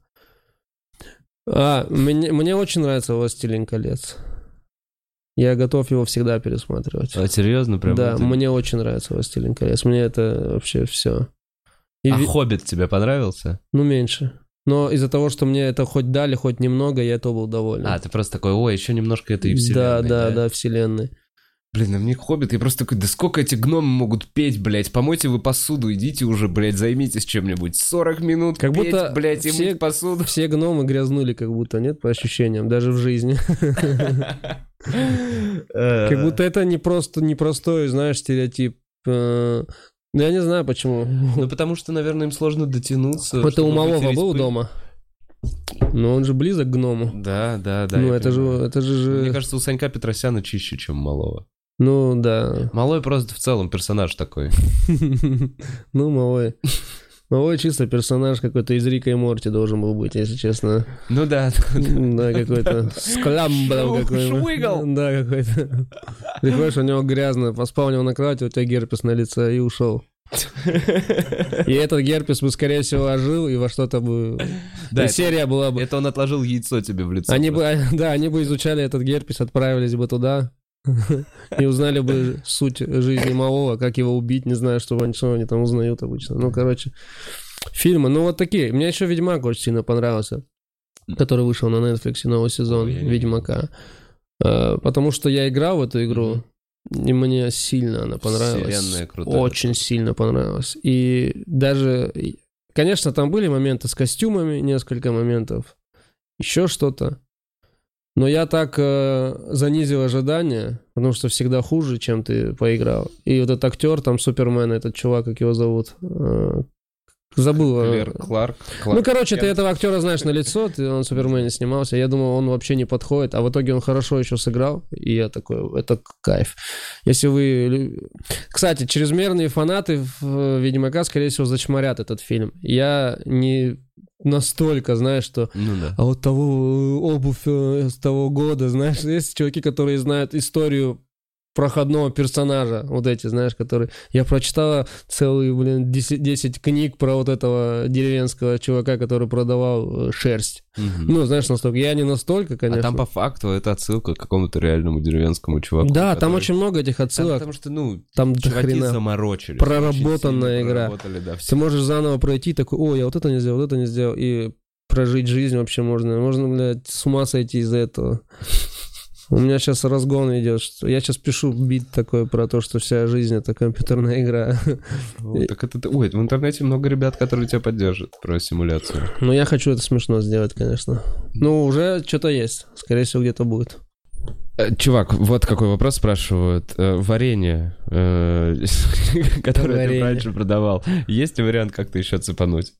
А, 1.46 1.86
мне, 1.90 2.32
мне 2.32 2.56
очень 2.56 2.82
нравится 2.82 3.14
«Властелин 3.14 3.66
колец». 3.66 4.16
Я 5.36 5.56
готов 5.56 5.90
его 5.90 6.04
всегда 6.04 6.38
пересматривать. 6.38 7.16
А 7.16 7.26
серьезно, 7.26 7.78
прям? 7.78 7.96
Да, 7.96 8.14
это- 8.14 8.22
мне 8.22 8.50
очень 8.50 8.78
нравится 8.78 9.14
«Властелин 9.14 9.54
колец». 9.54 9.84
Мне 9.84 10.00
это 10.00 10.50
вообще 10.52 10.84
все. 10.84 11.28
А 12.08 12.18
«Хоббит» 12.26 12.64
тебе 12.64 12.86
понравился? 12.86 13.58
Ну, 13.72 13.82
меньше. 13.82 14.38
Но 14.66 14.90
из-за 14.90 15.08
того, 15.08 15.28
что 15.30 15.44
мне 15.44 15.62
это 15.64 15.84
хоть 15.84 16.10
дали, 16.10 16.34
хоть 16.36 16.60
немного, 16.60 17.02
я 17.02 17.14
этого 17.14 17.32
был 17.32 17.46
доволен. 17.46 17.86
А, 17.86 17.98
ты 17.98 18.08
просто 18.08 18.34
такой, 18.34 18.52
ой, 18.52 18.72
еще 18.72 18.94
немножко 18.94 19.34
этой 19.34 19.52
да, 19.52 19.58
вселенной. 19.58 20.08
да, 20.08 20.30
да, 20.30 20.48
вселенной. 20.48 21.10
Блин, 21.74 21.96
а 21.96 21.98
мне 21.98 22.14
«Хоббит», 22.14 22.52
я 22.52 22.58
просто 22.60 22.84
такой, 22.84 22.98
да 22.98 23.08
сколько 23.08 23.40
эти 23.40 23.56
гномы 23.56 23.88
могут 23.88 24.28
петь, 24.28 24.62
блядь, 24.62 24.92
помойте 24.92 25.28
вы 25.28 25.40
посуду, 25.40 25.92
идите 25.92 26.24
уже, 26.24 26.46
блядь, 26.46 26.76
займитесь 26.78 27.24
чем-нибудь. 27.24 27.74
40 27.76 28.20
минут 28.20 28.58
Как 28.58 28.72
петь, 28.72 28.92
будто 28.92 29.10
блядь, 29.12 29.44
и 29.44 29.50
все- 29.50 29.70
мыть 29.70 29.78
посуду. 29.80 30.22
Все 30.24 30.46
гномы 30.46 30.84
грязнули 30.84 31.34
как 31.34 31.50
будто, 31.52 31.80
нет, 31.80 32.00
по 32.00 32.10
ощущениям, 32.10 32.68
даже 32.68 32.92
в 32.92 32.96
жизни. 32.96 33.36
Э, 34.86 36.08
Как 36.08 36.22
будто 36.22 36.42
это 36.42 36.64
не 36.64 36.78
просто 36.78 37.22
непростой, 37.22 37.88
знаешь, 37.88 38.18
стереотип. 38.18 38.78
Э, 39.06 39.64
Ну, 40.12 40.22
я 40.22 40.30
не 40.30 40.40
знаю, 40.42 40.64
почему. 40.64 41.04
Ну, 41.36 41.48
потому 41.48 41.74
что, 41.76 41.92
наверное, 41.92 42.26
им 42.26 42.32
сложно 42.32 42.66
дотянуться. 42.66 43.40
Это 43.40 43.62
у 43.62 43.70
малого 43.72 44.12
был 44.12 44.32
пыль. 44.32 44.38
дома? 44.38 44.70
Но 45.92 46.14
он 46.14 46.24
же 46.24 46.32
близок 46.34 46.68
к 46.68 46.70
гному. 46.70 47.10
Да, 47.14 47.58
да, 47.62 47.86
да. 47.86 47.98
ну, 47.98 48.12
это 48.12 48.30
же, 48.32 48.40
это 48.42 48.80
же... 48.80 49.10
Мне 49.10 49.26
же- 49.26 49.32
кажется, 49.32 49.56
у 49.56 49.60
Санька 49.60 49.88
Петросяна 49.88 50.42
чище, 50.42 50.76
чем 50.78 50.98
у 50.98 51.02
Малого. 51.02 51.46
Ну, 51.78 52.14
да. 52.16 52.70
Малой 52.72 53.02
просто 53.02 53.34
в 53.34 53.38
целом 53.38 53.68
персонаж 53.68 54.14
такой. 54.14 54.50
Ну, 55.92 56.10
малой. 56.10 56.54
Малой 57.30 57.56
чисто 57.58 57.86
персонаж 57.86 58.40
какой-то 58.40 58.74
из 58.74 58.86
Рика 58.86 59.10
и 59.10 59.14
Морти 59.14 59.48
должен 59.48 59.80
был 59.80 59.94
быть, 59.94 60.14
если 60.14 60.36
честно. 60.36 60.86
Ну 61.08 61.24
да. 61.26 61.50
Да, 61.74 62.32
какой-то 62.32 62.90
Шу- 62.90 63.22
какой-то. 63.22 64.82
Да, 64.84 65.22
какой-то. 65.22 65.86
Приходишь, 66.42 66.76
у 66.76 66.82
него 66.82 67.02
грязно, 67.02 67.54
поспал 67.54 67.86
у 67.86 67.90
него 67.90 68.02
на 68.02 68.14
кровати, 68.14 68.44
у 68.44 68.48
тебя 68.48 68.64
герпес 68.64 69.02
на 69.02 69.12
лице 69.12 69.56
и 69.56 69.58
ушел. 69.58 70.04
И 71.66 71.72
этот 71.72 72.00
герпес 72.00 72.40
бы, 72.40 72.50
скорее 72.50 72.82
всего, 72.82 73.06
ожил, 73.06 73.48
и 73.48 73.56
во 73.56 73.68
что-то 73.68 74.00
бы... 74.00 74.38
Да, 74.90 75.04
и 75.04 75.08
серия 75.08 75.46
была 75.46 75.70
бы... 75.70 75.82
Это 75.82 75.96
он 75.98 76.06
отложил 76.06 76.42
яйцо 76.42 76.80
тебе 76.80 77.04
в 77.04 77.12
лицо. 77.12 77.32
Они 77.32 77.50
бы, 77.50 77.78
да, 77.92 78.12
они 78.12 78.28
бы 78.28 78.42
изучали 78.42 78.82
этот 78.82 79.02
герпес, 79.02 79.40
отправились 79.40 79.94
бы 79.94 80.06
туда 80.08 80.50
и 81.58 81.64
узнали 81.64 82.00
бы 82.00 82.40
суть 82.44 82.78
жизни 82.78 83.32
малого, 83.32 83.76
как 83.76 83.96
его 83.96 84.16
убить, 84.16 84.46
не 84.46 84.54
знаю, 84.54 84.80
что 84.80 84.98
они, 85.00 85.14
что 85.14 85.32
они 85.32 85.46
там 85.46 85.62
узнают 85.62 86.02
обычно. 86.02 86.36
Ну, 86.36 86.52
короче, 86.52 86.92
фильмы, 87.72 88.08
ну 88.08 88.22
вот 88.22 88.36
такие. 88.36 88.72
Мне 88.72 88.88
еще 88.88 89.06
Ведьмак 89.06 89.44
очень 89.44 89.62
сильно 89.62 89.82
понравился, 89.82 90.42
который 91.16 91.44
вышел 91.44 91.70
на 91.70 91.76
Netflix, 91.76 92.20
новый 92.24 92.50
сезон 92.50 92.88
не 92.88 93.08
Ведьмака. 93.08 93.70
Э, 94.44 94.76
Потому 94.82 95.10
что 95.10 95.28
я 95.28 95.48
играл 95.48 95.78
в 95.78 95.82
эту 95.82 96.04
игру, 96.04 96.42
и 96.90 97.12
мне 97.12 97.50
сильно 97.50 98.02
она 98.02 98.18
понравилась. 98.18 98.74
Вселенная 98.76 99.06
крутая. 99.06 99.40
Очень 99.40 99.74
сильно 99.74 100.12
понравилась. 100.12 100.76
И 100.82 101.42
даже, 101.46 102.12
конечно, 102.74 103.12
там 103.12 103.30
были 103.30 103.48
моменты 103.48 103.88
с 103.88 103.94
костюмами, 103.94 104.60
несколько 104.60 105.12
моментов, 105.12 105.76
еще 106.38 106.68
что-то. 106.68 107.20
Но 108.16 108.28
я 108.28 108.46
так 108.46 108.74
э, 108.78 109.34
занизил 109.50 110.02
ожидания, 110.02 110.80
потому 110.94 111.12
что 111.12 111.28
всегда 111.28 111.62
хуже, 111.62 111.98
чем 111.98 112.22
ты 112.22 112.54
поиграл. 112.54 113.10
И 113.24 113.40
вот 113.40 113.50
этот 113.50 113.64
актер, 113.64 114.00
там 114.00 114.18
Супермен, 114.20 114.70
этот 114.70 114.94
чувак, 114.94 115.24
как 115.24 115.40
его 115.40 115.52
зовут, 115.52 115.96
э, 116.00 116.62
забыл. 117.34 117.80
э, 117.80 117.88
Клэр 117.88 118.12
Кларк. 118.12 118.56
ну, 118.60 118.92
Кларк 118.92 119.04
короче, 119.04 119.36
ты 119.36 119.46
этого 119.46 119.68
актера 119.68 119.98
знаешь 120.00 120.22
на 120.22 120.30
лицо, 120.30 120.68
ты, 120.68 120.88
он 120.88 121.02
в 121.02 121.06
Супермене 121.06 121.50
снимался. 121.50 121.96
Я 121.96 122.06
думал, 122.06 122.36
он 122.36 122.48
вообще 122.48 122.76
не 122.76 122.84
подходит, 122.84 123.34
а 123.34 123.42
в 123.42 123.50
итоге 123.50 123.74
он 123.74 123.80
хорошо 123.80 124.20
еще 124.20 124.36
сыграл. 124.36 124.84
И 124.92 125.16
я 125.16 125.28
такой, 125.28 125.80
это 125.80 126.00
кайф. 126.20 126.54
Если 127.04 127.26
вы... 127.26 128.08
Кстати, 128.48 128.86
чрезмерные 128.86 129.48
фанаты 129.48 130.04
в 130.20 130.58
Ведьмака, 130.60 131.02
скорее 131.02 131.30
всего, 131.30 131.46
зачморят 131.46 131.98
этот 131.98 132.20
фильм. 132.20 132.52
Я 132.62 133.18
не 133.24 133.83
настолько, 134.24 134.96
знаешь, 134.96 135.24
что 135.24 135.50
Ну 135.54 135.72
да. 135.80 135.94
а 135.96 136.04
вот 136.04 136.20
того 136.20 136.42
э, 136.42 137.14
обувь 137.14 137.42
э, 137.46 137.88
с 137.90 137.94
того 137.94 138.30
года, 138.30 138.68
знаешь, 138.68 139.00
есть 139.00 139.36
чуваки, 139.36 139.60
которые 139.60 139.98
знают 139.98 140.34
историю 140.34 141.00
проходного 141.54 142.10
персонажа, 142.10 142.84
вот 142.88 143.06
эти, 143.06 143.26
знаешь, 143.28 143.54
которые... 143.54 143.88
Я 144.10 144.24
прочитала 144.24 144.86
целые, 145.08 145.54
блин, 145.54 145.90
10, 145.92 146.22
10 146.22 146.60
книг 146.60 146.98
про 146.98 147.14
вот 147.14 147.28
этого 147.28 147.84
деревенского 147.88 148.58
чувака, 148.58 148.98
который 148.98 149.28
продавал 149.28 150.08
э, 150.08 150.12
шерсть. 150.12 150.64
Мгм. 150.76 151.06
Ну, 151.06 151.24
знаешь, 151.26 151.48
настолько... 151.48 151.78
Я 151.78 151.94
не 151.94 152.02
настолько, 152.02 152.56
конечно. 152.58 152.80
А 152.80 152.82
там 152.82 152.96
по 152.96 153.06
факту 153.06 153.48
это 153.48 153.70
отсылка 153.70 154.14
к 154.14 154.18
какому-то 154.18 154.58
реальному 154.58 155.00
деревенскому 155.00 155.60
чуваку. 155.60 155.92
Да, 155.94 156.10
там 156.16 156.32
который- 156.32 156.36
очень 156.36 156.54
много 156.54 156.80
этих 156.80 156.96
Там 156.96 157.06
отсылок. 157.06 157.34
потому 157.34 157.52
что, 157.52 157.70
ну, 157.70 158.02
Там 158.14 158.34
чуваки 158.34 158.66
хрена. 158.66 158.90
заморочились. 158.90 159.60
Проработанная 159.60 160.62
игра. 160.62 160.92
да, 161.24 161.36
все. 161.36 161.50
Ты 161.50 161.56
можешь 161.56 161.82
заново 161.82 162.18
пройти, 162.18 162.52
такой, 162.52 162.78
о, 162.78 162.96
я 162.96 163.04
вот 163.04 163.14
это 163.16 163.30
не 163.30 163.38
сделал, 163.38 163.58
вот 163.58 163.66
это 163.66 163.76
не 163.76 163.86
сделал, 163.86 164.14
и 164.18 164.50
прожить 164.88 165.28
жизнь 165.28 165.56
вообще 165.56 165.82
можно. 165.82 166.18
Можно, 166.18 166.48
блядь, 166.48 166.86
с 166.88 167.06
ума 167.06 167.26
сойти 167.26 167.58
из-за 167.58 167.78
этого. 167.78 168.20
У 169.30 169.38
меня 169.38 169.58
сейчас 169.58 169.84
разгон 169.84 170.38
идет. 170.38 170.60
Что... 170.60 170.88
Я 170.88 171.00
сейчас 171.00 171.16
пишу 171.16 171.52
бит 171.52 171.88
такой 171.90 172.26
про 172.26 172.46
то, 172.46 172.60
что 172.60 172.78
вся 172.78 173.06
жизнь 173.06 173.34
это 173.34 173.54
компьютерная 173.54 174.22
игра. 174.22 174.58
Вот, 175.18 175.46
так 175.46 175.64
это, 175.64 175.88
ой, 175.88 176.10
в 176.10 176.14
интернете 176.14 176.64
много 176.64 176.88
ребят, 176.88 177.16
которые 177.16 177.48
тебя 177.48 177.60
поддержат 177.60 178.10
про 178.20 178.38
симуляцию. 178.38 179.08
Но 179.20 179.32
я 179.32 179.44
хочу 179.44 179.70
это 179.70 179.82
смешно 179.82 180.20
сделать, 180.20 180.52
конечно. 180.54 181.02
Ну, 181.34 181.64
уже 181.64 182.02
что-то 182.06 182.28
есть. 182.28 182.66
Скорее 182.74 183.04
всего, 183.04 183.22
где-то 183.22 183.44
будет. 183.44 183.78
Э, 184.56 184.74
Чувак, 184.76 185.14
вот 185.14 185.46
какой 185.46 185.68
вопрос 185.68 185.96
спрашивают. 185.96 186.74
Э, 186.76 186.96
Варенье, 186.96 187.76
э, 187.90 188.54
которое 189.42 189.88
ты 189.88 190.00
раньше 190.00 190.32
продавал, 190.32 190.84
есть 191.08 191.38
ли 191.38 191.44
вариант 191.44 191.72
как-то 191.72 191.98
еще 191.98 192.18
цепануть? 192.18 192.72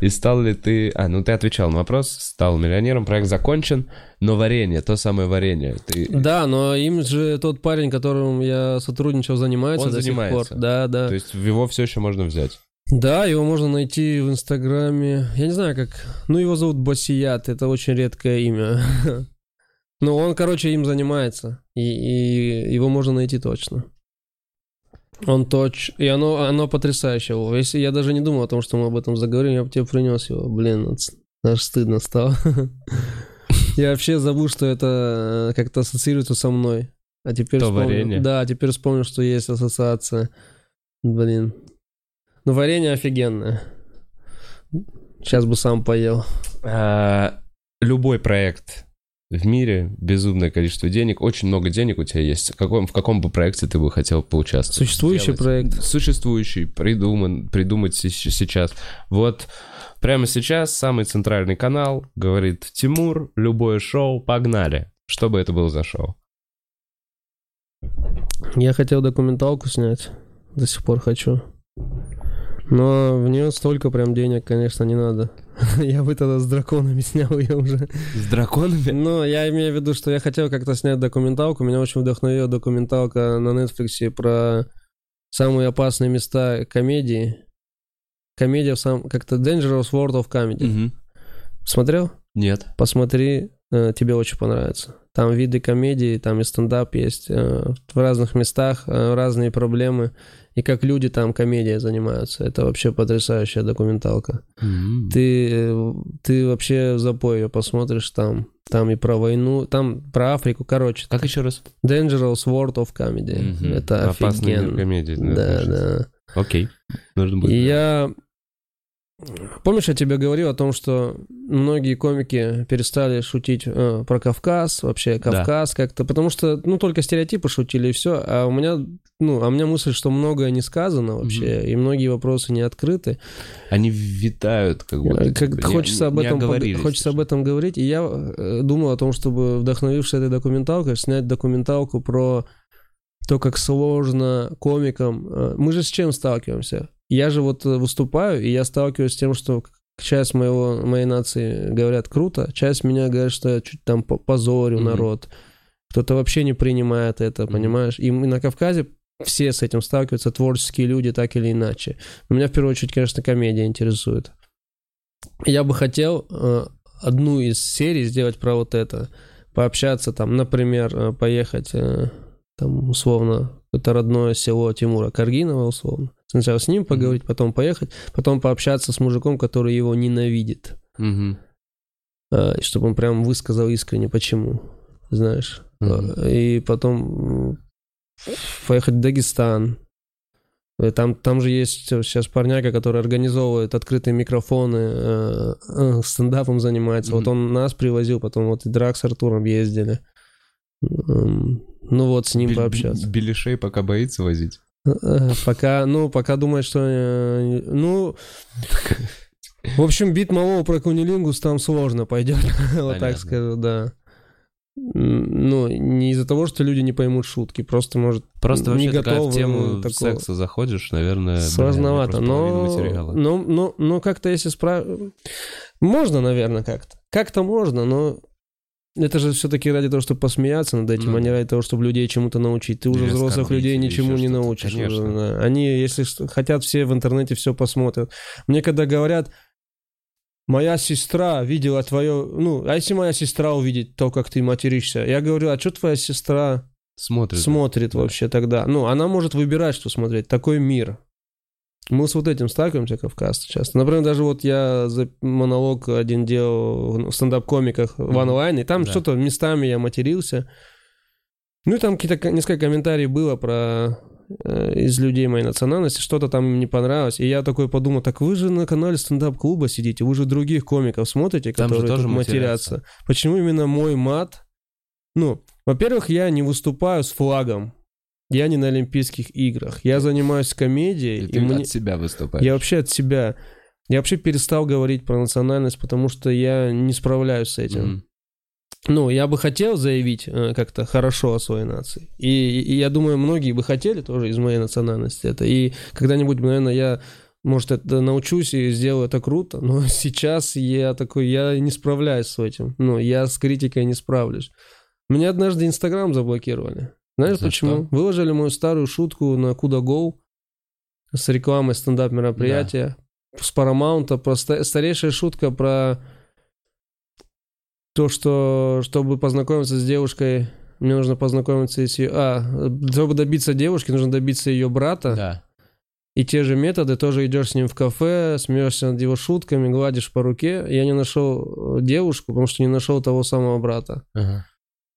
И 0.00 0.08
стал 0.08 0.42
ли 0.42 0.54
ты... 0.54 0.90
А, 0.94 1.08
ну 1.08 1.22
ты 1.24 1.32
отвечал 1.32 1.70
на 1.70 1.78
вопрос, 1.78 2.10
стал 2.10 2.58
миллионером, 2.58 3.04
проект 3.04 3.26
закончен, 3.26 3.90
но 4.20 4.36
варенье, 4.36 4.80
то 4.80 4.96
самое 4.96 5.28
варенье. 5.28 5.76
Ты... 5.86 6.06
Да, 6.08 6.46
но 6.46 6.74
им 6.74 7.02
же 7.02 7.38
тот 7.38 7.62
парень, 7.62 7.90
которым 7.90 8.40
я 8.40 8.80
сотрудничал, 8.80 9.36
занимается 9.36 9.86
Он 9.86 9.92
до 9.92 10.00
занимается. 10.00 10.40
сих 10.40 10.48
пор. 10.50 10.58
Да, 10.58 10.86
да. 10.86 11.08
То 11.08 11.14
есть 11.14 11.34
его 11.34 11.66
все 11.66 11.82
еще 11.82 12.00
можно 12.00 12.24
взять. 12.24 12.58
Да, 12.90 13.26
его 13.26 13.44
можно 13.44 13.68
найти 13.68 14.20
в 14.20 14.30
Инстаграме. 14.30 15.26
Я 15.36 15.46
не 15.46 15.52
знаю, 15.52 15.76
как... 15.76 16.06
Ну, 16.28 16.38
его 16.38 16.56
зовут 16.56 16.76
Басият, 16.76 17.48
это 17.48 17.68
очень 17.68 17.94
редкое 17.94 18.40
имя. 18.40 18.80
Ну, 20.00 20.14
он, 20.14 20.36
короче, 20.36 20.70
им 20.70 20.84
занимается. 20.84 21.60
И, 21.74 21.80
и 21.80 22.72
его 22.72 22.88
можно 22.88 23.12
найти 23.12 23.40
точно. 23.40 23.84
Он 25.26 25.46
точ... 25.46 25.90
И 25.98 26.06
оно, 26.06 26.44
оно 26.44 26.68
потрясающее. 26.68 27.36
Если 27.56 27.78
я 27.78 27.90
даже 27.90 28.12
не 28.12 28.20
думал 28.20 28.42
о 28.42 28.48
том, 28.48 28.62
что 28.62 28.76
мы 28.76 28.86
об 28.86 28.96
этом 28.96 29.16
заговорим, 29.16 29.52
я 29.52 29.64
бы 29.64 29.70
тебе 29.70 29.84
принес 29.84 30.30
его. 30.30 30.48
Блин, 30.48 30.96
аж 31.44 31.62
стыдно 31.62 31.98
стало. 31.98 32.36
Я 33.76 33.90
вообще 33.90 34.18
забыл, 34.18 34.48
что 34.48 34.66
это 34.66 35.50
э, 35.50 35.54
как-то 35.54 35.80
ассоциируется 35.80 36.34
со 36.34 36.50
мной. 36.50 36.90
А 37.24 37.32
теперь 37.32 37.60
То 37.60 37.66
вспомнил. 37.66 37.88
варенье. 37.88 38.20
Да, 38.20 38.44
теперь 38.44 38.70
вспомнил, 38.70 39.04
что 39.04 39.22
есть 39.22 39.48
ассоциация. 39.48 40.30
Блин. 41.04 41.54
Ну, 42.44 42.54
варенье 42.54 42.92
офигенное. 42.92 43.62
Сейчас 45.20 45.44
бы 45.44 45.54
сам 45.54 45.84
поел. 45.84 46.24
А, 46.64 47.40
Любой 47.80 48.18
проект 48.18 48.87
в 49.30 49.46
мире, 49.46 49.94
безумное 49.98 50.50
количество 50.50 50.88
денег, 50.88 51.20
очень 51.20 51.48
много 51.48 51.68
денег 51.68 51.98
у 51.98 52.04
тебя 52.04 52.22
есть. 52.22 52.52
В 52.54 52.56
каком, 52.56 52.86
в 52.86 52.92
каком 52.92 53.20
бы 53.20 53.30
проекте 53.30 53.66
ты 53.66 53.78
бы 53.78 53.90
хотел 53.90 54.22
поучаствовать? 54.22 54.76
Существующий 54.88 55.32
Сделать? 55.32 55.40
проект. 55.40 55.82
Существующий, 55.82 56.64
придуман, 56.64 57.48
придумать 57.48 57.94
се- 57.94 58.08
сейчас. 58.08 58.72
Вот 59.10 59.46
прямо 60.00 60.26
сейчас 60.26 60.74
самый 60.74 61.04
центральный 61.04 61.56
канал 61.56 62.06
говорит 62.16 62.66
Тимур, 62.72 63.30
любое 63.36 63.78
шоу, 63.80 64.20
погнали. 64.20 64.90
Что 65.06 65.28
бы 65.28 65.38
это 65.38 65.52
было 65.52 65.68
за 65.68 65.82
шоу? 65.84 66.16
Я 68.56 68.72
хотел 68.72 69.02
документалку 69.02 69.68
снять. 69.68 70.10
До 70.56 70.66
сих 70.66 70.82
пор 70.84 71.00
хочу. 71.00 71.42
Но 72.70 73.18
в 73.18 73.28
нее 73.28 73.50
столько 73.50 73.90
прям 73.90 74.14
денег, 74.14 74.44
конечно, 74.46 74.84
не 74.84 74.94
надо. 74.94 75.30
Я 75.78 76.02
бы 76.02 76.14
тогда 76.14 76.38
с 76.38 76.46
драконами 76.46 77.00
снял 77.00 77.38
ее 77.38 77.56
уже. 77.56 77.88
С 78.14 78.26
драконами? 78.30 78.90
Но 78.90 79.24
я 79.24 79.48
имею 79.48 79.72
в 79.72 79.76
виду, 79.76 79.94
что 79.94 80.10
я 80.10 80.20
хотел 80.20 80.50
как-то 80.50 80.74
снять 80.74 81.00
документалку. 81.00 81.64
Меня 81.64 81.80
очень 81.80 82.00
вдохновила 82.00 82.48
документалка 82.48 83.38
на 83.38 83.50
Netflix 83.50 84.10
про 84.10 84.66
самые 85.30 85.68
опасные 85.68 86.10
места 86.10 86.64
комедии. 86.64 87.44
Комедия 88.36 88.74
в 88.74 88.80
сам... 88.80 89.02
Как-то 89.08 89.36
Dangerous 89.36 89.90
World 89.92 90.12
of 90.12 90.28
Comedy. 90.30 90.64
Мгм. 90.64 90.92
Смотрел? 91.64 92.12
Нет. 92.34 92.66
Посмотри, 92.76 93.50
э, 93.72 93.92
тебе 93.96 94.14
очень 94.14 94.38
понравится. 94.38 94.96
Там 95.12 95.32
виды 95.32 95.60
комедии, 95.60 96.18
там 96.18 96.40
и 96.40 96.44
стендап 96.44 96.94
есть 96.94 97.28
э, 97.28 97.64
в 97.92 97.98
разных 97.98 98.34
местах, 98.36 98.84
э, 98.86 99.14
разные 99.14 99.50
проблемы. 99.50 100.12
И 100.58 100.62
как 100.62 100.82
люди 100.82 101.08
там 101.08 101.32
комедией 101.32 101.78
занимаются. 101.78 102.42
Это 102.42 102.64
вообще 102.64 102.92
потрясающая 102.92 103.62
документалка. 103.62 104.42
Mm-hmm. 104.60 105.08
Ты, 105.12 105.74
ты 106.24 106.48
вообще 106.48 106.98
запой 106.98 107.42
ее 107.42 107.48
посмотришь 107.48 108.10
там. 108.10 108.48
Там 108.68 108.90
и 108.90 108.96
про 108.96 109.16
войну, 109.16 109.66
там 109.66 110.00
про 110.10 110.34
Африку, 110.34 110.64
короче. 110.64 111.06
Как 111.08 111.22
еще 111.22 111.42
раз? 111.42 111.62
Dangerous 111.86 112.44
World 112.46 112.74
of 112.74 112.88
Comedy. 112.92 113.38
Mm-hmm. 113.38 113.72
Это 113.72 114.10
офигенно. 114.10 114.76
комедия. 114.76 115.16
Да, 115.16 115.64
да. 115.64 116.06
Окей. 116.34 116.68
Нужно 117.14 117.38
будет. 117.38 117.52
И 117.52 117.64
я 117.64 118.10
Помнишь, 119.64 119.88
я 119.88 119.94
тебе 119.94 120.16
говорил 120.16 120.48
о 120.48 120.54
том, 120.54 120.72
что 120.72 121.16
многие 121.28 121.96
комики 121.96 122.64
перестали 122.68 123.20
шутить 123.20 123.64
э, 123.66 124.04
про 124.06 124.20
Кавказ, 124.20 124.84
вообще 124.84 125.18
Кавказ 125.18 125.70
да. 125.70 125.76
как-то, 125.76 126.04
потому 126.04 126.30
что, 126.30 126.60
ну, 126.64 126.78
только 126.78 127.02
стереотипы 127.02 127.48
шутили 127.48 127.88
и 127.88 127.92
все, 127.92 128.22
а 128.24 128.46
у 128.46 128.52
меня, 128.52 128.76
ну, 129.18 129.42
а 129.42 129.48
у 129.48 129.50
меня 129.50 129.66
мысль, 129.66 129.92
что 129.92 130.12
многое 130.12 130.50
не 130.52 130.62
сказано 130.62 131.16
вообще, 131.16 131.46
mm-hmm. 131.46 131.66
и 131.66 131.76
многие 131.76 132.08
вопросы 132.08 132.52
не 132.52 132.60
открыты. 132.60 133.18
Они 133.70 133.90
витают, 133.90 134.84
как 134.84 135.02
бы. 135.02 135.16
Э, 135.18 135.32
как, 135.32 135.56
не, 135.56 135.62
хочется 135.62 136.06
об 136.06 136.20
этом, 136.20 136.40
хочется 136.80 137.10
об 137.10 137.18
этом 137.18 137.42
говорить, 137.42 137.76
и 137.76 137.82
я 137.82 138.02
э, 138.02 138.60
думал 138.62 138.92
о 138.92 138.96
том, 138.96 139.12
чтобы, 139.12 139.58
вдохновившись 139.58 140.14
этой 140.14 140.28
документалкой, 140.28 140.96
снять 140.96 141.26
документалку 141.26 142.00
про 142.00 142.46
то, 143.26 143.40
как 143.40 143.58
сложно 143.58 144.52
комикам. 144.60 145.28
Э, 145.28 145.54
мы 145.58 145.72
же 145.72 145.82
с 145.82 145.86
чем 145.86 146.12
сталкиваемся? 146.12 146.88
Я 147.08 147.30
же 147.30 147.40
вот 147.40 147.64
э, 147.64 147.70
выступаю, 147.70 148.42
и 148.42 148.50
я 148.50 148.64
сталкиваюсь 148.64 149.14
с 149.14 149.16
тем, 149.16 149.34
что 149.34 149.62
часть 150.00 150.34
моего, 150.34 150.80
моей 150.84 151.06
нации 151.06 151.70
говорят 151.70 152.08
круто, 152.08 152.50
часть 152.52 152.84
меня 152.84 153.08
говорит, 153.08 153.32
что 153.32 153.48
я 153.48 153.60
чуть 153.60 153.82
там 153.84 154.02
позорю 154.02 154.78
mm-hmm. 154.78 154.84
народ. 154.84 155.28
Кто-то 155.90 156.14
вообще 156.14 156.44
не 156.44 156.52
принимает 156.52 157.20
это, 157.20 157.44
mm-hmm. 157.44 157.52
понимаешь? 157.52 157.98
И 157.98 158.10
на 158.10 158.40
Кавказе 158.40 158.88
все 159.24 159.52
с 159.52 159.62
этим 159.62 159.80
сталкиваются, 159.80 160.30
творческие 160.30 160.86
люди, 160.86 161.12
так 161.12 161.34
или 161.34 161.50
иначе. 161.50 161.96
Меня 162.28 162.48
в 162.48 162.52
первую 162.52 162.72
очередь, 162.72 162.92
конечно, 162.92 163.22
комедия 163.22 163.64
интересует. 163.64 164.32
Я 165.44 165.64
бы 165.64 165.74
хотел 165.74 166.26
э, 166.30 166.66
одну 167.00 167.40
из 167.40 167.58
серий 167.58 168.04
сделать 168.04 168.38
про 168.38 168.54
вот 168.54 168.74
это. 168.74 169.08
Пообщаться 169.54 170.12
там, 170.12 170.36
например, 170.36 170.94
э, 170.94 171.12
поехать 171.12 171.70
э, 171.72 172.10
там 172.56 172.90
условно, 172.90 173.52
это 173.72 173.92
родное 173.92 174.34
село 174.34 174.72
Тимура 174.72 175.10
Каргинова 175.10 175.66
условно 175.66 176.12
Сначала 176.30 176.58
с 176.58 176.68
ним 176.68 176.84
поговорить, 176.84 177.22
mm-hmm. 177.22 177.26
потом 177.26 177.52
поехать, 177.54 177.90
потом 178.12 178.40
пообщаться 178.40 178.92
с 178.92 179.00
мужиком, 179.00 179.38
который 179.38 179.74
его 179.74 179.94
ненавидит. 179.94 180.76
Mm-hmm. 180.98 181.36
А, 182.30 182.60
чтобы 182.60 182.88
он 182.88 182.94
прям 182.94 183.24
высказал 183.24 183.68
искренне, 183.68 184.10
почему, 184.10 184.60
знаешь. 185.10 185.62
Mm-hmm. 185.82 186.30
И 186.30 186.60
потом 186.60 187.58
поехать 188.66 188.94
в 188.94 189.00
Дагестан. 189.00 189.78
Там, 190.94 191.16
там 191.16 191.40
же 191.40 191.50
есть 191.50 191.88
сейчас 191.88 192.28
парняка, 192.28 192.70
который 192.70 193.00
организовывает 193.00 193.74
открытые 193.74 194.14
микрофоны, 194.14 194.76
э, 194.76 195.54
э, 195.70 196.00
стендапом 196.04 196.60
занимается. 196.60 197.10
Mm-hmm. 197.10 197.14
Вот 197.16 197.28
он 197.28 197.52
нас 197.52 197.74
привозил, 197.74 198.20
потом 198.20 198.46
вот 198.46 198.64
и 198.66 198.68
Драк 198.68 198.96
с 198.96 199.04
Артуром 199.04 199.44
ездили. 199.44 200.00
Ну 200.80 202.06
вот, 202.06 202.26
с 202.28 202.34
ним 202.34 202.50
Бел- 202.50 202.56
пообщаться. 202.56 203.08
Белишей 203.08 203.56
пока 203.56 203.82
боится 203.82 204.22
возить? 204.22 204.60
Э, 205.02 205.30
пока, 205.44 205.86
ну, 205.86 206.08
пока 206.08 206.36
думает, 206.36 206.64
что... 206.64 206.80
Э, 206.82 207.62
ну... 207.66 208.16
В 209.76 209.82
общем, 209.82 210.12
бит 210.12 210.30
малого 210.30 210.62
про 210.64 210.80
кунилингус 210.80 211.40
там 211.40 211.58
сложно 211.58 212.06
пойдет. 212.06 212.38
вот 212.74 212.98
так 212.98 213.18
скажу, 213.18 213.56
да. 213.56 213.92
Ну, 214.94 215.66
не 215.68 216.12
из-за 216.12 216.26
того, 216.26 216.46
что 216.46 216.62
люди 216.62 216.80
не 216.80 216.92
поймут 216.92 217.26
шутки, 217.26 217.62
просто, 217.62 217.98
может, 217.98 218.24
Просто 218.40 218.72
не 218.74 218.88
готовы 218.88 219.30
в 219.30 219.34
тему 219.34 219.82
такого... 219.82 220.12
секса 220.12 220.34
заходишь, 220.34 220.92
наверное... 220.92 221.40
Сложновато, 221.40 222.20
но, 222.20 223.12
но, 223.12 223.38
но, 223.38 223.74
но 223.76 224.00
как-то 224.00 224.28
если 224.28 224.48
справить... 224.50 225.12
Можно, 225.80 226.20
наверное, 226.20 226.62
как-то. 226.62 226.98
Как-то 227.10 227.42
можно, 227.42 227.84
но 227.84 228.18
это 229.04 229.18
же 229.18 229.32
все-таки 229.32 229.70
ради 229.70 229.88
того, 229.88 230.00
чтобы 230.00 230.20
посмеяться 230.20 230.76
над 230.76 230.90
этим, 230.90 231.12
ну, 231.12 231.18
а 231.18 231.20
не 231.20 231.30
ради 231.30 231.48
того, 231.48 231.62
чтобы 231.62 231.84
людей 231.84 232.06
чему-то 232.08 232.38
научить. 232.38 232.80
Ты 232.80 232.90
уже 232.90 233.04
взрослых 233.04 233.50
людей 233.50 233.76
ничему 233.76 234.16
не 234.16 234.28
научишь. 234.28 234.72
Конечно. 234.72 235.40
Они, 235.40 235.66
если 235.66 236.04
хотят, 236.26 236.64
все 236.64 236.84
в 236.84 236.92
интернете 236.92 237.34
все 237.34 237.54
посмотрят. 237.54 238.12
Мне 238.46 238.62
когда 238.62 238.86
говорят, 238.86 239.30
моя 240.46 240.76
сестра 240.78 241.42
видела 241.44 241.82
твое... 241.82 242.26
Ну, 242.26 242.66
а 242.66 242.74
если 242.74 242.94
моя 242.94 243.12
сестра 243.12 243.54
увидит 243.54 243.96
то, 243.96 244.10
как 244.10 244.30
ты 244.30 244.42
материшься? 244.42 245.04
Я 245.04 245.20
говорю, 245.20 245.50
а 245.50 245.58
что 245.58 245.70
твоя 245.70 245.96
сестра 245.96 246.68
смотрит, 246.96 247.40
смотрит 247.40 247.92
да. 247.92 248.00
вообще 248.00 248.28
тогда? 248.28 248.66
Ну, 248.66 248.86
она 248.86 249.06
может 249.08 249.34
выбирать, 249.34 249.74
что 249.74 249.88
смотреть. 249.88 250.28
Такой 250.28 250.58
мир. 250.58 250.98
Мы 251.90 252.06
с 252.06 252.14
вот 252.14 252.28
этим 252.28 252.48
сталкиваемся, 252.48 252.98
Кавказ, 252.98 253.40
часто. 253.40 253.78
Например, 253.78 254.02
даже 254.02 254.22
вот 254.22 254.44
я 254.44 254.88
за 254.88 255.08
монолог 255.22 255.88
один 255.88 256.26
делал 256.26 257.10
в 257.10 257.12
стендап-комиках 257.12 257.94
в 257.96 258.16
онлайн, 258.16 258.58
и 258.58 258.64
там 258.64 258.84
да. 258.84 258.90
что-то 258.90 259.14
местами 259.14 259.66
я 259.66 259.78
матерился. 259.78 260.50
Ну 261.64 261.76
и 261.76 261.78
там 261.78 261.96
какие-то 261.96 262.30
несколько 262.30 262.66
комментариев 262.66 263.10
было 263.10 263.36
про 263.36 263.98
э, 264.44 264.72
из 264.74 264.98
людей 264.98 265.26
моей 265.28 265.44
национальности, 265.44 266.00
что-то 266.00 266.28
там 266.28 266.44
им 266.44 266.60
не 266.60 266.66
понравилось. 266.66 267.20
И 267.20 267.26
я 267.26 267.42
такой 267.42 267.68
подумал, 267.70 268.02
так 268.02 268.20
вы 268.20 268.36
же 268.36 268.50
на 268.50 268.66
канале 268.66 268.98
стендап-клуба 268.98 269.68
сидите, 269.68 270.04
вы 270.04 270.14
же 270.14 270.26
других 270.26 270.64
комиков 270.64 271.08
смотрите, 271.08 271.52
там 271.52 271.68
которые 271.68 271.88
тоже 271.88 272.08
матерятся. 272.08 272.74
матерятся. 272.74 272.82
Почему 273.06 273.38
именно 273.38 273.66
мой 273.66 273.96
мат? 273.96 274.44
Ну, 275.14 275.42
во-первых, 275.64 276.10
я 276.10 276.28
не 276.30 276.42
выступаю 276.42 277.02
с 277.02 277.12
флагом. 277.12 277.72
Я 278.30 278.48
не 278.48 278.56
на 278.56 278.68
Олимпийских 278.68 279.34
играх. 279.34 279.80
Я 279.84 280.00
занимаюсь 280.00 280.52
комедией. 280.52 281.20
И, 281.20 281.24
и 281.24 281.28
ты 281.28 281.40
мне... 281.40 281.56
от 281.62 281.68
себя 281.68 281.96
выступаешь. 281.96 282.44
Я 282.44 282.52
вообще 282.52 282.78
от 282.78 282.90
себя. 282.90 283.36
Я 283.88 283.98
вообще 283.98 284.16
перестал 284.18 284.66
говорить 284.66 285.06
про 285.06 285.18
национальность, 285.18 285.78
потому 285.78 286.08
что 286.08 286.28
я 286.28 286.70
не 286.72 286.92
справляюсь 286.92 287.48
с 287.48 287.58
этим. 287.58 287.80
Mm. 287.80 288.00
Ну, 288.86 289.10
я 289.10 289.26
бы 289.26 289.38
хотел 289.38 289.76
заявить 289.76 290.28
э, 290.28 290.52
как-то 290.54 290.84
хорошо 290.84 291.34
о 291.34 291.40
своей 291.40 291.64
нации. 291.64 292.08
И, 292.18 292.60
и 292.60 292.76
я 292.76 292.90
думаю, 292.90 293.18
многие 293.18 293.52
бы 293.52 293.62
хотели 293.62 294.02
тоже 294.02 294.28
из 294.28 294.38
моей 294.38 294.58
национальности 294.58 295.26
это. 295.26 295.44
И 295.44 295.72
когда-нибудь, 295.92 296.38
наверное, 296.38 296.74
я, 296.74 297.02
может, 297.42 297.70
это 297.70 298.00
научусь 298.00 298.54
и 298.54 298.70
сделаю 298.70 299.06
это 299.06 299.20
круто, 299.20 299.60
но 299.60 299.86
сейчас 299.88 300.54
я 300.54 300.94
такой, 300.94 301.28
я 301.28 301.58
не 301.58 301.70
справляюсь 301.70 302.28
с 302.28 302.38
этим. 302.38 302.74
Ну, 302.78 302.98
я 302.98 303.26
с 303.26 303.36
критикой 303.38 303.84
не 303.84 303.94
справлюсь. 303.94 304.50
Меня 305.08 305.30
однажды 305.30 305.66
Инстаграм 305.66 306.12
заблокировали. 306.14 306.92
Знаешь 307.18 307.38
За 307.38 307.46
почему? 307.46 307.70
Что? 307.72 307.96
Выложили 307.96 308.30
мою 308.30 308.50
старую 308.50 308.86
шутку 308.86 309.36
на 309.36 309.52
Куда 309.54 309.78
Go 309.78 310.14
с 311.12 311.28
рекламой 311.28 311.74
стендап 311.74 312.12
мероприятия 312.12 312.96
да. 313.32 313.42
с 313.42 313.52
Paramount. 313.54 314.62
Старейшая 314.62 315.10
шутка 315.10 315.50
про 315.50 315.98
то, 317.92 318.08
что 318.08 318.82
чтобы 318.84 319.18
познакомиться 319.18 319.76
с 319.76 319.84
девушкой, 319.84 320.46
мне 320.78 320.94
нужно 320.94 321.16
познакомиться 321.16 321.84
с 321.84 321.98
ее... 321.98 322.10
А, 322.12 322.70
чтобы 322.92 323.14
добиться 323.14 323.52
девушки, 323.52 323.90
нужно 323.90 324.12
добиться 324.12 324.50
ее 324.50 324.68
брата. 324.68 325.16
Да. 325.16 325.44
И 326.14 326.24
те 326.24 326.44
же 326.44 326.54
методы, 326.54 326.96
тоже 326.96 327.26
идешь 327.26 327.50
с 327.50 327.54
ним 327.56 327.66
в 327.66 327.74
кафе, 327.74 328.36
смеешься 328.38 328.92
над 328.92 329.00
его 329.00 329.16
шутками, 329.16 329.68
гладишь 329.68 330.12
по 330.12 330.22
руке. 330.22 330.64
Я 330.68 330.84
не 330.84 330.92
нашел 330.92 331.80
девушку, 331.80 332.26
потому 332.28 332.46
что 332.46 332.62
не 332.62 332.68
нашел 332.68 333.02
того 333.02 333.24
самого 333.24 333.58
брата. 333.58 334.04
Ага. 334.14 334.46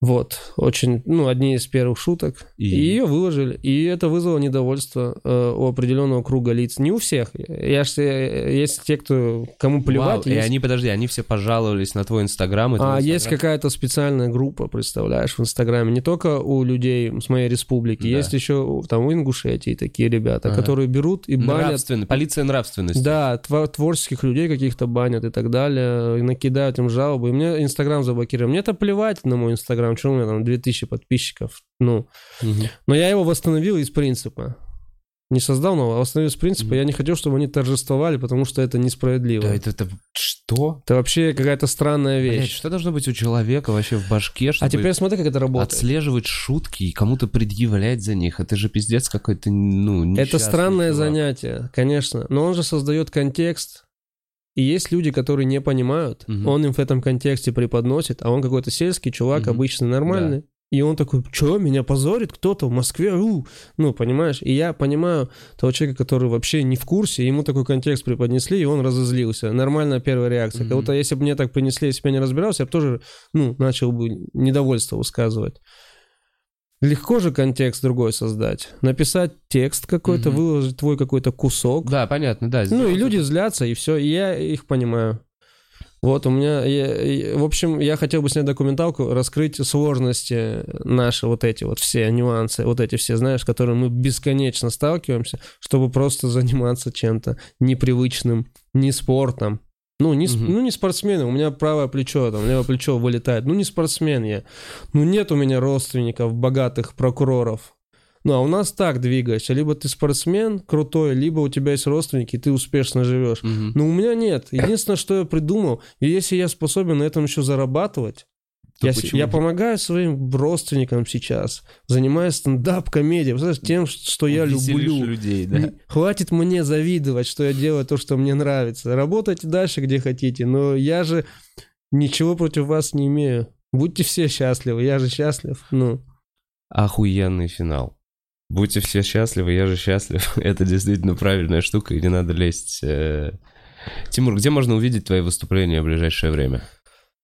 Вот, 0.01 0.53
очень, 0.57 1.03
ну, 1.05 1.27
одни 1.27 1.53
из 1.53 1.67
первых 1.67 1.99
шуток. 1.99 2.47
И, 2.57 2.65
и 2.65 2.79
ее 2.79 3.05
выложили. 3.05 3.59
И 3.61 3.83
это 3.83 4.09
вызвало 4.09 4.39
недовольство 4.39 5.15
э, 5.23 5.53
у 5.55 5.67
определенного 5.67 6.23
круга 6.23 6.53
лиц. 6.53 6.79
Не 6.79 6.91
у 6.91 6.97
всех. 6.97 7.29
Я 7.35 7.83
ж, 7.83 7.97
есть 7.97 8.81
те, 8.83 8.97
кто, 8.97 9.45
кому 9.59 9.83
плевать. 9.83 10.25
Вау, 10.25 10.33
есть... 10.33 10.43
И 10.43 10.49
они, 10.49 10.59
подожди, 10.59 10.87
они 10.87 11.05
все 11.05 11.21
пожаловались 11.21 11.93
на 11.93 12.03
твой 12.03 12.23
Инстаграм. 12.23 12.73
А 12.73 12.77
Инстаграм? 12.77 13.03
есть 13.03 13.27
какая-то 13.27 13.69
специальная 13.69 14.27
группа, 14.29 14.67
представляешь, 14.67 15.37
в 15.37 15.41
Инстаграме. 15.41 15.91
Не 15.91 16.01
только 16.01 16.39
у 16.39 16.63
людей 16.63 17.13
с 17.21 17.29
моей 17.29 17.47
республики. 17.47 18.01
Да. 18.01 18.07
Есть 18.07 18.33
еще 18.33 18.81
там 18.89 19.05
у 19.05 19.13
Ингушетии 19.13 19.75
такие 19.75 20.09
ребята, 20.09 20.49
ага. 20.49 20.57
которые 20.57 20.87
берут 20.87 21.25
и 21.27 21.35
банят... 21.35 21.79
Полиция 22.07 22.43
нравственности. 22.43 23.03
Да, 23.03 23.37
творческих 23.37 24.23
людей 24.23 24.47
каких-то 24.47 24.87
банят 24.87 25.25
и 25.25 25.29
так 25.29 25.51
далее. 25.51 26.17
И 26.17 26.23
накидают 26.23 26.79
им 26.79 26.89
жалобы. 26.89 27.29
И 27.29 27.31
мне 27.33 27.61
Инстаграм 27.61 28.03
заблокировали. 28.03 28.49
Мне 28.49 28.59
это 28.59 28.73
плевать 28.73 29.23
на 29.25 29.35
мой 29.35 29.51
Инстаграм 29.51 29.90
там, 29.91 29.97
что 29.97 30.11
у 30.11 30.15
меня 30.15 30.25
там 30.25 30.43
2000 30.43 30.85
подписчиков, 30.87 31.61
ну. 31.79 32.07
Угу. 32.41 32.69
Но 32.87 32.95
я 32.95 33.09
его 33.09 33.23
восстановил 33.23 33.77
из 33.77 33.89
принципа. 33.89 34.57
Не 35.29 35.39
создал 35.39 35.75
нового, 35.75 35.95
а 35.95 35.99
восстановил 35.99 36.29
из 36.29 36.35
принципа. 36.35 36.67
Угу. 36.67 36.75
Я 36.75 36.83
не 36.83 36.91
хотел, 36.91 37.15
чтобы 37.15 37.37
они 37.37 37.47
торжествовали, 37.47 38.17
потому 38.17 38.45
что 38.45 38.61
это 38.61 38.77
несправедливо. 38.77 39.43
Да, 39.43 39.55
это, 39.55 39.69
это 39.69 39.87
что? 40.11 40.81
Это 40.85 40.95
вообще 40.95 41.33
какая-то 41.33 41.67
странная 41.67 42.21
вещь. 42.21 42.37
Блядь, 42.37 42.49
что 42.49 42.69
должно 42.69 42.91
быть 42.91 43.07
у 43.07 43.13
человека 43.13 43.71
вообще 43.71 43.97
в 43.97 44.09
башке, 44.09 44.51
чтобы... 44.51 44.67
А 44.67 44.69
теперь 44.69 44.93
смотри, 44.93 45.17
как 45.17 45.27
это 45.27 45.39
работает. 45.39 45.73
Отслеживать 45.73 46.25
шутки 46.25 46.83
и 46.83 46.91
кому-то 46.91 47.27
предъявлять 47.27 48.01
за 48.01 48.15
них. 48.15 48.39
Это 48.39 48.55
же 48.55 48.69
пиздец 48.69 49.09
какой-то, 49.09 49.49
ну, 49.51 50.15
Это 50.17 50.39
странное 50.39 50.91
чувак. 50.91 51.05
занятие, 51.05 51.69
конечно. 51.73 52.25
Но 52.29 52.43
он 52.43 52.53
же 52.53 52.63
создает 52.63 53.09
контекст, 53.09 53.85
и 54.55 54.61
есть 54.61 54.91
люди, 54.91 55.11
которые 55.11 55.45
не 55.45 55.61
понимают, 55.61 56.25
угу. 56.27 56.49
он 56.49 56.65
им 56.65 56.73
в 56.73 56.79
этом 56.79 57.01
контексте 57.01 57.51
преподносит, 57.51 58.21
а 58.21 58.29
он 58.29 58.41
какой-то 58.41 58.71
сельский 58.71 59.11
чувак, 59.11 59.43
угу. 59.43 59.51
обычный, 59.51 59.87
нормальный. 59.87 60.39
Да. 60.39 60.45
И 60.71 60.81
он 60.81 60.95
такой, 60.95 61.21
что, 61.33 61.57
меня 61.57 61.83
позорит 61.83 62.31
кто-то 62.31 62.67
в 62.67 62.71
Москве? 62.71 63.13
У! 63.13 63.45
Ну, 63.75 63.93
понимаешь? 63.93 64.41
И 64.41 64.53
я 64.53 64.71
понимаю 64.71 65.29
того 65.57 65.73
человека, 65.73 66.01
который 66.05 66.29
вообще 66.29 66.63
не 66.63 66.77
в 66.77 66.85
курсе, 66.85 67.27
ему 67.27 67.43
такой 67.43 67.65
контекст 67.65 68.05
преподнесли, 68.05 68.57
и 68.57 68.63
он 68.63 68.79
разозлился. 68.79 69.51
Нормальная 69.51 69.99
первая 69.99 70.29
реакция. 70.29 70.63
Mm-hmm. 70.63 70.69
Как 70.69 70.77
будто 70.77 70.93
если 70.93 71.15
бы 71.15 71.23
мне 71.23 71.35
так 71.35 71.51
принесли, 71.51 71.87
если 71.87 72.01
бы 72.01 72.07
я 72.07 72.13
не 72.13 72.19
разбирался, 72.19 72.63
я 72.63 72.67
бы 72.67 72.71
тоже, 72.71 73.01
ну, 73.33 73.53
начал 73.59 73.91
бы 73.91 74.11
недовольство 74.33 74.95
высказывать. 74.95 75.59
Легко 76.81 77.19
же 77.19 77.31
контекст 77.31 77.83
другой 77.83 78.11
создать. 78.11 78.69
Написать 78.81 79.33
текст 79.47 79.85
какой-то, 79.85 80.29
mm-hmm. 80.29 80.35
выложить 80.35 80.77
твой 80.77 80.97
какой-то 80.97 81.31
кусок. 81.31 81.89
Да, 81.89 82.07
понятно, 82.07 82.49
да. 82.49 82.63
Ну, 82.69 82.87
и 82.87 82.95
люди 82.95 83.17
злятся, 83.17 83.65
и 83.65 83.75
все, 83.75 83.97
и 83.97 84.07
я 84.07 84.35
их 84.35 84.65
понимаю. 84.65 85.23
Вот 86.01 86.25
у 86.25 86.31
меня, 86.31 86.65
я, 86.65 87.37
в 87.37 87.43
общем, 87.43 87.77
я 87.77 87.95
хотел 87.95 88.23
бы 88.23 88.29
снять 88.29 88.45
документалку, 88.45 89.13
раскрыть 89.13 89.63
сложности 89.63 90.63
наши, 90.83 91.27
вот 91.27 91.43
эти 91.43 91.63
вот 91.63 91.77
все 91.77 92.09
нюансы, 92.09 92.65
вот 92.65 92.79
эти 92.79 92.95
все, 92.95 93.17
знаешь, 93.17 93.41
с 93.41 93.45
которыми 93.45 93.77
мы 93.77 93.89
бесконечно 93.89 94.71
сталкиваемся, 94.71 95.39
чтобы 95.59 95.91
просто 95.91 96.29
заниматься 96.29 96.91
чем-то 96.91 97.37
непривычным, 97.59 98.47
не 98.73 98.91
спортом. 98.91 99.61
Ну, 100.01 100.13
не, 100.13 100.27
угу. 100.27 100.37
ну, 100.37 100.61
не 100.61 100.71
спортсмен, 100.71 101.21
у 101.21 101.31
меня 101.31 101.51
правое 101.51 101.87
плечо, 101.87 102.31
там, 102.31 102.47
левое 102.47 102.63
плечо 102.63 102.97
вылетает. 102.97 103.45
Ну, 103.45 103.53
не 103.53 103.63
спортсмен 103.63 104.23
я. 104.23 104.43
Ну, 104.93 105.03
нет 105.03 105.31
у 105.31 105.35
меня 105.35 105.59
родственников, 105.59 106.33
богатых 106.33 106.95
прокуроров. 106.95 107.75
Ну, 108.23 108.33
а 108.33 108.39
у 108.39 108.47
нас 108.47 108.71
так 108.71 109.01
двигаешься. 109.01 109.53
Либо 109.53 109.73
ты 109.73 109.87
спортсмен 109.89 110.59
крутой, 110.59 111.15
либо 111.15 111.39
у 111.39 111.49
тебя 111.49 111.71
есть 111.71 111.87
родственники, 111.87 112.35
и 112.35 112.39
ты 112.39 112.51
успешно 112.51 113.03
живешь. 113.03 113.43
Угу. 113.43 113.71
Но 113.75 113.87
у 113.87 113.91
меня 113.91 114.13
нет. 114.13 114.47
Единственное, 114.51 114.97
что 114.97 115.19
я 115.19 115.25
придумал, 115.25 115.81
если 115.99 116.35
я 116.35 116.47
способен 116.47 116.99
на 116.99 117.03
этом 117.03 117.23
еще 117.23 117.41
зарабатывать, 117.41 118.27
я, 118.81 118.93
я 119.13 119.27
помогаю 119.27 119.77
своим 119.77 120.29
родственникам 120.31 121.05
сейчас, 121.05 121.63
занимаюсь 121.87 122.35
стендап-комедией, 122.35 123.55
тем, 123.55 123.85
что 123.85 124.27
я 124.27 124.45
люблю. 124.45 125.03
людей, 125.03 125.45
да? 125.45 125.73
Хватит 125.87 126.31
мне 126.31 126.63
завидовать, 126.63 127.27
что 127.27 127.43
я 127.43 127.53
делаю 127.53 127.85
то, 127.85 127.97
что 127.97 128.17
мне 128.17 128.33
нравится. 128.33 128.95
Работайте 128.95 129.47
дальше, 129.47 129.81
где 129.81 129.99
хотите, 129.99 130.45
но 130.45 130.75
я 130.75 131.03
же 131.03 131.25
ничего 131.91 132.35
против 132.35 132.65
вас 132.65 132.93
не 132.93 133.07
имею. 133.07 133.47
Будьте 133.71 134.03
все 134.03 134.27
счастливы, 134.27 134.83
я 134.83 134.99
же 134.99 135.09
счастлив, 135.09 135.65
ну. 135.71 136.03
Охуенный 136.69 137.47
финал. 137.47 137.97
Будьте 138.49 138.81
все 138.81 139.01
счастливы, 139.01 139.53
я 139.53 139.65
же 139.65 139.77
счастлив. 139.77 140.33
Это 140.37 140.65
действительно 140.65 141.15
правильная 141.15 141.61
штука, 141.61 141.93
и 141.93 142.01
не 142.01 142.09
надо 142.09 142.33
лезть. 142.33 142.79
Э. 142.83 143.31
Тимур, 144.09 144.35
где 144.35 144.49
можно 144.49 144.75
увидеть 144.75 145.05
твои 145.05 145.21
выступления 145.21 145.81
в 145.81 145.85
ближайшее 145.85 146.31
время? 146.31 146.61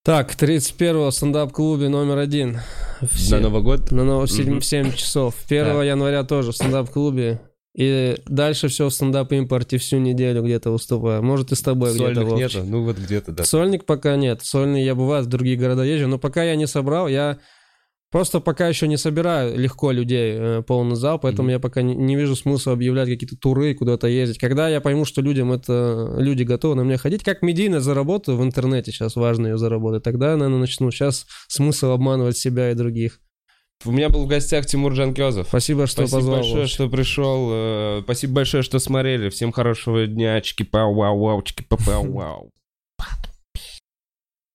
Так, 0.07 0.35
31-го 0.35 1.11
стендап-клубе 1.11 1.89
номер 1.89 2.19
один. 2.19 2.61
В 3.01 3.29
на 3.29 3.41
Новый 3.41 3.61
год? 3.61 3.91
На 3.91 4.05
Новый, 4.05 4.27
в 4.27 4.31
7, 4.31 4.61
7 4.61 4.93
часов. 4.93 5.35
1 5.49 5.65
да. 5.65 5.83
января 5.83 6.23
тоже 6.23 6.53
в 6.53 6.55
стендап-клубе. 6.55 7.41
И 7.75 8.15
дальше 8.25 8.69
все 8.69 8.87
в 8.87 8.93
стендап-импорте 8.93 9.77
всю 9.77 9.97
неделю 9.97 10.43
где-то 10.43 10.71
выступаю. 10.71 11.21
Может, 11.23 11.51
и 11.51 11.55
с 11.55 11.61
тобой 11.61 11.93
где-то, 11.93 12.21
Сольник 12.21 12.37
нету? 12.37 12.63
Ну, 12.63 12.85
вот 12.85 12.97
где-то, 12.97 13.33
да. 13.33 13.43
Сольник 13.43 13.85
пока 13.85 14.15
нет. 14.15 14.39
Сольный 14.43 14.81
я 14.81 14.95
бываю 14.95 15.25
в 15.25 15.27
другие 15.27 15.57
города 15.57 15.83
езжу, 15.83 16.07
но 16.07 16.17
пока 16.17 16.41
я 16.41 16.55
не 16.55 16.67
собрал, 16.67 17.09
я 17.09 17.39
Просто 18.09 18.39
пока 18.39 18.69
еще 18.69 18.87
не 18.87 18.95
собираю 18.95 19.57
легко 19.59 19.91
людей 19.91 20.35
э, 20.37 20.63
полный 20.65 20.95
зал, 20.95 21.19
поэтому 21.19 21.49
mm-hmm. 21.49 21.53
я 21.53 21.59
пока 21.59 21.81
не, 21.81 21.93
не 21.93 22.15
вижу 22.15 22.37
смысла 22.37 22.71
объявлять 22.71 23.09
какие-то 23.09 23.35
туры, 23.35 23.73
куда-то 23.73 24.07
ездить. 24.07 24.37
Когда 24.37 24.69
я 24.69 24.79
пойму, 24.79 25.03
что 25.03 25.21
людям 25.21 25.51
это 25.51 26.15
люди 26.17 26.43
готовы 26.43 26.75
на 26.75 26.81
меня 26.81 26.97
ходить, 26.97 27.23
как 27.23 27.41
медийно 27.41 27.81
заработаю 27.81 28.37
в 28.37 28.43
интернете 28.43 28.91
сейчас 28.91 29.17
важно 29.17 29.47
ее 29.47 29.57
заработать, 29.57 30.03
тогда 30.03 30.37
наверное, 30.37 30.59
начну. 30.59 30.89
Сейчас 30.89 31.25
смысл 31.49 31.91
обманывать 31.91 32.37
себя 32.37 32.71
и 32.71 32.75
других. 32.75 33.19
У 33.85 33.91
меня 33.91 34.09
был 34.09 34.23
в 34.23 34.27
гостях 34.27 34.65
Тимур 34.65 34.93
Джанкезов. 34.93 35.47
Спасибо, 35.47 35.85
что 35.85 36.07
Спасибо 36.07 36.17
позвал. 36.19 36.35
большое, 36.37 36.67
что 36.67 36.89
пришел. 36.89 37.49
Э, 37.51 38.01
спасибо 38.03 38.33
большое, 38.35 38.63
что 38.63 38.79
смотрели. 38.79 39.29
Всем 39.29 39.51
хорошего 39.51 40.07
дня. 40.07 40.39
Чики-пау-вау-вау, 40.39 41.43
чики-пау-вау. 41.43 42.51